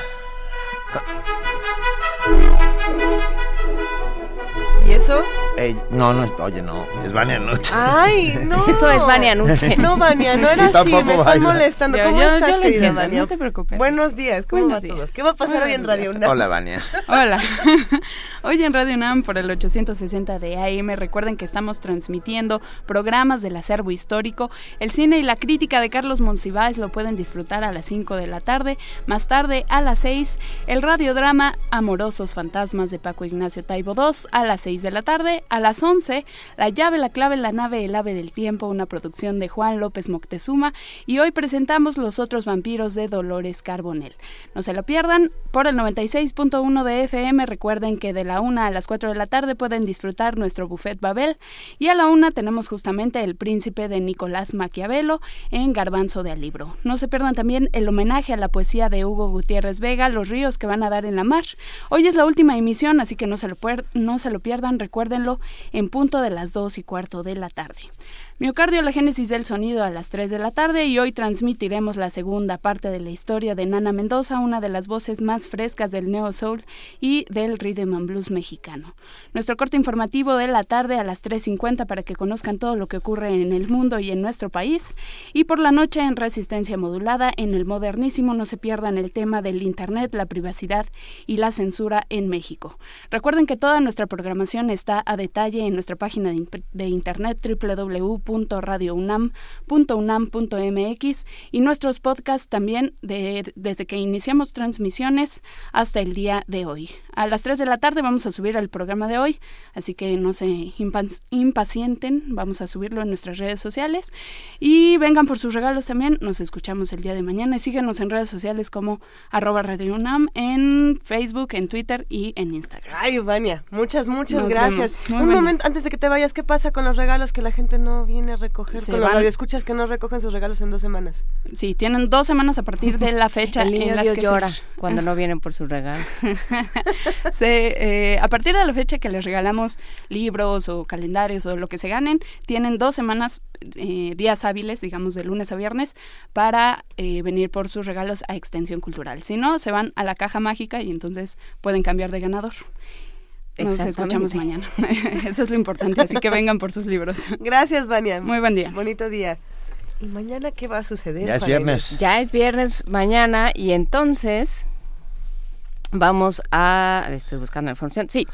¿Y 5.03 5.52
eso? 5.57 5.85
no, 5.91 6.13
no, 6.13 6.25
oye, 6.39 6.61
no, 6.61 6.85
es 7.05 7.13
Vania 7.13 7.39
Nuche. 7.39 7.71
Ay, 7.73 8.39
no. 8.45 8.65
Eso 8.67 8.89
es 8.89 9.05
Vania 9.05 9.35
Nuche. 9.35 9.77
No, 9.77 9.97
Vania, 9.97 10.35
no 10.35 10.49
era 10.49 10.65
así, 10.73 10.93
me 11.03 11.15
están 11.15 11.41
molestando. 11.41 11.97
¿Cómo 12.03 12.21
estás, 12.21 12.59
querida 12.59 12.91
Vania? 12.91 13.21
No 13.21 13.27
te 13.27 13.37
preocupes. 13.37 13.77
Buenos 13.77 14.15
días, 14.15 14.45
¿cómo 14.45 14.69
va 14.69 14.81
todos? 14.81 15.11
¿Qué 15.11 15.23
va 15.23 15.31
a 15.31 15.35
pasar 15.35 15.63
hoy 15.63 15.73
en 15.73 15.85
Radio 15.85 16.11
UNAM? 16.11 16.29
Hola, 16.29 16.47
Vania. 16.47 16.81
Hola. 17.07 17.41
hoy 18.41 18.63
en 18.63 18.73
Radio 18.73 18.95
UNAM 18.95 19.23
por 19.23 19.37
el 19.37 19.49
860 19.49 20.39
de 20.39 20.57
AM, 20.57 20.89
recuerden 20.95 21.37
que 21.37 21.45
estamos 21.45 21.79
transmitiendo 21.79 22.61
programas 22.85 23.41
del 23.41 23.55
acervo 23.55 23.91
histórico. 23.91 24.49
El 24.79 24.91
cine 24.91 25.17
y 25.17 25.23
la 25.23 25.35
crítica 25.35 25.79
de 25.81 25.89
Carlos 25.89 26.21
Monsiváis 26.21 26.77
lo 26.77 26.89
pueden 26.89 27.15
disfrutar 27.15 27.63
a 27.63 27.71
las 27.71 27.85
5 27.85 28.15
de 28.15 28.27
la 28.27 28.41
tarde. 28.41 28.77
Más 29.05 29.27
tarde, 29.27 29.65
a 29.69 29.81
las 29.81 29.99
6, 29.99 30.39
el 30.67 30.81
radiodrama 30.81 31.57
Amorosos 31.71 32.33
Fantasmas 32.33 32.89
de 32.89 32.99
Paco 32.99 33.25
Ignacio 33.25 33.63
Taibo 33.63 33.93
II 33.95 34.27
a 34.31 34.45
las 34.45 34.61
6 34.61 34.81
de 34.81 34.91
la 34.91 35.01
tarde. 35.01 35.42
A 35.49 35.59
las 35.59 35.83
11, 35.83 36.25
La 36.57 36.69
llave, 36.69 36.97
la 36.97 37.09
clave, 37.09 37.37
la 37.37 37.51
nave, 37.51 37.85
el 37.85 37.95
ave 37.95 38.13
del 38.13 38.31
tiempo, 38.31 38.67
una 38.67 38.85
producción 38.85 39.39
de 39.39 39.47
Juan 39.47 39.79
López 39.79 40.09
Moctezuma. 40.09 40.73
Y 41.05 41.19
hoy 41.19 41.31
presentamos 41.31 41.97
Los 41.97 42.19
otros 42.19 42.45
vampiros 42.45 42.95
de 42.95 43.07
Dolores 43.07 43.61
Carbonell. 43.61 44.15
No 44.55 44.61
se 44.61 44.73
lo 44.73 44.83
pierdan 44.83 45.31
por 45.51 45.67
el 45.67 45.75
96.1 45.75 46.83
de 46.83 47.03
FM. 47.03 47.45
Recuerden 47.45 47.97
que 47.97 48.13
de 48.13 48.23
la 48.23 48.41
1 48.41 48.61
a 48.61 48.71
las 48.71 48.87
4 48.87 49.09
de 49.09 49.15
la 49.15 49.27
tarde 49.27 49.55
pueden 49.55 49.85
disfrutar 49.85 50.37
nuestro 50.37 50.67
buffet 50.67 50.99
Babel. 50.99 51.37
Y 51.79 51.87
a 51.87 51.95
la 51.95 52.07
1 52.07 52.31
tenemos 52.31 52.67
justamente 52.67 53.23
El 53.23 53.35
Príncipe 53.35 53.87
de 53.87 53.99
Nicolás 53.99 54.53
Maquiavelo 54.53 55.21
en 55.51 55.73
Garbanzo 55.73 56.23
de 56.23 56.31
Alibro. 56.31 56.77
No 56.83 56.97
se 56.97 57.07
pierdan 57.07 57.35
también 57.35 57.69
el 57.73 57.87
homenaje 57.87 58.33
a 58.33 58.37
la 58.37 58.47
poesía 58.49 58.89
de 58.89 59.05
Hugo 59.05 59.29
Gutiérrez 59.29 59.79
Vega, 59.79 60.09
Los 60.09 60.29
ríos 60.29 60.57
que 60.57 60.67
van 60.67 60.83
a 60.83 60.89
dar 60.89 61.05
en 61.05 61.15
la 61.15 61.23
mar. 61.23 61.43
Hoy 61.89 62.07
es 62.07 62.15
la 62.15 62.25
última 62.25 62.57
emisión, 62.57 62.99
así 62.99 63.15
que 63.15 63.27
no 63.27 63.37
se 63.37 63.47
lo, 63.47 63.57
no 63.93 64.19
se 64.19 64.29
lo 64.29 64.39
pierdan 64.39 64.79
recuérdenlo, 64.79 65.32
en 65.71 65.89
punto 65.89 66.21
de 66.21 66.29
las 66.29 66.53
dos 66.53 66.77
y 66.77 66.83
cuarto 66.83 67.23
de 67.23 67.35
la 67.35 67.49
tarde. 67.49 67.81
Miocardio, 68.39 68.81
la 68.81 68.91
génesis 68.91 69.29
del 69.29 69.45
sonido 69.45 69.83
a 69.83 69.91
las 69.91 70.09
3 70.09 70.31
de 70.31 70.39
la 70.39 70.49
tarde 70.49 70.85
y 70.85 70.97
hoy 70.97 71.11
transmitiremos 71.11 71.97
la 71.97 72.09
segunda 72.09 72.57
parte 72.57 72.89
de 72.89 72.99
la 72.99 73.11
historia 73.11 73.53
de 73.53 73.67
Nana 73.67 73.91
Mendoza, 73.91 74.39
una 74.39 74.59
de 74.59 74.69
las 74.69 74.87
voces 74.87 75.21
más 75.21 75.47
frescas 75.47 75.91
del 75.91 76.09
neo 76.09 76.31
soul 76.33 76.65
y 76.99 77.25
del 77.29 77.59
rhythm 77.59 77.93
and 77.93 78.07
blues 78.07 78.31
mexicano. 78.31 78.95
Nuestro 79.35 79.55
corte 79.55 79.77
informativo 79.77 80.35
de 80.35 80.47
la 80.47 80.63
tarde 80.63 80.97
a 80.97 81.03
las 81.03 81.23
3.50 81.23 81.85
para 81.85 82.01
que 82.01 82.15
conozcan 82.15 82.57
todo 82.57 82.75
lo 82.75 82.87
que 82.87 82.97
ocurre 82.97 83.29
en 83.39 83.53
el 83.53 83.69
mundo 83.69 83.99
y 83.99 84.09
en 84.09 84.23
nuestro 84.23 84.49
país. 84.49 84.95
Y 85.33 85.43
por 85.43 85.59
la 85.59 85.71
noche 85.71 86.01
en 86.01 86.15
resistencia 86.15 86.75
modulada, 86.75 87.31
en 87.37 87.53
el 87.53 87.65
modernísimo 87.65 88.33
no 88.33 88.47
se 88.47 88.57
pierdan 88.57 88.97
el 88.97 89.11
tema 89.11 89.43
del 89.43 89.61
Internet, 89.61 90.11
la 90.15 90.25
privacidad 90.25 90.87
y 91.27 91.37
la 91.37 91.51
censura 91.51 92.07
en 92.09 92.29
México. 92.29 92.79
Recuerden 93.11 93.45
que 93.45 93.57
toda 93.57 93.79
nuestra 93.79 94.07
programación 94.07 94.71
está 94.71 95.03
a 95.05 95.17
detalle 95.17 95.67
en 95.67 95.75
nuestra 95.75 95.95
página 95.95 96.31
de, 96.31 96.63
de 96.71 96.87
internet 96.87 97.37
www 97.47 98.22
www.radiounam.unam.mx 98.25 101.25
y 101.51 101.61
nuestros 101.61 101.99
podcasts 101.99 102.47
también 102.47 102.93
de, 103.01 103.51
desde 103.55 103.85
que 103.85 103.97
iniciamos 103.97 104.53
transmisiones 104.53 105.41
hasta 105.71 105.99
el 105.99 106.13
día 106.13 106.43
de 106.47 106.65
hoy. 106.65 106.89
A 107.15 107.27
las 107.27 107.43
3 107.43 107.57
de 107.57 107.65
la 107.65 107.77
tarde 107.77 108.01
vamos 108.01 108.25
a 108.25 108.31
subir 108.31 108.57
el 108.57 108.69
programa 108.69 109.07
de 109.07 109.17
hoy, 109.17 109.39
así 109.73 109.93
que 109.93 110.15
no 110.17 110.33
se 110.33 110.73
impacienten, 111.29 112.23
vamos 112.29 112.61
a 112.61 112.67
subirlo 112.67 113.01
en 113.01 113.07
nuestras 113.07 113.37
redes 113.37 113.59
sociales 113.59 114.11
y 114.59 114.97
vengan 114.97 115.25
por 115.25 115.37
sus 115.37 115.53
regalos 115.53 115.85
también, 115.85 116.17
nos 116.21 116.39
escuchamos 116.39 116.93
el 116.93 117.01
día 117.01 117.13
de 117.13 117.21
mañana 117.21 117.55
y 117.55 117.59
síguenos 117.59 117.99
en 117.99 118.09
redes 118.09 118.29
sociales 118.29 118.69
como 118.69 118.99
arroba 119.29 119.61
Radio 119.61 119.95
UNAM, 119.95 120.29
en 120.33 120.99
Facebook, 121.03 121.49
en 121.53 121.67
Twitter 121.67 122.05
y 122.09 122.33
en 122.35 122.53
Instagram. 122.53 122.95
Ay, 122.99 123.19
Vania, 123.19 123.63
muchas, 123.71 124.07
muchas 124.07 124.47
gracias. 124.47 124.99
Un 125.09 125.29
momento, 125.29 125.65
antes 125.65 125.83
de 125.83 125.89
que 125.89 125.97
te 125.97 126.09
vayas, 126.09 126.33
¿qué 126.33 126.43
pasa 126.43 126.71
con 126.71 126.85
los 126.85 126.97
regalos 126.97 127.33
que 127.33 127.41
la 127.41 127.51
gente 127.51 127.79
no 127.79 128.05
viene 128.05 128.33
a 128.33 128.35
recoger? 128.37 128.81
con 128.85 128.99
los 128.99 129.23
escuchas 129.23 129.63
que 129.63 129.73
no 129.73 129.85
recogen 129.85 130.21
sus 130.21 130.33
regalos 130.33 130.61
en 130.61 130.69
dos 130.69 130.81
semanas. 130.81 131.25
Sí, 131.53 131.73
tienen 131.75 132.09
dos 132.09 132.27
semanas 132.27 132.57
a 132.57 132.63
partir 132.63 132.97
de 132.97 133.11
la 133.11 133.29
fecha 133.29 133.61
en 133.63 133.95
las 133.95 134.11
que 134.11 134.21
llora 134.21 134.49
cuando 134.77 135.01
no 135.03 135.15
vienen 135.15 135.39
por 135.39 135.53
sus 135.53 135.69
regalos. 135.69 136.05
Se, 137.31 138.13
eh, 138.13 138.19
a 138.19 138.27
partir 138.27 138.55
de 138.55 138.65
la 138.65 138.73
fecha 138.73 138.97
que 138.97 139.09
les 139.09 139.25
regalamos 139.25 139.77
libros 140.09 140.69
o 140.69 140.85
calendarios 140.85 141.45
o 141.45 141.55
lo 141.55 141.67
que 141.67 141.77
se 141.77 141.89
ganen, 141.89 142.19
tienen 142.45 142.77
dos 142.77 142.95
semanas, 142.95 143.41
eh, 143.75 144.13
días 144.15 144.45
hábiles, 144.45 144.81
digamos 144.81 145.13
de 145.13 145.23
lunes 145.23 145.51
a 145.51 145.55
viernes, 145.55 145.95
para 146.33 146.85
eh, 146.97 147.21
venir 147.21 147.49
por 147.49 147.69
sus 147.69 147.85
regalos 147.85 148.23
a 148.27 148.35
Extensión 148.35 148.81
Cultural. 148.81 149.23
Si 149.23 149.37
no, 149.37 149.59
se 149.59 149.71
van 149.71 149.93
a 149.95 150.03
la 150.03 150.15
caja 150.15 150.39
mágica 150.39 150.81
y 150.81 150.91
entonces 150.91 151.37
pueden 151.61 151.83
cambiar 151.83 152.11
de 152.11 152.19
ganador. 152.19 152.53
Nos 153.57 153.79
escuchamos 153.79 154.33
mañana. 154.33 154.67
Eso 155.27 155.43
es 155.43 155.49
lo 155.49 155.55
importante, 155.55 156.01
así 156.01 156.17
que 156.17 156.29
vengan 156.29 156.57
por 156.57 156.71
sus 156.71 156.85
libros. 156.85 157.27
Gracias, 157.39 157.87
Vania. 157.87 158.19
Muy 158.19 158.39
buen 158.39 158.55
día. 158.55 158.71
Bonito 158.73 159.09
día. 159.09 159.37
¿Y 160.01 160.07
mañana 160.07 160.51
qué 160.51 160.67
va 160.67 160.79
a 160.79 160.83
suceder? 160.83 161.27
Ya 161.27 161.35
es 161.35 161.45
viernes. 161.45 161.97
Ya 161.97 162.19
es 162.19 162.31
viernes 162.31 162.83
mañana 162.87 163.51
y 163.53 163.71
entonces 163.71 164.65
vamos 165.93 166.41
a... 166.51 167.07
Estoy 167.11 167.37
buscando 167.37 167.69
la 167.69 167.73
información. 167.73 168.09
Sí, 168.09 168.27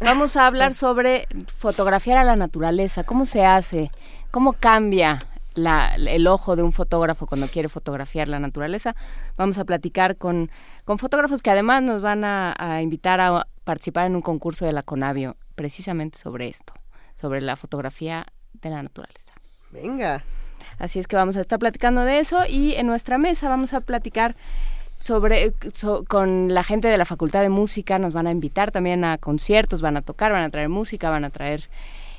vamos 0.00 0.36
a 0.36 0.46
hablar 0.46 0.74
sobre 0.74 1.26
fotografiar 1.58 2.18
a 2.18 2.24
la 2.24 2.36
naturaleza. 2.36 3.04
¿Cómo 3.04 3.26
se 3.26 3.44
hace? 3.44 3.90
¿Cómo 4.30 4.52
cambia 4.52 5.26
el 5.56 6.26
ojo 6.26 6.54
de 6.54 6.62
un 6.62 6.72
fotógrafo 6.72 7.26
cuando 7.26 7.48
quiere 7.48 7.68
fotografiar 7.68 8.28
la 8.28 8.38
naturaleza? 8.38 8.94
Vamos 9.36 9.58
a 9.58 9.64
platicar 9.64 10.16
con, 10.16 10.50
con 10.84 10.98
fotógrafos 10.98 11.42
que 11.42 11.50
además 11.50 11.82
nos 11.82 12.02
van 12.02 12.24
a, 12.24 12.54
a 12.58 12.82
invitar 12.82 13.20
a 13.20 13.46
participar 13.64 14.06
en 14.06 14.16
un 14.16 14.22
concurso 14.22 14.64
de 14.66 14.72
la 14.72 14.82
Conavio 14.82 15.36
precisamente 15.54 16.18
sobre 16.18 16.48
esto, 16.48 16.74
sobre 17.14 17.40
la 17.40 17.56
fotografía 17.56 18.26
de 18.52 18.70
la 18.70 18.82
naturaleza. 18.82 19.32
Venga. 19.70 20.22
Así 20.78 20.98
es 20.98 21.06
que 21.06 21.16
vamos 21.16 21.36
a 21.36 21.40
estar 21.40 21.58
platicando 21.58 22.02
de 22.02 22.18
eso 22.18 22.44
y 22.46 22.74
en 22.74 22.86
nuestra 22.86 23.18
mesa 23.18 23.48
vamos 23.48 23.72
a 23.72 23.80
platicar 23.80 24.36
sobre 24.96 25.52
con 26.08 26.54
la 26.54 26.62
gente 26.62 26.88
de 26.88 26.98
la 26.98 27.04
Facultad 27.04 27.42
de 27.42 27.48
Música, 27.48 27.98
nos 27.98 28.12
van 28.12 28.26
a 28.26 28.30
invitar 28.30 28.70
también 28.70 29.04
a 29.04 29.18
conciertos, 29.18 29.80
van 29.82 29.96
a 29.96 30.02
tocar, 30.02 30.32
van 30.32 30.42
a 30.42 30.50
traer 30.50 30.68
música, 30.68 31.10
van 31.10 31.24
a 31.24 31.30
traer 31.30 31.68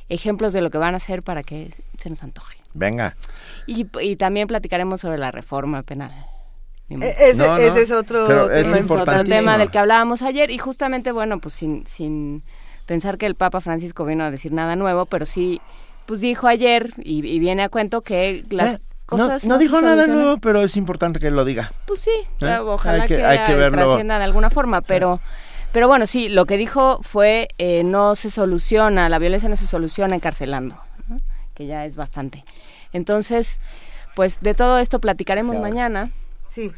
ejemplos 0.10 0.54
de 0.54 0.62
lo 0.62 0.70
que 0.70 0.78
van 0.78 0.94
a 0.94 0.98
hacer 0.98 1.24
para 1.24 1.44
que 1.44 1.74
se 1.98 2.10
nos 2.10 2.24
antoje. 2.24 2.58
Venga. 2.74 3.16
Y, 3.66 3.88
y 4.02 4.16
también 4.16 4.48
platicaremos 4.48 5.02
sobre 5.02 5.18
la 5.18 5.32
reforma 5.32 5.84
penal. 5.84 6.14
E-, 6.90 7.16
ese, 7.20 7.82
es 7.82 7.92
otro 7.92 8.48
tema 9.26 9.58
del 9.58 9.70
que 9.70 9.78
hablábamos 9.78 10.22
ayer 10.22 10.52
y 10.52 10.58
justamente, 10.58 11.12
bueno, 11.12 11.40
pues 11.40 11.54
sin, 11.54 11.86
sin 11.86 12.44
pensar 12.86 13.18
que 13.18 13.26
el 13.26 13.36
Papa 13.36 13.60
Francisco 13.60 14.06
vino 14.06 14.24
a 14.24 14.32
decir 14.32 14.54
nada 14.54 14.76
nuevo, 14.76 15.06
pero 15.06 15.26
sí, 15.26 15.62
pues 16.06 16.22
dijo 16.22 16.48
ayer 16.48 16.92
y, 16.98 17.40
viene 17.40 17.64
a 17.64 17.70
cuento 17.70 18.02
que 18.02 18.46
las 18.50 18.76
eh, 18.76 18.80
cosas... 19.08 19.46
No, 19.46 19.58
dijo 19.58 19.82
nada 19.82 20.06
nuevo, 20.06 20.38
pero 20.38 20.64
es 20.64 20.78
importante 20.78 21.20
que 21.20 21.32
lo 21.32 21.44
diga. 21.44 21.72
Pues 21.88 22.02
sí, 22.02 22.12
¿Eh? 22.42 22.58
ojalá 22.60 23.08
que, 23.08 23.18
trascienda 23.18 24.20
de 24.20 24.24
alguna 24.24 24.52
forma, 24.52 24.82
pero... 24.82 25.20
Pero 25.74 25.88
bueno, 25.88 26.08
sí, 26.08 26.30
lo 26.30 26.46
que 26.46 26.58
dijo 26.58 27.00
fue 27.02 27.50
eh, 27.58 27.84
no 27.84 28.16
se 28.16 28.30
soluciona, 28.30 29.10
la 29.10 29.20
violencia 29.20 29.50
no 29.50 29.56
se 29.56 29.68
soluciona 29.68 30.16
encarcelando, 30.16 30.80
que 31.54 31.68
ya 31.68 31.86
es 31.86 31.96
bastante. 31.96 32.44
Entonces, 32.94 33.60
pues 34.16 34.40
de 34.42 34.54
todo 34.54 34.80
esto 34.80 35.00
platicaremos 35.00 35.58
mañana. 35.58 36.10
Sí. 36.48 36.72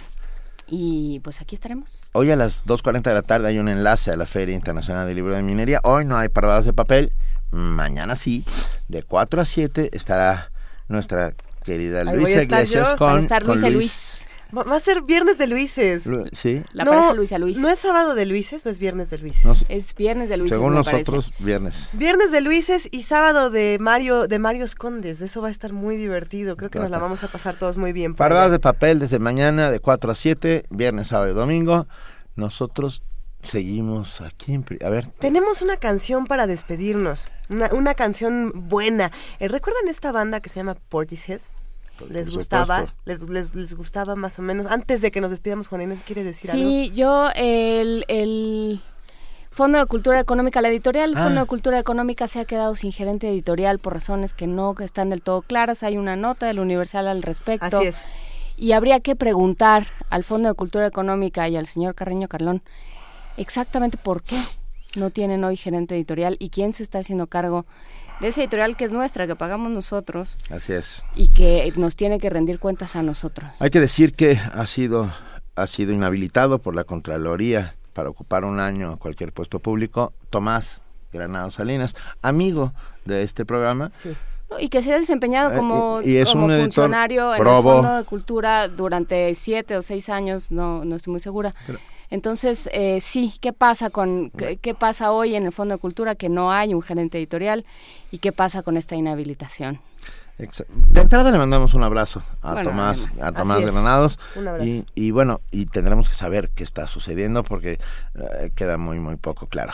Y 0.67 1.19
pues 1.21 1.39
aquí 1.39 1.55
estaremos. 1.55 2.03
Hoy 2.11 2.31
a 2.31 2.35
las 2.35 2.65
2.40 2.65 3.03
de 3.03 3.13
la 3.13 3.21
tarde 3.21 3.47
hay 3.47 3.59
un 3.59 3.69
enlace 3.69 4.11
a 4.11 4.17
la 4.17 4.25
Feria 4.25 4.55
Internacional 4.55 5.07
del 5.07 5.15
Libro 5.15 5.33
de 5.33 5.43
Minería. 5.43 5.79
Hoy 5.83 6.05
no 6.05 6.17
hay 6.17 6.29
paradas 6.29 6.65
de 6.65 6.73
papel. 6.73 7.13
Mañana 7.51 8.15
sí. 8.15 8.43
De 8.87 9.01
4 9.03 9.41
a 9.41 9.45
7 9.45 9.89
estará 9.93 10.51
nuestra 10.87 11.33
querida 11.69 12.03
Luisa 12.03 12.43
Iglesias 12.43 12.93
con, 12.93 13.27
Luis. 13.71 14.21
Va 14.55 14.75
a 14.75 14.79
ser 14.79 15.03
viernes 15.03 15.37
de 15.37 15.45
Luises. 15.45 16.03
Sí. 16.31 16.63
La 16.73 16.83
pareja 16.83 17.13
Luisa 17.13 17.37
Luis. 17.37 17.59
¿No 17.59 17.69
es 17.69 17.77
sábado 17.77 18.15
de 18.15 18.25
Luises 18.25 18.65
o 18.65 18.69
es 18.69 18.79
viernes 18.79 19.11
de 19.11 19.19
Luises? 19.19 19.65
es 19.69 19.93
viernes 19.93 20.27
de 20.29 20.37
Luises. 20.37 20.55
Según 20.55 20.73
nosotros, 20.73 21.31
viernes. 21.37 21.89
Viernes 21.93 22.31
de 22.31 22.41
Luises 22.41 22.89
y 22.91 23.03
sábado 23.03 23.51
de 23.51 23.77
Mario 23.79 24.27
de 24.27 24.39
Mario 24.39 24.65
Condes. 24.75 25.21
Eso 25.21 25.41
va 25.41 25.49
a 25.49 25.51
estar 25.51 25.71
muy 25.71 25.97
divertido. 25.97 26.57
Creo 26.57 26.71
que 26.71 26.79
nos 26.79 26.89
la 26.89 26.97
vamos 26.97 27.23
a 27.23 27.27
pasar 27.27 27.55
todos 27.55 27.77
muy 27.77 27.93
bien. 27.93 28.15
Paradas 28.15 28.49
de 28.49 28.59
papel 28.59 28.97
desde 28.97 29.19
mañana 29.19 29.69
de 29.69 29.79
4 29.79 30.11
a 30.11 30.15
7, 30.15 30.65
viernes, 30.71 31.07
sábado 31.07 31.31
y 31.31 31.35
domingo. 31.35 31.85
Nosotros 32.35 33.03
seguimos 33.43 34.21
aquí. 34.21 34.59
a 34.83 34.89
ver. 34.89 35.05
Tenemos 35.19 35.61
una 35.61 35.77
canción 35.77 36.25
para 36.25 36.47
despedirnos. 36.47 37.27
Una, 37.49 37.69
una 37.71 37.93
canción 37.93 38.51
buena. 38.55 39.11
Eh, 39.39 39.47
¿Recuerdan 39.47 39.87
esta 39.89 40.11
banda 40.11 40.39
que 40.39 40.49
se 40.49 40.55
llama 40.55 40.75
Portishead? 40.89 41.39
Les 42.07 42.31
gustaba, 42.31 42.93
les, 43.05 43.27
les, 43.29 43.75
gustaba 43.75 44.15
más 44.15 44.39
o 44.39 44.41
menos. 44.41 44.65
Antes 44.67 45.01
de 45.01 45.11
que 45.11 45.21
nos 45.21 45.31
despidamos, 45.31 45.67
Juan 45.67 45.81
Inés, 45.81 45.99
¿quiere 46.05 46.23
decir 46.23 46.51
algo? 46.51 46.63
Sí, 46.63 46.91
yo, 46.93 47.29
el, 47.35 48.05
el 48.07 48.81
Fondo 49.51 49.77
de 49.77 49.85
Cultura 49.87 50.19
Económica, 50.19 50.61
la 50.61 50.69
editorial 50.69 51.13
ah. 51.17 51.23
Fondo 51.23 51.41
de 51.41 51.47
Cultura 51.47 51.79
Económica 51.79 52.27
se 52.27 52.39
ha 52.39 52.45
quedado 52.45 52.75
sin 52.75 52.91
gerente 52.91 53.29
editorial 53.29 53.79
por 53.79 53.93
razones 53.93 54.33
que 54.33 54.47
no 54.47 54.73
están 54.79 55.09
del 55.09 55.21
todo 55.21 55.41
claras. 55.41 55.83
Hay 55.83 55.97
una 55.97 56.15
nota 56.15 56.45
del 56.45 56.59
Universal 56.59 57.07
al 57.07 57.21
respecto. 57.21 57.79
Así 57.79 57.87
es. 57.87 58.05
Y 58.55 58.73
habría 58.73 58.99
que 58.99 59.15
preguntar 59.15 59.87
al 60.09 60.23
Fondo 60.23 60.49
de 60.49 60.55
Cultura 60.55 60.87
Económica 60.87 61.47
y 61.49 61.57
al 61.57 61.65
señor 61.65 61.95
Carreño 61.95 62.27
Carlón 62.27 62.61
exactamente 63.37 63.97
por 63.97 64.21
qué 64.21 64.37
no 64.95 65.09
tienen 65.09 65.43
hoy 65.43 65.55
gerente 65.55 65.95
editorial 65.95 66.35
y 66.39 66.49
quién 66.49 66.73
se 66.73 66.83
está 66.83 66.99
haciendo 66.99 67.27
cargo 67.27 67.65
de 68.19 68.27
esa 68.27 68.41
editorial 68.41 68.75
que 68.75 68.85
es 68.85 68.91
nuestra, 68.91 69.27
que 69.27 69.35
pagamos 69.35 69.71
nosotros. 69.71 70.37
Así 70.49 70.73
es. 70.73 71.03
Y 71.15 71.29
que 71.29 71.71
nos 71.75 71.95
tiene 71.95 72.19
que 72.19 72.29
rendir 72.29 72.59
cuentas 72.59 72.95
a 72.95 73.03
nosotros. 73.03 73.51
Hay 73.59 73.69
que 73.69 73.79
decir 73.79 74.13
que 74.13 74.37
ha 74.37 74.65
sido, 74.67 75.11
ha 75.55 75.67
sido 75.67 75.93
inhabilitado 75.93 76.59
por 76.59 76.75
la 76.75 76.83
Contraloría 76.83 77.75
para 77.93 78.09
ocupar 78.09 78.45
un 78.45 78.59
año 78.59 78.97
cualquier 78.97 79.33
puesto 79.33 79.59
público 79.59 80.13
Tomás 80.29 80.81
Granado 81.11 81.49
Salinas, 81.51 81.95
amigo 82.21 82.73
de 83.05 83.23
este 83.23 83.45
programa. 83.45 83.91
Sí. 84.03 84.11
Y 84.59 84.69
que 84.69 84.81
se 84.81 84.93
ha 84.93 84.97
desempeñado 84.97 85.51
eh, 85.53 85.55
como, 85.55 85.99
como 86.31 86.49
funcionario 86.49 87.35
en 87.35 87.39
el 87.39 87.61
Fondo 87.61 87.97
de 87.97 88.03
Cultura 88.03 88.67
durante 88.67 89.33
siete 89.35 89.77
o 89.77 89.83
seis 89.83 90.09
años, 90.09 90.49
no, 90.49 90.83
no 90.85 90.95
estoy 90.95 91.11
muy 91.11 91.19
segura. 91.19 91.53
Entonces, 92.09 92.69
eh, 92.73 93.01
sí, 93.01 93.33
¿qué 93.39 93.53
pasa 93.53 93.89
con 93.89 94.31
qué, 94.31 94.73
pasa 94.73 95.11
hoy 95.11 95.35
en 95.35 95.45
el 95.45 95.51
Fondo 95.51 95.75
de 95.75 95.79
Cultura 95.79 96.15
que 96.15 96.29
no 96.29 96.51
hay 96.51 96.73
un 96.73 96.81
gerente 96.81 97.17
editorial 97.17 97.65
y 98.11 98.17
qué 98.17 98.31
pasa 98.31 98.63
con 98.63 98.77
esta 98.77 98.95
inhabilitación? 98.95 99.79
De 100.37 101.01
entrada 101.01 101.31
le 101.31 101.37
mandamos 101.37 101.73
un 101.73 101.83
abrazo 101.83 102.23
a 102.41 102.63
Tomás, 102.63 103.09
a 103.21 103.33
Tomás 103.33 103.65
Granados. 103.65 104.17
Y, 104.63 104.85
y, 104.95 105.11
bueno, 105.11 105.41
y 105.51 105.65
tendremos 105.65 106.07
que 106.07 106.15
saber 106.15 106.49
qué 106.55 106.63
está 106.63 106.87
sucediendo 106.87 107.43
porque 107.43 107.77
eh, 108.15 108.51
queda 108.55 108.77
muy 108.77 108.99
muy 108.99 109.17
poco 109.17 109.47
claro. 109.47 109.73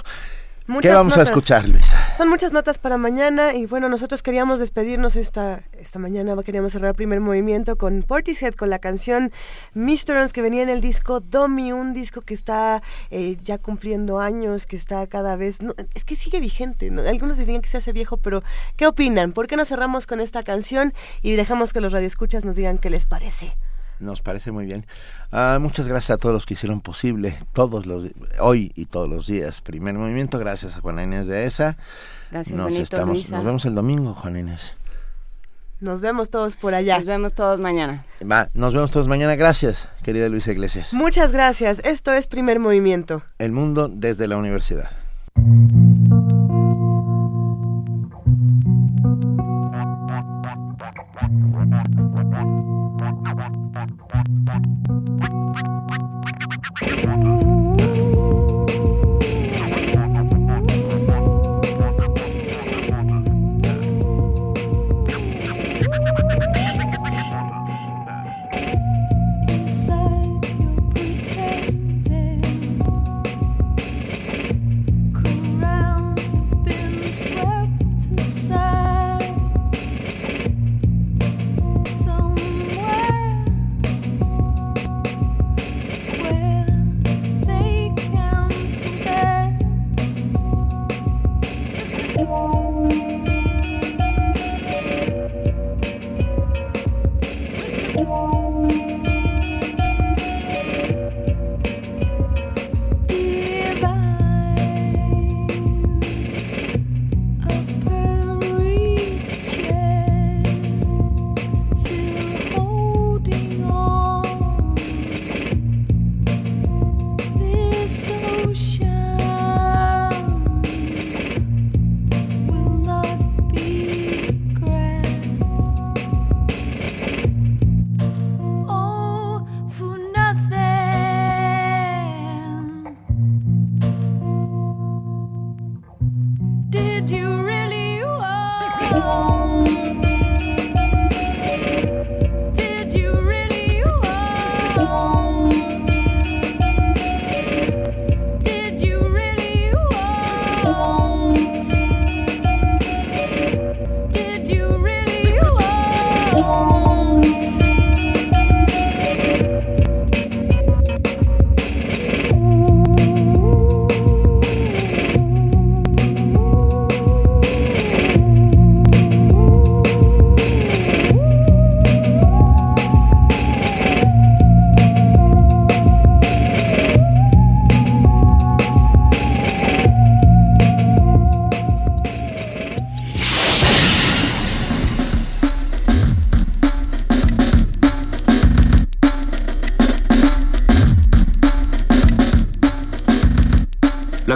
¿Qué 0.81 0.89
vamos 0.89 1.15
a 1.17 1.21
escuchar, 1.21 1.69
Luisa? 1.69 2.15
Son 2.17 2.27
muchas 2.27 2.51
notas 2.51 2.79
para 2.79 2.97
mañana 2.97 3.53
y 3.53 3.67
bueno, 3.67 3.87
nosotros 3.87 4.23
queríamos 4.23 4.57
despedirnos 4.57 5.15
esta, 5.15 5.61
esta 5.73 5.99
mañana, 5.99 6.35
queríamos 6.43 6.71
cerrar 6.71 6.89
el 6.89 6.95
primer 6.95 7.19
movimiento 7.19 7.77
con 7.77 8.01
Portishead, 8.01 8.55
con 8.55 8.71
la 8.71 8.79
canción 8.79 9.31
Misterons 9.75 10.33
que 10.33 10.41
venía 10.41 10.63
en 10.63 10.69
el 10.69 10.81
disco 10.81 11.19
Domi, 11.19 11.71
un 11.71 11.93
disco 11.93 12.21
que 12.21 12.33
está 12.33 12.81
eh, 13.11 13.37
ya 13.43 13.59
cumpliendo 13.59 14.19
años, 14.19 14.65
que 14.65 14.75
está 14.75 15.05
cada 15.05 15.35
vez... 15.35 15.59
es 15.93 16.03
que 16.03 16.15
sigue 16.15 16.39
vigente, 16.39 16.91
algunos 17.07 17.37
dirían 17.37 17.61
que 17.61 17.69
se 17.69 17.77
hace 17.77 17.91
viejo, 17.91 18.17
pero 18.17 18.43
¿qué 18.75 18.87
opinan? 18.87 19.33
¿Por 19.33 19.45
qué 19.45 19.57
no 19.57 19.65
cerramos 19.65 20.07
con 20.07 20.19
esta 20.19 20.41
canción 20.41 20.93
y 21.21 21.33
dejamos 21.33 21.73
que 21.73 21.81
los 21.81 21.91
radioescuchas 21.91 22.43
nos 22.43 22.55
digan 22.55 22.79
qué 22.79 22.89
les 22.89 23.05
parece? 23.05 23.55
Nos 23.99 24.21
parece 24.21 24.51
muy 24.51 24.65
bien. 24.65 24.85
Ah, 25.31 25.57
muchas 25.59 25.87
gracias 25.87 26.11
a 26.11 26.17
todos 26.17 26.33
los 26.33 26.45
que 26.45 26.53
hicieron 26.55 26.81
posible 26.81 27.37
todos 27.53 27.85
los 27.85 28.07
hoy 28.39 28.71
y 28.75 28.85
todos 28.85 29.09
los 29.09 29.27
días. 29.27 29.61
Primer 29.61 29.95
movimiento, 29.95 30.37
gracias 30.37 30.75
a 30.75 30.81
Juana 30.81 31.03
Inés 31.03 31.27
de 31.27 31.45
ESA. 31.45 31.77
Gracias, 32.31 32.57
nos, 32.57 32.75
estamos, 32.75 33.29
nos 33.29 33.45
vemos 33.45 33.65
el 33.65 33.75
domingo, 33.75 34.13
Juana 34.13 34.39
Inés. 34.39 34.75
Nos 35.79 36.01
vemos 36.01 36.29
todos 36.29 36.55
por 36.55 36.73
allá. 36.73 36.97
Nos 36.97 37.05
vemos 37.05 37.33
todos 37.33 37.59
mañana. 37.59 38.05
Va, 38.21 38.49
nos 38.53 38.73
vemos 38.73 38.91
todos 38.91 39.07
mañana. 39.07 39.35
Gracias, 39.35 39.89
querida 40.03 40.29
Luisa 40.29 40.51
Iglesias. 40.51 40.93
Muchas 40.93 41.31
gracias. 41.31 41.79
Esto 41.83 42.13
es 42.13 42.27
Primer 42.27 42.59
Movimiento. 42.59 43.23
El 43.39 43.51
mundo 43.51 43.89
desde 43.89 44.27
la 44.27 44.37
universidad. 44.37 44.89